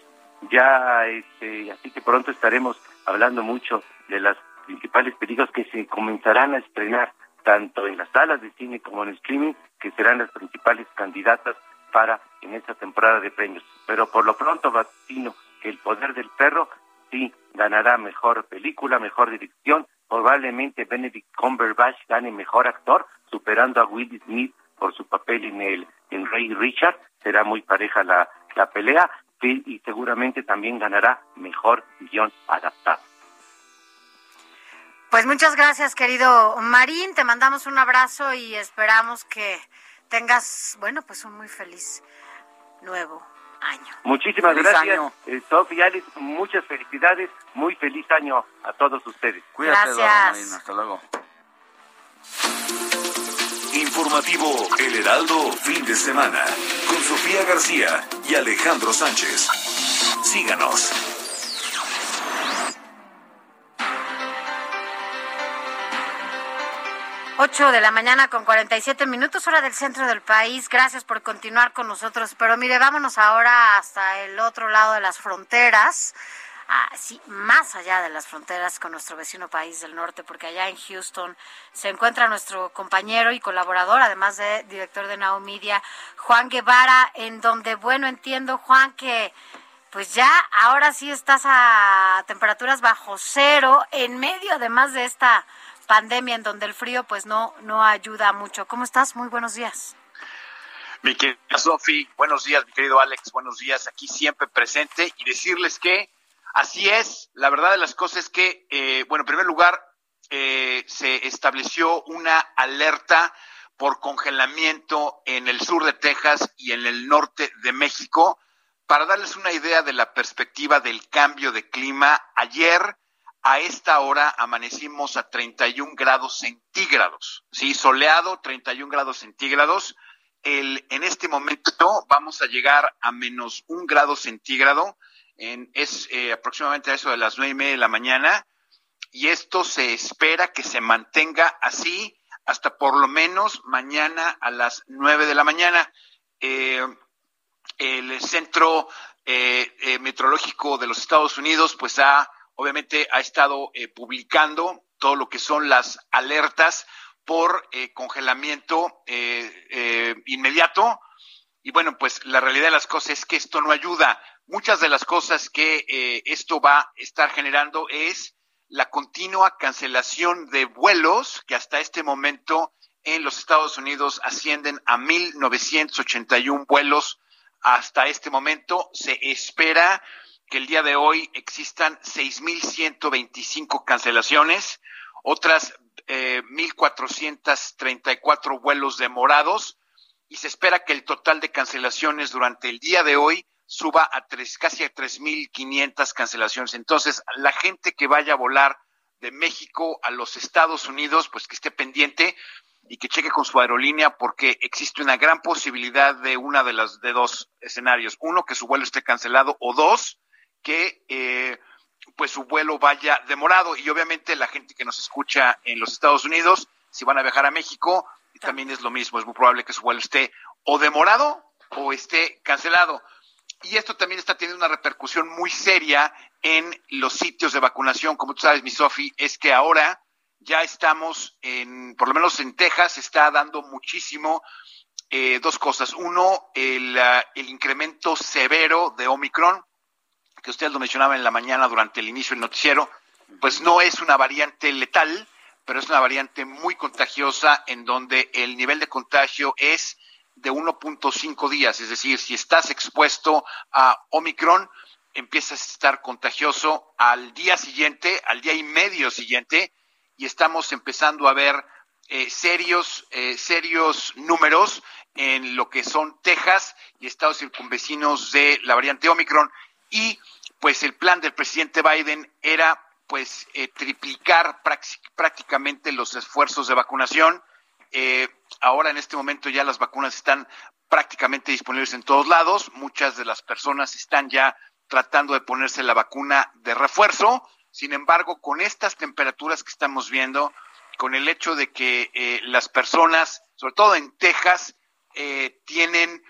ya, 0.51 1.07
este, 1.07 1.73
así 1.73 1.91
que 1.91 2.03
pronto 2.03 2.31
estaremos 2.31 2.81
hablando 3.07 3.43
mucho 3.43 3.83
de 4.09 4.21
las 4.21 4.37
principales 4.67 5.15
películas 5.17 5.51
que 5.51 5.65
se 5.67 5.87
comenzarán 5.87 6.55
a 6.55 6.59
estrenar 6.59 7.13
tanto 7.43 7.87
en 7.87 7.97
las 7.97 8.09
salas 8.11 8.41
de 8.41 8.51
cine 8.53 8.81
como 8.81 9.03
en 9.03 9.11
streaming, 9.11 9.55
que 9.81 9.91
serán 9.93 10.19
las 10.19 10.31
principales 10.31 10.87
candidatas 10.95 11.57
para 11.93 12.21
en 12.41 12.55
esta 12.55 12.75
temporada 12.75 13.21
de 13.21 13.31
premios. 13.31 13.65
Pero 13.87 14.07
por 14.07 14.25
lo 14.25 14.37
pronto 14.37 14.71
vaticino 14.71 15.35
que 15.63 15.69
El 15.69 15.79
Poder 15.79 16.15
del 16.15 16.29
Perro 16.31 16.69
sí 17.11 17.33
ganará 17.55 17.97
mejor 17.99 18.45
película, 18.47 18.99
mejor 18.99 19.31
dirección, 19.31 19.87
probablemente 20.09 20.85
Benedict 20.85 21.35
Cumberbatch 21.37 21.97
gane 22.09 22.31
mejor 22.33 22.67
actor, 22.67 23.07
superando 23.31 23.81
a 23.81 23.85
Will 23.85 24.21
Smith 24.25 24.55
por 24.79 24.95
su 24.95 25.07
papel 25.07 25.45
en 25.45 25.63
el 25.63 25.89
en 26.11 26.27
Rey 26.27 26.53
Richard, 26.53 26.99
será 27.23 27.45
muy 27.45 27.63
pareja 27.63 28.05
la, 28.05 28.29
la 28.55 28.69
pelea, 28.71 29.11
y 29.43 29.81
seguramente 29.85 30.43
también 30.43 30.79
ganará 30.79 31.21
mejor 31.37 31.85
guion 31.99 32.33
adaptado. 32.47 33.01
Pues 35.11 35.27
muchas 35.27 35.57
gracias, 35.57 35.95
querido 35.95 36.57
Marín. 36.61 37.15
Te 37.15 37.25
mandamos 37.25 37.67
un 37.67 37.77
abrazo 37.77 38.33
y 38.35 38.55
esperamos 38.55 39.25
que 39.25 39.59
tengas, 40.09 40.77
bueno, 40.81 41.03
pues 41.03 41.25
un 41.25 41.37
muy 41.37 41.49
feliz 41.49 42.03
nuevo 42.83 43.32
año. 43.63 43.95
Muchísimas 44.05 44.55
Feliz 44.55 44.71
gracias, 44.71 44.99
año. 44.99 45.13
eh, 45.27 45.43
Sofía 45.49 45.87
Alex, 45.87 46.05
muchas 46.17 46.65
felicidades, 46.67 47.31
muy 47.55 47.75
feliz 47.77 48.05
año 48.11 48.45
a 48.65 48.73
todos 48.75 49.07
ustedes. 49.07 49.43
Cuídate, 49.53 49.95
Gracias. 49.95 50.53
Hasta 50.55 50.73
luego. 50.73 51.01
Informativo 53.75 54.69
El 54.79 54.95
Heraldo 54.97 55.53
Fin 55.53 55.85
de 55.85 55.95
Semana 55.97 56.45
con 56.89 56.97
Sofía 57.03 57.45
García 57.45 58.05
y 58.29 58.35
Alejandro 58.35 58.93
Sánchez. 58.93 59.49
Síganos. 60.23 61.12
Ocho 67.45 67.73
de 67.73 67.81
la 67.81 67.91
mañana 67.91 68.29
con 68.29 68.45
47 68.45 69.05
minutos, 69.05 69.49
hora 69.49 69.61
del 69.61 69.75
centro 69.75 70.07
del 70.07 70.21
país. 70.21 70.69
Gracias 70.69 71.03
por 71.03 71.23
continuar 71.23 71.73
con 71.73 71.89
nosotros. 71.89 72.37
Pero 72.39 72.57
mire, 72.57 72.79
vámonos 72.79 73.19
ahora 73.19 73.79
hasta 73.79 74.21
el 74.21 74.39
otro 74.39 74.69
lado 74.69 74.93
de 74.93 75.01
las 75.01 75.19
fronteras. 75.19 76.15
sí, 76.97 77.21
más 77.27 77.75
allá 77.75 78.01
de 78.01 78.11
las 78.11 78.29
fronteras 78.29 78.79
con 78.79 78.93
nuestro 78.93 79.17
vecino 79.17 79.49
país 79.49 79.81
del 79.81 79.97
norte, 79.97 80.23
porque 80.23 80.47
allá 80.47 80.69
en 80.69 80.77
Houston 80.77 81.37
se 81.73 81.89
encuentra 81.89 82.29
nuestro 82.29 82.69
compañero 82.69 83.33
y 83.33 83.41
colaborador, 83.41 84.01
además 84.01 84.37
de 84.37 84.63
director 84.69 85.09
de 85.09 85.17
Now 85.17 85.41
Media, 85.41 85.83
Juan 86.19 86.49
Guevara, 86.49 87.11
en 87.15 87.41
donde, 87.41 87.75
bueno, 87.75 88.07
entiendo, 88.07 88.59
Juan, 88.59 88.93
que 88.93 89.35
pues 89.91 90.15
ya 90.15 90.31
ahora 90.53 90.93
sí 90.93 91.11
estás 91.11 91.43
a 91.45 92.23
temperaturas 92.29 92.81
bajo 92.81 93.19
cero, 93.19 93.85
en 93.91 94.21
medio 94.21 94.55
además 94.55 94.93
de 94.93 95.07
esta 95.07 95.45
pandemia 95.93 96.37
en 96.37 96.43
donde 96.43 96.65
el 96.65 96.73
frío 96.73 97.05
pues 97.05 97.27
no, 97.27 97.55
no 97.65 97.85
ayuda 97.85 98.33
mucho. 98.33 98.67
¿Cómo 98.67 98.83
estás? 98.83 99.15
Muy 99.15 99.29
buenos 99.29 99.53
días. 99.53 99.95
Mi 101.03 101.15
querida 101.15 101.59
Sofi, 101.59 102.09
buenos 102.17 102.45
días, 102.45 102.65
mi 102.65 102.73
querido 102.73 102.99
Alex, 102.99 103.31
buenos 103.31 103.59
días, 103.59 103.87
aquí 103.89 104.09
siempre 104.09 104.49
presente 104.49 105.13
y 105.19 105.25
decirles 105.27 105.79
que 105.79 106.09
así 106.55 106.89
es, 106.89 107.29
la 107.35 107.51
verdad 107.51 107.73
de 107.73 107.77
las 107.77 107.95
cosas 107.95 108.25
es 108.25 108.31
que, 108.31 108.67
eh, 108.71 109.05
bueno, 109.07 109.25
en 109.25 109.27
primer 109.27 109.45
lugar, 109.45 109.79
eh, 110.31 110.83
se 110.89 111.27
estableció 111.27 112.03
una 112.05 112.41
alerta 112.41 113.35
por 113.77 114.01
congelamiento 114.01 115.21
en 115.27 115.47
el 115.47 115.61
sur 115.61 115.85
de 115.85 115.93
Texas 115.93 116.55
y 116.57 116.73
en 116.73 116.87
el 116.87 117.07
norte 117.07 117.53
de 117.63 117.73
México. 117.73 118.39
Para 118.87 119.05
darles 119.05 119.37
una 119.37 119.53
idea 119.53 119.83
de 119.83 119.93
la 119.93 120.15
perspectiva 120.15 120.81
del 120.81 121.07
cambio 121.11 121.53
de 121.53 121.69
clima, 121.69 122.19
ayer 122.35 122.97
a 123.43 123.59
esta 123.59 123.99
hora 124.01 124.35
amanecimos 124.39 125.17
a 125.17 125.29
31 125.29 125.95
grados 125.97 126.39
centígrados, 126.39 127.45
¿sí? 127.51 127.75
Soleado, 127.75 128.39
31 128.41 128.89
grados 128.89 129.19
centígrados. 129.19 129.97
El, 130.43 130.87
en 130.91 131.03
este 131.03 131.29
momento 131.29 132.07
vamos 132.09 132.41
a 132.41 132.47
llegar 132.47 132.95
a 133.01 133.11
menos 133.11 133.65
un 133.67 133.87
grado 133.87 134.15
centígrado, 134.15 134.97
en, 135.37 135.71
es 135.75 136.09
eh, 136.13 136.33
aproximadamente 136.33 136.93
a 136.93 136.95
eso 136.95 137.11
de 137.11 137.17
las 137.17 137.37
nueve 137.37 137.51
y 137.51 137.55
media 137.55 137.71
de 137.73 137.79
la 137.79 137.89
mañana, 137.89 138.47
y 139.11 139.29
esto 139.29 139.65
se 139.65 139.93
espera 139.93 140.53
que 140.53 140.63
se 140.63 140.81
mantenga 140.81 141.49
así 141.61 142.17
hasta 142.45 142.77
por 142.77 142.97
lo 142.97 143.09
menos 143.09 143.61
mañana 143.65 144.37
a 144.41 144.51
las 144.51 144.85
nueve 144.87 145.27
de 145.27 145.35
la 145.35 145.45
mañana. 145.45 145.93
Eh, 146.41 146.87
el 147.79 148.21
Centro 148.21 148.89
eh, 149.25 149.99
Meteorológico 150.01 150.79
de 150.79 150.87
los 150.87 150.99
Estados 150.99 151.39
Unidos 151.39 151.77
pues 151.77 151.99
ha 151.99 152.31
obviamente 152.55 153.09
ha 153.11 153.21
estado 153.21 153.71
eh, 153.75 153.89
publicando 153.89 154.85
todo 154.99 155.17
lo 155.17 155.29
que 155.29 155.39
son 155.39 155.69
las 155.69 155.99
alertas 156.11 156.87
por 157.25 157.69
eh, 157.73 157.93
congelamiento 157.93 159.03
eh, 159.07 160.15
inmediato. 160.27 161.01
Y 161.63 161.71
bueno, 161.71 161.97
pues 161.99 162.25
la 162.25 162.41
realidad 162.41 162.67
de 162.67 162.73
las 162.73 162.87
cosas 162.87 163.19
es 163.19 163.27
que 163.27 163.37
esto 163.37 163.61
no 163.61 163.71
ayuda. 163.71 164.21
Muchas 164.47 164.81
de 164.81 164.89
las 164.89 165.05
cosas 165.05 165.49
que 165.49 166.23
esto 166.25 166.61
va 166.61 166.81
a 166.81 166.93
estar 166.97 167.31
generando 167.31 167.89
es 167.89 168.35
la 168.69 168.91
continua 168.91 169.57
cancelación 169.59 170.51
de 170.51 170.65
vuelos 170.65 171.43
que 171.47 171.55
hasta 171.55 171.79
este 171.79 172.03
momento 172.03 172.75
en 173.05 173.23
los 173.23 173.39
Estados 173.39 173.79
Unidos 173.79 174.21
ascienden 174.25 174.81
a 174.87 174.97
1.981 174.97 176.67
vuelos 176.67 177.21
hasta 177.61 178.07
este 178.07 178.31
momento. 178.31 178.91
Se 178.93 179.19
espera 179.23 180.03
que 180.53 180.59
el 180.59 180.67
día 180.67 180.83
de 180.83 180.97
hoy 180.97 181.31
existan 181.33 181.99
6.125 182.01 183.85
cancelaciones, 183.87 184.83
otras 185.25 185.73
eh, 186.07 186.43
1.434 186.43 188.61
vuelos 188.61 188.99
demorados 188.99 189.79
y 190.29 190.37
se 190.37 190.49
espera 190.49 190.85
que 190.85 190.93
el 190.93 191.05
total 191.05 191.41
de 191.41 191.51
cancelaciones 191.51 192.33
durante 192.33 192.69
el 192.69 192.81
día 192.81 193.03
de 193.03 193.17
hoy 193.17 193.47
suba 193.65 194.07
a 194.13 194.27
tres, 194.27 194.59
casi 194.59 194.85
a 194.85 194.93
3.500 194.93 196.13
cancelaciones. 196.13 196.75
Entonces, 196.75 197.23
la 197.37 197.53
gente 197.53 197.95
que 197.95 198.07
vaya 198.07 198.35
a 198.35 198.37
volar 198.37 198.77
de 199.21 199.31
México 199.31 200.01
a 200.03 200.11
los 200.11 200.37
Estados 200.37 200.87
Unidos, 200.87 201.31
pues 201.33 201.49
que 201.49 201.55
esté 201.55 201.71
pendiente 201.71 202.37
y 202.91 202.99
que 202.99 203.09
cheque 203.09 203.31
con 203.31 203.47
su 203.47 203.59
aerolínea 203.59 204.19
porque 204.19 204.59
existe 204.61 205.01
una 205.01 205.17
gran 205.17 205.41
posibilidad 205.41 206.15
de 206.17 206.37
una 206.37 206.63
de 206.63 206.75
las 206.75 207.01
de 207.01 207.15
dos 207.15 207.49
escenarios. 207.63 208.19
Uno, 208.21 208.45
que 208.45 208.55
su 208.55 208.67
vuelo 208.67 208.85
esté 208.85 209.03
cancelado 209.03 209.57
o 209.59 209.73
dos, 209.73 210.19
que 210.63 211.05
eh, 211.09 211.59
pues 212.17 212.31
su 212.31 212.45
vuelo 212.45 212.79
vaya 212.79 213.21
demorado 213.27 213.77
y 213.77 213.89
obviamente 213.89 214.37
la 214.37 214.47
gente 214.47 214.75
que 214.75 214.85
nos 214.85 214.99
escucha 214.99 215.59
en 215.65 215.79
los 215.79 215.93
Estados 215.93 216.25
Unidos, 216.25 216.69
si 216.91 217.05
van 217.05 217.19
a 217.19 217.23
viajar 217.23 217.47
a 217.47 217.51
México, 217.51 218.07
también 218.41 218.71
es 218.71 218.81
lo 218.81 218.91
mismo, 218.91 219.19
es 219.19 219.25
muy 219.25 219.35
probable 219.35 219.65
que 219.65 219.73
su 219.73 219.83
vuelo 219.83 220.01
esté 220.01 220.33
o 220.65 220.79
demorado 220.79 221.45
o 221.71 221.93
esté 221.93 222.41
cancelado. 222.43 223.03
Y 223.63 223.77
esto 223.77 223.97
también 223.97 224.19
está 224.19 224.37
teniendo 224.37 224.65
una 224.65 224.75
repercusión 224.75 225.29
muy 225.29 225.49
seria 225.49 226.13
en 226.43 226.83
los 226.89 227.13
sitios 227.13 227.53
de 227.53 227.61
vacunación. 227.61 228.17
Como 228.17 228.35
tú 228.35 228.41
sabes, 228.41 228.63
mi 228.63 228.71
Sofi, 228.71 229.13
es 229.17 229.39
que 229.39 229.53
ahora 229.53 230.03
ya 230.41 230.63
estamos 230.63 231.39
en, 231.43 231.95
por 231.95 232.09
lo 232.09 232.15
menos 232.15 232.41
en 232.41 232.57
Texas, 232.57 232.99
está 232.99 233.31
dando 233.31 233.63
muchísimo 233.63 234.43
eh, 235.11 235.39
dos 235.41 235.59
cosas. 235.59 235.93
Uno, 235.95 236.51
el, 236.55 236.97
uh, 236.97 237.23
el 237.35 237.49
incremento 237.49 238.17
severo 238.17 238.95
de 238.97 239.07
Omicron, 239.07 239.65
que 240.43 240.51
usted 240.51 240.71
lo 240.71 240.79
mencionaba 240.79 241.17
en 241.17 241.25
la 241.25 241.31
mañana 241.31 241.69
durante 241.69 242.01
el 242.01 242.09
inicio 242.09 242.35
del 242.35 242.41
noticiero, 242.41 242.91
pues 243.41 243.61
no 243.61 243.81
es 243.81 244.01
una 244.01 244.17
variante 244.17 244.73
letal, 244.73 245.29
pero 245.65 245.79
es 245.79 245.89
una 245.89 246.01
variante 246.01 246.45
muy 246.45 246.75
contagiosa 246.75 247.63
en 247.67 247.85
donde 247.85 248.31
el 248.35 248.57
nivel 248.57 248.81
de 248.81 248.89
contagio 248.89 249.55
es 249.57 249.97
de 250.35 250.51
1.5 250.51 251.49
días, 251.49 251.81
es 251.81 251.89
decir, 251.89 252.19
si 252.19 252.35
estás 252.35 252.71
expuesto 252.71 253.45
a 253.71 254.05
Omicron, 254.11 254.69
empiezas 255.15 255.61
a 255.61 255.73
estar 255.73 256.01
contagioso 256.01 256.95
al 256.99 257.33
día 257.35 257.57
siguiente, 257.57 258.21
al 258.27 258.41
día 258.41 258.55
y 258.55 258.63
medio 258.63 259.11
siguiente, 259.11 259.73
y 260.17 260.27
estamos 260.27 260.73
empezando 260.73 261.29
a 261.29 261.35
ver 261.35 261.65
eh, 262.09 262.29
serios, 262.31 263.07
eh, 263.11 263.37
serios 263.39 264.15
números 264.17 264.83
en 265.15 265.55
lo 265.55 265.69
que 265.69 265.85
son 265.85 266.19
Texas 266.23 266.75
y 266.99 267.07
estados 267.07 267.39
circunvecinos 267.39 268.33
de 268.33 268.59
la 268.65 268.75
variante 268.75 269.09
Omicron 269.09 269.51
y 269.93 270.19
pues 270.59 270.83
el 270.83 270.95
plan 270.95 271.21
del 271.21 271.35
presidente 271.35 271.83
Biden 271.83 272.33
era 272.41 272.83
pues 273.07 273.47
eh, 273.53 273.69
triplicar 273.69 274.63
prácticamente 275.15 275.93
los 275.93 276.15
esfuerzos 276.15 276.67
de 276.67 276.75
vacunación. 276.75 277.43
Eh, 277.91 278.27
ahora 278.63 278.89
en 278.91 278.97
este 278.97 279.17
momento 279.17 279.51
ya 279.51 279.65
las 279.65 279.79
vacunas 279.79 280.15
están 280.15 280.49
prácticamente 280.89 281.53
disponibles 281.53 281.93
en 281.93 282.03
todos 282.03 282.27
lados. 282.27 282.73
Muchas 282.73 283.17
de 283.17 283.27
las 283.27 283.43
personas 283.43 283.95
están 283.95 284.31
ya 284.31 284.57
tratando 284.89 285.35
de 285.35 285.43
ponerse 285.43 285.83
la 285.83 285.95
vacuna 285.95 286.51
de 286.57 286.75
refuerzo. 286.75 287.47
Sin 287.71 287.93
embargo, 287.93 288.41
con 288.41 288.63
estas 288.63 288.97
temperaturas 288.97 289.63
que 289.63 289.71
estamos 289.71 290.11
viendo, 290.11 290.53
con 290.97 291.15
el 291.15 291.29
hecho 291.29 291.55
de 291.55 291.71
que 291.71 292.11
eh, 292.15 292.41
las 292.45 292.69
personas, 292.69 293.43
sobre 293.57 293.75
todo 293.75 293.95
en 293.95 294.17
Texas, 294.17 294.75
eh, 295.15 295.61
tienen 295.67 296.23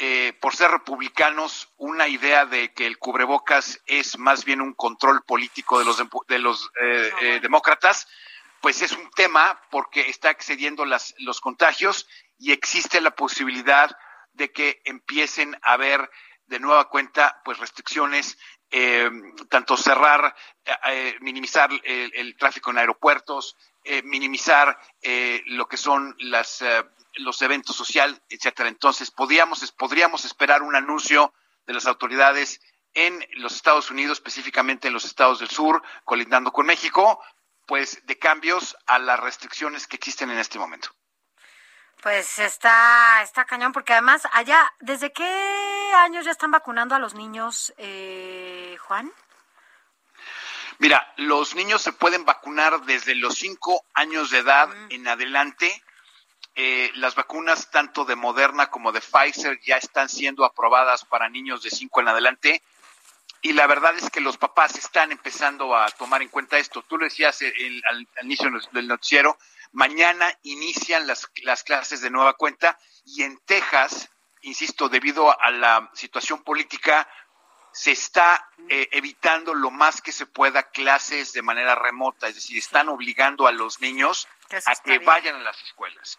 eh, 0.00 0.32
por 0.40 0.54
ser 0.54 0.70
republicanos, 0.70 1.72
una 1.76 2.06
idea 2.06 2.46
de 2.46 2.72
que 2.72 2.86
el 2.86 2.98
cubrebocas 2.98 3.80
es 3.84 4.16
más 4.16 4.44
bien 4.44 4.60
un 4.60 4.72
control 4.74 5.24
político 5.24 5.80
de 5.80 5.84
los, 5.84 6.00
de 6.28 6.38
los 6.38 6.70
eh, 6.80 7.10
eh, 7.20 7.40
demócratas, 7.40 8.06
pues 8.60 8.80
es 8.80 8.92
un 8.92 9.10
tema 9.10 9.60
porque 9.72 10.08
está 10.08 10.30
excediendo 10.30 10.84
las, 10.84 11.16
los 11.18 11.40
contagios 11.40 12.06
y 12.38 12.52
existe 12.52 13.00
la 13.00 13.10
posibilidad 13.10 13.90
de 14.34 14.52
que 14.52 14.80
empiecen 14.84 15.58
a 15.62 15.72
haber 15.72 16.08
de 16.46 16.60
nueva 16.60 16.88
cuenta 16.88 17.42
pues 17.44 17.58
restricciones, 17.58 18.38
tanto 19.48 19.76
cerrar, 19.76 20.34
minimizar 21.20 21.70
el, 21.82 22.12
el, 22.14 22.36
tráfico 22.36 22.70
en 22.70 22.78
aeropuertos, 22.78 23.56
minimizar 24.04 24.78
lo 25.46 25.66
que 25.66 25.76
son 25.76 26.14
las 26.18 26.62
los 27.18 27.40
eventos 27.42 27.76
social, 27.76 28.20
etcétera. 28.28 28.68
Entonces, 28.68 29.10
podríamos, 29.10 29.70
podríamos 29.72 30.24
esperar 30.24 30.62
un 30.62 30.74
anuncio 30.74 31.32
de 31.66 31.74
las 31.74 31.86
autoridades 31.86 32.60
en 32.94 33.24
los 33.34 33.54
Estados 33.54 33.90
Unidos, 33.90 34.18
específicamente 34.18 34.88
en 34.88 34.94
los 34.94 35.04
estados 35.04 35.38
del 35.38 35.50
sur, 35.50 35.82
colindando 36.04 36.52
con 36.52 36.66
México, 36.66 37.22
pues 37.66 38.04
de 38.06 38.18
cambios 38.18 38.76
a 38.86 38.98
las 38.98 39.20
restricciones 39.20 39.86
que 39.86 39.96
existen 39.96 40.30
en 40.30 40.38
este 40.38 40.58
momento. 40.58 40.90
Pues 42.02 42.38
está, 42.38 43.22
está 43.22 43.44
cañón, 43.44 43.72
porque 43.72 43.92
además 43.92 44.22
allá, 44.32 44.72
¿desde 44.80 45.12
qué 45.12 45.92
años 45.96 46.24
ya 46.24 46.30
están 46.30 46.50
vacunando 46.50 46.94
a 46.94 46.98
los 46.98 47.14
niños, 47.14 47.74
eh, 47.76 48.76
Juan? 48.80 49.12
Mira, 50.78 51.12
los 51.16 51.56
niños 51.56 51.82
se 51.82 51.92
pueden 51.92 52.24
vacunar 52.24 52.82
desde 52.82 53.16
los 53.16 53.34
cinco 53.34 53.84
años 53.94 54.30
de 54.30 54.38
edad 54.38 54.70
en 54.90 55.08
adelante 55.08 55.82
eh, 56.60 56.90
las 56.96 57.14
vacunas 57.14 57.70
tanto 57.70 58.04
de 58.04 58.16
Moderna 58.16 58.68
como 58.68 58.90
de 58.90 59.00
Pfizer 59.00 59.60
ya 59.60 59.76
están 59.76 60.08
siendo 60.08 60.44
aprobadas 60.44 61.04
para 61.04 61.28
niños 61.28 61.62
de 61.62 61.70
5 61.70 62.00
en 62.00 62.08
adelante 62.08 62.62
y 63.42 63.52
la 63.52 63.68
verdad 63.68 63.96
es 63.96 64.10
que 64.10 64.20
los 64.20 64.38
papás 64.38 64.74
están 64.74 65.12
empezando 65.12 65.76
a 65.76 65.88
tomar 65.92 66.20
en 66.20 66.30
cuenta 66.30 66.58
esto. 66.58 66.82
Tú 66.82 66.98
lo 66.98 67.04
decías 67.04 67.42
el, 67.42 67.80
al, 67.88 68.08
inicio 68.22 68.50
del 68.72 68.88
noticiero, 68.88 69.38
mañana 69.70 70.36
inician 70.42 71.06
las, 71.06 71.30
las 71.44 71.62
clases 71.62 72.00
de 72.00 72.10
nueva 72.10 72.34
cuenta 72.34 72.76
y 73.04 73.22
en 73.22 73.38
Texas, 73.44 74.10
insisto, 74.42 74.88
debido 74.88 75.40
a 75.40 75.52
la 75.52 75.88
situación 75.94 76.42
política, 76.42 77.08
se 77.78 77.92
está 77.92 78.50
eh, 78.68 78.88
evitando 78.90 79.54
lo 79.54 79.70
más 79.70 80.02
que 80.02 80.10
se 80.10 80.26
pueda 80.26 80.64
clases 80.64 81.32
de 81.32 81.42
manera 81.42 81.76
remota, 81.76 82.26
es 82.26 82.34
decir, 82.34 82.58
están 82.58 82.88
obligando 82.88 83.46
a 83.46 83.52
los 83.52 83.80
niños 83.80 84.26
a 84.66 84.74
que 84.74 84.98
vayan 84.98 85.36
a 85.36 85.44
las 85.44 85.62
escuelas. 85.62 86.18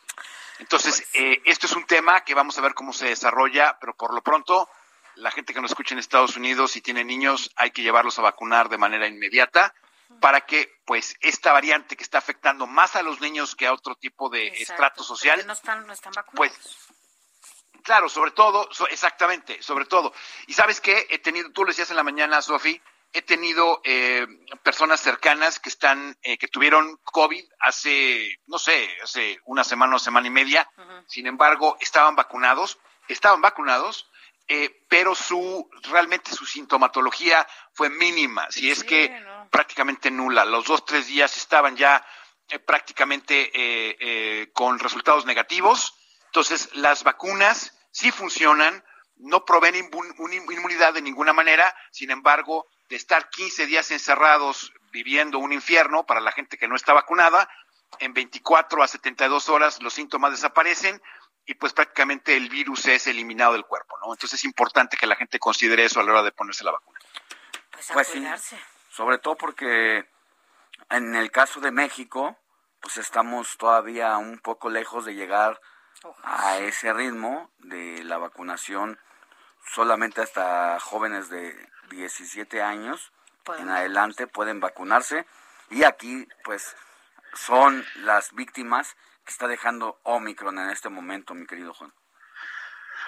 Entonces, 0.59 1.05
pues 1.11 1.21
eh, 1.21 1.41
esto 1.43 1.65
es 1.65 1.73
un 1.73 1.85
tema 1.85 2.21
que 2.23 2.33
vamos 2.33 2.57
a 2.57 2.61
ver 2.61 2.73
cómo 2.73 2.93
se 2.93 3.07
desarrolla, 3.07 3.77
pero 3.77 3.93
por 3.93 4.13
lo 4.13 4.21
pronto 4.21 4.69
la 5.15 5.31
gente 5.31 5.53
que 5.53 5.59
nos 5.59 5.71
escucha 5.71 5.93
en 5.93 5.99
Estados 5.99 6.37
Unidos, 6.37 6.71
si 6.71 6.79
tiene 6.79 7.03
niños, 7.03 7.51
hay 7.57 7.71
que 7.71 7.81
llevarlos 7.81 8.17
a 8.19 8.21
vacunar 8.21 8.69
de 8.69 8.77
manera 8.77 9.05
inmediata 9.05 9.73
para 10.21 10.41
que 10.41 10.79
pues 10.85 11.17
esta 11.19 11.51
variante 11.51 11.97
que 11.97 12.03
está 12.03 12.19
afectando 12.19 12.67
más 12.67 12.95
a 12.95 13.01
los 13.01 13.19
niños 13.19 13.53
que 13.53 13.67
a 13.67 13.73
otro 13.73 13.95
tipo 13.95 14.29
de 14.29 14.47
estrato 14.47 15.03
social, 15.03 15.45
no 15.45 15.51
están, 15.51 15.85
no 15.85 15.91
están 15.91 16.13
vacunados. 16.13 16.57
pues 16.57 16.88
claro, 17.89 18.07
sobre 18.07 18.29
todo, 18.29 18.69
exactamente, 18.91 19.63
sobre 19.63 19.85
todo. 19.85 20.13
Y 20.45 20.53
sabes 20.53 20.79
qué, 20.79 21.07
he 21.09 21.17
tenido, 21.17 21.51
tú 21.51 21.63
lo 21.63 21.69
decías 21.69 21.89
en 21.89 21.95
la 21.95 22.03
mañana, 22.03 22.39
Sofi, 22.39 22.79
he 23.11 23.23
tenido 23.23 23.81
eh, 23.83 24.27
personas 24.61 24.99
cercanas 24.99 25.59
que 25.59 25.69
están, 25.69 26.15
eh, 26.21 26.37
que 26.37 26.47
tuvieron 26.47 26.97
COVID 26.97 27.43
hace, 27.59 28.37
no 28.45 28.59
sé, 28.59 28.87
hace 29.01 29.39
una 29.45 29.63
semana 29.63 29.95
o 29.95 29.99
semana 29.99 30.27
y 30.27 30.29
media, 30.29 30.69
sin 31.07 31.25
embargo, 31.25 31.77
estaban 31.79 32.15
vacunados, 32.15 32.77
estaban 33.07 33.41
vacunados, 33.41 34.07
eh, 34.47 34.85
pero 34.87 35.15
su 35.15 35.67
realmente 35.89 36.29
su 36.29 36.45
sintomatología 36.45 37.47
fue 37.73 37.89
mínima, 37.89 38.51
si 38.51 38.69
es 38.69 38.83
que 38.83 39.19
prácticamente 39.49 40.11
nula. 40.11 40.45
Los 40.45 40.65
dos 40.65 40.85
tres 40.85 41.07
días 41.07 41.35
estaban 41.37 41.75
ya 41.75 42.05
eh, 42.49 42.59
prácticamente 42.59 43.49
eh, 43.51 44.51
con 44.53 44.77
resultados 44.77 45.25
negativos. 45.25 45.95
Entonces 46.27 46.69
las 46.75 47.03
vacunas 47.03 47.78
sí 47.91 48.11
funcionan, 48.11 48.83
no 49.17 49.45
proveen 49.45 49.89
una 50.17 50.35
inmunidad 50.35 50.93
de 50.93 51.01
ninguna 51.01 51.33
manera. 51.33 51.75
Sin 51.91 52.11
embargo, 52.11 52.67
de 52.89 52.95
estar 52.95 53.29
15 53.29 53.65
días 53.65 53.91
encerrados 53.91 54.73
viviendo 54.91 55.39
un 55.39 55.53
infierno 55.53 56.05
para 56.05 56.21
la 56.21 56.31
gente 56.31 56.57
que 56.57 56.67
no 56.67 56.75
está 56.75 56.93
vacunada, 56.93 57.49
en 57.99 58.13
24 58.13 58.83
a 58.83 58.87
72 58.87 59.49
horas 59.49 59.81
los 59.81 59.93
síntomas 59.93 60.31
desaparecen 60.31 61.01
y 61.45 61.55
pues 61.55 61.73
prácticamente 61.73 62.37
el 62.37 62.49
virus 62.49 62.85
es 62.85 63.07
eliminado 63.07 63.53
del 63.53 63.65
cuerpo, 63.65 63.97
¿no? 63.99 64.13
Entonces 64.13 64.39
es 64.39 64.45
importante 64.45 64.97
que 64.97 65.07
la 65.07 65.15
gente 65.15 65.39
considere 65.39 65.85
eso 65.85 65.99
a 65.99 66.03
la 66.03 66.11
hora 66.11 66.23
de 66.23 66.31
ponerse 66.31 66.63
la 66.63 66.71
vacuna. 66.71 66.99
Pues, 67.71 67.89
a 67.91 68.37
sí, 68.37 68.55
sobre 68.91 69.17
todo 69.17 69.35
porque 69.35 70.07
en 70.89 71.15
el 71.15 71.31
caso 71.31 71.59
de 71.59 71.71
México, 71.71 72.37
pues 72.79 72.97
estamos 72.97 73.57
todavía 73.57 74.17
un 74.17 74.39
poco 74.39 74.69
lejos 74.69 75.05
de 75.05 75.15
llegar 75.15 75.59
a 76.23 76.57
ese 76.59 76.93
ritmo 76.93 77.51
de 77.59 78.03
la 78.03 78.17
vacunación 78.17 78.99
solamente 79.73 80.21
hasta 80.21 80.79
jóvenes 80.79 81.29
de 81.29 81.55
17 81.89 82.61
años 82.61 83.11
en 83.57 83.69
adelante 83.69 84.27
pueden 84.27 84.59
vacunarse. 84.59 85.25
Y 85.69 85.83
aquí 85.83 86.27
pues 86.43 86.75
son 87.33 87.85
las 87.97 88.33
víctimas 88.33 88.95
está 89.29 89.47
dejando 89.47 89.99
Omicron 90.03 90.57
en 90.59 90.69
este 90.69 90.89
momento, 90.89 91.33
mi 91.33 91.45
querido 91.45 91.73
Juan. 91.73 91.93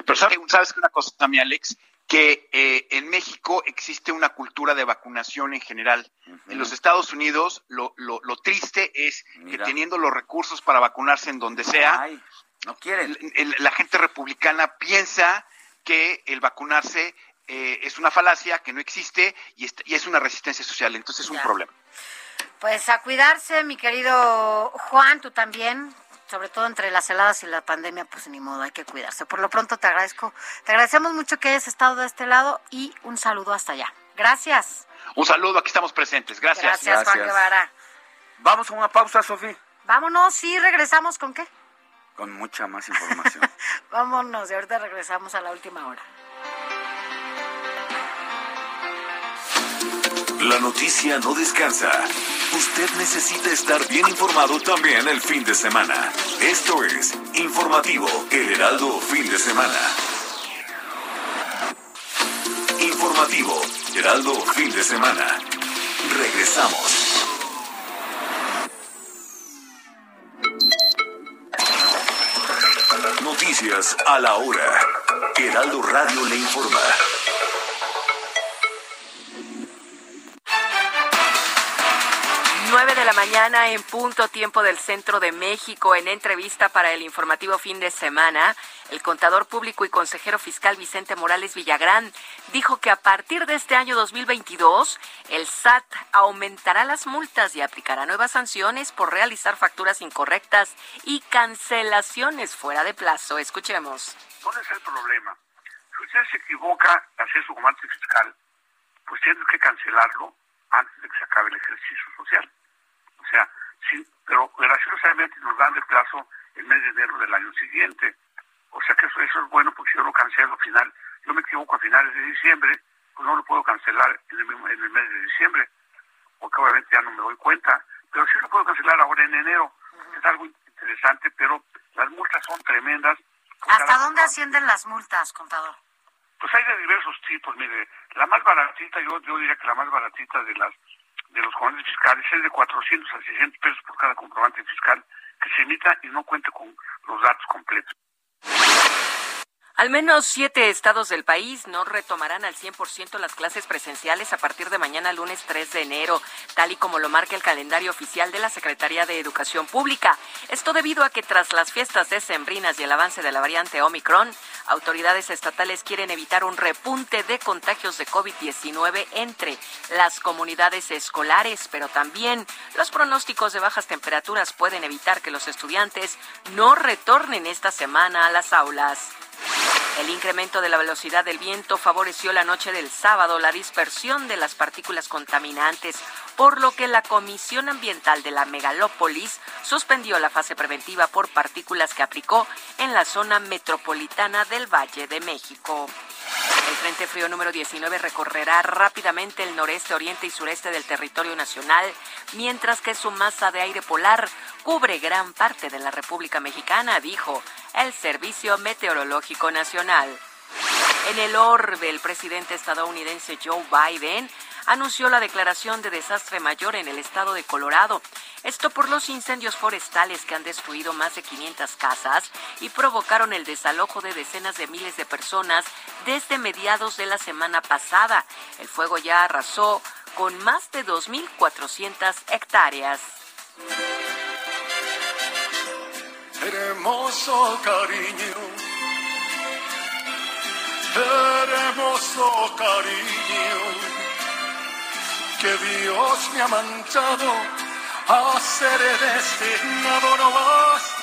Pero 0.06 0.16
sabes, 0.16 0.40
sabes 0.48 0.76
una 0.78 0.90
cosa 0.90 1.12
también, 1.18 1.44
Alex, 1.44 1.78
que 2.08 2.50
eh, 2.52 2.88
en 2.92 3.10
México 3.10 3.64
existe 3.66 4.12
una 4.12 4.30
cultura 4.30 4.74
de 4.74 4.84
vacunación 4.84 5.54
en 5.54 5.62
general. 5.62 6.12
En 6.48 6.58
los 6.58 6.72
Estados 6.72 7.12
Unidos 7.14 7.64
lo, 7.68 7.94
lo, 7.98 8.36
triste 8.38 8.92
es 9.08 9.26
que 9.50 9.58
teniendo 9.58 9.98
los 9.98 10.14
recursos 10.14 10.62
para 10.62 10.80
vacunarse 10.80 11.30
en 11.30 11.40
donde 11.40 11.64
sea, 11.64 12.08
no 12.66 12.76
quieren. 12.76 13.18
la 13.60 13.72
gente 13.72 13.98
republicana 13.98 14.76
piensa 14.78 15.46
que 15.84 16.24
el 16.26 16.40
vacunarse 16.40 17.16
eh, 17.48 17.80
es 17.84 17.98
una 17.98 18.12
falacia, 18.12 18.60
que 18.60 18.74
no 18.74 18.80
existe 18.80 19.36
y, 19.56 19.70
y 19.86 19.96
es 19.96 20.08
una 20.08 20.20
resistencia 20.20 20.64
social. 20.64 20.96
Entonces 20.96 21.26
es 21.26 21.32
un 21.32 21.40
problema. 21.42 21.72
Pues 22.60 22.88
a 22.90 23.02
cuidarse, 23.02 23.64
mi 23.64 23.76
querido 23.76 24.70
Juan, 24.90 25.20
tú 25.22 25.32
también 25.32 25.94
sobre 26.32 26.48
todo 26.48 26.66
entre 26.66 26.90
las 26.92 27.10
heladas 27.10 27.44
y 27.44 27.48
la 27.48 27.60
pandemia, 27.60 28.06
pues 28.06 28.26
ni 28.30 28.40
modo, 28.40 28.62
hay 28.62 28.72
que 28.72 28.86
cuidarse. 28.86 29.26
Por 29.26 29.42
lo 29.42 29.50
pronto 29.50 29.76
te 29.76 29.88
agradezco, 29.88 30.34
te 30.64 30.72
agradecemos 30.72 31.12
mucho 31.12 31.38
que 31.38 31.50
hayas 31.50 31.68
estado 31.68 31.98
de 31.98 32.06
este 32.06 32.26
lado 32.26 32.62
y 32.70 32.96
un 33.04 33.18
saludo 33.18 33.52
hasta 33.52 33.74
allá. 33.74 33.94
Gracias. 34.16 34.88
Un 35.16 35.26
saludo, 35.26 35.60
aquí 35.60 35.68
estamos 35.68 35.92
presentes. 35.92 36.40
Gracias. 36.40 36.66
Gracias, 36.66 37.04
Juan 37.04 37.20
Guevara. 37.20 37.70
Vamos 38.38 38.72
a 38.72 38.74
una 38.74 38.88
pausa, 38.88 39.22
Sofía. 39.22 39.58
Vámonos, 39.84 40.34
sí, 40.34 40.58
regresamos 40.58 41.18
con 41.18 41.34
qué? 41.34 41.46
Con 42.16 42.32
mucha 42.32 42.68
más 42.68 42.88
información. 42.90 43.44
Vámonos, 43.92 44.50
y 44.52 44.54
ahorita 44.54 44.80
regresamos 44.80 45.34
a 45.36 45.42
la 45.42 45.52
última 45.52 45.88
hora. 45.88 46.02
La 50.42 50.60
noticia 50.60 51.20
no 51.20 51.36
descansa. 51.36 51.92
Usted 52.54 52.90
necesita 52.98 53.52
estar 53.52 53.88
bien 53.88 54.08
informado 54.08 54.60
también 54.60 55.08
el 55.08 55.22
fin 55.22 55.44
de 55.44 55.54
semana. 55.54 56.12
Esto 56.42 56.84
es 56.84 57.14
Informativo 57.36 58.08
El 58.32 58.54
Heraldo 58.54 59.00
Fin 59.00 59.30
de 59.30 59.38
Semana. 59.38 59.80
Informativo 62.80 63.62
Heraldo 63.96 64.34
Fin 64.56 64.72
de 64.72 64.84
Semana. 64.84 65.28
Regresamos. 66.18 67.11
A 73.82 74.20
la 74.20 74.36
hora. 74.36 74.80
Heraldo 75.38 75.82
Radio 75.82 76.24
le 76.26 76.36
informa. 76.36 77.21
9 82.72 82.96
de 82.96 83.04
la 83.04 83.12
mañana 83.12 83.68
en 83.72 83.84
punto 83.84 84.30
tiempo 84.30 84.64
del 84.64 84.78
centro 84.78 85.20
de 85.20 85.34
México. 85.34 85.94
En 85.94 86.08
entrevista 86.08 86.70
para 86.70 86.94
el 86.94 87.02
informativo 87.02 87.58
fin 87.58 87.82
de 87.82 87.92
semana, 87.92 88.56
el 88.92 89.02
contador 89.02 89.46
público 89.46 89.84
y 89.84 89.90
consejero 89.90 90.40
fiscal 90.40 90.78
Vicente 90.78 91.18
Morales 91.18 91.54
Villagrán 91.54 92.14
dijo 92.54 92.80
que 92.80 92.90
a 92.90 92.96
partir 92.96 93.46
de 93.46 93.56
este 93.56 93.76
año 93.76 93.94
2022 93.98 95.02
el 95.32 95.48
SAT 95.48 95.84
aumentará 96.14 96.86
las 96.86 97.08
multas 97.08 97.58
y 97.58 97.62
aplicará 97.62 98.06
nuevas 98.06 98.32
sanciones 98.32 98.94
por 98.94 99.12
realizar 99.12 99.58
facturas 99.58 100.00
incorrectas 100.02 100.74
y 101.04 101.20
cancelaciones 101.30 102.56
fuera 102.56 102.86
de 102.86 102.94
plazo. 102.94 103.38
Escuchemos. 103.38 104.16
¿Cuál 104.42 104.58
es 104.62 104.72
el 104.72 104.80
problema? 104.80 105.36
Si 105.98 106.06
usted 106.06 106.20
se 106.32 106.38
equivoca 106.38 106.94
al 107.18 107.28
hacer 107.28 107.46
su 107.46 107.54
comando 107.54 107.82
fiscal, 107.82 108.34
pues 109.06 109.22
tiene 109.24 109.42
que 109.52 109.60
cancelarlo 109.60 110.34
antes 110.70 111.02
de 111.02 111.10
que 111.10 111.18
se 111.18 111.24
acabe 111.26 111.50
el 111.50 111.58
ejercicio 111.58 112.06
social. 112.16 112.50
O 113.22 113.30
sea, 113.30 113.48
sí, 113.90 114.06
pero 114.26 114.52
graciosamente 114.58 115.40
nos 115.42 115.58
dan 115.58 115.74
de 115.74 115.82
plazo 115.84 116.28
el 116.56 116.66
mes 116.66 116.82
de 116.82 116.90
enero 116.90 117.18
del 117.20 117.34
año 117.34 117.54
siguiente. 117.54 118.16
O 118.72 118.82
sea 118.82 118.96
que 118.96 119.06
eso, 119.06 119.22
eso 119.22 119.44
es 119.44 119.50
bueno 119.50 119.72
porque 119.74 119.92
si 119.92 119.98
yo 119.98 120.04
lo 120.04 120.14
cancelo 120.14 120.54
al 120.54 120.60
final, 120.60 120.94
yo 121.26 121.34
me 121.34 121.42
equivoco 121.42 121.76
a 121.76 121.80
finales 121.80 122.14
de 122.14 122.22
diciembre, 122.22 122.80
pues 123.14 123.26
no 123.26 123.36
lo 123.36 123.44
puedo 123.44 123.64
cancelar 123.64 124.20
en 124.32 124.40
el, 124.40 124.72
en 124.72 124.84
el 124.84 124.90
mes 124.90 125.10
de 125.10 125.22
diciembre, 125.22 125.70
porque 126.40 126.62
obviamente 126.62 126.90
ya 126.92 127.02
no 127.02 127.12
me 127.12 127.18
doy 127.18 127.36
cuenta, 127.36 127.84
pero 128.12 128.26
sí 128.26 128.40
lo 128.42 128.50
puedo 128.50 128.66
cancelar 128.66 129.00
ahora 129.02 129.24
en 129.24 129.36
enero. 129.36 129.72
Es 130.18 130.26
algo 130.26 130.46
interesante, 130.46 131.30
pero 131.32 131.64
las 131.94 132.10
multas 132.10 132.44
son 132.46 132.60
tremendas. 132.64 133.20
¿Hasta 133.68 133.98
dónde 134.00 134.22
ascienden 134.22 134.66
las 134.66 134.86
multas, 134.88 135.32
contador? 135.34 135.76
Pues 136.40 136.54
hay 136.56 136.64
de 136.64 136.78
diversos 136.78 137.22
tipos, 137.28 137.56
mire, 137.56 137.88
la 138.16 138.26
más 138.26 138.44
baratita, 138.44 139.00
yo, 139.02 139.22
yo 139.22 139.38
diría 139.38 139.56
que 139.58 139.68
la 139.68 139.76
más 139.76 139.92
baratita 139.92 140.44
de 140.44 140.56
las 140.56 140.74
de 141.32 141.42
los 141.42 141.54
comprobantes 141.54 141.86
fiscales 141.86 142.26
es 142.32 142.44
de 142.44 142.50
400 142.50 143.14
a 143.14 143.22
600 143.22 143.60
pesos 143.60 143.80
por 143.88 143.98
cada 143.98 144.16
comprobante 144.16 144.64
fiscal 144.64 145.04
que 145.42 145.50
se 145.56 145.62
emita 145.64 145.98
y 146.04 146.08
no 146.08 146.24
cuente 146.24 146.52
con 146.52 146.76
los 147.08 147.22
datos 147.22 147.46
completos. 147.48 147.94
Al 149.76 149.90
menos 149.90 150.26
siete 150.26 150.70
estados 150.70 151.10
del 151.10 151.24
país 151.24 151.66
no 151.66 151.86
retomarán 151.86 152.44
al 152.46 152.56
100% 152.56 153.18
las 153.20 153.34
clases 153.34 153.66
presenciales 153.66 154.34
a 154.34 154.38
partir 154.38 154.70
de 154.70 154.78
mañana 154.78 155.14
lunes 155.14 155.40
3 155.48 155.72
de 155.72 155.82
enero, 155.82 156.22
tal 156.56 156.72
y 156.72 156.76
como 156.76 157.00
lo 157.00 157.10
marca 157.10 157.36
el 157.36 157.42
calendario 157.42 157.90
oficial 157.90 158.32
de 158.32 158.40
la 158.40 158.50
Secretaría 158.50 159.06
de 159.06 159.20
Educación 159.20 159.66
Pública. 159.66 160.18
Esto 160.50 160.74
debido 160.74 161.04
a 161.04 161.10
que 161.10 161.24
tras 161.24 161.54
las 161.54 161.72
fiestas 161.72 162.10
decembrinas 162.10 162.80
y 162.80 162.84
el 162.84 162.92
avance 162.92 163.22
de 163.22 163.32
la 163.32 163.40
variante 163.40 163.82
Omicron, 163.82 164.30
autoridades 164.68 165.30
estatales 165.30 165.84
quieren 165.84 166.12
evitar 166.12 166.44
un 166.44 166.58
repunte 166.58 167.24
de 167.24 167.40
contagios 167.40 167.98
de 167.98 168.06
COVID-19 168.06 169.08
entre 169.14 169.58
las 169.96 170.20
comunidades 170.20 170.92
escolares, 170.92 171.68
pero 171.72 171.88
también 171.88 172.46
los 172.76 172.92
pronósticos 172.92 173.54
de 173.54 173.60
bajas 173.60 173.88
temperaturas 173.88 174.54
pueden 174.54 174.84
evitar 174.84 175.22
que 175.22 175.32
los 175.32 175.48
estudiantes 175.48 176.18
no 176.56 176.76
retornen 176.76 177.48
esta 177.48 177.72
semana 177.72 178.28
a 178.28 178.32
las 178.32 178.54
aulas. 178.54 179.10
El 180.00 180.10
incremento 180.10 180.62
de 180.62 180.70
la 180.70 180.78
velocidad 180.78 181.24
del 181.24 181.38
viento 181.38 181.78
favoreció 181.78 182.34
la 182.34 182.44
noche 182.44 182.72
del 182.72 182.90
sábado 182.90 183.40
la 183.40 183.52
dispersión 183.52 184.28
de 184.28 184.38
las 184.38 184.56
partículas 184.56 185.08
contaminantes, 185.08 185.96
por 186.42 186.60
lo 186.60 186.72
que 186.72 186.88
la 186.88 187.04
Comisión 187.04 187.70
Ambiental 187.70 188.24
de 188.24 188.32
la 188.32 188.46
Megalópolis 188.46 189.40
suspendió 189.62 190.18
la 190.18 190.32
fase 190.32 190.56
preventiva 190.56 191.06
por 191.06 191.30
partículas 191.30 191.94
que 191.94 192.02
aplicó 192.02 192.48
en 192.80 192.96
la 192.96 193.06
zona 193.06 193.38
metropolitana 193.38 194.44
del 194.46 194.66
Valle 194.66 195.06
de 195.06 195.20
México. 195.20 195.86
El 196.68 196.76
Frente 196.78 197.06
Frío 197.06 197.30
número 197.30 197.52
19 197.52 197.96
recorrerá 198.00 198.64
rápidamente 198.64 199.44
el 199.44 199.56
noreste, 199.56 199.94
oriente 199.94 200.26
y 200.26 200.32
sureste 200.32 200.72
del 200.72 200.84
territorio 200.84 201.36
nacional, 201.36 201.86
mientras 202.34 202.82
que 202.82 202.96
su 202.96 203.12
masa 203.12 203.52
de 203.52 203.62
aire 203.62 203.84
polar 203.84 204.28
cubre 204.64 204.98
gran 204.98 205.34
parte 205.34 205.70
de 205.70 205.78
la 205.78 205.92
República 205.92 206.40
Mexicana, 206.40 207.00
dijo 207.00 207.40
el 207.76 207.94
Servicio 207.94 208.58
Meteorológico 208.58 209.52
Nacional. 209.52 210.10
En 211.12 211.20
el 211.20 211.36
orbe, 211.36 211.90
el 211.90 212.00
presidente 212.00 212.56
estadounidense 212.56 213.38
Joe 213.44 213.64
Biden 213.70 214.28
anunció 214.66 215.10
la 215.10 215.20
declaración 215.20 215.82
de 215.82 215.90
desastre 215.90 216.40
mayor 216.40 216.76
en 216.76 216.88
el 216.88 216.98
estado 216.98 217.34
de 217.34 217.44
Colorado. 217.44 218.02
Esto 218.44 218.70
por 218.70 218.90
los 218.90 219.10
incendios 219.10 219.56
forestales 219.56 220.26
que 220.26 220.36
han 220.36 220.44
destruido 220.44 220.94
más 220.94 221.16
de 221.16 221.24
500 221.24 221.76
casas 221.76 222.32
y 222.60 222.70
provocaron 222.70 223.34
el 223.34 223.46
desalojo 223.46 224.02
de 224.02 224.14
decenas 224.14 224.58
de 224.58 224.68
miles 224.68 224.98
de 224.98 225.06
personas 225.06 225.66
desde 226.06 226.38
mediados 226.38 226.98
de 226.98 227.06
la 227.06 227.18
semana 227.18 227.62
pasada. 227.62 228.26
El 228.60 228.68
fuego 228.68 228.98
ya 228.98 229.24
arrasó 229.24 229.82
con 230.16 230.38
más 230.44 230.72
de 230.72 230.86
2.400 230.86 232.16
hectáreas. 232.32 233.00
Hermoso 236.44 237.60
cariño, 237.64 238.36
hermoso 240.96 242.56
cariño 242.58 243.91
que 245.42 245.58
Dios 245.58 246.30
me 246.36 246.42
ha 246.42 246.48
manchado 246.48 247.34
a 248.08 248.40
ser 248.40 248.80
destinado 248.80 250.18
no 250.18 250.30
más. 250.30 250.96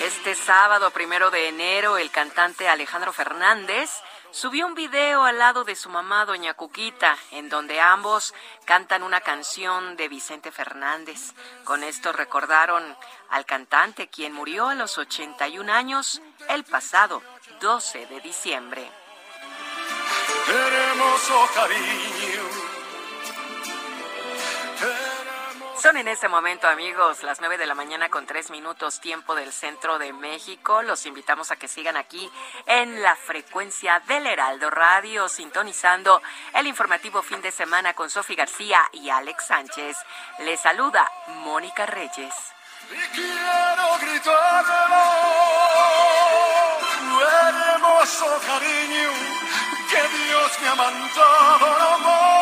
Este 0.00 0.34
sábado 0.34 0.90
primero 0.90 1.30
de 1.30 1.48
enero, 1.48 1.96
el 1.96 2.10
cantante 2.10 2.68
Alejandro 2.68 3.10
Fernández 3.10 3.90
subió 4.32 4.66
un 4.66 4.74
video 4.74 5.22
al 5.22 5.38
lado 5.38 5.64
de 5.64 5.76
su 5.76 5.88
mamá, 5.88 6.26
Doña 6.26 6.52
Cuquita, 6.52 7.16
en 7.30 7.48
donde 7.48 7.80
ambos 7.80 8.34
cantan 8.66 9.02
una 9.02 9.22
canción 9.22 9.96
de 9.96 10.08
Vicente 10.08 10.52
Fernández. 10.52 11.32
Con 11.64 11.84
esto 11.84 12.12
recordaron 12.12 12.96
al 13.30 13.46
cantante, 13.46 14.08
quien 14.08 14.34
murió 14.34 14.68
a 14.68 14.74
los 14.74 14.98
81 14.98 15.72
años 15.72 16.20
el 16.50 16.64
pasado 16.64 17.22
12 17.62 18.06
de 18.08 18.20
diciembre. 18.20 18.90
Hermoso 20.48 21.48
cariño. 21.54 22.51
Son 25.82 25.96
en 25.96 26.06
este 26.06 26.28
momento, 26.28 26.68
amigos, 26.68 27.24
las 27.24 27.40
9 27.40 27.58
de 27.58 27.66
la 27.66 27.74
mañana 27.74 28.08
con 28.08 28.24
3 28.24 28.52
minutos 28.52 29.00
tiempo 29.00 29.34
del 29.34 29.52
centro 29.52 29.98
de 29.98 30.12
México. 30.12 30.80
Los 30.82 31.06
invitamos 31.06 31.50
a 31.50 31.56
que 31.56 31.66
sigan 31.66 31.96
aquí 31.96 32.30
en 32.66 33.02
la 33.02 33.16
frecuencia 33.16 34.00
del 34.06 34.28
Heraldo 34.28 34.70
Radio, 34.70 35.28
sintonizando 35.28 36.22
el 36.54 36.68
informativo 36.68 37.20
fin 37.20 37.42
de 37.42 37.50
semana 37.50 37.94
con 37.94 38.10
Sofi 38.10 38.36
García 38.36 38.80
y 38.92 39.10
Alex 39.10 39.44
Sánchez. 39.48 39.96
Les 40.38 40.60
saluda 40.60 41.10
Mónica 41.42 41.84
Reyes. 41.84 42.32
Y 42.88 43.16
quiero 43.16 43.82
hermoso 47.74 48.26
cariño, 48.46 49.10
que 49.90 50.16
Dios 50.16 50.60
me 50.60 50.68
ha 50.68 50.74
mandado 50.76 51.78
no 51.80 52.41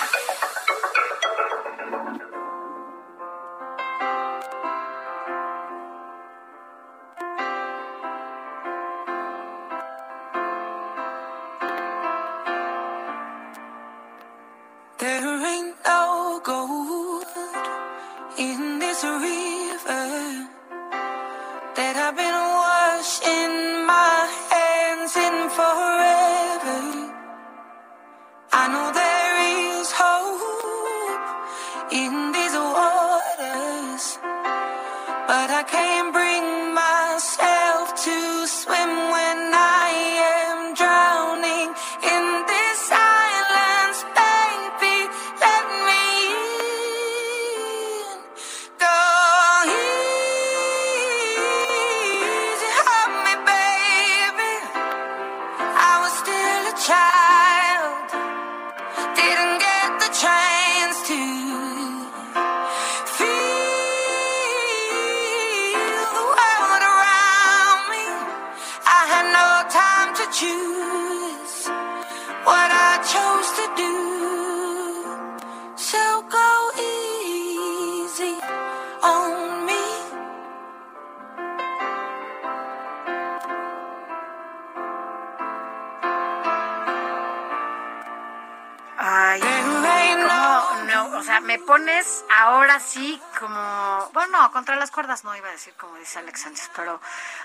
Las 94.81 94.91
cuerdas 94.91 95.23
no 95.23 95.35
iba 95.35 95.47
a 95.47 95.51
decir 95.51 95.73
como 95.75 95.95
dice 95.97 96.17
Alex 96.17 96.41
Sánchez, 96.41 96.71
pero 96.75 96.99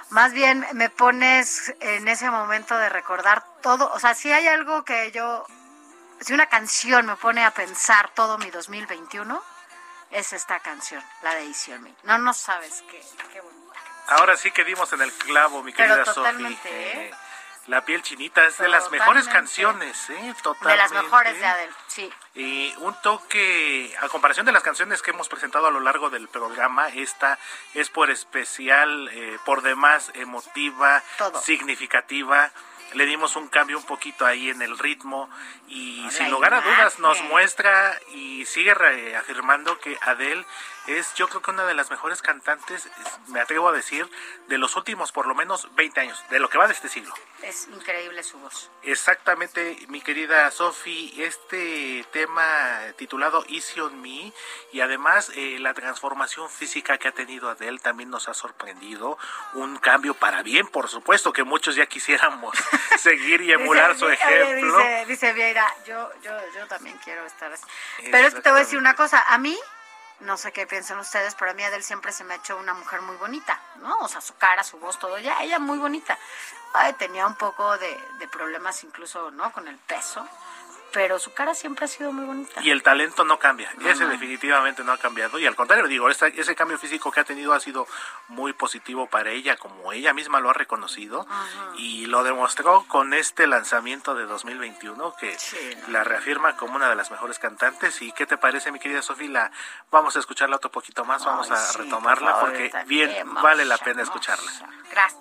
más 0.09 0.33
bien 0.33 0.67
me 0.73 0.89
pones 0.89 1.75
en 1.81 2.09
ese 2.09 2.31
momento 2.31 2.77
de 2.79 2.89
recordar 2.89 3.45
todo, 3.63 3.93
o 3.93 4.01
sea, 4.01 4.15
si 4.15 4.33
hay 4.33 4.49
algo 4.49 4.85
que 4.85 5.13
yo, 5.13 5.47
si 6.21 6.33
una 6.33 6.47
canción 6.47 7.05
me 7.05 7.17
pone 7.17 7.45
a 7.45 7.51
pensar 7.51 8.09
todo 8.15 8.39
mi 8.39 8.51
2021, 8.51 9.43
es 10.13 10.33
esta 10.33 10.61
canción, 10.61 11.05
la 11.23 11.35
de 11.35 11.45
Easy 11.45 11.73
Me. 11.79 11.95
No, 12.05 12.17
no 12.17 12.33
sabes 12.33 12.83
qué, 12.91 13.05
qué 13.33 13.41
bonita. 13.43 13.79
Ahora 14.09 14.37
sí 14.37 14.51
que 14.51 14.65
dimos 14.65 14.91
en 14.95 15.03
el 15.03 15.13
clavo, 15.13 15.63
mi 15.63 15.73
Pero 15.73 15.95
querida 15.95 16.05
Sofi. 16.07 16.15
totalmente, 16.15 17.07
¿eh? 17.09 17.15
La 17.67 17.85
piel 17.85 18.01
chinita 18.03 18.47
es 18.47 18.59
de 18.59 18.69
las 18.69 18.91
mejores 18.93 19.27
canciones, 19.27 20.09
¿eh? 20.11 20.35
Totalmente. 20.43 20.69
De 20.69 20.77
las 20.77 21.03
mejores 21.03 21.39
de 21.39 21.47
Adele, 21.47 21.73
sí. 21.89 22.13
Y 22.35 22.73
un 22.79 22.95
toque, 23.03 23.93
a 24.01 24.09
comparación 24.09 24.47
de 24.47 24.53
las 24.53 24.63
canciones 24.63 25.03
que 25.03 25.11
hemos 25.11 25.29
presentado 25.29 25.67
a 25.67 25.71
lo 25.73 25.81
largo 25.81 26.09
del 26.09 26.29
programa, 26.29 26.89
esta 26.91 27.39
es 27.75 27.91
por 27.91 28.11
especial, 28.11 29.09
eh, 29.13 29.39
por 29.45 29.63
demás 29.63 30.13
emotiva, 30.15 31.03
Todo. 31.19 31.41
significativa. 31.43 32.51
le 32.93 33.05
dimos 33.05 33.35
un 33.35 33.49
cambio 33.49 33.77
un 33.77 33.85
poquito 33.85 34.25
ahí 34.25 34.49
en 34.49 34.63
el 34.63 34.79
ritmo 34.79 35.29
y 35.67 36.09
sin 36.11 36.31
lugar 36.31 36.55
a 36.55 36.61
dudas 36.61 37.01
nos 37.01 37.21
muestra 37.23 37.99
y 38.15 38.47
sigue 38.47 38.73
reafirmando 38.75 39.79
que 39.81 39.99
Adele 40.03 40.47
es 40.87 41.15
yo 41.15 41.29
creo 41.29 41.43
que 41.43 41.51
una 41.51 41.65
de 41.65 41.75
las 41.75 41.91
mejores 41.91 42.23
cantantes, 42.23 42.89
me 43.29 43.41
atrevo 43.41 43.69
a 43.69 43.73
decir, 43.73 44.09
de 44.49 44.59
los 44.59 44.77
últimos 44.77 45.13
por 45.13 45.27
lo 45.27 45.35
menos 45.35 45.69
20 45.75 46.01
años, 46.01 46.23
de 46.31 46.39
lo 46.39 46.49
que 46.49 46.59
va 46.59 46.67
de 46.67 46.73
este 46.73 46.89
siglo. 46.89 47.15
Es 47.43 47.69
increíble 47.69 48.23
su 48.23 48.39
voz. 48.39 48.71
Exactamente, 48.83 49.79
mi 49.89 50.01
querida 50.01 50.51
Sofi, 50.51 51.15
este 51.19 52.05
tema 52.13 52.79
titulado 52.97 53.45
Easy 53.49 53.81
on 53.81 54.01
Me 54.01 54.33
y 54.73 54.81
además 54.81 55.31
eh, 55.35 55.59
la 55.61 55.75
transformación 55.75 56.49
física 56.51 56.99
que 56.99 57.09
ha 57.09 57.13
tenido 57.13 57.51
Adele 57.51 57.79
también 57.79 58.11
nos 58.11 58.29
ha 58.29 58.35
sorprendido, 58.35 59.19
un 59.55 59.77
cambio 59.79 60.15
para 60.15 60.43
bien, 60.43 60.67
por 60.69 60.89
supuesto, 60.89 61.33
que 61.33 61.45
muchos 61.45 61.77
ya 61.77 61.87
quisiéramos 61.87 62.57
seguir 62.99 63.41
y 63.43 63.53
emular 63.53 63.97
su 63.99 64.09
ejemplo. 64.09 64.79
Dice, 64.79 65.05
dice 65.07 65.33
Vieira, 65.33 65.67
yo, 65.87 66.11
yo, 66.23 66.33
yo 66.55 66.67
también 66.67 66.99
quiero 67.05 67.25
estar 67.27 67.53
así. 67.53 67.65
Pero 68.11 68.29
es 68.29 68.35
que 68.35 68.41
te 68.41 68.51
voy 68.51 68.61
a 68.61 68.63
decir 68.63 68.79
una 68.79 68.95
cosa, 68.95 69.25
a 69.29 69.39
mí 69.39 69.57
no 70.21 70.37
sé 70.37 70.53
qué 70.53 70.67
piensan 70.67 70.99
ustedes, 70.99 71.35
pero 71.35 71.51
a 71.51 71.55
mí 71.55 71.63
Adele 71.63 71.83
siempre 71.83 72.13
se 72.13 72.25
me 72.25 72.35
ha 72.35 72.37
hecho 72.39 72.57
una 72.57 72.75
mujer 72.75 73.03
muy 73.03 73.17
bonita, 73.17 73.61
¿no? 73.77 73.99
O 74.01 74.09
sea, 74.09 74.21
su 74.21 74.35
cara, 74.37 74.65
su 74.65 74.79
voz, 74.79 74.99
todo, 74.99 75.19
ya, 75.19 75.43
ella 75.43 75.59
muy 75.59 75.79
bonita. 75.79 76.19
Ay, 76.75 76.93
tenía 76.95 77.27
un 77.27 77.35
poco 77.35 77.77
de, 77.79 77.99
de 78.19 78.29
problemas 78.29 78.83
incluso, 78.85 79.31
¿no? 79.31 79.53
Con 79.53 79.69
el 79.69 79.77
peso, 79.79 80.27
pero 80.93 81.19
su 81.19 81.35
cara 81.35 81.55
siempre 81.55 81.85
ha 81.85 81.89
sido 81.89 82.13
muy 82.13 82.25
bonita. 82.25 82.63
Y 82.63 82.71
el 82.71 82.83
talento 82.83 83.25
no 83.25 83.39
cambia, 83.39 83.71
ese 83.85 84.07
definitivamente 84.07 84.83
no 84.85 84.93
ha 84.93 84.99
cambiado. 84.99 85.39
Y 85.39 85.47
al 85.47 85.55
contrario, 85.55 85.87
digo, 85.87 86.09
ese 86.09 86.55
cambio 86.55 86.79
físico 86.79 87.11
que 87.11 87.21
ha 87.21 87.25
tenido 87.25 87.53
ha 87.53 87.61
sido 87.61 87.87
muy 88.29 88.55
positivo 88.55 89.07
para 89.07 89.31
ella, 89.31 89.57
como 89.57 89.93
ella 89.93 90.15
misma 90.15 90.41
lo 90.41 90.49
ha 90.51 90.55
reconocido. 90.55 91.27
Y 91.77 92.07
lo 92.07 92.23
demostró 92.23 92.87
con 92.89 93.13
este 93.13 93.47
lanzamiento 93.47 94.15
de 94.15 94.25
2021, 94.25 95.15
que 95.21 95.37
la 95.89 96.05
reafirma 96.05 96.57
como 96.57 96.77
una 96.77 96.89
de 96.89 96.97
las 96.97 97.11
mejores 97.11 97.39
cantantes. 97.39 98.01
¿Y 98.01 98.13
qué 98.13 98.27
te 98.27 98.39
parece, 98.39 98.73
mi 98.73 98.79
querida 98.79 99.03
Sofía? 99.03 99.27
Vamos 99.91 100.15
a 100.17 100.21
escucharla 100.21 100.57
otro 100.57 100.71
poquito 100.71 101.05
más, 101.05 101.25
vamos 101.25 101.51
a 101.51 101.73
retomarla, 101.73 102.41
porque 102.41 102.71
bien 102.87 103.35
vale 103.35 103.65
la 103.65 103.77
pena 103.79 104.03
escucharla. 104.03 104.51
Gracias. 104.91 105.21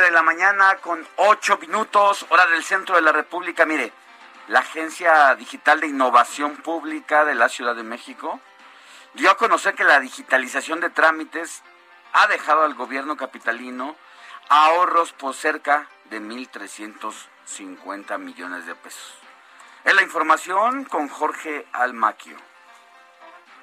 De 0.00 0.10
la 0.10 0.22
mañana 0.22 0.76
con 0.76 1.06
ocho 1.16 1.58
minutos, 1.58 2.24
hora 2.30 2.46
del 2.46 2.64
centro 2.64 2.94
de 2.94 3.02
la 3.02 3.12
República. 3.12 3.66
Mire, 3.66 3.92
la 4.48 4.60
Agencia 4.60 5.34
Digital 5.34 5.80
de 5.80 5.88
Innovación 5.88 6.56
Pública 6.56 7.26
de 7.26 7.34
la 7.34 7.50
Ciudad 7.50 7.76
de 7.76 7.82
México 7.82 8.40
dio 9.12 9.30
a 9.30 9.36
conocer 9.36 9.74
que 9.74 9.84
la 9.84 10.00
digitalización 10.00 10.80
de 10.80 10.88
trámites 10.88 11.62
ha 12.14 12.26
dejado 12.28 12.62
al 12.62 12.74
gobierno 12.74 13.18
capitalino 13.18 13.94
ahorros 14.48 15.12
por 15.12 15.34
cerca 15.34 15.86
de 16.06 16.18
1.350 16.20 18.18
millones 18.18 18.64
de 18.64 18.74
pesos. 18.74 19.14
Es 19.84 19.94
la 19.94 20.02
información 20.02 20.84
con 20.84 21.08
Jorge 21.08 21.66
Almaquio. 21.72 22.36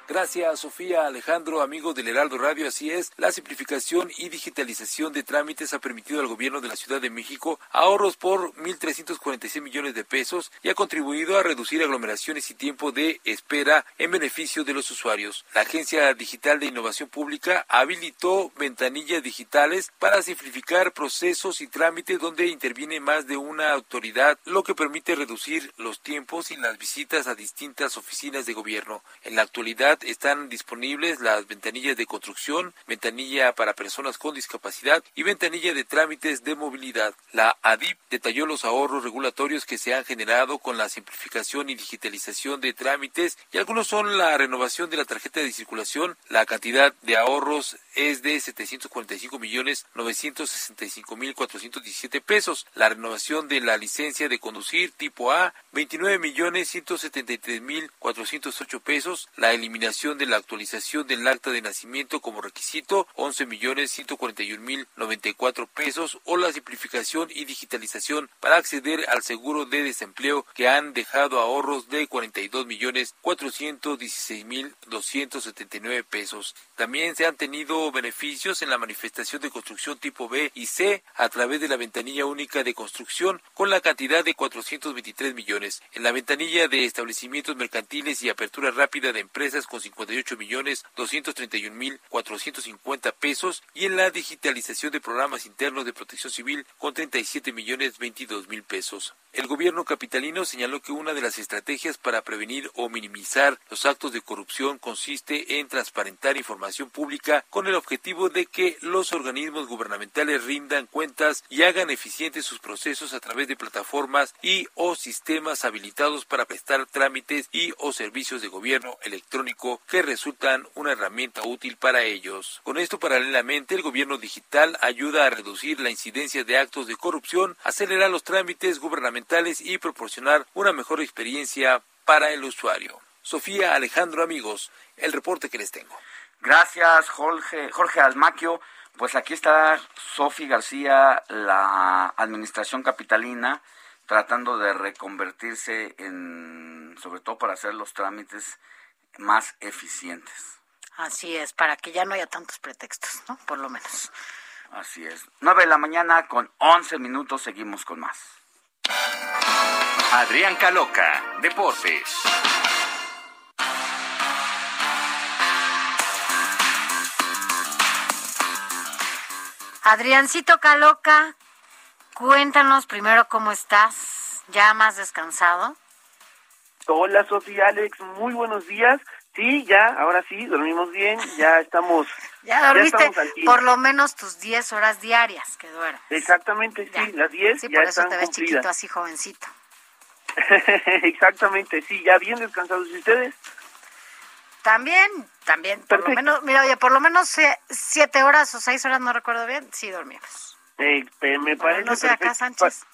Gracias, 0.09 0.61
Sofía, 0.61 1.05
Alejandro, 1.05 1.61
amigos 1.61 1.93
del 1.93 2.07
Heraldo 2.07 2.37
Radio. 2.37 2.69
Así 2.69 2.89
es, 2.89 3.11
la 3.17 3.29
simplificación 3.33 4.09
y 4.17 4.29
digitalización 4.29 5.11
de 5.11 5.21
trámites 5.21 5.73
ha 5.73 5.79
permitido 5.79 6.21
al 6.21 6.27
gobierno 6.27 6.61
de 6.61 6.69
la 6.69 6.77
Ciudad 6.77 7.01
de 7.01 7.09
México 7.09 7.59
ahorros 7.71 8.15
por 8.15 8.53
1.346 8.53 9.61
millones 9.61 9.95
de 9.95 10.05
pesos 10.05 10.49
y 10.63 10.69
ha 10.69 10.75
contribuido 10.75 11.37
a 11.37 11.43
reducir 11.43 11.83
aglomeraciones 11.83 12.49
y 12.49 12.53
tiempo 12.53 12.93
de 12.93 13.19
espera 13.25 13.85
en 13.97 14.11
beneficio 14.11 14.63
de 14.63 14.73
los 14.73 14.89
usuarios. 14.91 15.43
La 15.53 15.61
Agencia 15.61 16.13
Digital 16.13 16.61
de 16.61 16.67
Innovación 16.67 17.09
Pública 17.09 17.65
habilitó 17.67 18.53
ventanillas 18.57 19.21
digitales 19.21 19.91
para 19.99 20.21
simplificar 20.21 20.93
procesos 20.93 21.59
y 21.59 21.67
trámites 21.67 22.17
donde 22.17 22.47
interviene 22.47 23.01
más 23.01 23.27
de 23.27 23.35
una 23.35 23.73
autoridad, 23.73 24.39
lo 24.45 24.63
que 24.63 24.73
permite 24.73 25.15
reducir 25.15 25.73
los 25.75 25.99
tiempos 25.99 26.49
y 26.51 26.55
las 26.55 26.77
visitas 26.77 27.27
a 27.27 27.35
distintas 27.35 27.97
oficinas 27.97 28.45
de 28.45 28.53
gobierno. 28.53 29.03
En 29.23 29.35
la 29.35 29.41
actualidad, 29.41 29.96
están 30.03 30.49
disponibles 30.49 31.19
las 31.19 31.47
ventanillas 31.47 31.97
de 31.97 32.05
construcción, 32.05 32.73
ventanilla 32.87 33.53
para 33.53 33.73
personas 33.73 34.17
con 34.17 34.35
discapacidad 34.35 35.03
y 35.15 35.23
ventanilla 35.23 35.73
de 35.73 35.83
trámites 35.83 36.43
de 36.43 36.55
movilidad. 36.55 37.13
La 37.31 37.57
ADIP 37.61 37.97
detalló 38.09 38.45
los 38.45 38.65
ahorros 38.65 39.03
regulatorios 39.03 39.65
que 39.65 39.77
se 39.77 39.93
han 39.93 40.05
generado 40.05 40.59
con 40.59 40.77
la 40.77 40.89
simplificación 40.89 41.69
y 41.69 41.75
digitalización 41.75 42.61
de 42.61 42.73
trámites 42.73 43.37
y 43.51 43.57
algunos 43.57 43.87
son 43.87 44.17
la 44.17 44.37
renovación 44.37 44.89
de 44.89 44.97
la 44.97 45.05
tarjeta 45.05 45.39
de 45.39 45.51
circulación. 45.51 46.17
La 46.29 46.45
cantidad 46.45 46.93
de 47.01 47.17
ahorros 47.17 47.77
es 47.95 48.21
de 48.21 48.39
745 48.39 49.39
millones 49.39 49.85
965 49.95 51.15
mil 51.15 51.33
417 51.33 52.21
pesos. 52.21 52.67
La 52.75 52.89
renovación 52.89 53.47
de 53.47 53.61
la 53.61 53.77
licencia 53.77 54.29
de 54.29 54.39
conducir 54.39 54.91
tipo 54.91 55.31
A 55.31 55.53
29 55.71 56.19
millones 56.19 56.69
173 56.69 57.61
mil 57.61 57.91
408 57.99 58.79
pesos. 58.81 59.29
La 59.35 59.53
eliminación 59.53 59.86
de 59.87 60.25
la 60.25 60.35
actualización 60.35 61.07
del 61.07 61.25
acta 61.29 61.49
de 61.49 61.61
nacimiento 61.61 62.19
como 62.19 62.41
requisito, 62.41 63.07
11 63.15 63.45
millones 63.45 63.89
141 63.91 64.61
mil 64.61 64.85
94 64.97 65.65
pesos, 65.67 66.19
o 66.25 66.35
la 66.35 66.51
simplificación 66.51 67.29
y 67.33 67.45
digitalización 67.45 68.29
para 68.41 68.57
acceder 68.57 69.05
al 69.09 69.23
seguro 69.23 69.65
de 69.65 69.83
desempleo 69.83 70.45
que 70.53 70.67
han 70.67 70.93
dejado 70.93 71.39
ahorros 71.39 71.87
de 71.87 72.05
42 72.07 72.65
millones 72.65 73.15
416 73.21 74.43
mil 74.43 74.75
279 74.87 76.03
pesos. 76.03 76.53
También 76.75 77.15
se 77.15 77.25
han 77.25 77.37
tenido 77.37 77.89
beneficios 77.93 78.61
en 78.61 78.69
la 78.69 78.77
manifestación 78.77 79.41
de 79.41 79.49
construcción 79.49 79.97
tipo 79.99 80.27
B 80.27 80.51
y 80.53 80.65
C 80.65 81.01
a 81.15 81.29
través 81.29 81.61
de 81.61 81.69
la 81.69 81.77
ventanilla 81.77 82.25
única 82.25 82.63
de 82.65 82.73
construcción 82.73 83.41
con 83.53 83.69
la 83.69 83.79
cantidad 83.79 84.25
de 84.25 84.33
423 84.33 85.33
millones. 85.33 85.81
En 85.93 86.03
la 86.03 86.11
ventanilla 86.11 86.67
de 86.67 86.83
establecimientos 86.83 87.55
mercantiles 87.55 88.21
y 88.21 88.29
apertura 88.29 88.71
rápida 88.71 89.13
de 89.13 89.21
empresas 89.21 89.65
con 89.65 89.76
58 89.79 90.37
millones 90.37 90.85
231 90.95 91.75
mil 91.75 91.99
450 92.09 93.11
pesos 93.13 93.63
y 93.73 93.85
en 93.85 93.95
la 93.95 94.09
digitalización 94.09 94.91
de 94.91 95.01
programas 95.01 95.45
internos 95.45 95.85
de 95.85 95.93
protección 95.93 96.31
civil 96.31 96.65
con 96.77 96.93
37 96.93 97.51
millones 97.53 97.97
22 97.97 98.47
mil 98.47 98.63
pesos. 98.63 99.13
El 99.33 99.47
gobierno 99.47 99.85
capitalino 99.85 100.45
señaló 100.45 100.81
que 100.81 100.91
una 100.91 101.13
de 101.13 101.21
las 101.21 101.37
estrategias 101.37 101.97
para 101.97 102.23
prevenir 102.23 102.71
o 102.75 102.89
minimizar 102.89 103.59
los 103.69 103.85
actos 103.85 104.11
de 104.11 104.21
corrupción 104.21 104.79
consiste 104.79 105.59
en 105.59 105.67
transparentar 105.67 106.37
información 106.37 106.89
pública 106.89 107.45
con 107.49 107.67
el 107.67 107.75
objetivo 107.75 108.29
de 108.29 108.47
que 108.47 108.77
los 108.81 109.13
organismos 109.13 109.67
gubernamentales 109.67 110.43
rindan 110.45 110.87
cuentas 110.87 111.43
y 111.49 111.63
hagan 111.63 111.89
eficientes 111.89 112.45
sus 112.45 112.59
procesos 112.59 113.13
a 113.13 113.19
través 113.19 113.47
de 113.47 113.55
plataformas 113.55 114.33
y 114.41 114.67
o 114.73 114.95
sistemas 114.95 115.65
habilitados 115.65 116.25
para 116.25 116.45
prestar 116.45 116.85
trámites 116.87 117.49
y 117.51 117.73
o 117.77 117.93
servicios 117.93 118.41
de 118.41 118.47
gobierno 118.47 118.97
electrónico 119.03 119.66
que 119.87 120.01
resultan 120.01 120.67
una 120.75 120.93
herramienta 120.93 121.41
útil 121.43 121.77
para 121.77 122.01
ellos. 122.01 122.61
Con 122.63 122.77
esto 122.77 122.99
paralelamente 122.99 123.75
el 123.75 123.81
gobierno 123.81 124.17
digital 124.17 124.77
ayuda 124.81 125.25
a 125.25 125.29
reducir 125.29 125.79
la 125.79 125.89
incidencia 125.89 126.43
de 126.43 126.57
actos 126.57 126.87
de 126.87 126.95
corrupción, 126.95 127.57
acelerar 127.63 128.09
los 128.09 128.23
trámites 128.23 128.79
gubernamentales 128.79 129.61
y 129.61 129.77
proporcionar 129.77 130.45
una 130.53 130.73
mejor 130.73 131.01
experiencia 131.01 131.81
para 132.05 132.31
el 132.31 132.43
usuario. 132.43 132.99
Sofía, 133.21 133.75
Alejandro, 133.75 134.23
amigos, 134.23 134.71
el 134.95 135.11
reporte 135.11 135.49
que 135.49 135.57
les 135.57 135.71
tengo. 135.71 135.95
Gracias, 136.39 137.09
Jorge, 137.09 137.69
Jorge 137.71 137.99
Almaquio. 137.99 138.61
Pues 138.97 139.15
aquí 139.15 139.33
está 139.33 139.79
Sofía 140.15 140.47
García, 140.47 141.23
la 141.27 142.13
administración 142.17 142.81
capitalina, 142.81 143.61
tratando 144.05 144.57
de 144.57 144.73
reconvertirse 144.73 145.93
en, 145.97 146.95
sobre 147.01 147.19
todo 147.19 147.37
para 147.37 147.53
hacer 147.53 147.75
los 147.75 147.93
trámites 147.93 148.57
más 149.19 149.55
eficientes. 149.59 150.59
Así 150.97 151.37
es, 151.37 151.53
para 151.53 151.77
que 151.77 151.91
ya 151.91 152.05
no 152.05 152.15
haya 152.15 152.27
tantos 152.27 152.57
pretextos, 152.59 153.21
¿no? 153.27 153.37
Por 153.45 153.59
lo 153.59 153.69
menos. 153.69 154.11
Así 154.71 155.05
es. 155.05 155.25
Nueve 155.41 155.63
de 155.63 155.69
la 155.69 155.77
mañana 155.77 156.27
con 156.27 156.51
once 156.57 156.97
minutos, 156.97 157.43
seguimos 157.43 157.85
con 157.85 157.99
más. 157.99 158.17
Adrián 160.11 160.55
Caloca, 160.55 161.23
Deportes. 161.41 162.17
Adriancito 169.83 170.59
Caloca, 170.59 171.35
cuéntanos 172.13 172.87
primero 172.87 173.29
cómo 173.29 173.51
estás, 173.51 174.43
ya 174.49 174.73
más 174.73 174.97
descansado. 174.97 175.77
Hola 176.87 177.25
Sofía, 177.27 177.67
Alex, 177.67 177.99
muy 177.99 178.33
buenos 178.33 178.65
días. 178.67 179.01
Sí, 179.35 179.65
ya, 179.65 179.85
ahora 179.99 180.23
sí, 180.27 180.45
dormimos 180.45 180.89
bien, 180.91 181.19
ya 181.37 181.59
estamos. 181.59 182.07
Ya 182.43 182.65
dormiste 182.67 183.03
estamos 183.03 183.33
por 183.43 183.61
lo 183.61 183.75
menos 183.75 184.15
tus 184.15 184.39
10 184.39 184.71
horas 184.71 185.01
diarias 185.01 185.57
que 185.57 185.69
duermes. 185.69 185.99
Exactamente, 186.09 186.89
sí, 186.93 187.11
las 187.11 187.29
10 187.29 187.59
Sí, 187.59 187.67
ya 187.69 187.79
por 187.79 187.83
eso 187.89 187.89
están 187.89 188.09
te 188.09 188.17
ves 188.17 188.25
cumplidas. 188.27 188.49
chiquito 188.51 188.69
así 188.69 188.87
jovencito. 188.87 189.47
Exactamente, 191.03 191.81
sí, 191.81 192.01
ya 192.05 192.17
bien 192.19 192.39
descansados. 192.39 192.87
¿Y 192.87 192.99
ustedes? 192.99 193.35
También, 194.61 195.09
también, 195.43 195.81
por 195.81 196.07
lo 196.07 196.15
menos, 196.15 196.41
mira, 196.43 196.61
oye, 196.61 196.77
por 196.77 196.93
lo 196.93 197.01
menos 197.01 197.37
eh, 197.37 197.59
siete 197.69 198.23
horas 198.23 198.55
o 198.55 198.61
seis 198.61 198.85
horas, 198.85 199.01
no 199.01 199.11
recuerdo 199.11 199.45
bien, 199.45 199.67
sí 199.73 199.91
dormimos. 199.91 200.57
Eh, 200.77 201.03
me 201.39 201.57
parece 201.57 201.83
no 201.83 201.97
sé, 201.97 202.09
acá. 202.09 202.33
Sánchez. 202.33 202.85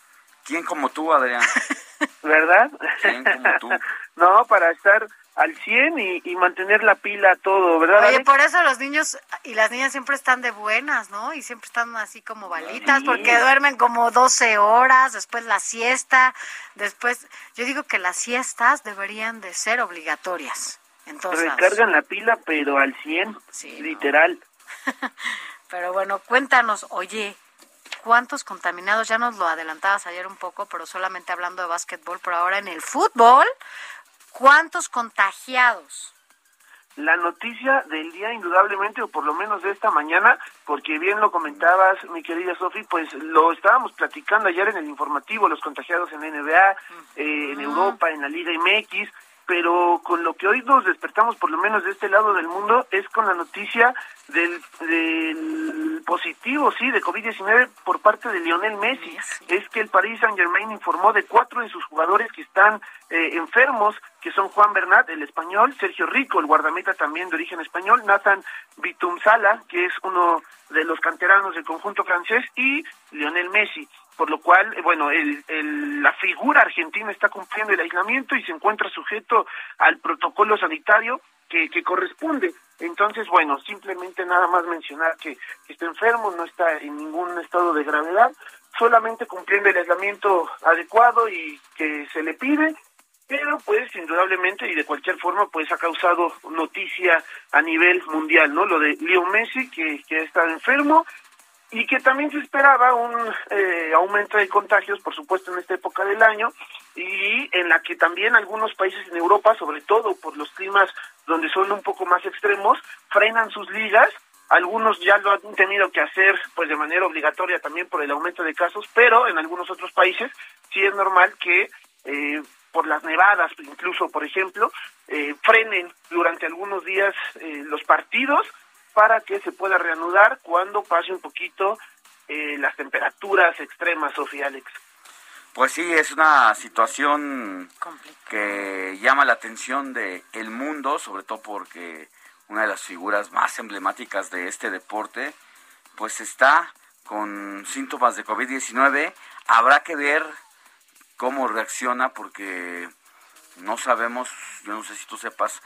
¿Quién 0.46 0.64
como 0.64 0.90
tú, 0.90 1.14
Adrián? 1.14 1.44
¿Verdad? 2.24 2.72
¿Quién 3.02 3.24
como 3.24 3.58
tú? 3.60 3.70
no, 4.16 4.46
para 4.46 4.72
estar 4.72 5.06
al 5.36 5.56
100 5.56 6.00
y, 6.00 6.22
y 6.26 6.36
mantener 6.36 6.84
la 6.84 6.96
pila 6.96 7.36
todo, 7.38 7.80
¿verdad? 7.80 8.08
Oye, 8.08 8.20
por 8.24 8.40
eso 8.40 8.62
los 8.64 8.78
niños 8.80 9.18
y 9.44 9.56
las 9.56 9.72
niñas 9.72 9.92
siempre 9.92 10.16
están 10.16 10.42
de 10.42 10.52
buenas, 10.52 11.10
¿no? 11.10 11.34
Y 11.34 11.42
siempre 11.42 11.66
están 11.66 11.96
así 11.98 12.22
como 12.22 12.50
balitas, 12.50 13.00
Sí. 13.00 13.06
porque 13.06 13.40
duermen 13.40 13.76
como 13.76 14.12
12 14.12 14.58
horas, 14.60 15.14
después 15.14 15.44
la 15.46 15.60
siesta, 15.60 16.34
después, 16.76 17.28
yo 17.56 17.66
digo 17.66 17.84
que 17.84 17.98
las 18.00 18.16
siestas 18.16 18.84
deberían 18.84 19.42
de 19.42 19.54
ser 19.54 19.82
obligatorias. 19.82 20.80
en 21.08 21.20
todos 21.20 21.38
lados. 21.44 21.60
Recargan 21.60 21.92
la 21.92 22.02
pila, 22.04 22.38
pero 22.46 22.78
al 22.78 22.96
100, 23.04 23.38
literal. 23.82 24.40
Pero 25.70 25.92
bueno, 25.92 26.20
cuéntanos, 26.20 26.86
oye, 26.92 27.36
¿cuántos 28.04 28.44
contaminados? 28.44 29.08
Ya 29.08 29.18
nos 29.18 29.38
lo 29.38 29.48
adelantabas 29.48 30.06
ayer 30.08 30.28
un 30.28 30.36
poco, 30.36 30.66
pero 30.66 30.86
solamente 30.86 31.32
hablando 31.32 31.62
de 31.62 31.70
básquetbol, 31.70 32.20
pero 32.24 32.38
ahora 32.38 32.58
en 32.58 32.68
el 32.68 32.82
fútbol, 32.82 33.46
¿cuántos 34.32 34.90
contagiados? 34.90 36.14
La 36.96 37.16
noticia 37.16 37.84
del 37.90 38.12
día, 38.12 38.32
indudablemente, 38.34 39.02
o 39.02 39.08
por 39.08 39.26
lo 39.26 39.34
menos 39.34 39.64
de 39.64 39.72
esta 39.72 39.90
mañana, 39.90 40.38
porque 40.66 41.00
bien 41.00 41.20
lo 41.20 41.32
comentabas, 41.32 41.98
mi 42.12 42.22
querida 42.22 42.56
Sofi, 42.56 42.84
pues 42.84 43.12
lo 43.14 43.52
estábamos 43.52 43.94
platicando 43.94 44.50
ayer 44.50 44.68
en 44.68 44.78
el 44.78 44.86
informativo, 44.86 45.50
los 45.50 45.60
contagiados 45.60 46.12
en 46.12 46.22
la 46.22 46.30
NBA, 46.30 46.72
eh, 47.16 47.52
en 47.54 47.62
Europa, 47.62 48.12
en 48.12 48.22
la 48.22 48.30
Liga 48.30 48.52
MX, 48.52 49.10
pero 49.48 50.02
con 50.04 50.24
lo 50.24 50.36
que 50.36 50.48
hoy 50.48 50.62
nos 50.62 50.86
despertamos, 50.86 51.36
por 51.38 51.50
lo 51.50 51.58
menos 51.58 51.84
de 51.84 51.92
este 51.92 52.10
lado 52.10 52.34
del 52.34 52.48
mundo, 52.48 52.88
es 52.92 53.08
con 53.10 53.26
la 53.26 53.34
noticia 53.34 53.94
del, 54.28 54.62
del 54.82 55.93
positivo, 56.04 56.72
sí, 56.74 56.90
de 56.92 57.02
COVID-19 57.02 57.70
por 57.84 58.00
parte 58.00 58.30
de 58.30 58.40
Lionel 58.40 58.76
Messi. 58.78 59.18
Es 59.48 59.68
que 59.70 59.80
el 59.82 59.90
Paris 59.90 60.20
Saint-Germain 60.20 60.72
informó 60.72 61.12
de 61.14 61.24
cuatro 61.24 61.62
de 61.62 61.70
sus 61.70 61.84
jugadores 61.86 62.32
que 62.32 62.42
están 62.44 62.82
eh, 63.10 63.36
enfermos, 63.36 63.96
que 64.22 64.32
son 64.32 64.48
Juan 64.50 64.74
Bernat, 64.74 65.10
el 65.10 65.24
español, 65.24 65.74
Sergio 65.80 66.06
Rico, 66.06 66.40
el 66.40 66.46
guardameta 66.46 66.94
también 66.94 67.30
de 67.30 67.36
origen 67.36 67.60
español, 67.60 68.04
Nathan 68.06 68.44
Bitumsala, 68.78 69.64
que 69.68 69.86
es 69.86 69.94
uno 70.04 70.42
de 70.70 70.84
los 70.84 71.00
canteranos 71.00 71.56
del 71.56 71.64
conjunto 71.66 72.04
francés, 72.04 72.44
y 72.56 72.84
Lionel 73.12 73.50
Messi 73.50 73.88
por 74.16 74.30
lo 74.30 74.38
cual, 74.40 74.72
eh, 74.78 74.82
bueno, 74.84 75.10
el, 75.10 75.44
el- 75.48 76.04
la 76.04 76.14
figura 76.14 76.62
argentina 76.62 77.10
está 77.10 77.30
cumpliendo 77.30 77.74
el 77.74 77.80
aislamiento 77.80 78.36
y 78.36 78.44
se 78.44 78.52
encuentra 78.52 78.88
sujeto 78.92 79.48
al 79.80 79.98
protocolo 79.98 80.56
sanitario 80.56 81.20
que, 81.72 81.84
corresponde. 81.84 82.54
Entonces, 82.80 83.28
bueno, 83.28 83.60
simplemente 83.60 84.26
nada 84.26 84.48
más 84.48 84.66
mencionar 84.66 85.16
que, 85.18 85.38
está 85.68 85.86
enfermo, 85.86 86.34
no 86.36 86.44
está 86.46 86.78
en 86.78 86.98
ningún 86.98 87.40
estado 87.40 87.74
de 87.74 87.84
gravedad, 87.84 88.32
solamente 88.78 89.26
cumpliendo 89.26 89.70
el 89.70 89.78
aislamiento 89.78 90.50
adecuado 90.64 91.30
y 91.30 91.60
que 91.76 92.08
se 92.12 92.24
le 92.24 92.34
pide, 92.34 92.76
pero 93.28 93.58
pues 93.66 93.96
indudablemente 93.96 94.68
y 94.68 94.76
de 94.76 94.86
cualquier 94.86 95.18
forma 95.18 95.48
pues 95.48 95.72
ha 95.72 95.78
causado 95.78 96.34
noticia 96.50 97.24
a 97.52 97.62
nivel 97.62 98.04
mundial, 98.08 98.54
¿no? 98.54 98.66
Lo 98.66 98.80
de 98.80 98.98
Leo 99.00 99.26
Messi 99.28 99.70
que, 99.70 100.02
estado 100.10 100.50
enfermo 100.50 101.06
y 101.74 101.88
que 101.88 102.00
también 102.00 102.30
se 102.30 102.38
esperaba 102.38 102.94
un 102.94 103.34
eh, 103.50 103.92
aumento 103.96 104.38
de 104.38 104.48
contagios, 104.48 105.00
por 105.02 105.16
supuesto, 105.16 105.52
en 105.52 105.60
esta 105.60 105.74
época 105.74 106.06
del 106.06 106.22
año, 106.22 106.50
y 106.96 107.50
en 107.52 107.68
la 107.68 107.82
que 107.82 107.96
también 107.96 108.36
algunos 108.36 108.76
países 108.76 109.08
en 109.08 109.18
Europa, 109.18 109.56
sobre 109.56 109.82
todo 109.82 110.16
por 110.16 110.38
los 110.38 110.52
climas 110.52 110.88
donde 111.26 111.50
son 111.50 111.72
un 111.72 111.82
poco 111.82 112.06
más 112.06 112.24
extremos, 112.26 112.78
frenan 113.10 113.50
sus 113.50 113.68
ligas. 113.72 114.10
Algunos 114.50 115.00
ya 115.00 115.18
lo 115.18 115.32
han 115.32 115.56
tenido 115.56 115.90
que 115.90 116.02
hacer 116.02 116.40
pues 116.54 116.70
de 116.70 116.76
manera 116.76 117.08
obligatoria 117.08 117.60
también 117.60 117.90
por 117.90 118.04
el 118.04 118.12
aumento 118.12 118.44
de 118.44 118.54
casos, 118.54 118.88
pero 118.94 119.28
en 119.28 119.40
algunos 119.40 119.68
otros 119.72 119.92
países 119.94 120.32
sí 120.72 120.86
es 120.86 120.94
normal 120.94 121.34
que 121.40 121.70
eh, 122.06 122.44
por 122.72 122.86
las 122.86 123.04
nevadas, 123.04 123.52
incluso 123.58 124.10
por 124.10 124.24
ejemplo, 124.24 124.72
eh, 125.08 125.34
frenen 125.42 125.92
durante 126.12 126.46
algunos 126.46 126.86
días 126.86 127.16
eh, 127.40 127.64
los 127.66 127.84
partidos 127.84 128.46
para 128.94 129.22
que 129.22 129.40
se 129.40 129.52
pueda 129.52 129.78
reanudar 129.78 130.40
cuando 130.44 130.84
pase 130.84 131.12
un 131.12 131.20
poquito 131.20 131.78
eh, 132.28 132.58
las 132.58 132.76
temperaturas 132.76 133.60
extremas, 133.60 134.14
Sofía 134.14 134.48
Alex. 134.48 134.72
Pues 135.54 135.72
sí, 135.72 135.94
es 135.94 136.12
una 136.12 136.56
situación 136.56 137.70
que 138.28 138.98
llama 139.00 139.24
la 139.24 139.34
atención 139.34 139.94
de 139.94 140.24
el 140.34 140.50
mundo, 140.50 140.98
sobre 140.98 141.24
todo 141.24 141.42
porque 141.42 142.10
una 142.48 142.62
de 142.62 142.68
las 142.68 142.82
figuras 142.82 143.32
más 143.32 143.60
emblemáticas 143.60 144.32
de 144.32 144.48
este 144.48 144.72
deporte, 144.72 145.34
pues 145.96 146.22
está 146.22 146.74
con 147.06 147.66
síntomas 147.68 148.16
de 148.16 148.26
COVID-19. 148.26 149.14
Habrá 149.46 149.84
que 149.84 149.96
ver 149.96 150.26
cómo 151.18 151.48
reacciona 151.48 152.10
porque 152.10 152.90
no 153.58 153.78
sabemos, 153.78 154.30
yo 154.64 154.74
no 154.74 154.84
sé 154.84 154.96
si 154.96 155.06
tú 155.06 155.18
sepas, 155.18 155.62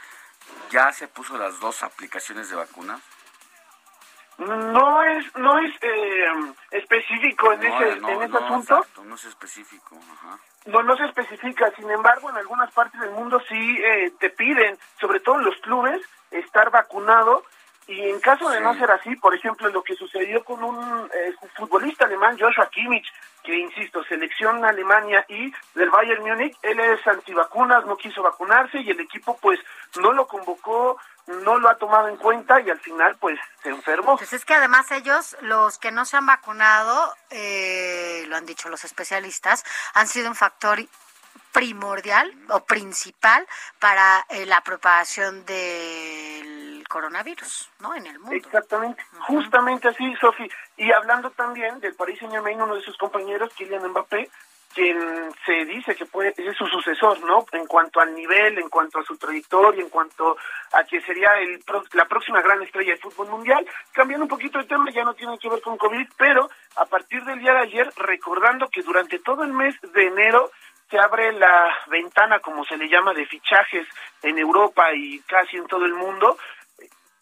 ya 0.70 0.92
se 0.92 1.08
puso 1.08 1.38
las 1.38 1.60
dos 1.60 1.82
aplicaciones 1.82 2.50
de 2.50 2.56
vacuna. 2.56 3.00
No 4.38 5.02
es 5.02 5.36
no 5.36 5.58
es 5.58 5.72
eh, 5.82 6.24
específico 6.70 7.52
en 7.52 7.60
No, 7.60 7.66
ese 7.66 8.00
no, 8.00 8.08
en 8.08 8.22
ese 8.22 8.28
no, 8.28 8.38
asunto. 8.38 8.74
exacto, 8.78 9.04
no 9.04 9.14
es 9.16 9.24
específico. 9.24 9.96
Ajá. 10.12 10.38
No, 10.66 10.82
no 10.82 10.96
se 10.96 11.04
especifica, 11.06 11.70
sin 11.76 11.90
embargo, 11.90 12.30
en 12.30 12.36
algunas 12.36 12.70
partes 12.72 13.00
del 13.00 13.10
mundo 13.10 13.40
sí 13.48 13.78
eh, 13.82 14.12
te 14.20 14.30
piden, 14.30 14.78
sobre 15.00 15.20
todo 15.20 15.36
en 15.38 15.44
los 15.44 15.56
clubes, 15.56 16.00
estar 16.30 16.70
vacunado. 16.70 17.44
Y 17.88 18.00
en 18.10 18.20
caso 18.20 18.50
de 18.50 18.60
no 18.60 18.74
ser 18.74 18.90
así, 18.90 19.16
por 19.16 19.34
ejemplo, 19.34 19.68
lo 19.70 19.82
que 19.82 19.94
sucedió 19.96 20.44
con 20.44 20.62
un 20.62 21.10
eh, 21.14 21.34
futbolista 21.56 22.04
alemán, 22.04 22.36
Joshua 22.38 22.68
Kimmich, 22.68 23.10
que 23.48 23.56
insisto, 23.58 24.04
selección 24.04 24.62
Alemania 24.62 25.24
y 25.26 25.50
del 25.74 25.88
Bayern 25.88 26.22
Múnich, 26.22 26.54
él 26.60 26.78
es 26.80 27.06
antivacunas, 27.06 27.86
no 27.86 27.96
quiso 27.96 28.22
vacunarse 28.22 28.78
y 28.78 28.90
el 28.90 29.00
equipo 29.00 29.38
pues 29.40 29.58
no 29.96 30.12
lo 30.12 30.26
convocó, 30.26 30.98
no 31.26 31.58
lo 31.58 31.70
ha 31.70 31.76
tomado 31.76 32.08
en 32.08 32.18
cuenta 32.18 32.60
y 32.60 32.68
al 32.68 32.78
final 32.78 33.16
pues 33.18 33.38
se 33.62 33.70
enfermó. 33.70 34.18
Pues 34.18 34.34
es 34.34 34.44
que 34.44 34.52
además 34.52 34.90
ellos, 34.90 35.34
los 35.40 35.78
que 35.78 35.90
no 35.90 36.04
se 36.04 36.18
han 36.18 36.26
vacunado, 36.26 37.14
eh, 37.30 38.26
lo 38.28 38.36
han 38.36 38.44
dicho 38.44 38.68
los 38.68 38.84
especialistas, 38.84 39.64
han 39.94 40.08
sido 40.08 40.28
un 40.28 40.36
factor 40.36 40.80
primordial 41.52 42.30
o 42.50 42.60
principal 42.66 43.46
para 43.78 44.26
eh, 44.28 44.44
la 44.44 44.60
propagación 44.60 45.46
del 45.46 46.57
coronavirus, 46.88 47.70
¿no? 47.80 47.94
En 47.94 48.06
el 48.06 48.18
mundo. 48.18 48.34
Exactamente, 48.36 49.02
justamente 49.20 49.88
así, 49.88 50.14
Sofi. 50.20 50.48
Y 50.76 50.90
hablando 50.92 51.30
también 51.30 51.78
del 51.80 51.94
Paris 51.94 52.18
Saint 52.18 52.32
Germain, 52.34 52.60
uno 52.60 52.74
de 52.74 52.82
sus 52.82 52.96
compañeros, 52.96 53.52
Kylian 53.54 53.86
Mbappé, 53.88 54.28
quien 54.74 55.32
se 55.46 55.64
dice 55.64 55.94
que 55.96 56.04
puede 56.06 56.34
es 56.36 56.56
su 56.56 56.66
sucesor, 56.66 57.18
¿no? 57.24 57.44
En 57.52 57.66
cuanto 57.66 58.00
al 58.00 58.14
nivel, 58.14 58.58
en 58.58 58.68
cuanto 58.68 58.98
a 59.00 59.04
su 59.04 59.16
trayectoria, 59.16 59.82
en 59.82 59.88
cuanto 59.88 60.36
a 60.72 60.84
que 60.84 61.00
sería 61.00 61.38
el 61.40 61.58
pro- 61.64 61.84
la 61.92 62.04
próxima 62.04 62.42
gran 62.42 62.62
estrella 62.62 62.92
del 62.92 63.00
fútbol 63.00 63.28
mundial. 63.28 63.66
Cambiando 63.92 64.24
un 64.24 64.28
poquito 64.28 64.58
de 64.58 64.64
tema, 64.66 64.90
ya 64.90 65.04
no 65.04 65.14
tiene 65.14 65.38
que 65.38 65.48
ver 65.48 65.62
con 65.62 65.78
COVID, 65.78 66.06
pero 66.16 66.48
a 66.76 66.84
partir 66.84 67.24
del 67.24 67.40
día 67.40 67.54
de 67.54 67.60
ayer, 67.60 67.90
recordando 67.96 68.68
que 68.68 68.82
durante 68.82 69.18
todo 69.20 69.42
el 69.42 69.52
mes 69.52 69.74
de 69.80 70.06
enero 70.06 70.50
se 70.90 70.98
abre 70.98 71.32
la 71.32 71.74
ventana, 71.88 72.38
como 72.40 72.64
se 72.64 72.76
le 72.76 72.88
llama, 72.88 73.12
de 73.14 73.26
fichajes 73.26 73.86
en 74.22 74.38
Europa 74.38 74.92
y 74.94 75.18
casi 75.20 75.56
en 75.56 75.66
todo 75.66 75.84
el 75.86 75.94
mundo, 75.94 76.38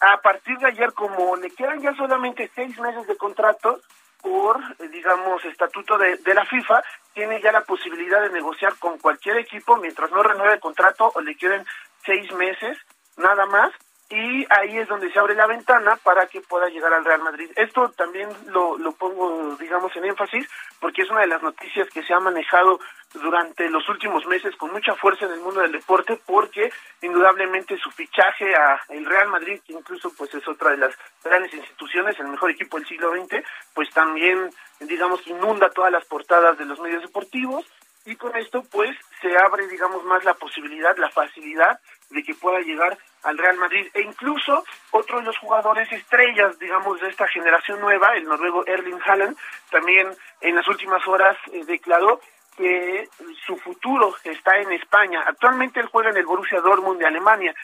a 0.01 0.21
partir 0.21 0.59
de 0.59 0.69
ayer, 0.69 0.93
como 0.93 1.37
le 1.37 1.51
quedan 1.51 1.81
ya 1.81 1.95
solamente 1.95 2.51
seis 2.55 2.79
meses 2.79 3.07
de 3.07 3.17
contrato 3.17 3.81
por, 4.23 4.61
eh, 4.79 4.89
digamos, 4.89 5.45
estatuto 5.45 5.97
de, 5.99 6.17
de 6.19 6.35
la 6.35 6.45
FIFA, 6.45 6.83
tiene 7.15 7.41
ya 7.41 7.53
la 7.53 7.65
posibilidad 7.65 8.21
de 8.23 8.31
negociar 8.31 8.77
con 8.79 8.99
cualquier 8.99 9.39
equipo 9.39 9.77
mientras 9.77 10.11
no 10.11 10.23
renueve 10.23 10.55
el 10.55 10.61
contrato 10.61 11.13
o 11.15 11.21
le 11.21 11.35
queden 11.37 11.65
seis 12.05 12.31
meses 12.33 12.79
nada 13.17 13.47
más 13.47 13.73
y 14.09 14.47
ahí 14.51 14.79
es 14.79 14.89
donde 14.89 15.11
se 15.11 15.19
abre 15.19 15.35
la 15.35 15.47
ventana 15.47 15.97
para 16.03 16.27
que 16.27 16.41
pueda 16.41 16.69
llegar 16.69 16.93
al 16.93 17.05
Real 17.05 17.23
Madrid. 17.23 17.51
Esto 17.57 17.91
también 17.91 18.29
lo, 18.47 18.79
lo 18.79 18.93
pongo, 18.93 19.57
digamos, 19.57 19.95
en 19.97 20.05
énfasis 20.05 20.49
porque 20.81 21.03
es 21.03 21.11
una 21.11 21.21
de 21.21 21.27
las 21.27 21.43
noticias 21.43 21.89
que 21.91 22.03
se 22.05 22.15
ha 22.15 22.21
manejado 22.21 22.79
durante 23.15 23.69
los 23.71 23.89
últimos 23.89 24.27
meses 24.27 24.55
con 24.57 24.73
mucha 24.73 24.95
fuerza 24.95 25.27
en 25.27 25.33
el 25.33 25.41
mundo 25.41 25.61
del 25.61 25.73
deporte 25.73 26.21
porque 26.27 26.71
indudablemente 27.03 27.77
su 27.79 27.91
fichaje 27.91 28.55
a 28.55 28.81
el 28.91 29.05
Real 29.05 29.29
Madrid, 29.29 29.61
que 29.67 29.73
incluso 29.73 30.13
pues 30.17 30.33
es 30.35 30.47
otra 30.47 30.71
de 30.71 30.79
las 30.79 30.95
grandes 31.25 31.53
instituciones, 31.55 32.19
el 32.21 32.29
mejor 32.29 32.51
equipo 32.51 32.77
del 32.77 32.87
siglo 32.87 33.11
XX, 33.11 33.45
pues 33.75 33.91
también 33.91 34.51
digamos 34.81 35.27
inunda 35.27 35.71
todas 35.71 35.91
las 35.91 36.05
portadas 36.05 36.59
de 36.59 36.67
los 36.67 36.79
medios 36.81 37.03
deportivos 37.03 37.65
y 38.07 38.17
con 38.17 38.35
esto 38.37 38.63
pues 38.71 38.97
se 39.21 39.37
abre 39.37 39.67
digamos 39.69 40.05
más 40.05 40.25
la 40.25 40.35
posibilidad, 40.35 40.97
la 40.97 41.11
facilidad 41.11 41.79
de 42.11 42.23
que 42.23 42.35
pueda 42.35 42.61
llegar 42.61 42.97
al 43.25 43.37
Real 43.37 43.57
Madrid 43.57 43.89
e 43.93 44.03
incluso 44.03 44.65
otro 44.93 45.19
de 45.19 45.25
los 45.25 45.37
jugadores 45.39 45.91
estrellas, 45.93 46.59
digamos, 46.59 47.01
de 47.01 47.09
esta 47.09 47.27
generación 47.27 47.81
nueva, 47.81 48.15
el 48.15 48.25
noruego 48.25 48.65
Erling 48.67 49.01
Haaland, 49.05 49.37
también 49.71 50.09
en 50.41 50.55
las 50.55 50.67
últimas 50.69 51.07
horas 51.09 51.37
eh, 51.53 51.65
declaró 51.67 52.21
que 52.57 53.09
su 53.45 53.57
futuro 53.57 54.15
está 54.25 54.57
en 54.59 54.73
España. 54.73 55.25
Actualmente 55.27 55.81
él 55.81 55.87
juega 55.87 56.11
en 56.11 56.17
el 56.17 56.25
Borussia 56.25 56.61
Dortmund 56.61 57.01
de 57.01 57.07
Alemania, 57.07 57.55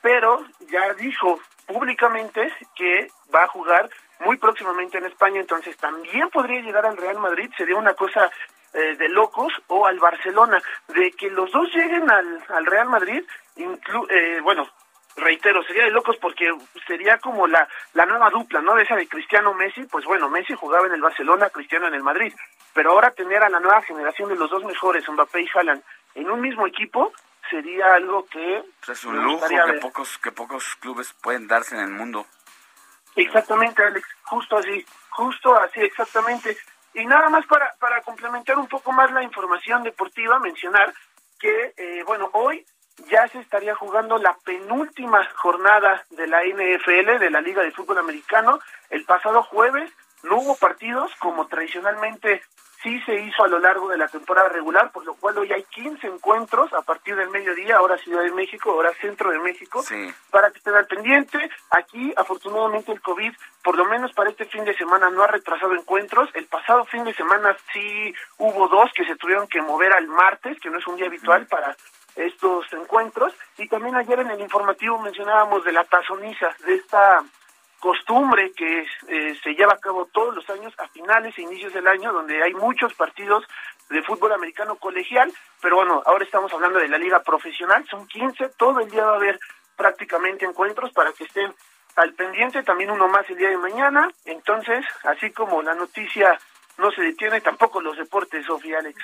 pero 0.00 0.44
ya 0.70 0.94
dijo 0.94 1.38
públicamente 1.66 2.52
que 2.74 3.08
va 3.32 3.44
a 3.44 3.48
jugar 3.48 3.88
muy 4.20 4.36
próximamente 4.36 4.98
en 4.98 5.06
España, 5.06 5.40
entonces 5.40 5.76
también 5.76 6.28
podría 6.30 6.60
llegar 6.60 6.86
al 6.86 6.96
Real 6.96 7.18
Madrid, 7.18 7.50
sería 7.56 7.76
una 7.76 7.94
cosa 7.94 8.30
eh, 8.74 8.96
de 8.96 9.08
locos, 9.08 9.52
o 9.68 9.86
al 9.86 9.98
Barcelona, 9.98 10.62
de 10.88 11.10
que 11.12 11.30
los 11.30 11.50
dos 11.52 11.68
lleguen 11.74 12.10
al, 12.10 12.44
al 12.48 12.66
Real 12.66 12.88
Madrid, 12.88 13.22
inclu 13.56 14.06
eh, 14.08 14.40
bueno, 14.42 14.68
reitero, 15.16 15.62
sería 15.64 15.84
de 15.84 15.90
locos 15.90 16.16
porque 16.16 16.50
sería 16.86 17.18
como 17.18 17.46
la, 17.46 17.68
la 17.94 18.06
nueva 18.06 18.30
dupla, 18.30 18.60
¿no? 18.60 18.74
De 18.74 18.84
esa 18.84 18.96
de 18.96 19.08
Cristiano 19.08 19.54
Messi, 19.54 19.84
pues 19.84 20.04
bueno, 20.04 20.28
Messi 20.28 20.54
jugaba 20.54 20.86
en 20.86 20.94
el 20.94 21.02
Barcelona, 21.02 21.50
Cristiano 21.50 21.86
en 21.86 21.94
el 21.94 22.02
Madrid, 22.02 22.32
pero 22.72 22.92
ahora 22.92 23.10
tener 23.10 23.42
a 23.42 23.50
la 23.50 23.60
nueva 23.60 23.82
generación 23.82 24.28
de 24.28 24.36
los 24.36 24.50
dos 24.50 24.64
mejores, 24.64 25.08
Mbappé 25.08 25.42
y 25.42 25.48
Haaland, 25.54 25.82
en 26.14 26.30
un 26.30 26.40
mismo 26.40 26.66
equipo, 26.66 27.12
sería 27.50 27.94
algo 27.94 28.26
que... 28.26 28.62
Es 28.88 29.04
un 29.04 29.22
lujo 29.22 29.46
que 29.46 29.72
pocos, 29.80 30.18
que 30.18 30.32
pocos 30.32 30.76
clubes 30.76 31.12
pueden 31.22 31.46
darse 31.46 31.74
en 31.74 31.82
el 31.82 31.90
mundo. 31.90 32.26
Exactamente, 33.16 33.82
Alex, 33.82 34.06
justo 34.22 34.56
así, 34.56 34.84
justo 35.10 35.54
así, 35.56 35.80
exactamente. 35.80 36.56
Y 36.94 37.06
nada 37.06 37.28
más 37.28 37.46
para, 37.46 37.74
para 37.78 38.02
complementar 38.02 38.58
un 38.58 38.68
poco 38.68 38.92
más 38.92 39.10
la 39.12 39.22
información 39.22 39.82
deportiva, 39.82 40.38
mencionar 40.38 40.92
que, 41.38 41.74
eh, 41.76 42.02
bueno, 42.06 42.30
hoy 42.34 42.64
ya 43.10 43.26
se 43.28 43.40
estaría 43.40 43.74
jugando 43.74 44.18
la 44.18 44.36
penúltima 44.44 45.26
jornada 45.36 46.04
de 46.10 46.26
la 46.26 46.44
NFL, 46.44 47.18
de 47.18 47.30
la 47.30 47.40
Liga 47.40 47.62
de 47.62 47.72
Fútbol 47.72 47.98
Americano. 47.98 48.60
El 48.90 49.04
pasado 49.04 49.42
jueves 49.42 49.90
no 50.22 50.36
hubo 50.36 50.56
partidos 50.56 51.10
como 51.18 51.46
tradicionalmente 51.46 52.42
sí 52.82 53.00
se 53.02 53.14
hizo 53.14 53.44
a 53.44 53.48
lo 53.48 53.58
largo 53.58 53.88
de 53.88 53.96
la 53.96 54.08
temporada 54.08 54.48
regular, 54.48 54.90
por 54.90 55.04
lo 55.04 55.14
cual 55.14 55.38
hoy 55.38 55.52
hay 55.52 55.62
15 55.62 56.06
encuentros 56.06 56.72
a 56.72 56.82
partir 56.82 57.14
del 57.16 57.30
mediodía, 57.30 57.76
ahora 57.76 57.96
Ciudad 57.98 58.22
de 58.22 58.32
México, 58.32 58.70
ahora 58.70 58.92
Centro 59.00 59.30
de 59.30 59.38
México, 59.38 59.84
para 60.30 60.50
que 60.50 60.58
estén 60.58 60.74
al 60.74 60.86
pendiente. 60.86 61.38
Aquí, 61.70 62.12
afortunadamente, 62.16 62.92
el 62.92 63.00
COVID, 63.00 63.32
por 63.62 63.76
lo 63.76 63.84
menos 63.86 64.12
para 64.12 64.30
este 64.30 64.46
fin 64.46 64.64
de 64.64 64.76
semana, 64.76 65.10
no 65.10 65.22
ha 65.22 65.28
retrasado 65.28 65.74
encuentros. 65.74 66.28
El 66.34 66.46
pasado 66.46 66.84
fin 66.86 67.04
de 67.04 67.14
semana 67.14 67.56
sí 67.72 68.12
hubo 68.38 68.68
dos 68.68 68.90
que 68.94 69.04
se 69.04 69.16
tuvieron 69.16 69.46
que 69.46 69.62
mover 69.62 69.92
al 69.92 70.08
martes, 70.08 70.58
que 70.60 70.70
no 70.70 70.78
es 70.78 70.86
un 70.86 70.96
día 70.96 71.06
habitual 71.06 71.46
para 71.46 71.76
estos 72.16 72.72
encuentros. 72.72 73.32
Y 73.58 73.68
también 73.68 73.94
ayer 73.94 74.18
en 74.20 74.30
el 74.30 74.40
informativo 74.40 74.98
mencionábamos 74.98 75.64
de 75.64 75.72
la 75.72 75.84
tazoniza, 75.84 76.48
de 76.66 76.74
esta 76.74 77.22
costumbre 77.82 78.52
que 78.52 78.86
eh, 79.08 79.36
se 79.42 79.54
lleva 79.54 79.72
a 79.72 79.78
cabo 79.78 80.06
todos 80.12 80.32
los 80.32 80.48
años 80.50 80.72
a 80.78 80.86
finales 80.86 81.36
e 81.36 81.42
inicios 81.42 81.72
del 81.72 81.88
año, 81.88 82.12
donde 82.12 82.40
hay 82.40 82.54
muchos 82.54 82.94
partidos 82.94 83.44
de 83.90 84.00
fútbol 84.04 84.30
americano 84.30 84.76
colegial, 84.76 85.32
pero 85.60 85.74
bueno, 85.76 86.00
ahora 86.06 86.24
estamos 86.24 86.52
hablando 86.52 86.78
de 86.78 86.86
la 86.86 86.96
liga 86.96 87.20
profesional, 87.24 87.84
son 87.90 88.06
15, 88.06 88.50
todo 88.50 88.78
el 88.78 88.88
día 88.88 89.04
va 89.04 89.14
a 89.14 89.16
haber 89.16 89.40
prácticamente 89.74 90.44
encuentros 90.44 90.92
para 90.92 91.12
que 91.12 91.24
estén 91.24 91.52
al 91.96 92.14
pendiente, 92.14 92.62
también 92.62 92.92
uno 92.92 93.08
más 93.08 93.28
el 93.28 93.36
día 93.36 93.48
de 93.48 93.58
mañana, 93.58 94.08
entonces, 94.26 94.86
así 95.02 95.32
como 95.32 95.60
la 95.60 95.74
noticia 95.74 96.38
no 96.78 96.92
se 96.92 97.02
detiene, 97.02 97.40
tampoco 97.40 97.80
los 97.80 97.96
deportes, 97.96 98.46
Sofía 98.46 98.78
Alex. 98.78 99.02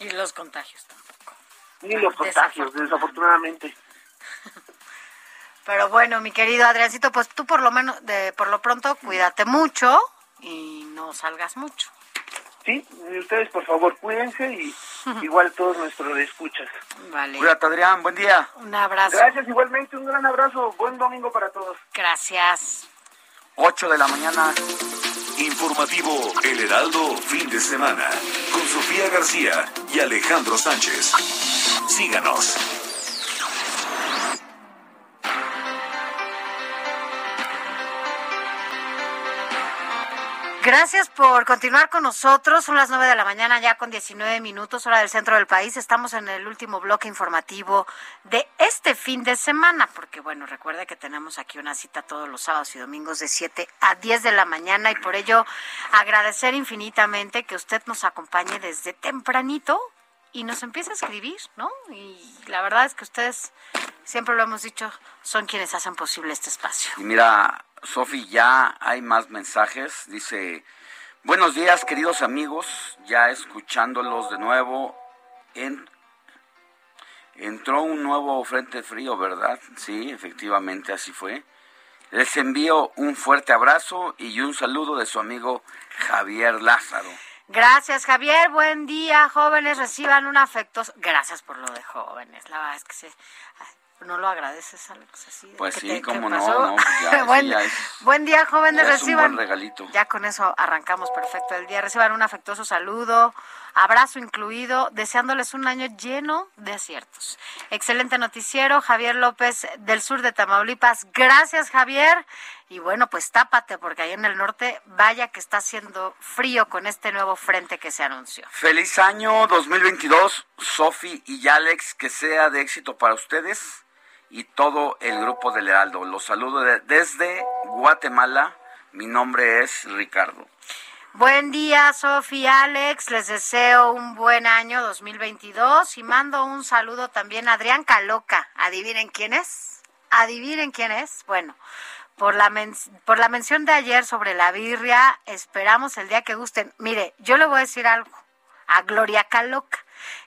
Y 0.00 0.10
los 0.10 0.34
contagios 0.34 0.84
tampoco. 0.84 1.34
Ni 1.80 1.96
los 1.96 2.14
contagios, 2.14 2.74
desafortunadamente. 2.74 3.74
Pero 5.64 5.88
bueno, 5.88 6.20
mi 6.20 6.32
querido 6.32 6.66
Adriancito, 6.66 7.12
pues 7.12 7.28
tú 7.28 7.46
por 7.46 7.60
lo 7.60 7.70
menos, 7.70 8.04
de, 8.04 8.32
por 8.32 8.48
lo 8.48 8.60
pronto, 8.60 8.94
cuídate 8.96 9.44
mucho 9.44 9.98
y 10.40 10.84
no 10.94 11.12
salgas 11.12 11.56
mucho. 11.56 11.90
Sí, 12.64 12.86
y 13.10 13.18
ustedes 13.18 13.48
por 13.50 13.64
favor 13.64 13.96
cuídense 13.98 14.52
y 14.52 14.74
igual 15.22 15.52
todos 15.52 15.76
nuestros 15.78 16.16
escuchas. 16.18 16.68
Vale. 17.10 17.38
Cuídate 17.38 17.66
Adrián, 17.66 18.02
buen 18.02 18.14
día. 18.14 18.48
Un 18.56 18.74
abrazo. 18.74 19.16
Gracias 19.16 19.48
igualmente, 19.48 19.96
un 19.96 20.04
gran 20.04 20.24
abrazo, 20.24 20.72
buen 20.78 20.98
domingo 20.98 21.30
para 21.32 21.50
todos. 21.50 21.76
Gracias. 21.92 22.88
8 23.56 23.88
de 23.88 23.98
la 23.98 24.06
mañana. 24.08 24.52
Informativo 25.38 26.32
El 26.44 26.60
Heraldo, 26.60 27.16
fin 27.16 27.48
de 27.50 27.60
semana, 27.60 28.08
con 28.52 28.62
Sofía 28.62 29.08
García 29.08 29.64
y 29.92 30.00
Alejandro 30.00 30.56
Sánchez. 30.56 31.12
Síganos. 31.88 32.91
Gracias 40.64 41.08
por 41.08 41.44
continuar 41.44 41.90
con 41.90 42.04
nosotros. 42.04 42.64
Son 42.64 42.76
las 42.76 42.88
nueve 42.88 43.08
de 43.08 43.16
la 43.16 43.24
mañana 43.24 43.58
ya 43.58 43.76
con 43.76 43.90
19 43.90 44.40
minutos, 44.40 44.86
hora 44.86 45.00
del 45.00 45.08
centro 45.08 45.34
del 45.34 45.48
país. 45.48 45.76
Estamos 45.76 46.12
en 46.12 46.28
el 46.28 46.46
último 46.46 46.78
bloque 46.78 47.08
informativo 47.08 47.84
de 48.22 48.48
este 48.58 48.94
fin 48.94 49.24
de 49.24 49.34
semana, 49.34 49.88
porque 49.92 50.20
bueno, 50.20 50.46
recuerde 50.46 50.86
que 50.86 50.94
tenemos 50.94 51.40
aquí 51.40 51.58
una 51.58 51.74
cita 51.74 52.02
todos 52.02 52.28
los 52.28 52.42
sábados 52.42 52.76
y 52.76 52.78
domingos 52.78 53.18
de 53.18 53.26
7 53.26 53.68
a 53.80 53.96
10 53.96 54.22
de 54.22 54.30
la 54.30 54.44
mañana 54.44 54.92
y 54.92 54.94
por 54.94 55.16
ello 55.16 55.44
agradecer 55.90 56.54
infinitamente 56.54 57.42
que 57.42 57.56
usted 57.56 57.82
nos 57.86 58.04
acompañe 58.04 58.60
desde 58.60 58.92
tempranito 58.92 59.80
y 60.30 60.44
nos 60.44 60.62
empiece 60.62 60.90
a 60.90 60.94
escribir, 60.94 61.40
¿no? 61.56 61.68
Y 61.90 62.36
la 62.46 62.62
verdad 62.62 62.84
es 62.84 62.94
que 62.94 63.02
ustedes, 63.02 63.52
siempre 64.04 64.36
lo 64.36 64.44
hemos 64.44 64.62
dicho, 64.62 64.92
son 65.22 65.46
quienes 65.46 65.74
hacen 65.74 65.96
posible 65.96 66.32
este 66.32 66.50
espacio. 66.50 66.92
Y 66.98 67.02
mira, 67.02 67.64
Sofi, 67.82 68.26
ya 68.28 68.76
hay 68.80 69.02
más 69.02 69.30
mensajes. 69.30 70.04
Dice, 70.06 70.64
buenos 71.24 71.54
días 71.54 71.84
queridos 71.84 72.22
amigos, 72.22 72.96
ya 73.06 73.30
escuchándolos 73.30 74.30
de 74.30 74.38
nuevo. 74.38 74.96
En, 75.54 75.88
entró 77.34 77.82
un 77.82 78.02
nuevo 78.02 78.44
frente 78.44 78.82
frío, 78.82 79.16
¿verdad? 79.16 79.58
Sí, 79.76 80.10
efectivamente 80.10 80.92
así 80.92 81.12
fue. 81.12 81.44
Les 82.12 82.36
envío 82.36 82.92
un 82.96 83.16
fuerte 83.16 83.52
abrazo 83.52 84.14
y 84.18 84.40
un 84.40 84.54
saludo 84.54 84.96
de 84.96 85.06
su 85.06 85.18
amigo 85.18 85.62
Javier 85.98 86.62
Lázaro. 86.62 87.08
Gracias, 87.48 88.06
Javier. 88.06 88.50
Buen 88.50 88.86
día, 88.86 89.28
jóvenes. 89.28 89.76
Reciban 89.76 90.26
un 90.26 90.36
afectuoso. 90.36 90.92
Gracias 90.96 91.42
por 91.42 91.58
lo 91.58 91.66
de 91.66 91.82
jóvenes. 91.82 92.48
La 92.48 92.58
verdad 92.58 92.76
es 92.76 92.84
que 92.84 92.94
se, 92.94 93.10
no 94.04 94.18
lo 94.18 94.28
agradeces, 94.28 94.90
Alex, 94.90 95.28
así. 95.28 95.46
Pues 95.58 95.74
¿qué 95.74 95.80
sí, 95.80 96.02
te- 96.02 96.12
no, 96.14 96.28
no, 96.28 96.76
pues 96.76 96.86
ya, 97.10 97.24
buen, 97.24 97.46
ya 97.48 97.62
es- 97.62 97.72
buen 98.00 98.24
día, 98.24 98.46
jóvenes. 98.46 98.82
es 98.82 98.86
un 98.86 98.92
Reciban. 98.92 99.24
buen 99.34 99.38
regalito. 99.38 99.88
Ya 99.92 100.04
con 100.06 100.24
eso 100.24 100.54
arrancamos 100.56 101.10
perfecto 101.10 101.54
el 101.54 101.66
día. 101.66 101.80
Reciban 101.80 102.12
un 102.12 102.22
afectuoso 102.22 102.64
saludo, 102.64 103.34
abrazo 103.74 104.18
incluido, 104.18 104.88
deseándoles 104.92 105.54
un 105.54 105.66
año 105.66 105.86
lleno 105.96 106.48
de 106.56 106.72
aciertos. 106.74 107.38
Excelente 107.70 108.18
noticiero, 108.18 108.80
Javier 108.80 109.16
López 109.16 109.66
del 109.78 110.02
sur 110.02 110.22
de 110.22 110.32
Tamaulipas. 110.32 111.06
Gracias, 111.12 111.70
Javier. 111.70 112.26
Y 112.68 112.78
bueno, 112.78 113.08
pues 113.10 113.30
tápate, 113.30 113.76
porque 113.76 114.00
ahí 114.00 114.12
en 114.12 114.24
el 114.24 114.38
norte, 114.38 114.80
vaya 114.86 115.28
que 115.28 115.40
está 115.40 115.58
haciendo 115.58 116.14
frío 116.20 116.70
con 116.70 116.86
este 116.86 117.12
nuevo 117.12 117.36
frente 117.36 117.76
que 117.78 117.90
se 117.90 118.02
anunció. 118.02 118.46
Feliz 118.50 118.98
año 118.98 119.46
2022, 119.46 120.46
Sofi 120.56 121.22
y 121.26 121.46
Alex, 121.48 121.92
que 121.92 122.08
sea 122.08 122.48
de 122.48 122.62
éxito 122.62 122.96
para 122.96 123.12
ustedes 123.12 123.84
y 124.32 124.44
todo 124.44 124.96
el 125.00 125.20
grupo 125.20 125.52
del 125.52 125.68
Heraldo. 125.68 126.04
Los 126.06 126.24
saludo 126.24 126.62
de- 126.62 126.80
desde 126.80 127.44
Guatemala. 127.64 128.56
Mi 128.92 129.06
nombre 129.06 129.62
es 129.62 129.84
Ricardo. 129.84 130.48
Buen 131.12 131.50
día, 131.50 131.92
Sofía, 131.92 132.62
Alex. 132.62 133.10
Les 133.10 133.26
deseo 133.28 133.92
un 133.92 134.14
buen 134.14 134.46
año 134.46 134.80
2022 134.82 135.98
y 135.98 136.02
mando 136.02 136.44
un 136.44 136.64
saludo 136.64 137.08
también 137.08 137.46
a 137.48 137.52
Adrián 137.54 137.84
Caloca. 137.84 138.48
¿Adivinen 138.56 139.08
quién 139.08 139.34
es? 139.34 139.82
¿Adivinen 140.10 140.70
quién 140.70 140.90
es? 140.92 141.24
Bueno, 141.26 141.54
por 142.16 142.34
la, 142.34 142.48
men- 142.48 142.74
por 143.04 143.18
la 143.18 143.28
mención 143.28 143.66
de 143.66 143.72
ayer 143.72 144.06
sobre 144.06 144.32
la 144.34 144.50
birria, 144.50 145.20
esperamos 145.26 145.98
el 145.98 146.08
día 146.08 146.22
que 146.22 146.34
gusten. 146.34 146.72
Mire, 146.78 147.14
yo 147.18 147.36
le 147.36 147.44
voy 147.44 147.58
a 147.58 147.60
decir 147.60 147.86
algo 147.86 148.10
a 148.66 148.80
Gloria 148.82 149.24
Caloca. 149.24 149.78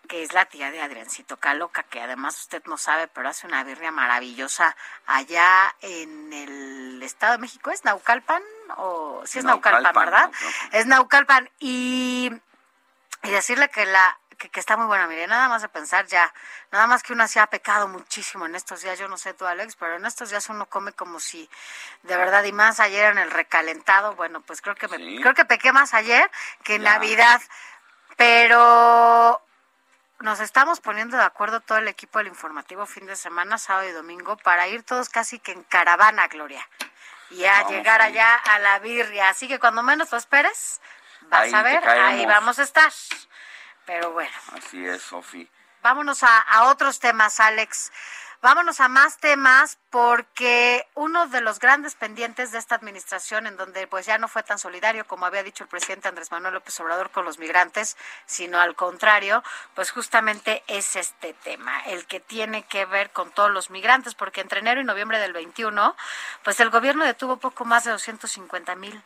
Que 0.07 0.23
es 0.23 0.33
la 0.33 0.45
tía 0.45 0.71
de 0.71 0.81
Adriancito 0.81 1.37
Caloca, 1.37 1.83
que 1.83 2.01
además 2.01 2.39
usted 2.39 2.63
no 2.65 2.77
sabe, 2.77 3.07
pero 3.07 3.29
hace 3.29 3.47
una 3.47 3.63
birria 3.63 3.91
maravillosa 3.91 4.75
allá 5.05 5.75
en 5.81 6.33
el 6.33 7.01
Estado 7.03 7.33
de 7.33 7.39
México. 7.39 7.71
¿Es 7.71 7.83
Naucalpan? 7.85 8.43
O 8.77 9.21
sí 9.25 9.39
es 9.39 9.45
Naucalpan, 9.45 9.83
Naucalpan, 9.83 10.05
¿verdad? 10.05 10.31
Naucalpan. 10.31 10.79
Es 10.79 10.85
Naucalpan. 10.85 11.49
Y, 11.59 12.31
y 13.23 13.29
decirle 13.29 13.69
que 13.69 13.85
la 13.85 14.17
que, 14.37 14.49
que 14.49 14.59
está 14.59 14.77
muy 14.77 14.85
buena, 14.85 15.07
mire, 15.07 15.27
nada 15.27 15.47
más 15.49 15.61
de 15.61 15.69
pensar 15.69 16.05
ya, 16.07 16.33
nada 16.71 16.87
más 16.87 17.03
que 17.03 17.13
uno 17.13 17.27
se 17.27 17.39
ha 17.39 17.47
pecado 17.47 17.87
muchísimo 17.87 18.45
en 18.45 18.55
estos 18.55 18.81
días, 18.81 18.99
yo 18.99 19.07
no 19.07 19.17
sé 19.17 19.33
tú 19.33 19.45
Alex, 19.45 19.75
pero 19.75 19.95
en 19.95 20.05
estos 20.05 20.29
días 20.29 20.49
uno 20.49 20.65
come 20.65 20.91
como 20.93 21.19
si 21.19 21.49
de 22.03 22.17
verdad 22.17 22.43
y 22.43 22.51
más 22.51 22.79
ayer 22.79 23.11
en 23.11 23.17
el 23.17 23.31
recalentado, 23.31 24.15
bueno, 24.15 24.41
pues 24.41 24.61
creo 24.61 24.75
que 24.75 24.87
me, 24.87 24.97
creo 25.21 25.33
que 25.33 25.45
pequé 25.45 25.71
más 25.71 25.93
ayer 25.93 26.29
que 26.63 26.75
en 26.75 26.83
Navidad, 26.83 27.41
pero 28.17 29.41
nos 30.19 30.39
estamos 30.39 30.79
poniendo 30.79 31.17
de 31.17 31.23
acuerdo 31.23 31.59
todo 31.59 31.77
el 31.77 31.87
equipo 31.87 32.19
del 32.19 32.27
informativo 32.27 32.85
fin 32.85 33.05
de 33.05 33.15
semana, 33.15 33.57
sábado 33.57 33.87
y 33.87 33.91
domingo, 33.91 34.37
para 34.37 34.67
ir 34.67 34.83
todos 34.83 35.09
casi 35.09 35.39
que 35.39 35.51
en 35.51 35.63
caravana, 35.63 36.27
Gloria, 36.27 36.67
y 37.29 37.45
a 37.45 37.53
Vamos 37.53 37.71
llegar 37.71 38.01
allá 38.01 38.35
a 38.35 38.59
la 38.59 38.79
birria. 38.79 39.29
Así 39.29 39.47
que 39.47 39.59
cuando 39.59 39.83
menos 39.83 40.11
lo 40.11 40.17
esperes, 40.17 40.81
vas 41.23 41.43
Ahí 41.43 41.53
a 41.53 41.63
ver, 41.63 41.87
ahí 41.87 42.25
vamos 42.25 42.59
a 42.59 42.63
estar. 42.63 42.91
Pero 43.85 44.11
bueno, 44.11 44.35
Así 44.57 44.85
es, 44.85 45.01
Sofi. 45.01 45.49
vámonos 45.83 46.23
a, 46.23 46.39
a 46.39 46.63
otros 46.65 46.99
temas, 46.99 47.39
Alex. 47.39 47.91
Vámonos 48.45 48.79
a 48.79 48.89
más 48.89 49.17
temas 49.17 49.79
porque 49.89 50.87
uno 50.93 51.25
de 51.25 51.41
los 51.41 51.57
grandes 51.57 51.95
pendientes 51.95 52.51
de 52.51 52.59
esta 52.59 52.75
administración, 52.75 53.47
en 53.47 53.57
donde 53.57 53.87
pues 53.87 54.05
ya 54.05 54.19
no 54.19 54.27
fue 54.27 54.43
tan 54.43 54.59
solidario 54.59 55.07
como 55.07 55.25
había 55.25 55.41
dicho 55.41 55.63
el 55.63 55.67
presidente 55.67 56.09
Andrés 56.09 56.29
Manuel 56.29 56.53
López 56.53 56.79
Obrador 56.79 57.09
con 57.09 57.25
los 57.25 57.39
migrantes, 57.39 57.97
sino 58.27 58.59
al 58.59 58.75
contrario, 58.75 59.43
pues 59.73 59.89
justamente 59.89 60.63
es 60.67 60.95
este 60.95 61.33
tema, 61.33 61.85
el 61.85 62.05
que 62.05 62.19
tiene 62.19 62.61
que 62.61 62.85
ver 62.85 63.09
con 63.09 63.31
todos 63.31 63.49
los 63.49 63.71
migrantes, 63.71 64.13
porque 64.13 64.41
entre 64.41 64.59
enero 64.59 64.79
y 64.79 64.83
noviembre 64.83 65.17
del 65.17 65.33
21, 65.33 65.95
pues 66.43 66.59
el 66.59 66.69
gobierno 66.69 67.03
detuvo 67.03 67.37
poco 67.37 67.65
más 67.65 67.85
de 67.85 67.93
250 67.93 68.75
mil 68.75 69.01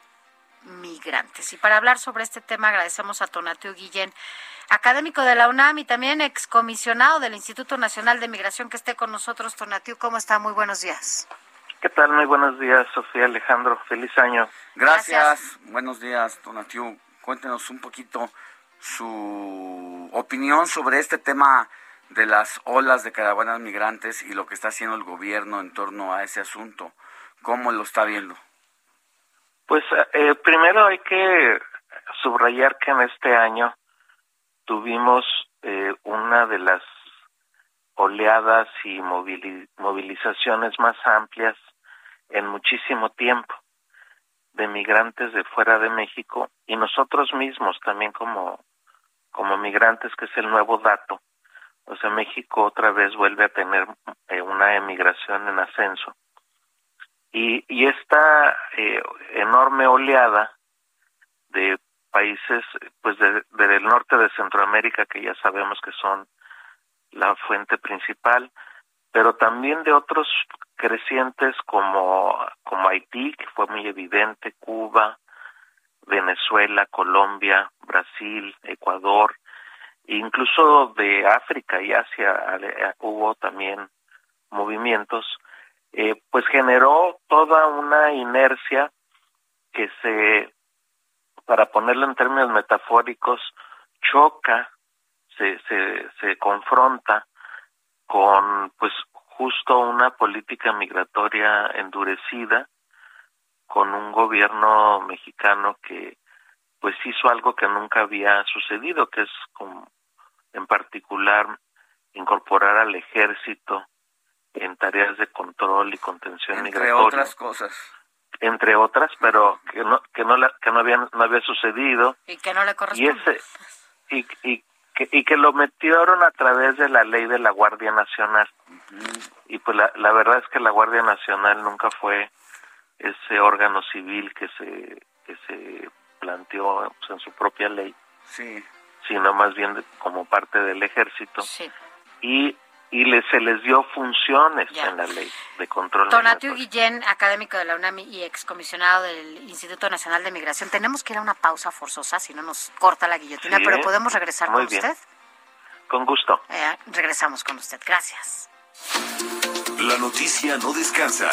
migrantes. 0.64 1.54
Y 1.54 1.58
para 1.58 1.78
hablar 1.78 2.00
sobre 2.00 2.24
este 2.24 2.42
tema 2.42 2.70
agradecemos 2.70 3.22
a 3.22 3.28
Tonatio 3.28 3.74
Guillén, 3.74 4.14
académico 4.70 5.22
de 5.22 5.36
la 5.36 5.50
UNAM 5.50 5.78
y 5.80 5.86
también 5.86 6.22
excomisionado 6.22 7.20
del 7.20 7.34
Instituto 7.34 7.78
Nacional 7.78 8.20
de 8.20 8.28
Migración 8.28 8.70
que 8.70 8.78
esté 8.78 8.96
con 8.96 9.12
nosotros. 9.12 9.56
Tonatio, 9.56 9.98
¿cómo 9.98 10.18
está? 10.18 10.40
Muy 10.40 10.54
buenos 10.54 10.82
días. 10.82 11.28
¿Qué 11.82 11.90
tal? 11.90 12.12
Muy 12.12 12.26
buenos 12.26 12.60
días, 12.60 12.86
Sofía 12.94 13.26
Alejandro. 13.26 13.80
Feliz 13.88 14.12
año. 14.18 14.50
Gracias. 14.76 15.58
Buenos 15.66 16.00
días, 16.00 16.40
Donatiu. 16.44 17.00
Cuéntenos 17.22 17.70
un 17.70 17.80
poquito 17.80 18.30
su 18.80 20.10
opinión 20.12 20.68
sobre 20.68 21.00
este 21.00 21.18
tema 21.18 21.70
de 22.10 22.26
las 22.26 22.60
olas 22.66 23.04
de 23.04 23.12
caravanas 23.12 23.60
migrantes 23.60 24.24
y 24.24 24.34
lo 24.34 24.46
que 24.46 24.56
está 24.56 24.70
haciendo 24.70 24.96
el 24.96 25.04
gobierno 25.04 25.60
en 25.62 25.74
torno 25.74 26.14
a 26.14 26.24
ese 26.24 26.42
asunto. 26.42 26.92
¿Cómo 27.42 27.72
lo 27.72 27.84
está 27.84 28.04
viendo? 28.04 28.36
Pues 29.70 29.84
eh, 30.14 30.34
primero 30.44 30.88
hay 30.88 30.98
que 30.98 31.60
subrayar 32.24 32.80
que 32.80 32.90
en 32.90 33.02
este 33.02 33.36
año 33.36 33.72
tuvimos 34.66 35.24
eh, 35.62 35.94
una 36.06 36.48
de 36.48 36.58
las 36.58 36.82
oleadas 37.94 38.68
y 38.84 39.00
movili- 39.00 39.68
movilizaciones 39.78 40.74
más 40.80 40.98
amplias 41.06 41.56
en 42.30 42.48
muchísimo 42.48 43.12
tiempo 43.12 43.54
de 44.54 44.68
migrantes 44.68 45.32
de 45.34 45.44
fuera 45.44 45.78
de 45.78 45.92
México 45.92 46.50
y 46.66 46.76
nosotros 46.76 47.32
mismos 47.36 47.80
también 47.86 48.12
como 48.12 48.60
como 49.32 49.56
migrantes 49.58 50.12
que 50.16 50.26
es 50.26 50.36
el 50.38 50.50
nuevo 50.50 50.80
dato. 50.80 51.22
O 51.86 51.96
sea 51.98 52.10
México 52.10 52.64
otra 52.64 52.90
vez 52.90 53.16
vuelve 53.16 53.44
a 53.46 53.50
tener 53.50 53.88
eh, 54.30 54.42
una 54.42 54.76
emigración 54.78 55.48
en 55.48 55.60
ascenso 55.60 56.16
y, 57.32 57.64
y 57.68 57.86
esta 57.88 58.58
eh, 58.78 59.02
enorme 59.36 59.88
oleada 59.88 60.52
de 61.50 61.78
países 62.12 62.64
pues 63.02 63.18
de- 63.20 63.44
del 63.52 63.84
norte 63.84 64.18
de 64.18 64.30
Centroamérica 64.32 65.06
que 65.06 65.22
ya 65.22 65.36
sabemos 65.36 65.80
que 65.82 65.92
son 65.92 66.28
la 67.12 67.36
fuente 67.36 67.78
principal 67.78 68.52
pero 69.12 69.36
también 69.36 69.84
de 69.84 69.94
otros 69.94 70.28
crecientes 70.76 71.56
como 71.66 72.36
como 72.64 72.88
Haití 72.90 73.34
que 73.34 73.46
fue 73.56 73.68
muy 73.68 73.86
evidente 73.88 74.54
Cuba 74.60 75.20
Venezuela 76.08 76.86
Colombia 76.88 77.72
Brasil 77.82 78.56
Ecuador 78.64 79.36
e 80.06 80.16
incluso 80.16 80.94
de 80.98 81.28
África 81.28 81.80
y 81.82 81.94
Asia 81.94 82.60
hubo 83.00 83.36
también 83.36 83.88
movimientos 84.50 85.26
eh, 85.92 86.22
pues 86.30 86.46
generó 86.48 87.20
toda 87.28 87.68
una 87.68 88.14
inercia 88.14 88.92
que 89.72 89.90
se, 90.02 90.54
para 91.46 91.68
ponerlo 91.72 92.06
en 92.06 92.16
términos 92.16 92.52
metafóricos, 92.52 93.42
choca, 94.02 94.70
se, 95.38 95.60
se, 95.68 96.10
se 96.20 96.38
confronta 96.38 97.26
con 98.06 98.72
pues 98.78 98.94
justo 99.40 99.80
una 99.80 100.12
política 100.12 100.74
migratoria 100.74 101.68
endurecida, 101.76 102.68
con 103.68 103.94
un 103.94 104.12
gobierno 104.12 105.02
mexicano 105.02 105.78
que 105.82 106.18
pues 106.80 106.96
hizo 107.06 107.30
algo 107.30 107.56
que 107.56 107.68
nunca 107.68 108.02
había 108.02 108.44
sucedido, 108.46 109.08
que 109.08 109.22
es 109.22 109.30
como, 109.54 109.88
en 110.54 110.66
particular 110.66 111.60
incorporar 112.14 112.78
al 112.78 112.96
ejército 112.96 113.86
en 114.54 114.76
tareas 114.78 115.18
de 115.18 115.28
control 115.28 115.94
y 115.94 115.98
contención 115.98 116.58
Entre 116.58 116.72
migratoria. 116.72 117.06
otras 117.06 117.36
cosas. 117.36 117.94
entre 118.42 118.76
otras 118.76 119.12
pero 119.20 119.60
que 119.72 119.84
no 119.84 120.02
que 120.14 120.24
no 120.24 120.38
la- 120.38 120.54
que 120.62 120.72
no 120.72 120.80
había 120.80 120.98
no 120.98 121.24
había 121.24 121.42
sucedido. 121.42 122.16
Y 122.28 122.38
que 122.38 122.54
no 122.54 122.64
le 122.66 122.72
y 122.72 122.76
corresponde. 122.76 123.32
ese 123.36 123.42
y, 124.12 124.26
y 124.44 124.64
que, 124.96 125.08
y 125.12 125.24
que 125.24 125.38
lo 125.38 125.54
metieron 125.54 126.24
a 126.24 126.32
través 126.32 126.78
de 126.78 126.90
la 126.90 127.04
ley 127.04 127.26
de 127.28 127.40
la 127.40 127.52
Guardia 127.52 127.92
Nacional. 127.92 128.50
Y 129.48 129.60
pues 129.60 129.78
la, 129.78 129.92
la 129.96 130.12
verdad 130.12 130.40
es 130.40 130.48
que 130.50 130.60
la 130.60 130.72
Guardia 130.72 131.02
Nacional 131.04 131.64
nunca 131.64 131.90
fue 131.92 132.30
ese 132.98 133.40
órgano 133.40 133.82
civil 133.92 134.34
que 134.34 134.48
se 134.58 135.00
que 135.26 135.36
se 135.48 135.90
planteó 136.20 136.92
pues, 137.00 137.12
en 137.12 137.20
su 137.20 137.32
propia 137.32 137.70
ley 137.70 137.94
Sí. 138.26 138.64
sino 139.08 139.34
más 139.34 139.54
bien 139.56 139.74
de- 139.76 139.84
como 140.00 140.26
parte 140.26 140.60
del 140.60 140.82
ejército. 140.84 141.42
Y 142.22 142.56
y 142.92 143.04
le, 143.06 143.22
se 143.30 143.40
les 143.40 143.62
dio 143.64 143.84
funciones 143.94 144.68
Ya. 144.72 144.88
en 144.88 144.98
la 144.98 145.06
ley 145.08 145.32
de 145.60 145.68
control 145.68 146.10
Tonatio 146.10 146.56
Guillén, 146.56 147.04
académico 147.08 147.58
de 147.58 147.66
la 147.66 147.76
UNAM 147.76 148.00
y 148.00 148.24
excomisionado 148.24 149.04
del 149.04 149.48
Instituto 149.50 149.90
Nacional 149.90 150.24
de 150.24 150.32
Migración. 150.32 150.70
Tenemos 150.70 151.04
que 151.04 151.14
ir 151.14 151.20
a 151.20 151.22
una 151.22 151.36
pausa 151.36 151.72
forzosa, 151.72 152.20
si 152.20 152.34
no 152.34 152.42
nos 152.42 152.72
corta 152.80 153.08
la 153.08 153.18
guillotina, 153.18 153.58
Sí, 153.58 153.64
pero 153.66 153.82
podemos 153.82 154.12
regresar 154.14 154.50
muy 154.50 154.62
con 154.62 154.68
bien. 154.70 154.84
usted. 154.86 154.98
con 155.88 156.06
gusto 156.06 156.42
Eh, 156.50 156.78
regresamos 156.88 157.44
con 157.44 157.58
usted. 157.58 157.80
Gracias. 157.86 158.50
La 159.80 159.98
noticia 159.98 160.58
no 160.58 160.74
descansa. 160.74 161.30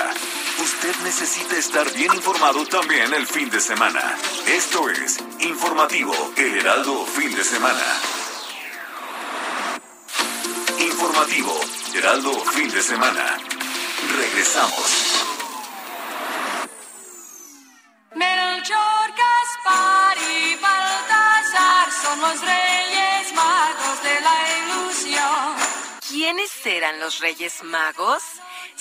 Usted 0.58 0.94
necesita 1.04 1.56
estar 1.56 1.90
bien 1.92 2.14
informado 2.14 2.64
también 2.66 3.12
el 3.14 3.26
fin 3.26 3.50
de 3.50 3.60
semana. 3.60 4.00
Esto 4.46 4.88
es 4.90 5.18
Informativo 5.40 6.12
El 6.36 6.58
Heraldo 6.58 7.04
Fin 7.06 7.34
de 7.34 7.44
Semana. 7.44 7.82
Informativo 11.16 11.58
Heraldo 11.94 12.30
Fin 12.52 12.70
de 12.70 12.82
Semana. 12.82 13.38
Regresamos. 14.18 15.24
Melchor, 18.14 19.08
Gaspar 19.16 20.18
y 20.18 20.56
Baltasar 20.56 21.90
son 22.02 22.20
los 22.20 22.40
reyes 22.42 23.32
magos 23.32 24.02
de 24.02 24.20
la 24.20 24.36
ilusión. 24.58 25.54
¿Quiénes 26.06 26.66
eran 26.66 27.00
los 27.00 27.20
Reyes 27.20 27.62
Magos? 27.64 28.22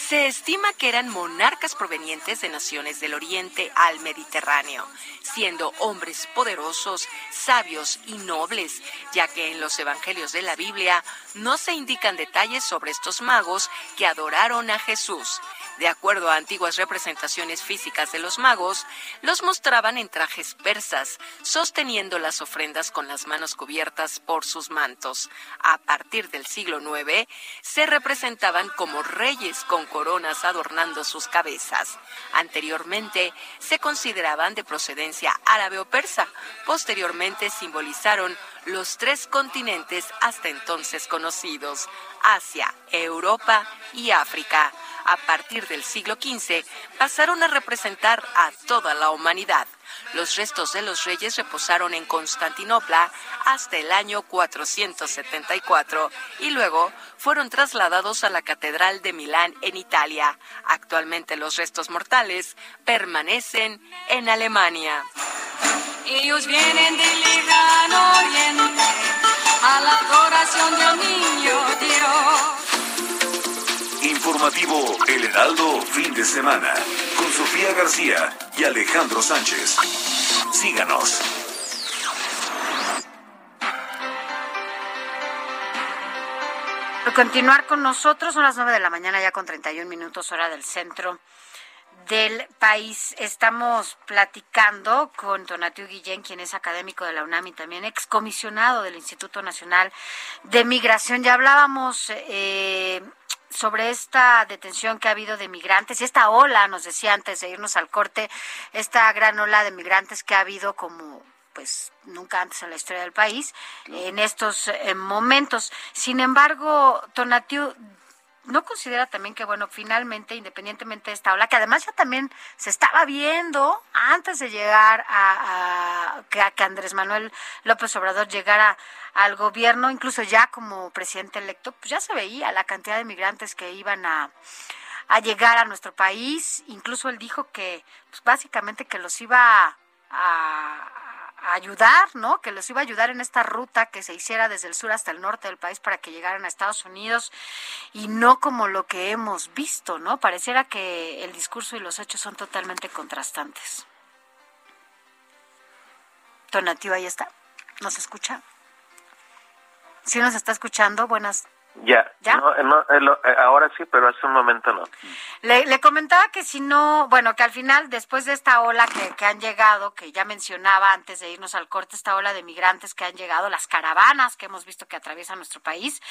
Se 0.07 0.27
estima 0.27 0.71
que 0.73 0.87
eran 0.87 1.09
monarcas 1.09 1.73
provenientes 1.73 2.41
de 2.41 2.49
naciones 2.49 2.99
del 2.99 3.15
Oriente 3.15 3.71
al 3.73 3.99
Mediterráneo, 4.01 4.85
siendo 5.23 5.69
hombres 5.79 6.27
poderosos, 6.35 7.07
sabios 7.31 7.99
y 8.05 8.13
nobles, 8.19 8.83
ya 9.13 9.27
que 9.27 9.51
en 9.51 9.59
los 9.59 9.79
evangelios 9.79 10.31
de 10.31 10.43
la 10.43 10.55
Biblia 10.55 11.03
no 11.33 11.57
se 11.57 11.73
indican 11.73 12.17
detalles 12.17 12.63
sobre 12.63 12.91
estos 12.91 13.21
magos 13.21 13.71
que 13.97 14.05
adoraron 14.05 14.69
a 14.69 14.77
Jesús. 14.77 15.41
De 15.77 15.89
acuerdo 15.89 16.29
a 16.29 16.35
antiguas 16.35 16.77
representaciones 16.77 17.61
físicas 17.61 18.11
de 18.13 18.19
los 18.19 18.39
magos, 18.39 18.85
los 19.21 19.43
mostraban 19.43 19.97
en 19.97 20.07
trajes 20.07 20.53
persas, 20.55 21.19
sosteniendo 21.41 22.17
las 22.17 22.41
ofrendas 22.41 22.91
con 22.91 23.07
las 23.09 23.27
manos 23.27 23.55
cubiertas 23.55 24.21
por 24.21 24.45
sus 24.45 24.69
mantos. 24.69 25.29
A 25.59 25.77
partir 25.77 26.29
del 26.29 26.45
siglo 26.45 26.79
IX, 26.79 27.27
se 27.61 27.85
representaban 27.85 28.69
como 28.77 29.03
reyes 29.03 29.65
con 29.65 29.85
coronas 29.87 30.45
adornando 30.45 31.03
sus 31.03 31.27
cabezas. 31.27 31.97
Anteriormente, 32.33 33.33
se 33.59 33.77
consideraban 33.79 34.55
de 34.55 34.63
procedencia 34.63 35.37
árabe 35.45 35.79
o 35.79 35.85
persa. 35.85 36.27
Posteriormente, 36.65 37.49
simbolizaron 37.49 38.37
los 38.65 38.97
tres 38.97 39.27
continentes 39.27 40.05
hasta 40.21 40.49
entonces 40.49 41.07
conocidos, 41.07 41.87
Asia, 42.23 42.73
Europa 42.91 43.67
y 43.93 44.11
África. 44.11 44.71
A 45.05 45.17
partir 45.17 45.67
del 45.67 45.83
siglo 45.83 46.15
XV 46.15 46.65
pasaron 46.97 47.43
a 47.43 47.47
representar 47.47 48.23
a 48.35 48.51
toda 48.65 48.95
la 48.95 49.11
humanidad. 49.11 49.67
Los 50.13 50.35
restos 50.35 50.73
de 50.73 50.81
los 50.81 51.03
reyes 51.03 51.35
reposaron 51.35 51.93
en 51.93 52.05
Constantinopla 52.05 53.11
hasta 53.45 53.77
el 53.77 53.91
año 53.91 54.23
474 54.23 56.09
y 56.39 56.49
luego 56.49 56.91
fueron 57.17 57.51
trasladados 57.51 58.23
a 58.23 58.31
la 58.31 58.41
Catedral 58.41 59.03
de 59.03 59.13
Milán 59.13 59.53
en 59.61 59.77
Italia. 59.77 60.39
Actualmente 60.65 61.35
los 61.37 61.55
restos 61.57 61.91
mortales 61.91 62.57
permanecen 62.83 63.79
en 64.09 64.27
Alemania. 64.27 65.03
Ellos 66.07 66.45
vienen 66.45 66.97
del 66.97 67.19
lejano 67.19 68.11
oriente 68.19 68.83
a 69.63 69.81
la 69.81 69.97
adoración 69.97 70.77
del 70.77 70.97
niño 70.99 71.65
Dios. 71.79 72.41
Informativo 74.03 74.97
El 75.07 75.23
Heraldo 75.23 75.81
Fin 75.81 76.13
de 76.13 76.23
Semana 76.23 76.75
con 77.17 77.31
Sofía 77.31 77.73
García 77.73 78.37
y 78.55 78.65
Alejandro 78.65 79.19
Sánchez. 79.23 79.77
Síganos. 80.53 81.21
Por 87.03 87.13
continuar 87.15 87.65
con 87.65 87.81
nosotros, 87.81 88.35
son 88.35 88.43
las 88.43 88.55
9 88.55 88.73
de 88.73 88.79
la 88.79 88.91
mañana 88.91 89.19
ya 89.21 89.31
con 89.31 89.47
31 89.47 89.89
minutos 89.89 90.31
hora 90.31 90.49
del 90.49 90.63
centro 90.63 91.19
del 92.07 92.47
país. 92.59 93.15
Estamos 93.17 93.97
platicando 94.05 95.11
con 95.15 95.45
Donatiu 95.45 95.87
Guillén, 95.87 96.21
quien 96.21 96.39
es 96.39 96.53
académico 96.53 97.05
de 97.05 97.13
la 97.13 97.23
UNAM 97.23 97.47
y 97.47 97.51
también 97.51 97.85
excomisionado 97.85 98.83
del 98.83 98.95
Instituto 98.95 99.41
Nacional 99.41 99.91
de 100.43 100.65
Migración. 100.65 101.23
Ya 101.23 101.33
hablábamos 101.33 102.09
eh, 102.09 103.01
sobre 103.49 103.89
esta 103.89 104.45
detención 104.45 104.99
que 104.99 105.07
ha 105.07 105.11
habido 105.11 105.37
de 105.37 105.47
migrantes 105.47 106.01
y 106.01 106.03
esta 106.03 106.29
ola, 106.29 106.67
nos 106.67 106.83
decía 106.83 107.13
antes 107.13 107.39
de 107.39 107.49
irnos 107.49 107.77
al 107.77 107.89
corte, 107.89 108.29
esta 108.73 109.11
gran 109.13 109.39
ola 109.39 109.63
de 109.63 109.71
migrantes 109.71 110.23
que 110.23 110.35
ha 110.35 110.41
habido 110.41 110.75
como 110.75 111.23
pues 111.53 111.93
nunca 112.03 112.41
antes 112.41 112.61
en 112.63 112.69
la 112.69 112.75
historia 112.75 113.01
del 113.01 113.13
país 113.13 113.53
en 113.87 114.19
estos 114.19 114.67
eh, 114.67 114.93
momentos. 114.93 115.71
Sin 115.93 116.19
embargo, 116.19 117.01
Tonatiu, 117.13 117.73
¿no 118.45 118.63
considera 118.63 119.05
también 119.05 119.35
que, 119.35 119.45
bueno, 119.45 119.67
finalmente, 119.67 120.35
independientemente 120.35 121.11
de 121.11 121.15
esta 121.15 121.33
ola, 121.33 121.47
que 121.47 121.55
además 121.55 121.85
ya 121.85 121.91
también 121.91 122.31
se 122.57 122.69
estaba 122.69 123.05
viendo 123.05 123.81
antes 123.93 124.39
de 124.39 124.49
llegar 124.49 125.05
a, 125.07 126.23
que, 126.29 126.41
a 126.41 126.51
que 126.51 126.63
Andrés 126.63 126.93
Manuel 126.93 127.31
López 127.63 127.95
Obrador 127.95 128.27
llegara 128.27 128.77
al 129.13 129.35
gobierno, 129.35 129.91
incluso 129.91 130.23
ya 130.23 130.47
como 130.47 130.89
presidente 130.91 131.39
electo, 131.39 131.71
pues 131.73 131.89
ya 131.89 131.99
se 131.99 132.13
veía 132.13 132.51
la 132.51 132.63
cantidad 132.63 132.97
de 132.97 133.05
migrantes 133.05 133.55
que 133.55 133.71
iban 133.71 134.05
a 134.05 134.29
a 135.07 135.19
llegar 135.19 135.57
a 135.57 135.65
nuestro 135.65 135.93
país, 135.93 136.63
incluso 136.67 137.09
él 137.09 137.17
dijo 137.17 137.51
que 137.51 137.83
pues 138.09 138.23
básicamente 138.23 138.85
que 138.85 138.99
los 138.99 139.19
iba 139.21 139.77
a, 140.09 141.04
ayudar, 141.53 142.09
¿no? 142.15 142.41
Que 142.41 142.51
los 142.51 142.69
iba 142.69 142.81
a 142.81 142.83
ayudar 142.83 143.09
en 143.09 143.21
esta 143.21 143.43
ruta 143.43 143.87
que 143.87 144.03
se 144.03 144.13
hiciera 144.13 144.49
desde 144.49 144.67
el 144.67 144.73
sur 144.73 144.91
hasta 144.91 145.11
el 145.11 145.21
norte 145.21 145.47
del 145.47 145.57
país 145.57 145.79
para 145.79 145.97
que 145.97 146.11
llegaran 146.11 146.45
a 146.45 146.47
Estados 146.47 146.85
Unidos 146.85 147.31
y 147.93 148.07
no 148.07 148.39
como 148.39 148.67
lo 148.67 148.87
que 148.87 149.11
hemos 149.11 149.53
visto, 149.53 149.99
¿no? 149.99 150.19
Pareciera 150.19 150.63
que 150.63 151.23
el 151.23 151.31
discurso 151.33 151.75
y 151.75 151.79
los 151.79 151.99
hechos 151.99 152.21
son 152.21 152.35
totalmente 152.35 152.89
contrastantes. 152.89 153.85
Donativa, 156.51 156.95
ahí 156.95 157.05
está. 157.05 157.29
¿Nos 157.81 157.97
escucha? 157.97 158.41
Sí 160.05 160.19
nos 160.19 160.35
está 160.35 160.51
escuchando. 160.51 161.07
Buenas 161.07 161.45
Ya, 161.83 162.09
¿Ya? 162.21 162.37
No, 162.37 162.63
no, 162.63 162.79
eh, 162.81 163.17
eh, 163.25 163.35
ahora 163.39 163.69
sí, 163.77 163.83
pero 163.85 164.07
hace 164.07 164.25
un 164.25 164.31
momento 164.31 164.71
no. 164.73 164.83
Le, 165.41 165.65
le 165.65 165.79
comentaba 165.81 166.29
que 166.29 166.43
si 166.43 166.61
no, 166.61 167.07
bueno, 167.09 167.35
que 167.35 167.43
al 167.43 167.51
final, 167.51 167.89
después 167.89 168.23
de 168.23 168.33
esta 168.33 168.61
ola 168.61 168.87
que, 168.87 169.13
que 169.15 169.25
han 169.25 169.41
llegado, 169.41 169.93
que 169.93 170.11
ya 170.13 170.23
mencionaba 170.23 170.93
antes 170.93 171.19
de 171.19 171.31
irnos 171.31 171.53
al 171.53 171.67
corte, 171.67 171.95
esta 171.95 172.15
ola 172.15 172.33
de 172.33 172.43
migrantes 172.43 172.93
que 172.95 173.03
han 173.03 173.15
llegado, 173.15 173.49
las 173.49 173.67
caravanas 173.67 174.37
que 174.37 174.45
hemos 174.45 174.65
visto 174.65 174.87
que 174.87 174.95
atraviesan 174.95 175.37
nuestro 175.37 175.59
país, 175.59 176.01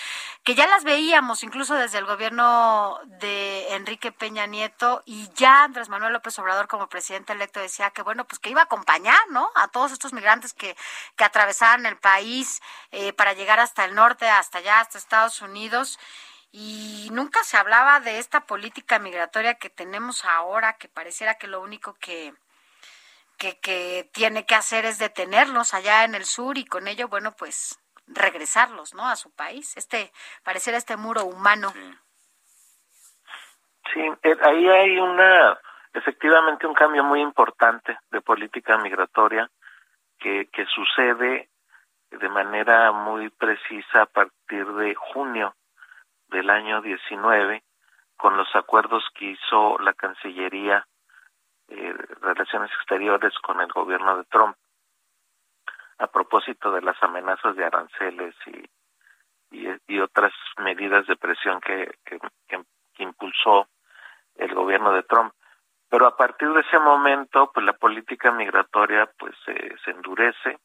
que 0.43 0.55
ya 0.55 0.67
las 0.67 0.85
veíamos 0.85 1.43
incluso 1.43 1.75
desde 1.75 1.99
el 1.99 2.05
gobierno 2.05 3.01
de 3.07 3.75
Enrique 3.75 4.13
Peña 4.13 4.47
Nieto 4.47 5.03
y 5.07 5.31
ya 5.35 5.65
Andrés 5.65 5.89
Manuel 5.89 6.13
López 6.13 6.39
Obrador 6.39 6.69
como 6.69 6.89
presidente 6.89 7.33
electo 7.33 7.61
decía 7.61 7.91
que, 7.91 8.03
bueno, 8.03 8.27
pues 8.27 8.39
que 8.39 8.51
iba 8.51 8.61
a 8.61 8.65
acompañar, 8.65 9.19
¿no? 9.31 9.51
A 9.55 9.69
todos 9.69 9.93
estos 9.93 10.13
migrantes 10.13 10.53
que, 10.53 10.77
que 11.17 11.25
atravesaban 11.25 11.87
el 11.87 11.97
país 11.97 12.61
eh, 12.93 13.15
para 13.15 13.33
llegar 13.33 13.61
hasta 13.61 13.87
el 13.87 13.95
norte, 13.95 14.29
hasta 14.29 14.59
allá, 14.59 14.81
hasta 14.81 14.99
Estados 14.99 15.41
Unidos 15.41 15.54
y 16.57 17.09
nunca 17.11 17.43
se 17.43 17.57
hablaba 17.57 17.99
de 17.99 18.21
esta 18.21 18.47
política 18.47 19.01
migratoria 19.01 19.55
que 19.55 19.71
tenemos 19.71 20.25
ahora, 20.25 20.75
que 20.75 20.89
pareciera 20.89 21.35
que 21.35 21.49
lo 21.49 21.61
único 21.61 21.95
que, 21.95 22.33
que, 23.39 23.59
que 23.59 24.09
tiene 24.13 24.47
que 24.47 24.55
hacer 24.55 24.85
es 24.85 25.01
detenerlos 25.01 25.75
allá 25.75 26.05
en 26.05 26.15
el 26.15 26.25
sur 26.25 26.57
y 26.57 26.65
con 26.65 26.87
ello, 26.87 27.09
bueno, 27.09 27.33
pues 27.33 27.81
regresarlos, 28.07 28.95
¿no? 28.95 29.09
A 29.09 29.17
su 29.17 29.35
país. 29.35 29.77
Este, 29.77 30.13
pareciera 30.45 30.79
este 30.79 30.97
muro 30.97 31.25
humano. 31.25 31.73
Sí, 33.93 34.01
eh, 34.23 34.37
ahí 34.43 34.69
hay 34.69 34.99
una, 34.99 35.59
efectivamente, 35.93 36.69
un 36.69 36.75
cambio 36.75 37.03
muy 37.03 37.21
importante 37.21 37.99
de 38.11 38.21
política 38.21 38.79
migratoria 38.79 39.51
que, 40.19 40.49
que 40.53 40.67
sucede 40.67 41.49
de 42.19 42.29
manera 42.29 42.93
muy 42.93 43.31
precisa 43.31 44.03
a 44.03 44.07
partir 44.07 44.67
de 44.67 44.95
junio 44.95 45.55
del 46.29 46.51
año 46.51 46.81
19 46.83 47.63
con 48.17 48.37
los 48.37 48.49
acuerdos 48.55 49.05
que 49.15 49.27
hizo 49.27 49.79
la 49.79 49.93
Cancillería 49.95 50.87
eh, 51.69 51.95
Relaciones 52.21 52.71
Exteriores 52.73 53.33
con 53.39 53.61
el 53.61 53.69
gobierno 53.69 54.19
de 54.19 54.25
Trump 54.25 54.57
a 55.99 56.07
propósito 56.09 56.73
de 56.73 56.83
las 56.83 57.01
amenazas 57.03 57.57
de 57.57 57.65
aranceles 57.65 58.35
y, 58.47 59.69
y, 59.87 60.01
otras 60.01 60.33
medidas 60.59 61.07
de 61.07 61.17
presión 61.17 61.61
que, 61.61 61.99
que, 62.05 62.19
impulsó 62.99 63.69
el 64.37 64.55
gobierno 64.55 64.93
de 64.93 65.05
Trump. 65.05 65.33
Pero 65.89 66.07
a 66.07 66.17
partir 66.17 66.53
de 66.53 66.61
ese 66.61 66.79
momento, 66.79 67.51
pues 67.53 67.65
la 67.65 67.75
política 67.75 68.33
migratoria 68.33 69.09
pues 69.19 69.35
se 69.47 69.91
endurece, 69.91 70.59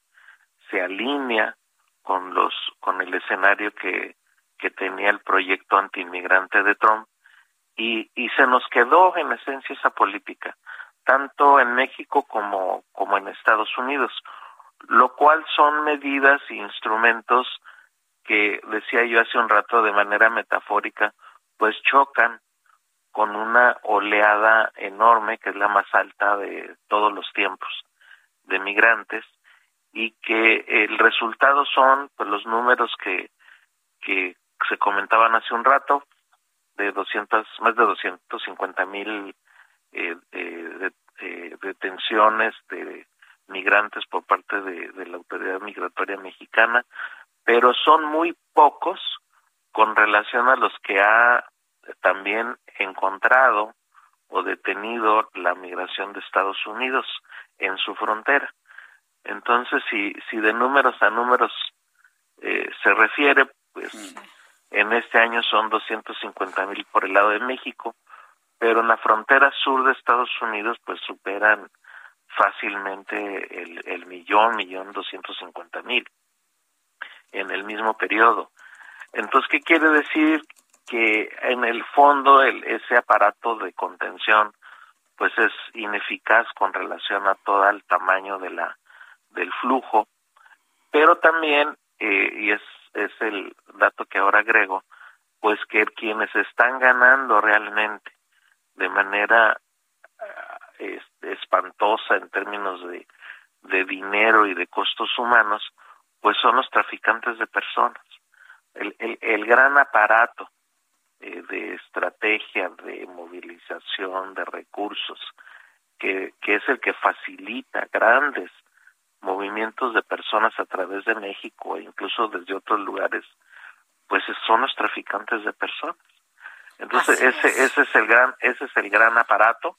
se 0.69 0.81
alinea 0.81 1.55
con 2.01 2.33
los 2.33 2.53
con 2.79 3.01
el 3.01 3.13
escenario 3.13 3.71
que 3.71 4.15
que 4.57 4.71
tenía 4.71 5.09
el 5.09 5.19
proyecto 5.19 5.77
antiinmigrante 5.77 6.63
de 6.63 6.75
Trump 6.75 7.07
y 7.75 8.09
y 8.15 8.29
se 8.29 8.47
nos 8.47 8.65
quedó 8.69 9.15
en 9.17 9.31
esencia 9.31 9.75
esa 9.75 9.89
política 9.89 10.55
tanto 11.05 11.59
en 11.59 11.75
México 11.75 12.23
como 12.23 12.83
como 12.91 13.17
en 13.17 13.27
Estados 13.27 13.77
Unidos 13.77 14.11
lo 14.87 15.15
cual 15.15 15.45
son 15.55 15.83
medidas 15.83 16.41
e 16.49 16.55
instrumentos 16.55 17.47
que 18.23 18.61
decía 18.67 19.05
yo 19.05 19.21
hace 19.21 19.37
un 19.37 19.49
rato 19.49 19.81
de 19.81 19.91
manera 19.91 20.29
metafórica 20.29 21.13
pues 21.57 21.75
chocan 21.83 22.39
con 23.11 23.35
una 23.35 23.77
oleada 23.83 24.71
enorme 24.75 25.37
que 25.37 25.49
es 25.49 25.55
la 25.55 25.67
más 25.67 25.87
alta 25.93 26.37
de 26.37 26.75
todos 26.87 27.11
los 27.11 27.31
tiempos 27.33 27.69
de 28.43 28.59
migrantes 28.59 29.25
y 29.93 30.11
que 30.21 30.65
el 30.67 30.97
resultado 30.97 31.65
son 31.65 32.09
pues 32.15 32.29
los 32.29 32.45
números 32.45 32.91
que 33.03 33.29
que 34.01 34.35
se 34.67 34.77
comentaban 34.77 35.35
hace 35.35 35.53
un 35.53 35.63
rato 35.63 36.03
de 36.75 36.91
200 36.91 37.45
más 37.61 37.75
de 37.75 37.83
250 37.83 38.85
mil 38.85 39.35
eh, 39.91 40.15
eh, 40.31 40.91
eh, 41.21 41.57
detenciones 41.61 42.55
de 42.69 43.07
migrantes 43.47 44.05
por 44.05 44.23
parte 44.25 44.61
de 44.61 45.05
la 45.07 45.17
autoridad 45.17 45.59
migratoria 45.61 46.17
mexicana 46.17 46.85
pero 47.43 47.73
son 47.73 48.05
muy 48.05 48.37
pocos 48.53 48.99
con 49.71 49.95
relación 49.95 50.47
a 50.49 50.55
los 50.55 50.73
que 50.83 50.99
ha 50.99 51.43
también 52.01 52.55
encontrado 52.77 53.73
o 54.27 54.43
detenido 54.43 55.29
la 55.33 55.55
migración 55.55 56.13
de 56.13 56.19
Estados 56.19 56.57
Unidos 56.67 57.05
en 57.57 57.77
su 57.77 57.95
frontera. 57.95 58.53
Entonces, 59.23 59.83
si, 59.89 60.13
si 60.29 60.37
de 60.37 60.53
números 60.53 60.95
a 61.01 61.09
números 61.09 61.51
eh, 62.41 62.69
se 62.83 62.93
refiere, 62.93 63.47
pues 63.73 64.15
en 64.71 64.93
este 64.93 65.19
año 65.19 65.41
son 65.43 65.69
250 65.69 66.65
mil 66.67 66.85
por 66.85 67.05
el 67.05 67.13
lado 67.13 67.29
de 67.29 67.39
México, 67.39 67.95
pero 68.57 68.81
en 68.81 68.87
la 68.87 68.97
frontera 68.97 69.51
sur 69.63 69.85
de 69.85 69.93
Estados 69.93 70.29
Unidos 70.41 70.77
pues 70.85 70.99
superan 71.01 71.69
fácilmente 72.27 73.61
el, 73.61 73.81
el 73.85 74.05
millón, 74.05 74.55
millón 74.55 74.91
doscientos 74.91 75.37
cincuenta 75.37 75.81
mil 75.81 76.05
en 77.31 77.49
el 77.51 77.63
mismo 77.63 77.95
periodo. 77.95 78.51
Entonces, 79.13 79.49
¿qué 79.49 79.61
quiere 79.61 79.89
decir? 79.89 80.41
Que 80.87 81.29
en 81.43 81.63
el 81.63 81.83
fondo 81.85 82.41
el, 82.41 82.63
ese 82.63 82.97
aparato 82.97 83.55
de 83.57 83.73
contención 83.73 84.53
pues 85.15 85.37
es 85.37 85.51
ineficaz 85.73 86.47
con 86.53 86.73
relación 86.73 87.27
a 87.27 87.35
todo 87.35 87.69
el 87.69 87.83
tamaño 87.83 88.39
de 88.39 88.51
la 88.51 88.77
del 89.31 89.51
flujo, 89.61 90.07
pero 90.91 91.17
también, 91.17 91.75
eh, 91.99 92.31
y 92.33 92.51
es, 92.51 92.61
es 92.93 93.11
el 93.21 93.55
dato 93.75 94.05
que 94.05 94.17
ahora 94.17 94.39
agrego, 94.39 94.83
pues 95.39 95.59
que 95.65 95.85
quienes 95.85 96.33
están 96.35 96.79
ganando 96.79 97.39
realmente 97.41 98.11
de 98.75 98.89
manera 98.89 99.59
eh, 100.79 100.99
espantosa 101.21 102.15
en 102.15 102.29
términos 102.29 102.81
de, 102.89 103.07
de 103.63 103.85
dinero 103.85 104.45
y 104.47 104.53
de 104.53 104.67
costos 104.67 105.09
humanos, 105.17 105.63
pues 106.21 106.37
son 106.41 106.55
los 106.55 106.69
traficantes 106.69 107.37
de 107.37 107.47
personas. 107.47 108.03
El, 108.73 108.95
el, 108.99 109.17
el 109.21 109.45
gran 109.45 109.77
aparato 109.77 110.49
eh, 111.19 111.43
de 111.49 111.75
estrategia, 111.75 112.69
de 112.83 113.05
movilización 113.07 114.33
de 114.33 114.45
recursos, 114.45 115.19
que, 115.97 116.33
que 116.41 116.55
es 116.55 116.63
el 116.69 116.79
que 116.79 116.93
facilita 116.93 117.87
grandes 117.91 118.51
movimientos 119.21 119.93
de 119.93 120.01
personas 120.03 120.53
a 120.59 120.65
través 120.65 121.05
de 121.05 121.15
México 121.15 121.77
e 121.77 121.83
incluso 121.83 122.27
desde 122.27 122.55
otros 122.55 122.79
lugares, 122.79 123.25
pues 124.07 124.23
son 124.47 124.61
los 124.61 124.73
traficantes 124.75 125.43
de 125.43 125.53
personas. 125.53 125.97
Entonces 126.77 127.21
ese 127.21 127.47
ese 127.65 127.81
es 127.81 127.95
el 127.95 128.07
gran 128.07 128.33
ese 128.39 128.65
es 128.65 128.71
el 128.77 128.89
gran 128.89 129.17
aparato 129.17 129.77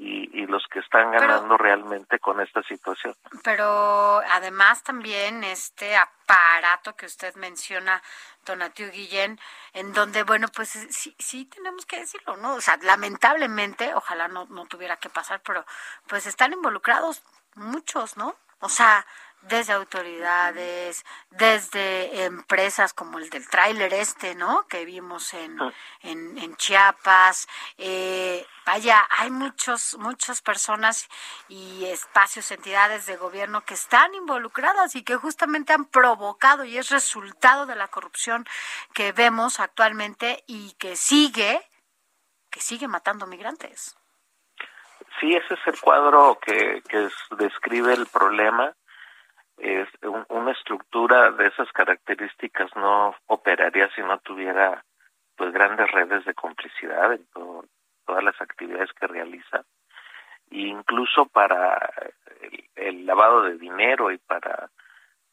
y, 0.00 0.42
y 0.42 0.46
los 0.46 0.66
que 0.68 0.78
están 0.78 1.10
ganando 1.10 1.58
realmente 1.58 2.18
con 2.18 2.40
esta 2.40 2.62
situación. 2.62 3.14
Pero 3.44 4.20
además 4.30 4.82
también 4.82 5.44
este 5.44 5.94
aparato 5.96 6.96
que 6.96 7.06
usted 7.06 7.34
menciona, 7.36 8.02
Donatiu 8.46 8.90
Guillén, 8.90 9.38
en 9.74 9.92
donde, 9.92 10.22
bueno, 10.22 10.48
pues 10.48 10.70
sí, 10.70 11.14
sí 11.18 11.44
tenemos 11.44 11.84
que 11.84 12.00
decirlo, 12.00 12.36
¿no? 12.38 12.54
O 12.54 12.60
sea, 12.62 12.78
lamentablemente, 12.82 13.94
ojalá 13.94 14.28
no, 14.28 14.46
no 14.46 14.64
tuviera 14.66 14.96
que 14.96 15.10
pasar, 15.10 15.42
pero 15.44 15.66
pues 16.08 16.26
están 16.26 16.54
involucrados 16.54 17.22
muchos, 17.54 18.16
¿no? 18.16 18.36
O 18.60 18.68
sea, 18.68 19.06
desde 19.42 19.72
autoridades, 19.72 21.04
desde 21.30 22.24
empresas 22.24 22.92
como 22.92 23.18
el 23.18 23.30
del 23.30 23.48
tráiler 23.48 23.94
este, 23.94 24.34
¿no? 24.34 24.66
Que 24.68 24.84
vimos 24.84 25.32
en, 25.32 25.58
en, 26.00 26.36
en 26.38 26.56
Chiapas. 26.56 27.48
Eh, 27.78 28.46
vaya, 28.66 29.06
hay 29.10 29.30
muchos, 29.30 29.96
muchas 29.98 30.42
personas 30.42 31.08
y 31.48 31.86
espacios, 31.86 32.50
entidades 32.50 33.06
de 33.06 33.16
gobierno 33.16 33.64
que 33.64 33.74
están 33.74 34.14
involucradas 34.14 34.94
y 34.94 35.02
que 35.02 35.16
justamente 35.16 35.72
han 35.72 35.86
provocado 35.86 36.64
y 36.64 36.76
es 36.76 36.90
resultado 36.90 37.64
de 37.66 37.76
la 37.76 37.88
corrupción 37.88 38.46
que 38.92 39.12
vemos 39.12 39.58
actualmente 39.58 40.44
y 40.46 40.72
que 40.72 40.96
sigue, 40.96 41.66
que 42.50 42.60
sigue 42.60 42.88
matando 42.88 43.26
migrantes. 43.26 43.96
Sí, 45.20 45.34
ese 45.34 45.52
es 45.52 45.60
el 45.66 45.78
cuadro 45.78 46.38
que, 46.40 46.82
que 46.88 47.08
describe 47.36 47.92
el 47.92 48.06
problema. 48.06 48.72
Es 49.58 49.86
una 50.28 50.52
estructura 50.52 51.30
de 51.32 51.48
esas 51.48 51.70
características 51.72 52.74
no 52.74 53.14
operaría 53.26 53.90
si 53.94 54.00
no 54.00 54.18
tuviera 54.20 54.82
pues 55.36 55.52
grandes 55.52 55.90
redes 55.90 56.24
de 56.24 56.32
complicidad 56.32 57.12
en 57.12 57.26
todas 58.06 58.24
las 58.24 58.40
actividades 58.40 58.90
que 58.94 59.06
realiza. 59.06 59.64
E 60.50 60.60
incluso 60.60 61.26
para 61.26 61.92
el, 62.74 63.04
lavado 63.04 63.42
de 63.42 63.58
dinero 63.58 64.10
y 64.10 64.16
para 64.16 64.70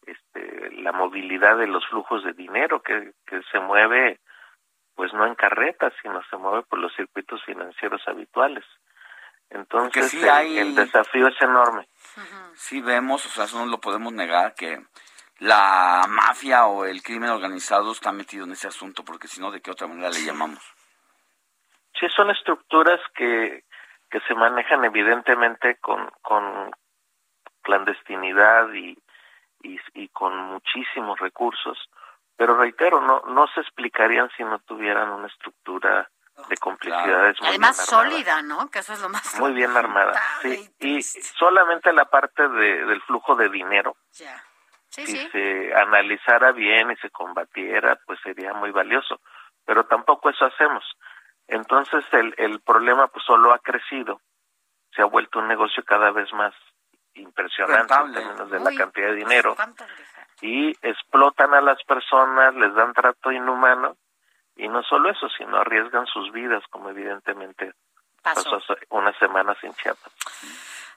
este, 0.06 0.72
la 0.82 0.92
movilidad 0.92 1.58
de 1.58 1.68
los 1.68 1.88
flujos 1.88 2.26
de 2.26 2.34
dinero 2.34 2.82
que, 2.82 3.14
que 3.26 3.42
se 3.52 3.60
mueve 3.60 4.20
pues 4.96 5.14
no 5.14 5.26
en 5.26 5.36
carretas 5.36 5.94
sino 6.02 6.22
se 6.24 6.38
mueve 6.38 6.64
por 6.64 6.80
los 6.80 6.94
circuitos 6.96 7.44
financieros 7.46 8.02
habituales 8.08 8.66
entonces 9.49 10.14
el 10.14 10.76
desafío 10.76 11.28
es 11.28 11.41
enorme. 11.41 11.88
Sí 12.56 12.82
vemos, 12.82 13.26
o 13.26 13.30
sea, 13.30 13.45
eso 13.45 13.60
no 13.60 13.65
lo 13.65 13.80
podemos 13.80 14.11
negar, 14.14 14.56
que 14.56 14.82
la 15.40 16.06
mafia 16.10 16.65
o 16.65 16.86
el 16.86 17.03
crimen 17.03 17.30
organizado 17.30 17.91
está 17.91 18.11
metido 18.11 18.45
en 18.45 18.53
ese 18.53 18.68
asunto, 18.68 19.03
porque 19.06 19.28
si 19.28 19.40
no, 19.40 19.52
¿de 19.52 19.61
qué 19.61 19.72
otra 19.72 19.88
manera 19.88 20.10
le 20.10 20.24
llamamos? 20.24 20.60
Sí, 21.99 22.07
son 22.15 22.30
estructuras 22.32 22.99
que, 23.15 23.64
que 24.10 24.19
se 24.22 24.34
manejan 24.36 24.84
evidentemente 24.84 25.78
con, 25.78 26.10
con 26.22 26.72
clandestinidad 27.61 28.72
y, 28.74 28.98
y, 29.64 29.80
y 29.94 30.10
con 30.10 30.36
muchísimos 30.38 31.19
recursos, 31.19 31.90
pero 32.36 32.56
reitero, 32.57 33.02
no, 33.02 33.22
no 33.28 33.48
se 33.48 33.61
explicarían 33.61 34.30
si 34.38 34.44
no 34.44 34.60
tuvieran 34.60 35.10
una 35.10 35.28
estructura 35.28 36.10
de 36.50 36.58
complicidades 36.58 37.40
muy 37.42 37.50
Además 37.50 37.78
sólida, 37.78 38.42
¿no? 38.42 38.70
Que 38.70 38.80
eso 38.80 38.94
es 38.94 39.02
lo 39.02 39.10
más 39.10 39.40
muy 39.40 39.54
bien 39.54 39.76
armada. 39.76 40.22
Sí, 40.42 40.70
y 40.80 41.02
solamente 41.02 41.92
la 41.92 42.06
parte 42.06 42.48
de, 42.48 42.86
del 42.86 43.02
flujo 43.02 43.36
de 43.36 43.50
dinero. 43.50 43.98
Ya. 44.14 44.44
si 44.90 45.06
se 45.06 45.74
analizara 45.76 46.52
bien 46.52 46.92
y 46.92 46.96
se 46.98 47.10
combatiera, 47.10 48.00
pues 48.06 48.20
sería 48.22 48.54
muy 48.54 48.72
valioso. 48.72 49.20
Pero 49.66 49.86
tampoco 49.86 50.30
eso 50.30 50.46
hacemos. 50.46 50.84
Entonces 51.48 52.06
el, 52.12 52.34
el 52.38 52.62
problema 52.62 53.08
pues 53.08 53.26
solo 53.26 53.54
ha 53.54 53.60
crecido. 53.60 54.22
Se 54.96 55.02
ha 55.02 55.06
vuelto 55.06 55.40
un 55.40 55.48
negocio 55.48 55.84
cada 55.84 56.12
vez 56.12 56.32
más 56.34 56.54
impresionante 57.14 57.94
en 57.94 58.14
términos 58.14 58.50
de 58.50 58.60
la 58.60 58.74
cantidad 58.76 59.08
de 59.08 59.16
dinero. 59.16 59.56
Y 60.42 60.70
explotan 60.82 61.54
a 61.56 61.62
las 61.62 61.84
personas, 61.84 62.54
les 62.56 62.74
dan 62.76 62.94
trato 62.94 63.32
inhumano 63.32 63.98
y 64.58 64.68
no 64.68 64.84
solo 64.84 65.10
eso, 65.10 65.30
sino 65.30 65.58
arriesgan 65.58 66.06
sus 66.08 66.32
vidas, 66.32 66.64
como 66.70 66.90
evidentemente 66.90 67.74
pasó, 68.22 68.52
pasó 68.52 68.76
unas 68.90 69.16
semanas 69.18 69.58
en 69.64 69.74
Chiapas. 69.74 70.12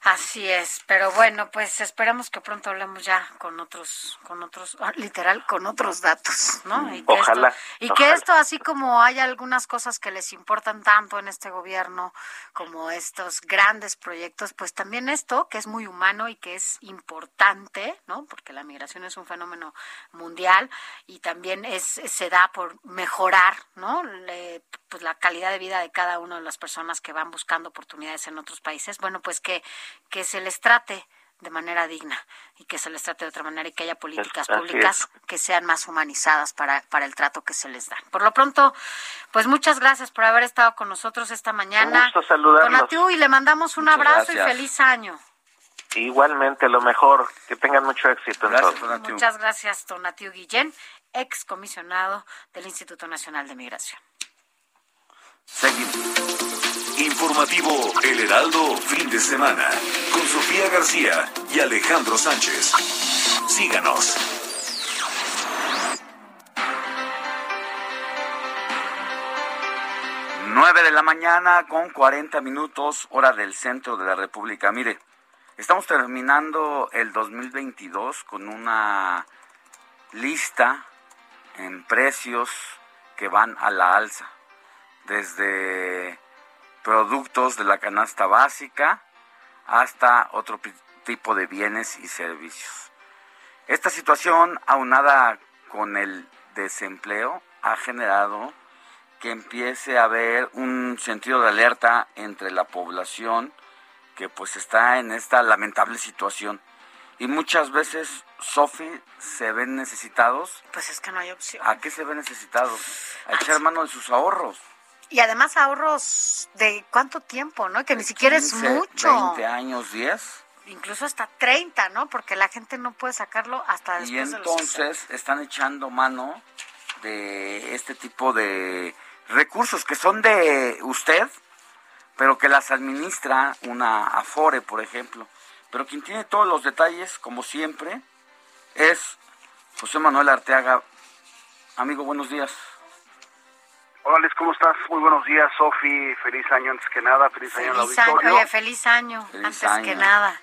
Así 0.03 0.49
es, 0.49 0.81
pero 0.87 1.13
bueno, 1.13 1.51
pues 1.51 1.83
esperamos 1.83 2.31
que 2.31 2.41
pronto 2.41 2.71
hablemos 2.71 3.05
ya 3.05 3.29
con 3.37 3.61
otros, 3.61 4.19
con 4.27 4.43
otros, 4.43 4.79
ah, 4.81 4.93
literal, 4.97 5.45
con 5.45 5.67
otros 5.67 6.01
datos, 6.01 6.63
¿no? 6.65 6.95
Y 6.95 7.03
que 7.03 7.13
ojalá. 7.13 7.49
Esto, 7.49 7.61
y 7.81 7.91
que 7.91 8.13
esto, 8.13 8.33
así 8.33 8.59
como 8.59 9.03
hay 9.03 9.19
algunas 9.19 9.67
cosas 9.67 9.99
que 9.99 10.11
les 10.11 10.33
importan 10.33 10.83
tanto 10.83 11.19
en 11.19 11.29
este 11.29 11.51
gobierno, 11.51 12.15
como 12.55 12.91
estos 12.91 13.43
grandes 13.43 13.97
proyectos, 13.97 14.55
pues 14.55 14.73
también 14.73 15.11
esto, 15.11 15.49
que 15.49 15.59
es 15.59 15.67
muy 15.67 15.87
humano 15.87 16.31
y 16.31 16.37
que 16.37 16.55
es 16.55 16.79
importante, 16.81 18.01
¿no? 18.07 18.25
Porque 18.25 18.55
la 18.55 18.65
migración 18.65 19.05
es 19.05 19.19
un 19.19 19.27
fenómeno 19.27 19.75
mundial 20.13 20.71
y 21.07 21.19
también 21.19 21.67
es, 21.67 21.85
se 21.85 22.31
da 22.31 22.51
por 22.55 22.83
mejorar, 22.87 23.55
¿no? 23.75 24.03
Le, 24.03 24.63
pues 24.91 25.03
la 25.03 25.15
calidad 25.15 25.51
de 25.51 25.59
vida 25.59 25.81
de 25.81 25.91
cada 25.91 26.19
una 26.19 26.37
de 26.37 26.43
las 26.43 26.59
personas 26.59 27.01
que 27.01 27.13
van 27.13 27.31
buscando 27.31 27.71
oportunidades 27.71 28.27
en 28.27 28.39
otros 28.39 28.61
países. 28.61 28.99
Bueno, 28.99 29.21
pues 29.21 29.41
que 29.41 29.63
que 30.11 30.25
se 30.25 30.41
les 30.41 30.61
trate 30.61 31.07
de 31.41 31.51
manera 31.51 31.87
digna 31.87 32.19
y 32.59 32.65
que 32.65 32.79
se 32.79 32.91
les 32.91 33.03
trate 33.03 33.25
de 33.25 33.31
otra 33.31 33.43
manera 33.43 33.69
y 33.69 33.73
que 33.73 33.85
haya 33.85 33.95
políticas 33.95 34.47
públicas 34.47 35.09
que 35.27 35.39
sean 35.39 35.65
más 35.65 35.89
humanizadas 35.89 36.53
para, 36.53 36.83
para 36.91 37.07
el 37.07 37.15
trato 37.15 37.43
que 37.43 37.55
se 37.55 37.69
les 37.69 37.89
da. 37.89 37.97
Por 38.11 38.23
lo 38.23 38.33
pronto, 38.33 38.75
pues 39.31 39.47
muchas 39.47 39.81
gracias 39.81 40.11
por 40.11 40.25
haber 40.25 40.43
estado 40.43 40.75
con 40.75 40.89
nosotros 40.89 41.31
esta 41.31 41.53
mañana. 41.53 42.13
Un 42.15 42.79
gusto 42.79 43.11
y 43.11 43.17
le 43.17 43.29
mandamos 43.29 43.77
un 43.77 43.89
abrazo 43.89 44.33
y 44.33 44.37
feliz 44.37 44.81
año. 44.81 45.19
Igualmente, 45.97 46.69
lo 46.69 46.81
mejor, 46.81 47.29
que 47.49 47.57
tengan 47.57 47.85
mucho 47.85 48.11
éxito 48.11 48.49
en 48.49 48.61
todo. 48.61 48.99
Muchas 49.01 49.39
gracias, 49.39 49.87
Tonatiu 49.87 50.31
Guillén, 50.31 50.73
ex 51.13 51.45
comisionado 51.45 52.25
del 52.53 52.67
Instituto 52.67 53.09
Nacional 53.09 53.49
de 53.49 53.57
Migración. 53.57 54.01
Seguimos. 55.53 56.99
Informativo 56.99 57.93
El 58.03 58.21
Heraldo, 58.21 58.77
fin 58.77 59.11
de 59.11 59.19
semana, 59.19 59.69
con 60.13 60.23
Sofía 60.23 60.69
García 60.71 61.33
y 61.53 61.61
Alejandro 61.61 62.17
Sánchez. 62.17 62.73
Síganos. 63.49 64.17
Nueve 70.49 70.83
de 70.83 70.91
la 70.91 71.03
mañana 71.03 71.67
con 71.69 71.91
40 71.91 72.41
minutos, 72.41 73.07
hora 73.11 73.33
del 73.33 73.55
centro 73.55 73.97
de 73.97 74.05
la 74.05 74.15
República. 74.15 74.73
Mire, 74.73 74.99
estamos 75.57 75.87
terminando 75.87 76.89
el 76.93 77.13
2022 77.13 78.25
con 78.25 78.49
una 78.49 79.27
lista 80.13 80.87
en 81.57 81.85
precios 81.85 82.51
que 83.17 83.29
van 83.29 83.57
a 83.59 83.71
la 83.71 83.97
alza. 83.97 84.29
Desde 85.11 86.21
productos 86.85 87.57
de 87.57 87.65
la 87.65 87.79
canasta 87.79 88.27
básica 88.27 89.03
hasta 89.67 90.29
otro 90.31 90.61
tipo 91.03 91.35
de 91.35 91.49
bienes 91.49 91.99
y 91.99 92.07
servicios. 92.07 92.93
Esta 93.67 93.91
situación, 93.91 94.61
aunada 94.67 95.41
con 95.67 95.97
el 95.97 96.29
desempleo, 96.55 97.43
ha 97.63 97.75
generado 97.75 98.53
que 99.19 99.33
empiece 99.33 99.99
a 99.99 100.05
haber 100.05 100.49
un 100.53 100.97
sentido 101.01 101.41
de 101.41 101.49
alerta 101.49 102.07
entre 102.15 102.53
la 102.53 102.63
población 102.63 103.53
que 104.15 104.29
pues 104.29 104.55
está 104.55 105.01
en 105.01 105.11
esta 105.11 105.43
lamentable 105.43 105.99
situación. 105.99 106.61
Y 107.19 107.27
muchas 107.27 107.73
veces, 107.73 108.25
Sofi, 108.39 108.89
se 109.19 109.51
ven 109.51 109.75
necesitados. 109.75 110.63
Pues 110.73 110.89
es 110.89 111.01
que 111.01 111.11
no 111.11 111.19
hay 111.19 111.33
opción. 111.33 111.67
¿A 111.67 111.79
qué 111.79 111.91
se 111.91 112.05
ven 112.05 112.19
necesitados? 112.19 112.81
A 113.27 113.35
echar 113.35 113.59
mano 113.59 113.83
de 113.83 113.89
sus 113.89 114.09
ahorros. 114.09 114.70
Y 115.11 115.19
además 115.21 115.57
ahorros 115.57 116.49
de 116.55 116.85
cuánto 116.91 117.21
tiempo, 117.21 117.69
¿no? 117.69 117.85
Que 117.85 117.97
ni 117.97 118.05
siquiera 118.05 118.37
es 118.37 118.53
15, 118.53 118.71
mucho. 118.71 119.13
20 119.35 119.47
años, 119.47 119.93
10. 119.93 120.45
Incluso 120.67 121.05
hasta 121.05 121.27
30, 121.39 121.89
¿no? 121.91 122.09
Porque 122.09 122.37
la 122.37 122.49
gente 122.49 122.79
no 122.79 122.93
puede 122.93 123.13
sacarlo 123.13 123.63
hasta 123.67 124.01
Y 124.01 124.13
después 124.15 124.31
de 124.31 124.39
los 124.39 124.47
entonces 124.47 125.11
están 125.11 125.43
echando 125.43 125.91
mano 125.91 126.41
de 127.03 127.75
este 127.75 127.97
tipo 127.97 128.33
de 128.33 128.95
recursos 129.29 129.85
que 129.85 129.97
son 129.97 130.23
de 130.23 130.79
usted, 130.83 131.29
pero 132.17 132.39
que 132.39 132.49
las 132.49 132.71
administra 132.71 133.57
una 133.63 134.07
Afore, 134.07 134.63
por 134.63 134.81
ejemplo. 134.81 135.27
Pero 135.73 135.87
quien 135.87 136.03
tiene 136.03 136.25
todos 136.25 136.47
los 136.47 136.63
detalles, 136.63 137.19
como 137.19 137.43
siempre, 137.43 138.01
es 138.75 139.17
José 139.81 139.99
Manuel 139.99 140.29
Arteaga. 140.29 140.83
Amigo, 141.77 142.05
buenos 142.05 142.29
días. 142.31 142.53
Hola, 144.03 144.17
Alex, 144.19 144.35
¿cómo 144.35 144.53
estás? 144.53 144.77
Muy 144.89 145.01
buenos 145.01 145.25
días, 145.27 145.51
Sofi. 145.57 146.15
Feliz 146.23 146.45
año 146.53 146.71
antes 146.73 146.89
que 146.91 147.03
nada. 147.03 147.29
Feliz, 147.31 147.57
año 147.57 147.71
al 147.73 147.77
Feliz 147.87 147.99
año, 147.99 148.13
auditorio. 148.13 148.37
oye, 148.37 148.47
feliz 148.47 148.87
año, 148.87 149.27
Feliz 149.27 149.45
antes 149.45 149.65
año. 149.65 149.85
que 149.85 149.95
nada. 149.97 150.41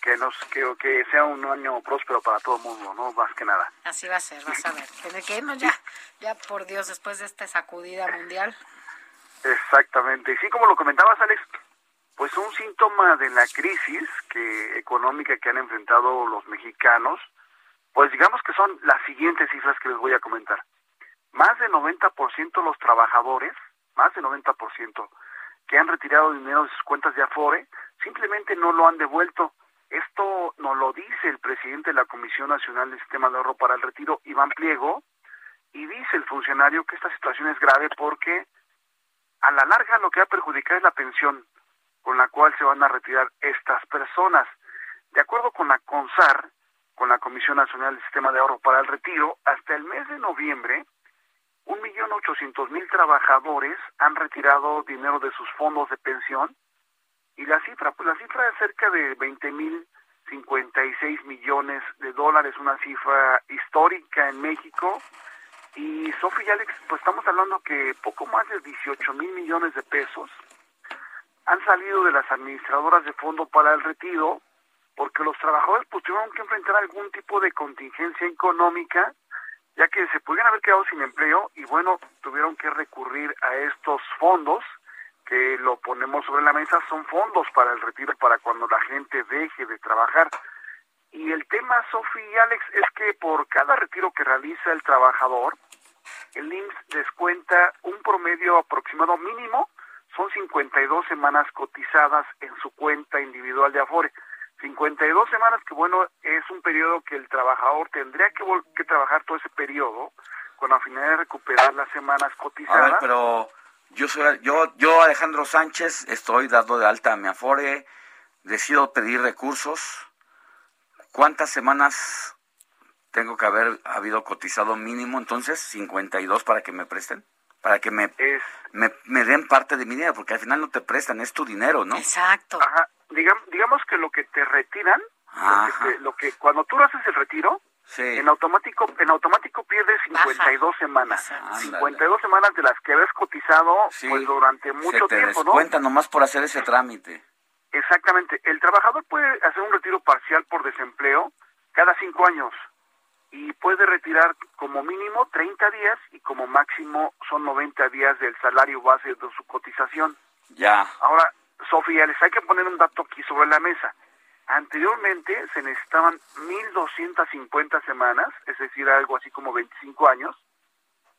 Que, 0.00 0.16
nos, 0.18 0.36
que, 0.52 0.62
que 0.78 1.04
sea 1.10 1.24
un 1.24 1.44
año 1.44 1.80
próspero 1.82 2.20
para 2.22 2.38
todo 2.38 2.56
el 2.56 2.62
mundo, 2.62 2.94
¿no? 2.94 3.12
Más 3.12 3.32
que 3.34 3.44
nada. 3.44 3.72
Así 3.84 4.06
va 4.06 4.16
a 4.16 4.20
ser, 4.20 4.42
vas 4.44 4.64
a 4.64 4.70
ver. 4.72 4.84
Tiene 5.02 5.20
que 5.22 5.38
irnos 5.38 5.58
ya, 5.58 5.72
ya 6.20 6.34
por 6.48 6.64
Dios, 6.66 6.86
después 6.86 7.18
de 7.18 7.24
esta 7.26 7.46
sacudida 7.48 8.06
mundial. 8.12 8.54
Exactamente. 9.42 10.32
Y 10.32 10.36
sí, 10.36 10.48
como 10.48 10.66
lo 10.66 10.76
comentabas, 10.76 11.20
Alex, 11.20 11.42
pues 12.14 12.36
un 12.36 12.52
síntoma 12.54 13.16
de 13.16 13.30
la 13.30 13.46
crisis 13.48 14.08
que, 14.30 14.78
económica 14.78 15.36
que 15.38 15.50
han 15.50 15.58
enfrentado 15.58 16.26
los 16.28 16.46
mexicanos, 16.46 17.18
pues 17.92 18.12
digamos 18.12 18.40
que 18.42 18.52
son 18.52 18.78
las 18.84 19.04
siguientes 19.06 19.50
cifras 19.50 19.76
que 19.80 19.88
les 19.88 19.98
voy 19.98 20.12
a 20.12 20.20
comentar. 20.20 20.62
Más 21.36 21.58
del 21.58 21.70
90% 21.70 22.50
de 22.54 22.62
los 22.62 22.78
trabajadores, 22.78 23.52
más 23.94 24.12
del 24.14 24.24
90% 24.24 25.08
que 25.68 25.78
han 25.78 25.86
retirado 25.86 26.32
dinero 26.32 26.62
de 26.62 26.70
sus 26.70 26.82
cuentas 26.82 27.14
de 27.14 27.22
Afore, 27.22 27.66
simplemente 28.02 28.56
no 28.56 28.72
lo 28.72 28.88
han 28.88 28.96
devuelto. 28.96 29.52
Esto 29.90 30.54
nos 30.56 30.76
lo 30.78 30.94
dice 30.94 31.28
el 31.28 31.38
presidente 31.38 31.90
de 31.90 31.94
la 31.94 32.06
Comisión 32.06 32.48
Nacional 32.48 32.88
del 32.88 33.00
Sistema 33.00 33.28
de 33.28 33.36
Ahorro 33.36 33.54
para 33.54 33.74
el 33.74 33.82
Retiro, 33.82 34.20
Iván 34.24 34.48
Pliego, 34.50 35.02
y 35.74 35.86
dice 35.86 36.16
el 36.16 36.24
funcionario 36.24 36.84
que 36.84 36.96
esta 36.96 37.12
situación 37.12 37.48
es 37.48 37.60
grave 37.60 37.90
porque 37.98 38.46
a 39.42 39.50
la 39.50 39.66
larga 39.66 39.98
lo 39.98 40.10
que 40.10 40.20
va 40.20 40.24
a 40.24 40.28
perjudicar 40.28 40.78
es 40.78 40.82
la 40.84 40.92
pensión 40.92 41.44
con 42.00 42.16
la 42.16 42.28
cual 42.28 42.54
se 42.56 42.64
van 42.64 42.82
a 42.82 42.88
retirar 42.88 43.28
estas 43.40 43.84
personas. 43.86 44.48
De 45.10 45.20
acuerdo 45.20 45.50
con 45.50 45.68
la 45.68 45.78
CONSAR, 45.80 46.48
con 46.94 47.10
la 47.10 47.18
Comisión 47.18 47.58
Nacional 47.58 47.94
del 47.94 48.04
Sistema 48.04 48.32
de 48.32 48.38
Ahorro 48.38 48.58
para 48.60 48.80
el 48.80 48.86
Retiro, 48.86 49.36
hasta 49.44 49.74
el 49.74 49.84
mes 49.84 50.08
de 50.08 50.18
noviembre, 50.18 50.86
un 51.66 51.82
millón 51.82 52.12
ochocientos 52.12 52.70
mil 52.70 52.88
trabajadores 52.88 53.78
han 53.98 54.16
retirado 54.16 54.82
dinero 54.82 55.18
de 55.18 55.30
sus 55.32 55.48
fondos 55.52 55.88
de 55.90 55.96
pensión 55.98 56.56
y 57.36 57.44
la 57.44 57.60
cifra, 57.60 57.92
pues 57.92 58.08
la 58.08 58.16
cifra 58.16 58.48
es 58.48 58.58
cerca 58.58 58.88
de 58.90 59.14
veinte 59.14 59.52
mil 59.52 59.86
cincuenta 60.28 60.84
y 60.84 60.92
seis 60.94 61.22
millones 61.24 61.82
de 61.98 62.12
dólares, 62.12 62.54
una 62.58 62.76
cifra 62.78 63.42
histórica 63.48 64.28
en 64.28 64.40
México. 64.40 65.00
Y 65.76 66.10
Sofía 66.20 66.46
y 66.46 66.50
Alex, 66.50 66.74
pues 66.88 67.00
estamos 67.00 67.26
hablando 67.26 67.60
que 67.60 67.94
poco 68.02 68.26
más 68.26 68.48
de 68.48 68.60
18 68.60 69.12
mil 69.14 69.30
millones 69.32 69.74
de 69.74 69.82
pesos 69.82 70.30
han 71.44 71.62
salido 71.64 72.02
de 72.04 72.12
las 72.12 72.30
administradoras 72.32 73.04
de 73.04 73.12
fondo 73.12 73.46
para 73.46 73.74
el 73.74 73.82
retiro 73.82 74.40
porque 74.96 75.22
los 75.22 75.36
trabajadores 75.38 75.86
pues 75.90 76.02
tuvieron 76.02 76.30
que 76.32 76.40
enfrentar 76.40 76.76
algún 76.76 77.10
tipo 77.10 77.38
de 77.40 77.52
contingencia 77.52 78.26
económica 78.26 79.12
ya 79.76 79.88
que 79.88 80.06
se 80.08 80.20
pudieran 80.20 80.48
haber 80.48 80.62
quedado 80.62 80.84
sin 80.86 81.02
empleo 81.02 81.50
y 81.54 81.64
bueno, 81.64 82.00
tuvieron 82.22 82.56
que 82.56 82.70
recurrir 82.70 83.34
a 83.42 83.54
estos 83.56 84.00
fondos 84.18 84.64
que 85.26 85.58
lo 85.58 85.76
ponemos 85.76 86.24
sobre 86.24 86.44
la 86.44 86.52
mesa, 86.52 86.78
son 86.88 87.04
fondos 87.06 87.46
para 87.54 87.72
el 87.72 87.80
retiro 87.80 88.14
para 88.18 88.38
cuando 88.38 88.66
la 88.68 88.80
gente 88.82 89.22
deje 89.24 89.66
de 89.66 89.78
trabajar. 89.78 90.28
Y 91.10 91.32
el 91.32 91.46
tema, 91.48 91.84
Sofi 91.90 92.20
y 92.20 92.38
Alex, 92.38 92.64
es 92.74 92.84
que 92.94 93.14
por 93.14 93.46
cada 93.48 93.76
retiro 93.76 94.12
que 94.12 94.24
realiza 94.24 94.72
el 94.72 94.82
trabajador, 94.82 95.56
el 96.34 96.52
IMSS 96.52 96.88
descuenta 96.88 97.72
un 97.82 98.00
promedio 98.02 98.58
aproximado 98.58 99.16
mínimo, 99.16 99.68
son 100.14 100.30
52 100.30 101.06
semanas 101.06 101.50
cotizadas 101.52 102.26
en 102.40 102.54
su 102.62 102.70
cuenta 102.70 103.20
individual 103.20 103.72
de 103.72 103.80
Afore. 103.80 104.12
52 104.60 105.30
semanas 105.30 105.60
que 105.66 105.74
bueno, 105.74 106.04
es 106.22 106.50
un 106.50 106.62
periodo 106.62 107.02
que 107.02 107.16
el 107.16 107.28
trabajador 107.28 107.88
tendría 107.90 108.30
que, 108.30 108.42
vol- 108.44 108.64
que 108.74 108.84
trabajar 108.84 109.22
todo 109.24 109.36
ese 109.36 109.48
periodo 109.50 110.12
con 110.56 110.70
la 110.70 110.80
finalidad 110.80 111.10
de 111.12 111.16
recuperar 111.18 111.74
las 111.74 111.90
semanas 111.90 112.32
A 112.32 112.36
cotizadas. 112.42 112.90
ver, 112.92 112.96
pero 113.00 113.48
yo 113.90 114.08
soy 114.08 114.38
yo 114.40 114.72
yo 114.76 115.02
Alejandro 115.02 115.44
Sánchez 115.44 116.08
estoy 116.08 116.48
dado 116.48 116.78
de 116.78 116.86
alta 116.86 117.12
a 117.12 117.16
mi 117.16 117.28
Afore, 117.28 117.86
decido 118.44 118.92
pedir 118.92 119.20
recursos. 119.20 120.06
¿Cuántas 121.12 121.50
semanas 121.50 122.36
tengo 123.10 123.36
que 123.36 123.46
haber 123.46 123.80
habido 123.84 124.24
cotizado 124.24 124.76
mínimo 124.76 125.18
entonces 125.18 125.60
52 125.60 126.44
para 126.44 126.62
que 126.62 126.72
me 126.72 126.86
presten? 126.86 127.24
Para 127.62 127.78
que 127.78 127.90
me, 127.90 128.12
me, 128.72 128.92
me 129.04 129.24
den 129.24 129.48
parte 129.48 129.76
de 129.76 129.86
mi 129.86 129.94
dinero, 129.96 130.14
porque 130.14 130.34
al 130.34 130.40
final 130.40 130.60
no 130.60 130.68
te 130.68 130.80
prestan, 130.82 131.20
es 131.20 131.32
tu 131.32 131.44
dinero, 131.44 131.84
¿no? 131.84 131.96
Exacto. 131.96 132.58
Ajá. 132.60 132.88
Digam- 133.10 133.44
digamos 133.48 133.82
que 133.88 133.96
lo 133.98 134.10
que 134.10 134.24
te 134.24 134.44
retiran, 134.44 135.00
lo 135.34 135.66
que, 135.66 135.72
te- 135.92 135.98
lo 136.00 136.16
que 136.16 136.32
cuando 136.32 136.64
tú 136.64 136.78
haces 136.80 137.00
el 137.06 137.14
retiro, 137.14 137.60
en 137.98 138.28
automático 138.28 138.86
en 138.98 139.10
automático 139.10 139.62
pierdes 139.64 140.00
52 140.06 140.76
semanas. 140.78 141.32
52 141.60 142.20
semanas 142.20 142.50
de 142.54 142.62
las 142.62 142.78
que 142.80 142.92
habías 142.92 143.12
cotizado 143.12 143.76
pues 144.08 144.26
durante 144.26 144.72
mucho 144.72 144.90
Se 144.90 144.98
te 145.06 145.16
tiempo, 145.16 145.44
¿no? 145.44 145.52
descuenta 145.52 145.78
nomás 145.78 146.08
por 146.08 146.22
hacer 146.24 146.42
ese 146.42 146.62
trámite. 146.62 147.22
Exactamente. 147.72 148.40
El 148.44 148.58
trabajador 148.60 149.04
puede 149.04 149.26
hacer 149.44 149.62
un 149.62 149.72
retiro 149.72 150.00
parcial 150.00 150.44
por 150.46 150.62
desempleo 150.64 151.32
cada 151.72 151.94
cinco 152.00 152.26
años 152.26 152.52
y 153.30 153.52
puede 153.54 153.84
retirar 153.86 154.34
como 154.56 154.82
mínimo 154.82 155.28
30 155.28 155.70
días 155.70 155.98
y 156.10 156.20
como 156.20 156.46
máximo 156.46 157.12
son 157.28 157.44
90 157.44 157.88
días 157.90 158.18
del 158.18 158.34
salario 158.40 158.80
base 158.80 159.10
de 159.10 159.28
su 159.36 159.44
cotización. 159.44 160.16
Ya. 160.50 160.86
Ahora, 161.00 161.30
Sofía, 161.70 162.06
les 162.06 162.20
hay 162.22 162.30
que 162.30 162.42
poner 162.42 162.66
un 162.66 162.78
dato 162.78 163.02
aquí 163.02 163.22
sobre 163.22 163.48
la 163.48 163.60
mesa. 163.60 163.94
Anteriormente 164.46 165.34
se 165.52 165.62
necesitaban 165.62 166.18
1.250 166.36 167.84
semanas, 167.84 168.28
es 168.46 168.56
decir, 168.58 168.88
algo 168.88 169.16
así 169.16 169.30
como 169.30 169.52
25 169.52 170.08
años, 170.08 170.36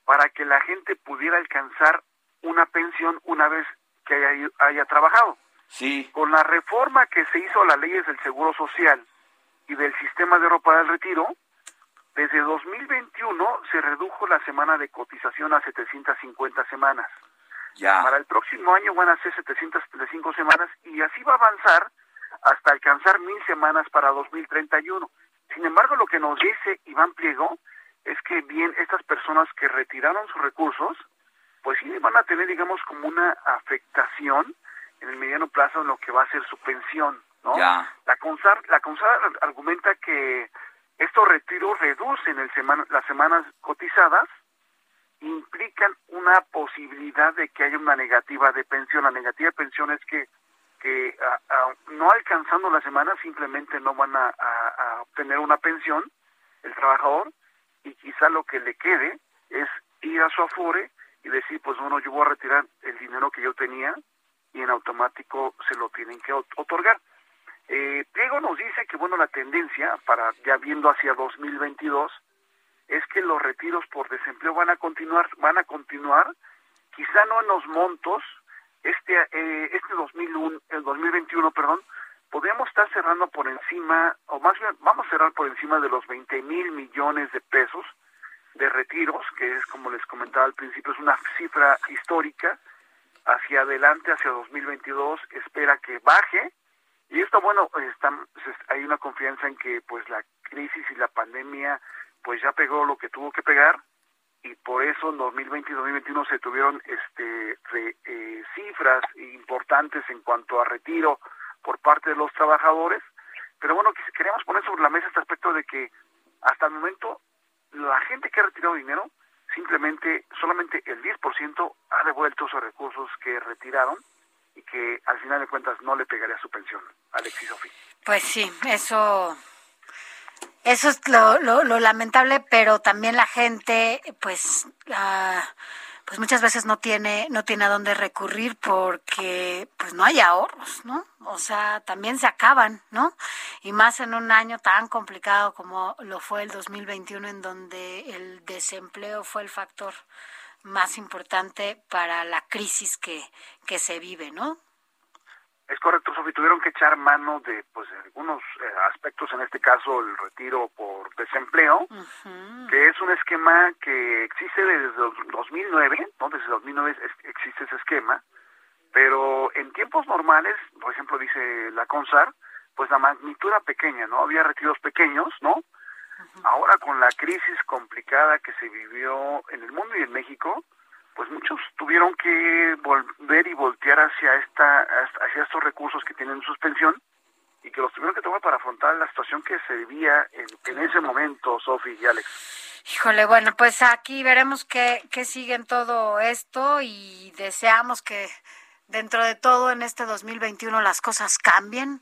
para 0.05 0.29
que 0.29 0.45
la 0.45 0.61
gente 0.61 0.95
pudiera 0.95 1.37
alcanzar 1.37 2.03
una 2.43 2.65
pensión 2.67 3.19
una 3.25 3.49
vez 3.49 3.67
que 4.05 4.15
haya, 4.15 4.49
haya 4.59 4.85
trabajado. 4.85 5.37
Sí. 5.67 6.09
Con 6.13 6.31
la 6.31 6.43
reforma 6.43 7.07
que 7.07 7.25
se 7.25 7.39
hizo 7.39 7.61
a 7.61 7.65
las 7.65 7.79
leyes 7.79 8.05
del 8.05 8.17
Seguro 8.19 8.53
Social 8.53 9.05
y 9.67 9.75
del 9.75 9.93
sistema 9.97 10.39
de 10.39 10.47
ropa 10.47 10.77
del 10.77 10.87
retiro, 10.87 11.27
desde 12.15 12.39
2021 12.39 13.61
se 13.71 13.81
redujo 13.81 14.25
la 14.27 14.39
semana 14.45 14.77
de 14.77 14.87
cotización 14.89 15.53
a 15.53 15.61
750 15.61 16.65
semanas. 16.69 17.07
Ya. 17.77 18.03
Para 18.03 18.17
el 18.17 18.25
próximo 18.25 18.73
año 18.73 18.93
van 18.93 19.09
a 19.09 19.21
ser 19.21 19.33
775 19.35 20.33
semanas 20.33 20.69
y 20.83 21.01
así 21.01 21.23
va 21.23 21.33
a 21.33 21.35
avanzar 21.35 21.91
hasta 22.43 22.71
alcanzar 22.71 23.19
mil 23.19 23.43
semanas 23.45 23.87
para 23.89 24.09
2031. 24.09 25.09
Sin 25.53 25.65
embargo, 25.65 25.95
lo 25.95 26.05
que 26.05 26.19
nos 26.19 26.37
dice 26.39 26.81
Iván 26.85 27.13
Pliego 27.13 27.57
es 28.03 28.17
que 28.21 28.41
bien 28.41 28.73
estas 28.79 29.03
personas 29.03 29.47
que 29.59 29.67
retiraron 29.67 30.27
sus 30.27 30.41
recursos, 30.41 30.97
pues 31.61 31.77
sí 31.79 31.97
van 31.99 32.15
a 32.15 32.23
tener, 32.23 32.47
digamos, 32.47 32.81
como 32.83 33.07
una 33.07 33.31
afectación 33.45 34.55
en 35.01 35.09
el 35.09 35.17
mediano 35.17 35.47
plazo 35.47 35.81
en 35.81 35.87
lo 35.87 35.97
que 35.97 36.11
va 36.11 36.23
a 36.23 36.29
ser 36.29 36.43
su 36.47 36.57
pensión, 36.57 37.21
¿no? 37.43 37.57
Ya. 37.57 37.91
La 38.05 38.17
CONSAR, 38.17 38.67
la 38.69 38.79
CONSAR 38.79 39.19
argumenta 39.41 39.93
que 39.95 40.49
estos 40.97 41.27
retiros 41.27 41.79
reducen 41.79 42.39
el 42.39 42.51
semana, 42.53 42.85
las 42.89 43.05
semanas 43.05 43.45
cotizadas, 43.61 44.27
implican 45.21 45.91
una 46.09 46.41
posibilidad 46.51 47.33
de 47.33 47.49
que 47.49 47.63
haya 47.63 47.77
una 47.77 47.95
negativa 47.95 48.51
de 48.51 48.63
pensión. 48.63 49.03
La 49.03 49.11
negativa 49.11 49.49
de 49.49 49.53
pensión 49.53 49.91
es 49.91 49.99
que, 50.05 50.27
que 50.79 51.17
ah, 51.49 51.73
no 51.91 52.09
alcanzando 52.09 52.69
la 52.69 52.81
semana 52.81 53.13
simplemente 53.21 53.79
no 53.79 53.93
van 53.95 54.15
a, 54.15 54.27
a- 54.37 54.67
a 54.77 55.01
obtener 55.01 55.39
una 55.39 55.57
pensión 55.57 56.03
el 56.63 56.73
trabajador 56.75 57.31
y 57.83 57.93
quizá 57.95 58.29
lo 58.29 58.43
que 58.43 58.59
le 58.59 58.75
quede 58.75 59.19
es 59.49 59.67
ir 60.01 60.21
a 60.21 60.29
su 60.29 60.41
afore 60.43 60.91
y 61.23 61.29
decir, 61.29 61.59
pues 61.61 61.77
bueno, 61.79 61.99
yo 61.99 62.11
voy 62.11 62.21
a 62.25 62.29
retirar 62.29 62.65
el 62.83 62.97
dinero 62.99 63.31
que 63.31 63.41
yo 63.41 63.53
tenía 63.53 63.93
y 64.53 64.61
en 64.61 64.69
automático 64.69 65.55
se 65.67 65.75
lo 65.75 65.89
tienen 65.89 66.19
que 66.21 66.33
ot- 66.33 66.45
otorgar. 66.57 66.99
Eh, 67.69 68.05
Diego 68.13 68.39
nos 68.39 68.57
dice 68.57 68.85
que 68.87 68.97
bueno 68.97 69.17
la 69.17 69.27
tendencia 69.27 69.97
para 70.05 70.31
ya 70.45 70.57
viendo 70.57 70.89
hacia 70.89 71.13
2022 71.13 72.11
es 72.87 73.05
que 73.07 73.21
los 73.21 73.41
retiros 73.41 73.85
por 73.87 74.09
desempleo 74.09 74.53
van 74.53 74.69
a 74.69 74.77
continuar 74.77 75.29
van 75.37 75.57
a 75.57 75.63
continuar 75.63 76.31
quizá 76.95 77.25
no 77.25 77.41
en 77.41 77.47
los 77.47 77.65
montos, 77.67 78.23
este 78.83 79.13
eh, 79.31 79.69
este 79.71 79.93
2001, 79.93 80.59
el 80.69 80.83
2021, 80.83 81.51
perdón, 81.51 81.81
podríamos 82.31 82.67
estar 82.67 82.89
cerrando 82.91 83.27
por 83.27 83.47
encima, 83.47 84.15
o 84.27 84.39
más 84.39 84.59
bien 84.59 84.75
vamos 84.79 85.05
a 85.05 85.09
cerrar 85.09 85.31
por 85.33 85.47
encima 85.47 85.79
de 85.79 85.89
los 85.89 86.05
20 86.07 86.41
mil 86.41 86.71
millones 86.71 87.31
de 87.31 87.41
pesos 87.41 87.85
de 88.55 88.67
retiros, 88.69 89.23
que 89.37 89.55
es 89.55 89.65
como 89.67 89.91
les 89.91 90.03
comentaba 90.07 90.45
al 90.45 90.53
principio, 90.53 90.91
es 90.91 90.99
una 90.99 91.17
cifra 91.37 91.77
histórica, 91.89 92.57
hacia 93.25 93.61
adelante, 93.61 94.11
hacia 94.11 94.31
2022, 94.31 95.19
espera 95.31 95.77
que 95.77 95.99
baje, 95.99 96.53
y 97.09 97.21
esto, 97.21 97.39
bueno, 97.39 97.69
está, 97.89 98.11
hay 98.69 98.83
una 98.83 98.97
confianza 98.97 99.47
en 99.47 99.55
que 99.57 99.81
pues 99.81 100.07
la 100.09 100.23
crisis 100.43 100.85
y 100.89 100.95
la 100.95 101.07
pandemia 101.07 101.79
pues 102.27 102.41
ya 102.41 102.51
pegó 102.51 102.83
lo 102.83 102.97
que 102.97 103.07
tuvo 103.07 103.31
que 103.31 103.41
pegar, 103.41 103.79
y 104.43 104.53
por 104.55 104.83
eso 104.83 105.11
en 105.11 105.17
2020 105.17 105.71
y 105.71 105.75
2021 105.75 106.25
se 106.25 106.39
tuvieron 106.39 106.81
este 106.85 107.57
eh, 108.03 108.43
cifras 108.53 109.01
importantes 109.15 110.03
en 110.09 110.19
cuanto 110.23 110.59
a 110.59 110.65
retiro 110.65 111.21
por 111.63 111.79
parte 111.79 112.09
de 112.09 112.17
los 112.17 112.29
trabajadores, 112.33 113.01
pero 113.61 113.75
bueno, 113.75 113.93
queríamos 114.13 114.43
poner 114.43 114.61
sobre 114.65 114.83
la 114.83 114.89
mesa 114.89 115.07
este 115.07 115.21
aspecto 115.21 115.53
de 115.53 115.63
que 115.63 115.89
hasta 116.41 116.65
el 116.65 116.73
momento 116.73 117.21
la 117.71 118.01
gente 118.01 118.29
que 118.29 118.41
ha 118.41 118.47
retirado 118.47 118.75
dinero, 118.75 119.09
simplemente 119.55 120.25
solamente 120.37 120.83
el 120.85 121.01
10% 121.01 121.73
ha 121.91 122.05
devuelto 122.07 122.45
esos 122.45 122.61
recursos 122.61 123.09
que 123.23 123.39
retiraron 123.39 123.95
y 124.53 124.63
que 124.63 124.99
al 125.05 125.17
final 125.19 125.39
de 125.39 125.47
cuentas 125.47 125.81
no 125.81 125.95
le 125.95 126.05
pegaría 126.05 126.37
su 126.39 126.49
pensión, 126.49 126.81
Alexis 127.13 127.47
Sofía. 127.47 127.71
Pues 128.03 128.21
sí, 128.21 128.51
eso 128.67 129.37
eso 130.67 130.89
es 130.89 130.99
lo, 131.07 131.39
lo, 131.39 131.79
lamentable, 131.79 132.41
pero 132.41 132.79
también 132.79 133.15
la 133.15 133.25
gente, 133.25 134.01
pues, 134.19 134.67
pues 136.03 136.19
muchas 136.19 136.41
veces 136.41 136.65
no 136.65 136.77
tiene, 136.77 137.27
no 137.29 137.45
tiene 137.45 137.63
a 137.63 137.69
dónde 137.69 137.93
recurrir 137.93 138.57
porque, 138.57 139.69
pues, 139.77 139.93
no 139.93 140.03
hay 140.03 140.19
ahorros, 140.19 140.83
¿no? 140.83 141.05
O 141.25 141.37
sea, 141.37 141.79
también 141.85 142.19
se 142.19 142.27
acaban, 142.27 142.81
¿no? 142.91 143.15
Y 143.61 143.71
más 143.71 144.01
en 144.01 144.13
un 144.13 144.29
año 144.29 144.59
tan 144.59 144.89
complicado 144.89 145.53
como 145.53 145.95
lo 145.99 146.19
fue 146.19 146.43
el 146.43 146.49
2021, 146.49 147.29
en 147.29 147.41
donde 147.41 148.01
el 148.15 148.45
desempleo 148.45 149.23
fue 149.23 149.43
el 149.43 149.49
factor 149.49 149.93
más 150.63 150.97
importante 150.97 151.81
para 151.89 152.25
la 152.25 152.41
crisis 152.41 152.97
que, 152.97 153.23
que 153.65 153.79
se 153.79 153.99
vive, 153.99 154.31
¿no? 154.31 154.59
Es 155.67 155.79
correcto, 155.79 156.13
Sofi. 156.13 156.31
Tuvieron 156.31 156.61
que 156.61 156.69
echar 156.69 156.95
mano 156.95 157.41
de 157.41 157.63
pues 157.73 157.89
algunos 158.05 158.41
eh, 158.61 158.65
aspectos, 158.89 159.29
en 159.33 159.41
este 159.41 159.59
caso 159.59 159.99
el 159.99 160.17
retiro 160.17 160.69
por 160.75 161.13
desempleo, 161.15 161.87
que 162.69 162.87
es 162.87 163.01
un 163.01 163.11
esquema 163.11 163.71
que 163.81 164.23
existe 164.23 164.65
desde 164.65 164.95
2009, 165.31 166.07
¿no? 166.19 166.29
Desde 166.29 166.47
2009 166.47 166.95
existe 167.23 167.65
ese 167.65 167.75
esquema, 167.75 168.23
pero 168.93 169.51
en 169.55 169.71
tiempos 169.73 170.07
normales, 170.07 170.55
por 170.79 170.93
ejemplo, 170.93 171.17
dice 171.17 171.71
la 171.71 171.85
CONSAR, 171.85 172.33
pues 172.75 172.89
la 172.89 172.99
magnitud 172.99 173.49
era 173.49 173.59
pequeña, 173.59 174.07
¿no? 174.07 174.19
Había 174.19 174.43
retiros 174.43 174.79
pequeños, 174.79 175.33
¿no? 175.41 175.63
Ahora 176.43 176.77
con 176.77 176.99
la 176.99 177.09
crisis 177.09 177.63
complicada 177.65 178.39
que 178.39 178.53
se 178.53 178.69
vivió 178.69 179.43
en 179.49 179.63
el 179.63 179.71
mundo 179.71 179.95
y 179.97 180.03
en 180.03 180.13
México, 180.13 180.63
pues 181.17 181.29
muchos 181.31 181.59
tuvieron 181.77 182.13
que 182.15 182.75
volver 182.83 183.47
y 183.47 183.53
voltear 183.55 183.99
hacia 183.99 184.35
esta 184.35 184.81
hacia 184.81 185.43
estos 185.43 185.63
recursos 185.63 186.03
que 186.05 186.13
tienen 186.13 186.39
suspensión 186.43 186.95
y 187.63 187.71
que 187.71 187.81
los 187.81 187.91
tuvieron 187.91 188.13
que 188.13 188.21
tomar 188.21 188.39
para 188.39 188.57
afrontar 188.57 188.95
la 188.95 189.07
situación 189.09 189.41
que 189.41 189.57
se 189.67 189.75
vivía 189.75 190.27
en, 190.31 190.77
ese 190.77 191.01
momento, 191.01 191.59
Sofi 191.59 191.97
y 191.99 192.05
Alex. 192.05 192.83
Híjole, 192.93 193.25
bueno, 193.25 193.55
pues 193.57 193.81
aquí 193.81 194.23
veremos 194.23 194.63
qué, 194.63 195.01
qué 195.11 195.25
sigue 195.25 195.55
en 195.55 195.65
todo 195.65 196.19
esto 196.19 196.79
y 196.81 197.33
deseamos 197.35 198.01
que 198.03 198.29
dentro 198.87 199.23
de 199.23 199.35
todo 199.35 199.71
en 199.71 199.81
este 199.81 200.05
2021 200.05 200.81
las 200.81 201.01
cosas 201.01 201.37
cambien 201.37 202.01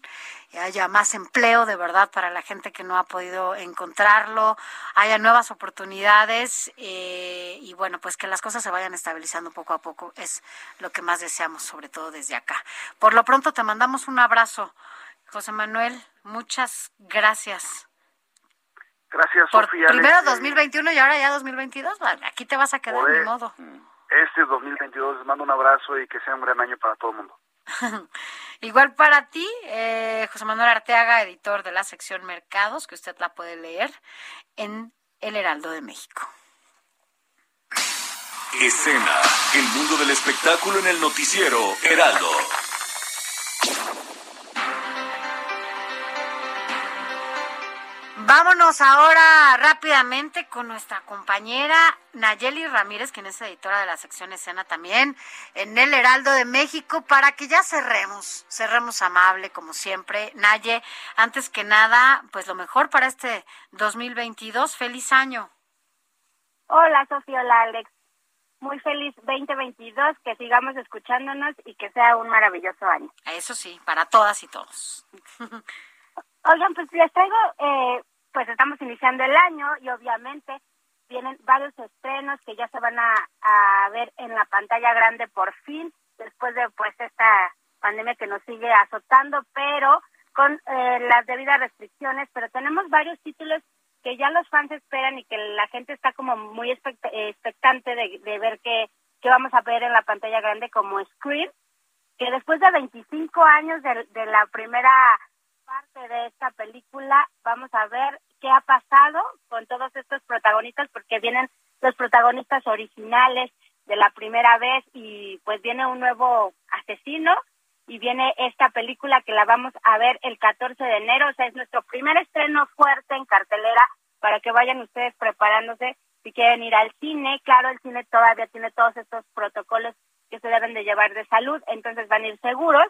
haya 0.60 0.88
más 0.88 1.14
empleo 1.14 1.66
de 1.66 1.76
verdad 1.76 2.10
para 2.12 2.30
la 2.30 2.42
gente 2.42 2.72
que 2.72 2.84
no 2.84 2.98
ha 2.98 3.04
podido 3.04 3.56
encontrarlo, 3.56 4.58
haya 4.96 5.18
nuevas 5.18 5.52
oportunidades 5.52 6.72
eh, 6.78 7.58
y 7.62 7.74
bueno, 7.74 8.00
pues 8.00 8.18
que 8.18 8.28
las 8.28 8.42
cosas 8.42 8.64
se 8.64 8.72
vayan 8.72 8.94
estabilizando 8.94 9.52
poco 9.52 9.74
a 9.74 9.80
poco 9.80 10.14
es 10.16 10.44
lo 10.80 10.92
que 10.92 11.02
más 11.02 11.20
deseamos, 11.20 11.64
sobre 11.64 11.90
todo 11.90 12.12
desde 12.12 12.36
acá. 12.36 12.64
Por 13.00 13.14
lo 13.14 13.24
pronto 13.24 13.54
te 13.54 13.64
mandamos 13.64 14.08
un 14.08 14.20
abrazo, 14.20 14.74
José 15.28 15.52
Manuel, 15.52 16.02
muchas 16.24 16.92
gracias. 17.00 17.88
Gracias, 19.10 19.50
Por 19.52 19.66
Sofía. 19.66 19.88
Primero 19.88 20.22
2021 20.24 20.92
y 20.92 20.98
ahora 20.98 21.18
ya 21.18 21.32
2022, 21.32 22.00
aquí 22.24 22.46
te 22.46 22.58
vas 22.58 22.74
a 22.74 22.80
quedar, 22.80 23.06
de 23.06 23.24
modo. 23.24 23.54
Este 24.10 24.46
2022 24.46 25.18
les 25.18 25.26
mando 25.26 25.44
un 25.44 25.52
abrazo 25.52 26.00
y 26.00 26.08
que 26.08 26.20
sea 26.22 26.36
un 26.36 26.42
gran 26.42 26.60
año 26.62 26.78
para 26.78 26.96
todo 26.96 27.12
el 27.12 27.18
mundo. 27.18 27.40
Igual 28.62 28.94
para 28.96 29.30
ti, 29.30 29.48
eh, 29.66 30.28
José 30.32 30.46
Manuel 30.46 30.70
Arteaga, 30.70 31.22
editor 31.24 31.64
de 31.64 31.72
la 31.72 31.84
sección 31.84 32.24
Mercados, 32.26 32.88
que 32.88 32.96
usted 32.96 33.16
la 33.20 33.34
puede 33.34 33.56
leer 33.56 33.92
en 34.56 34.94
El 35.20 35.36
Heraldo 35.36 35.72
de 35.72 35.82
México. 35.82 36.30
Escena, 38.62 39.22
el 39.56 39.64
mundo 39.76 39.98
del 39.98 40.12
espectáculo 40.12 40.80
en 40.80 40.88
el 40.88 41.02
noticiero 41.02 41.60
Heraldo. 41.84 42.30
Vámonos 48.38 48.82
ahora 48.82 49.56
rápidamente 49.56 50.46
con 50.50 50.68
nuestra 50.68 51.00
compañera 51.06 51.78
Nayeli 52.12 52.68
Ramírez, 52.68 53.14
quien 53.14 53.28
es 53.28 53.42
editora 53.42 53.80
de 53.80 53.86
la 53.86 53.96
sección 53.96 54.34
escena 54.34 54.66
también 54.66 55.16
en 55.54 55.78
el 55.78 55.94
Heraldo 55.94 56.34
de 56.34 56.44
México, 56.44 57.02
para 57.08 57.32
que 57.32 57.48
ya 57.48 57.64
cerremos, 57.64 58.46
cerremos 58.50 59.02
amable 59.02 59.52
como 59.52 59.72
siempre. 59.72 60.34
Naye, 60.36 60.84
antes 61.16 61.50
que 61.50 61.64
nada, 61.64 62.26
pues 62.34 62.46
lo 62.46 62.56
mejor 62.56 62.90
para 62.90 63.08
este 63.08 63.46
2022, 63.72 64.76
feliz 64.76 65.14
año. 65.14 65.50
Hola 66.68 67.06
Sofía, 67.08 67.40
hola 67.40 67.62
Alex. 67.62 67.90
Muy 68.60 68.82
feliz 68.82 69.16
2022, 69.16 70.18
que 70.26 70.36
sigamos 70.36 70.76
escuchándonos 70.76 71.56
y 71.64 71.74
que 71.76 71.90
sea 71.92 72.18
un 72.18 72.28
maravilloso 72.28 72.86
año. 72.86 73.10
Eso 73.28 73.56
sí, 73.56 73.80
para 73.86 74.08
todas 74.08 74.44
y 74.44 74.50
todos. 74.50 75.08
Oigan, 76.44 76.74
pues 76.76 76.92
les 76.92 77.12
traigo 77.14 77.36
eh, 77.60 78.04
pues 78.36 78.50
estamos 78.50 78.80
iniciando 78.82 79.24
el 79.24 79.34
año 79.34 79.66
y 79.80 79.88
obviamente 79.88 80.58
vienen 81.08 81.38
varios 81.46 81.74
estrenos 81.80 82.38
que 82.46 82.58
ya 82.58 82.68
se 82.68 82.82
van 82.82 83.00
a, 83.00 83.90
ver 83.94 84.12
en 84.18 84.36
la 84.36 84.44
pantalla 84.44 84.94
grande 84.94 85.30
por 85.30 85.54
fin, 85.64 85.94
después 86.18 86.54
de 86.54 86.70
pues 86.76 86.94
esta 87.00 87.54
pandemia 87.80 88.16
que 88.16 88.28
nos 88.28 88.44
sigue 88.44 88.70
azotando, 88.70 89.42
pero 89.54 90.02
con 90.34 90.52
eh, 90.52 91.00
las 91.08 91.26
debidas 91.28 91.62
restricciones, 91.62 92.28
pero 92.34 92.50
tenemos 92.50 92.90
varios 92.90 93.18
títulos 93.22 93.64
que 94.04 94.18
ya 94.18 94.30
los 94.32 94.50
fans 94.50 94.70
esperan 94.72 95.18
y 95.18 95.24
que 95.24 95.38
la 95.38 95.68
gente 95.68 95.94
está 95.94 96.12
como 96.12 96.36
muy 96.36 96.72
expectante 96.72 97.96
de, 97.96 98.20
de 98.20 98.40
ver 98.40 98.60
qué, 98.62 98.88
qué 99.22 99.30
vamos 99.30 99.54
a 99.54 99.62
ver 99.62 99.82
en 99.82 99.94
la 99.94 100.02
pantalla 100.02 100.42
grande 100.42 100.70
como 100.70 101.02
Scream, 101.06 101.50
que 102.18 102.30
después 102.32 102.60
de 102.60 102.70
25 102.70 103.44
años 103.46 103.82
de, 103.82 104.04
de 104.12 104.26
la 104.26 104.46
primera 104.48 104.92
de 106.02 106.28
esta 106.28 106.52
película 106.52 107.26
vamos 107.44 107.70
a 107.74 107.88
ver 107.88 108.20
qué 108.42 108.50
ha 108.50 108.60
pasado 108.62 109.20
con 109.48 109.66
todos 109.66 109.96
estos 109.96 110.22
protagonistas 110.24 110.90
porque 110.92 111.20
vienen 111.20 111.50
los 111.82 111.96
protagonistas 111.96 112.68
originales 112.68 113.52
de 113.86 113.96
la 113.96 114.10
primera 114.10 114.58
vez 114.58 114.84
y 114.94 115.40
pues 115.46 115.62
viene 115.62 115.86
un 115.88 116.00
nuevo 116.00 116.54
asesino 116.82 117.34
y 117.88 117.98
viene 117.98 118.34
esta 118.38 118.70
película 118.70 119.22
que 119.22 119.32
la 119.32 119.46
vamos 119.46 119.72
a 119.84 119.98
ver 119.98 120.20
el 120.24 120.38
14 120.38 120.84
de 120.84 120.98
enero, 120.98 121.30
o 121.30 121.34
sea, 121.34 121.48
es 121.48 121.56
nuestro 121.56 121.82
primer 121.84 122.18
estreno 122.18 122.66
fuerte 122.76 123.16
en 123.16 123.26
cartelera 123.26 123.88
para 124.20 124.40
que 124.40 124.52
vayan 124.52 124.82
ustedes 124.82 125.16
preparándose 125.16 125.96
si 126.24 126.34
quieren 126.34 126.64
ir 126.64 126.74
al 126.74 126.92
cine. 127.00 127.40
Claro, 127.44 127.70
el 127.70 127.80
cine 127.80 128.04
todavía 128.06 128.48
tiene 128.48 128.72
todos 128.72 128.98
estos 128.98 129.24
protocolos 129.36 129.96
que 130.32 130.40
se 130.40 130.48
deben 130.48 130.74
de 130.74 130.84
llevar 130.84 131.14
de 131.14 131.26
salud, 131.28 131.62
entonces 131.68 132.08
van 132.08 132.24
a 132.24 132.28
ir 132.28 132.40
seguros 132.40 132.88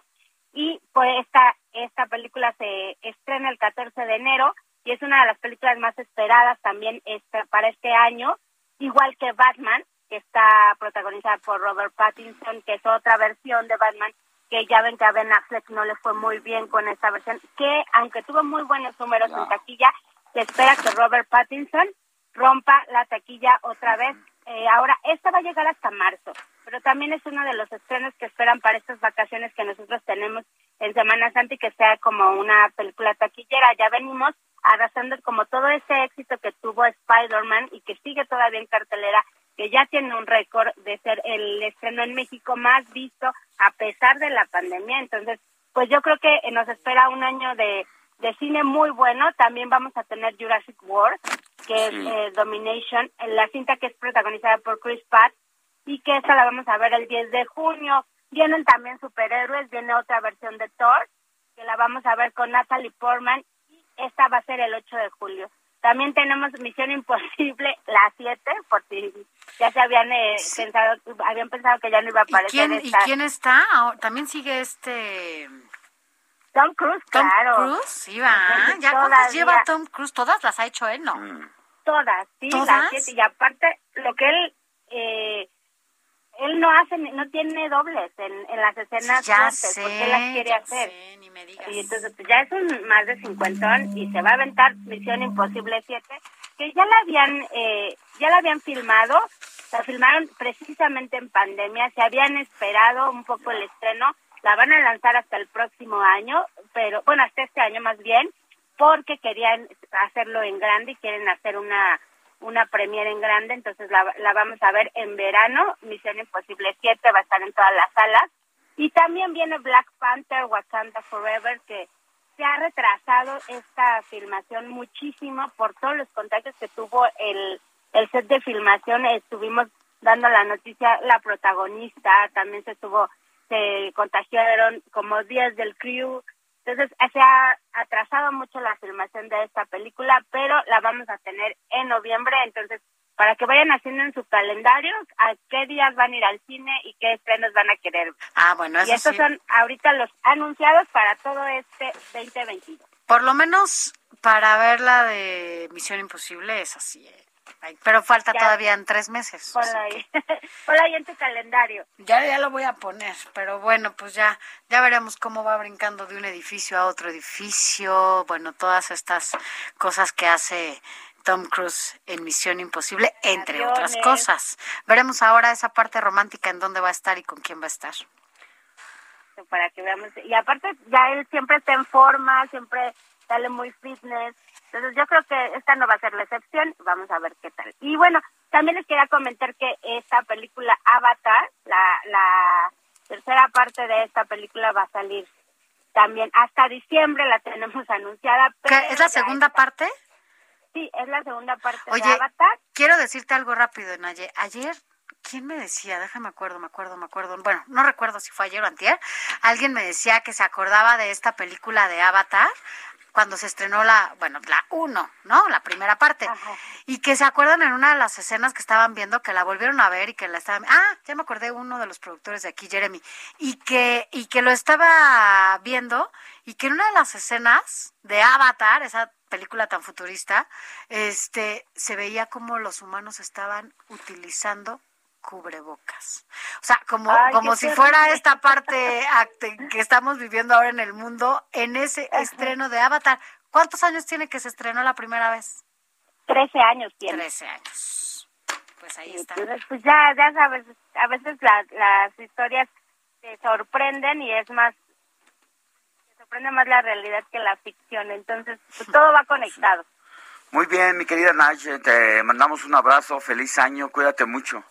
y 0.56 0.80
pues 0.93 1.09
esta 1.19 1.56
esta 1.74 2.08
película 2.08 2.56
se 2.58 2.98
estrena 3.01 3.50
el 3.50 3.59
14 3.59 4.01
de 4.01 4.16
enero 4.16 4.56
y 4.85 4.92
es 4.92 5.01
una 5.01 5.22
de 5.22 5.27
las 5.27 5.40
películas 5.40 5.77
más 5.77 5.98
esperadas 6.00 6.59
también 6.61 7.01
este, 7.06 7.45
para 7.50 7.67
este 7.67 7.92
año, 7.92 8.38
igual 8.80 9.16
que 9.17 9.32
Batman, 9.34 9.84
que 10.09 10.17
está 10.17 10.75
protagonizada 10.80 11.38
por 11.40 11.59
Robert 11.59 11.93
Pattinson, 11.95 12.61
que 12.61 12.75
es 12.75 12.85
otra 12.85 13.17
versión 13.17 13.67
de 13.67 13.75
Batman, 13.77 14.11
que 14.50 14.66
ya 14.67 14.82
ven 14.82 14.98
que 14.98 15.06
a 15.06 15.11
Ben 15.11 15.34
Affleck 15.34 15.69
no 15.72 15.84
le 15.84 15.95
fue 15.95 16.14
muy 16.14 16.40
bien 16.40 16.67
con 16.67 16.88
esta 16.88 17.11
versión, 17.11 17.42
que 17.58 17.84
aunque 17.93 18.24
tuvo 18.24 18.43
muy 18.43 18.64
buenos 18.64 18.98
números 19.00 19.32
en 19.32 19.50
taquilla, 19.50 19.92
se 20.34 20.42
espera 20.42 20.75
que 20.75 20.92
Robert 20.92 21.27
Pattinson 21.27 21.90
rompa 22.34 22.85
la 22.92 23.06
taquilla 23.06 23.59
otra 23.64 23.98
vez. 23.98 24.16
Eh, 24.48 24.67
ahora, 24.67 24.95
esta 25.06 25.32
va 25.32 25.40
a 25.40 25.41
llegar 25.41 25.65
hasta 25.67 25.90
marzo, 25.90 26.32
pero 26.65 26.80
también 26.82 27.14
es 27.14 27.25
uno 27.25 27.43
de 27.43 27.56
los 27.56 27.72
estrenos 27.72 28.14
que 28.15 28.27
esperan 28.27 28.59
para 28.59 28.77
estas 28.77 28.99
vacaciones 28.99 29.53
que 29.56 29.64
nosotros 29.64 30.03
tenemos 30.06 30.45
en 30.80 30.93
Semana 30.93 31.32
Santa 31.32 31.56
y 31.56 31.57
que 31.57 31.72
sea 31.72 31.98
como 31.98 32.32
una 32.33 32.69
película 32.75 33.15
taquillera. 33.15 33.67
Ya 33.77 33.90
venimos 33.90 34.35
arrasando 34.61 35.15
como 35.24 35.45
todo 35.45 35.67
ese 35.69 36.03
éxito 36.03 36.38
que 36.38 36.51
tuvo 36.61 36.85
Spider-Man 36.85 37.69
y 37.72 37.82
que 37.82 37.95
sigue 38.03 38.25
todavía 38.25 38.59
en 38.59 38.67
cartelera 38.67 39.24
que 39.57 39.69
ya 39.69 39.85
tiene 39.88 40.15
un 40.15 40.27
récord 40.27 40.74
de 40.83 40.98
ser 40.99 41.22
el 41.24 41.64
estreno 41.64 42.03
en 42.03 42.14
México 42.14 42.56
más 42.56 42.91
visto 42.93 43.27
a 43.57 43.72
pesar 43.72 44.17
de 44.17 44.30
la 44.30 44.45
pandemia. 44.45 44.99
Entonces, 44.99 45.40
pues 45.74 45.90
yo 45.90 46.01
creo 46.01 46.17
que 46.19 46.40
nos 46.51 46.67
espera 46.67 47.09
un 47.09 47.24
año 47.24 47.56
de, 47.56 47.85
de 48.19 48.34
cine 48.35 48.64
muy 48.64 48.90
bueno. 48.92 49.26
También 49.38 49.69
vamos 49.69 49.94
a 49.95 50.03
tener 50.03 50.35
Jurassic 50.38 50.82
World, 50.84 51.19
que 51.68 51.88
es 51.88 51.94
eh, 51.94 52.32
Domination, 52.35 53.11
la 53.27 53.48
cinta 53.50 53.77
que 53.77 53.88
es 53.88 53.95
protagonizada 53.95 54.58
por 54.60 54.80
Chris 54.80 55.02
Pratt 55.10 55.34
y 55.85 56.00
que 56.02 56.18
esta 56.18 56.35
la 56.35 56.45
vamos 56.45 56.68
a 56.68 56.77
ver 56.77 56.94
el 56.94 57.08
10 57.08 57.32
de 57.32 57.45
junio. 57.45 58.06
Vienen 58.32 58.66
también 58.66 59.00
superhéroes, 59.00 59.69
viene 59.69 59.94
otra 59.95 60.19
versión 60.19 60.58
de 60.58 60.69
Thor, 60.77 61.08
que 61.56 61.64
la 61.64 61.76
vamos 61.76 62.06
a 62.06 62.16
ver 62.16 62.34
con 62.34 62.52
Natalie 62.52 62.92
Portman 62.92 63.44
y 63.69 63.85
esta 63.98 64.27
va 64.27 64.38
a 64.38 64.44
ser 64.44 64.60
el 64.60 64.74
8 64.74 64.95
de 64.98 65.10
julio. 65.11 65.50
También 65.82 66.16
tenemos 66.16 66.52
Misión 66.60 66.90
Imposible, 66.90 67.77
la 67.85 68.11
7, 68.18 68.42
por 68.69 68.84
si 68.90 69.14
ya 69.60 69.72
se 69.72 69.80
habían 69.80 70.11
eh, 70.11 70.35
pensado, 70.56 71.00
habían 71.30 71.50
pensado 71.50 71.80
que 71.80 71.92
ya 71.92 72.02
no 72.02 72.10
iba 72.10 72.22
a 72.22 72.24
aparecer. 72.24 72.72
¿Y 72.72 72.82
quién, 72.82 72.85
¿y 72.85 72.92
quién 73.06 73.22
está? 73.22 73.64
También 74.02 74.26
sigue 74.26 74.61
este... 74.61 75.48
Tom 76.56 76.74
Cruise, 76.74 77.03
Tom 77.11 77.30
claro. 77.30 77.56
Cruise, 77.58 77.85
sí 77.85 78.17
va. 78.17 78.34
¿Ya 78.80 78.92
cuántas 78.92 79.34
lleva 79.34 79.61
Tom 79.66 79.85
Cruise? 79.88 80.14
¿Todas 80.14 80.42
las 80.42 80.58
ha 80.58 80.66
hecho 80.66 80.88
él? 80.88 81.03
No. 81.03 81.14
Todas, 81.84 82.27
sí, 82.40 82.48
¿Todas? 82.50 82.67
las 82.93 83.03
siete. 83.03 83.11
Y 83.11 83.22
aparte, 83.22 83.67
lo 83.95 84.16
que 84.16 84.30
él, 84.30 84.56
eh, 84.90 85.50
él 86.40 86.59
no 86.61 86.69
hace, 86.72 86.98
no 86.98 87.30
tiene 87.30 87.67
dobles 87.67 88.09
en, 88.17 88.32
en 88.50 88.61
las 88.61 88.77
escenas 88.77 89.25
Ya 89.25 89.35
fuertes, 89.35 89.74
sé, 89.74 89.82
porque 89.82 90.03
él 90.06 90.11
las 90.11 90.32
quiere 90.32 90.50
ya 90.50 90.56
hacer. 90.56 90.92
Y 91.74 91.80
entonces, 91.80 92.14
pues 92.16 92.27
ya 92.27 92.40
es 92.40 92.51
un 92.53 92.88
más 92.88 93.06
de 93.06 93.17
cincuentón 93.17 93.98
y 93.98 94.09
se 94.14 94.22
va 94.22 94.30
a 94.30 94.34
aventar 94.35 94.75
Misión 94.77 95.24
Imposible 95.24 95.84
7, 95.85 96.08
que 96.58 96.72
ya 96.72 96.85
la 96.85 96.98
habían, 97.03 97.48
eh, 97.51 97.98
ya 98.17 98.30
la 98.30 98.38
habían 98.38 98.61
filmado, 98.61 99.19
la 99.74 99.84
filmaron 99.84 100.30
precisamente 100.38 101.17
en 101.17 101.30
pandemia, 101.30 101.92
se 101.92 102.01
habían 102.01 102.38
esperado 102.38 103.11
un 103.11 103.25
poco 103.25 103.51
el 103.51 103.64
estreno, 103.64 104.16
la 104.45 104.56
van 104.56 104.72
a 104.72 104.80
lanzar 104.80 105.17
hasta 105.17 105.38
el 105.38 105.48
próximo 105.48 105.99
año, 105.99 106.45
pero, 106.72 107.01
bueno, 107.03 107.24
hasta 107.24 107.41
este 107.41 107.61
año 107.61 107.82
más 107.82 107.98
bien, 107.98 108.30
porque 108.77 109.17
querían 109.17 109.67
hacerlo 110.06 110.43
en 110.43 110.59
grande 110.59 110.91
y 110.91 110.95
quieren 110.98 111.27
hacer 111.27 111.57
una 111.57 111.99
una 112.41 112.65
premiere 112.67 113.09
en 113.09 113.22
grande, 113.22 113.56
entonces 113.56 113.90
la, 113.90 114.14
la 114.19 114.33
vamos 114.33 114.61
a 114.61 114.72
ver 114.72 114.91
en 114.93 115.15
verano, 115.15 115.77
Misión 115.82 116.19
Imposible 116.19 116.75
7 116.80 117.11
va 117.11 117.19
a 117.19 117.22
estar 117.22 117.41
en 117.41 117.53
todas 117.53 117.74
las 117.74 117.91
salas, 117.93 118.30
y 118.77 118.90
también 118.91 119.33
viene 119.33 119.57
Black 119.57 119.88
Panther, 119.98 120.45
Wakanda 120.45 121.01
Forever, 121.03 121.59
que 121.65 121.88
se 122.38 122.43
ha 122.43 122.57
retrasado 122.57 123.38
esta 123.48 124.01
filmación 124.03 124.67
muchísimo 124.67 125.49
por 125.56 125.74
todos 125.75 125.95
los 125.95 126.09
contagios 126.09 126.53
que 126.59 126.67
tuvo 126.67 127.07
el, 127.17 127.59
el 127.93 128.09
set 128.11 128.27
de 128.27 128.41
filmación, 128.41 129.06
estuvimos 129.07 129.69
dando 130.01 130.30
la 130.30 130.43
noticia, 130.43 130.99
la 131.01 131.19
protagonista 131.19 132.11
también 132.33 132.64
se 132.64 132.72
estuvo, 132.72 133.09
se 133.49 133.91
contagiaron 133.93 134.82
como 134.91 135.24
10 135.24 135.56
del 135.56 135.75
crew, 135.77 136.24
entonces 136.65 136.95
se 137.14 137.19
ha 137.19 137.57
atrasado 137.74 138.32
mucho 138.32 138.59
la 138.59 138.75
filmación 138.77 139.30
de 139.30 139.43
esta 139.43 139.65
película, 139.65 140.24
pero 140.32 140.56
la 140.67 140.80
vamos 140.82 141.07
a 141.09 141.17
tener 141.19 141.56
en 141.69 141.90
noviembre, 141.90 142.35
entonces 142.45 142.82
para 143.15 143.35
que 143.35 143.45
vayan 143.45 143.69
haciendo 143.69 144.03
en 144.03 144.14
su 144.14 144.25
calendario 144.25 144.93
a 145.17 145.33
qué 145.49 145.65
días 145.67 145.95
van 145.95 146.11
a 146.11 146.17
ir 146.17 146.25
al 146.25 146.41
cine 146.48 146.72
y 146.83 146.95
qué 146.99 147.14
estrenos 147.14 147.53
van 147.53 147.69
a 147.69 147.77
querer. 147.77 148.11
Ah, 148.35 148.56
bueno, 148.57 148.80
eso 148.80 148.91
y 148.91 148.95
estos 148.95 149.11
sí. 149.14 149.17
son 149.17 149.40
ahorita 149.48 149.93
los 149.93 150.09
anunciados 150.24 150.88
para 150.90 151.15
todo 151.17 151.45
este 151.48 151.91
2022. 152.14 152.80
Por 153.07 153.24
lo 153.24 153.33
menos 153.33 153.93
para 154.22 154.57
ver 154.57 154.82
la 154.82 155.03
de 155.06 155.69
Misión 155.72 155.99
Imposible 155.99 156.61
es 156.61 156.75
así. 156.75 157.07
eh. 157.07 157.25
Ay, 157.61 157.77
Pero 157.83 158.01
falta 158.03 158.33
Ya. 158.33 158.40
todavía 158.40 158.74
en 158.74 158.85
tres 158.85 159.09
meses. 159.09 159.51
Por 159.53 159.64
ahí, 159.64 160.06
por 160.65 160.80
ahí 160.80 160.95
en 160.95 161.06
tu 161.06 161.15
calendario. 161.15 161.85
Ya, 161.99 162.25
ya 162.25 162.40
lo 162.40 162.49
voy 162.49 162.64
a 162.64 162.74
poner, 162.74 163.15
pero 163.33 163.59
bueno, 163.59 163.93
pues 163.95 164.14
ya, 164.14 164.40
ya 164.69 164.82
veremos 164.82 165.17
cómo 165.17 165.43
va 165.43 165.57
brincando 165.57 166.06
de 166.06 166.17
un 166.17 166.25
edificio 166.25 166.77
a 166.77 166.85
otro 166.85 167.09
edificio, 167.09 168.25
bueno, 168.27 168.53
todas 168.53 168.91
estas 168.91 169.32
cosas 169.77 170.11
que 170.11 170.27
hace 170.27 170.82
Tom 171.24 171.45
Cruise 171.45 171.99
en 172.06 172.24
Misión 172.24 172.59
Imposible, 172.59 173.11
entre 173.24 173.65
otras 173.65 173.95
cosas. 174.03 174.57
Veremos 174.85 175.22
ahora 175.24 175.51
esa 175.51 175.69
parte 175.69 175.99
romántica 175.99 176.49
en 176.51 176.59
dónde 176.59 176.80
va 176.82 176.90
a 176.90 176.91
estar 176.91 177.17
y 177.17 177.24
con 177.24 177.40
quién 177.41 177.59
va 177.59 177.65
a 177.65 177.67
estar. 177.67 177.93
para 179.49 179.69
que 179.72 179.82
veamos. 179.82 180.09
Y 180.24 180.33
aparte, 180.33 180.72
ya 180.88 181.09
él 181.14 181.27
siempre 181.30 181.57
está 181.57 181.74
en 181.74 181.85
forma, 181.85 182.48
siempre 182.48 182.93
sale 183.27 183.49
muy 183.49 183.72
fitness. 183.72 184.35
Entonces, 184.76 184.98
yo 184.98 185.08
creo 185.08 185.24
que 185.24 185.58
esta 185.58 185.76
no 185.76 185.88
va 185.88 185.94
a 185.94 186.00
ser 186.00 186.14
la 186.14 186.24
excepción. 186.24 186.76
Vamos 186.80 187.10
a 187.10 187.20
ver 187.20 187.34
qué 187.42 187.50
tal. 187.52 187.74
Y 187.80 187.95
bueno, 187.95 188.20
también 188.50 188.76
les 188.76 188.86
quería 188.86 189.08
comentar 189.08 189.56
que 189.56 189.74
esta 189.84 190.22
película 190.24 190.78
Avatar, 190.84 191.50
la, 191.64 192.02
la 192.08 192.72
tercera 193.08 193.48
parte 193.54 193.88
de 193.88 194.04
esta 194.04 194.26
película 194.26 194.74
va 194.74 194.82
a 194.84 194.90
salir 194.90 195.26
también 195.94 196.30
hasta 196.34 196.68
diciembre, 196.68 197.26
la 197.26 197.40
tenemos 197.40 197.90
anunciada. 197.90 198.50
¿Qué, 198.50 198.70
pero 198.70 198.76
¿Es 198.90 199.00
la 199.00 199.08
segunda 199.08 199.48
está. 199.48 199.56
parte? 199.56 199.88
Sí, 200.74 200.92
es 200.94 201.08
la 201.08 201.24
segunda 201.24 201.56
parte 201.56 201.90
Oye, 201.92 202.04
de 202.06 202.14
Avatar. 202.16 202.60
quiero 202.74 202.98
decirte 202.98 203.34
algo 203.34 203.56
rápido, 203.56 203.98
Naye. 203.98 204.30
Ayer, 204.36 204.76
¿quién 205.22 205.45
me 205.48 205.56
decía? 205.56 206.02
Déjame 206.02 206.28
acuerdo, 206.28 206.60
me 206.60 206.66
acuerdo, 206.66 206.98
me 206.98 207.06
acuerdo. 207.06 207.38
Bueno, 207.38 207.64
no 207.68 207.82
recuerdo 207.84 208.20
si 208.20 208.30
fue 208.32 208.48
ayer 208.48 208.62
o 208.62 208.68
antier. 208.68 209.00
Alguien 209.42 209.72
me 209.72 209.86
decía 209.86 210.20
que 210.20 210.34
se 210.34 210.44
acordaba 210.44 210.98
de 210.98 211.12
esta 211.12 211.32
película 211.38 211.88
de 211.88 212.02
Avatar 212.02 212.50
cuando 213.16 213.38
se 213.38 213.48
estrenó 213.48 213.85
la, 213.85 214.14
bueno, 214.19 214.42
la 214.50 214.66
uno, 214.72 215.10
¿no? 215.24 215.48
La 215.48 215.64
primera 215.64 215.98
parte. 215.98 216.27
Y 216.85 216.98
que 216.98 217.16
se 217.16 217.24
acuerdan 217.24 217.61
en 217.61 217.72
una 217.72 217.94
de 217.94 217.98
las 217.98 218.19
escenas 218.19 218.53
que 218.53 218.60
estaban 218.60 218.94
viendo, 218.94 219.22
que 219.22 219.32
la 219.32 219.45
volvieron 219.45 219.80
a 219.80 219.88
ver 219.88 220.10
y 220.10 220.16
que 220.16 220.27
la 220.27 220.38
estaban... 220.38 220.66
Ah, 220.68 220.98
ya 221.06 221.16
me 221.16 221.22
acordé 221.22 221.50
uno 221.50 221.80
de 221.80 221.85
los 221.85 221.98
productores 221.98 222.42
de 222.42 222.50
aquí, 222.50 222.68
Jeremy. 222.69 223.02
Y 223.38 223.56
que, 223.56 224.10
y 224.11 224.26
que 224.26 224.42
lo 224.42 224.52
estaba 224.52 225.58
viendo 225.64 226.11
y 226.44 226.56
que 226.56 226.68
en 226.68 226.74
una 226.74 226.88
de 226.88 226.92
las 226.92 227.16
escenas 227.16 227.94
de 228.03 228.22
Avatar, 228.22 228.84
esa 228.84 229.10
película 229.30 229.68
tan 229.68 229.82
futurista, 229.82 230.50
este, 230.90 231.66
se 231.74 231.95
veía 231.95 232.26
como 232.26 232.60
los 232.60 232.82
humanos 232.82 233.22
estaban 233.22 233.74
utilizando 233.88 234.82
cubrebocas. 235.26 236.26
O 236.62 236.66
sea, 236.66 236.80
como, 236.88 237.12
Ay, 237.12 237.34
como 237.34 237.56
si 237.56 237.68
fuera 237.70 238.10
esta 238.10 238.38
parte 238.40 239.06
acte- 239.08 239.58
que 239.70 239.80
estamos 239.80 240.18
viviendo 240.20 240.54
ahora 240.56 240.70
en 240.70 240.80
el 240.80 240.94
mundo, 240.94 241.44
en 241.52 241.76
ese 241.76 242.08
estreno 242.14 242.70
de 242.70 242.80
Avatar. 242.80 243.20
¿Cuántos 243.52 243.84
años 243.84 244.06
tiene 244.06 244.28
que 244.30 244.40
se 244.40 244.50
estrenó 244.50 244.84
la 244.84 244.94
primera 244.94 245.32
vez? 245.32 245.64
Trece 246.26 246.60
años 246.60 246.94
tiene. 246.98 247.18
Trece 247.18 247.48
años. 247.48 248.30
Pues 248.80 248.98
ahí 249.00 249.16
está. 249.16 249.36
Pues 249.68 249.82
ya, 249.84 250.14
ya 250.16 250.32
sabes, 250.34 250.66
a 250.95 251.08
veces 251.08 251.38
la- 251.42 251.66
las 251.72 252.20
historias 252.20 252.70
te 253.22 253.38
sorprenden 253.42 254.22
y 254.22 254.32
es 254.34 254.50
más, 254.52 254.76
te 256.10 256.16
sorprende 256.18 256.52
más 256.52 256.68
la 256.68 256.82
realidad 256.82 257.24
que 257.32 257.40
la 257.40 257.56
ficción. 257.58 258.12
Entonces, 258.12 258.60
pues 258.78 258.90
todo 258.92 259.12
va 259.12 259.24
conectado. 259.26 259.86
Muy 260.52 260.68
bien, 260.68 260.98
mi 260.98 261.06
querida 261.06 261.34
Nache, 261.34 261.80
te 261.80 262.22
mandamos 262.24 262.64
un 262.66 262.76
abrazo, 262.76 263.20
feliz 263.20 263.58
año, 263.58 263.90
cuídate 263.90 264.26
mucho. 264.26 264.64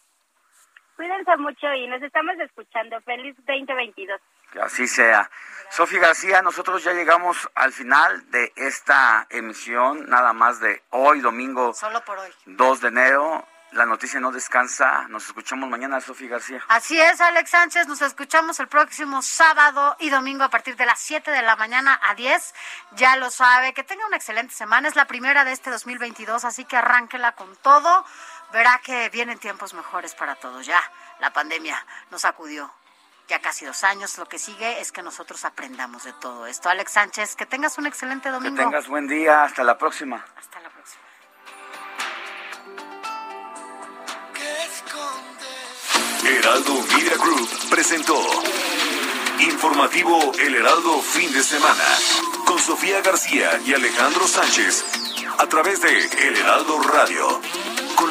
Cuídense 0.97 1.37
mucho 1.39 1.73
y 1.75 1.87
nos 1.89 2.03
estamos 2.03 2.35
escuchando. 2.39 3.01
Feliz 3.03 3.35
2022. 3.47 4.21
Que 4.53 4.61
así 4.61 4.87
sea. 4.87 5.29
Sofía 5.71 6.01
García, 6.01 6.43
nosotros 6.43 6.85
ya 6.85 6.93
llegamos 6.93 7.49
al 7.55 7.73
final 7.73 8.31
de 8.31 8.53
esta 8.55 9.27
emisión, 9.31 10.09
nada 10.09 10.33
más 10.33 10.61
de 10.61 10.83
hoy, 10.91 11.21
domingo 11.21 11.75
Solo 11.75 12.05
por 12.05 12.19
hoy. 12.19 12.31
2 12.47 12.81
de 12.81 12.89
enero. 12.89 13.45
La 13.75 13.87
noticia 13.87 14.21
no 14.21 14.31
descansa. 14.31 15.09
Nos 15.09 15.27
escuchamos 15.27 15.69
mañana, 15.69 16.01
Sofía 16.01 16.29
García. 16.29 16.63
Así 16.69 17.01
es, 17.01 17.21
Alex 17.21 17.51
Sánchez. 17.51 17.89
Nos 17.89 18.03
escuchamos 18.03 18.61
el 18.61 18.69
próximo 18.69 19.21
sábado 19.21 19.97
y 19.99 20.11
domingo 20.11 20.45
a 20.45 20.49
partir 20.49 20.77
de 20.77 20.87
las 20.87 21.01
7 21.01 21.33
de 21.33 21.43
la 21.43 21.57
mañana 21.57 21.99
a 22.05 22.15
10. 22.15 22.55
Ya 22.93 23.17
lo 23.17 23.31
sabe. 23.31 23.75
Que 23.75 23.83
tenga 23.83 24.07
una 24.07 24.17
excelente 24.17 24.55
semana. 24.55 24.87
Es 24.87 24.95
la 24.95 25.07
primera 25.07 25.45
de 25.45 25.51
este 25.51 25.71
2022, 25.71 26.45
así 26.45 26.65
que 26.65 26.77
arránquela 26.77 27.33
con 27.33 27.57
todo. 27.57 28.05
Verá 28.53 28.81
que 28.85 29.09
vienen 29.11 29.39
tiempos 29.39 29.75
mejores 29.75 30.15
para 30.15 30.37
todos. 30.37 30.65
Ya, 30.67 30.81
la 31.21 31.33
pandemia 31.33 31.85
nos 32.11 32.23
sacudió. 32.23 32.71
Ya 33.27 33.41
casi 33.41 33.65
dos 33.65 33.83
años. 33.85 34.17
Lo 34.19 34.27
que 34.29 34.39
sigue 34.39 34.81
es 34.81 34.93
que 34.93 35.03
nosotros 35.03 35.45
aprendamos 35.45 36.05
de 36.05 36.13
todo 36.15 36.47
esto. 36.47 36.69
Alex 36.69 36.93
Sánchez, 36.93 37.37
que 37.37 37.47
tengas 37.47 37.79
un 37.79 37.87
excelente 37.87 38.29
Que 38.29 38.33
domingo. 38.33 38.57
tengas 38.57 38.87
buen 38.87 39.09
día. 39.09 39.45
Hasta 39.45 39.65
la 39.65 39.77
próxima. 39.79 40.25
Hasta 40.37 40.61
la 40.61 40.69
próxima. 40.69 41.03
Heraldo 46.25 46.75
Media 46.97 47.17
Group 47.19 47.49
presentó 47.71 48.19
Informativo 49.41 50.33
El 50.39 50.55
Heraldo 50.55 51.01
Fin 51.03 51.33
de 51.33 51.43
Semana 51.43 51.85
con 52.47 52.59
Sofía 52.59 53.01
García 53.03 53.61
y 53.67 53.75
Alejandro 53.75 54.27
Sánchez 54.27 54.85
a 55.39 55.47
través 55.47 55.81
de 55.83 56.07
El 56.29 56.37
Heraldo 56.37 56.81
Radio 56.83 57.41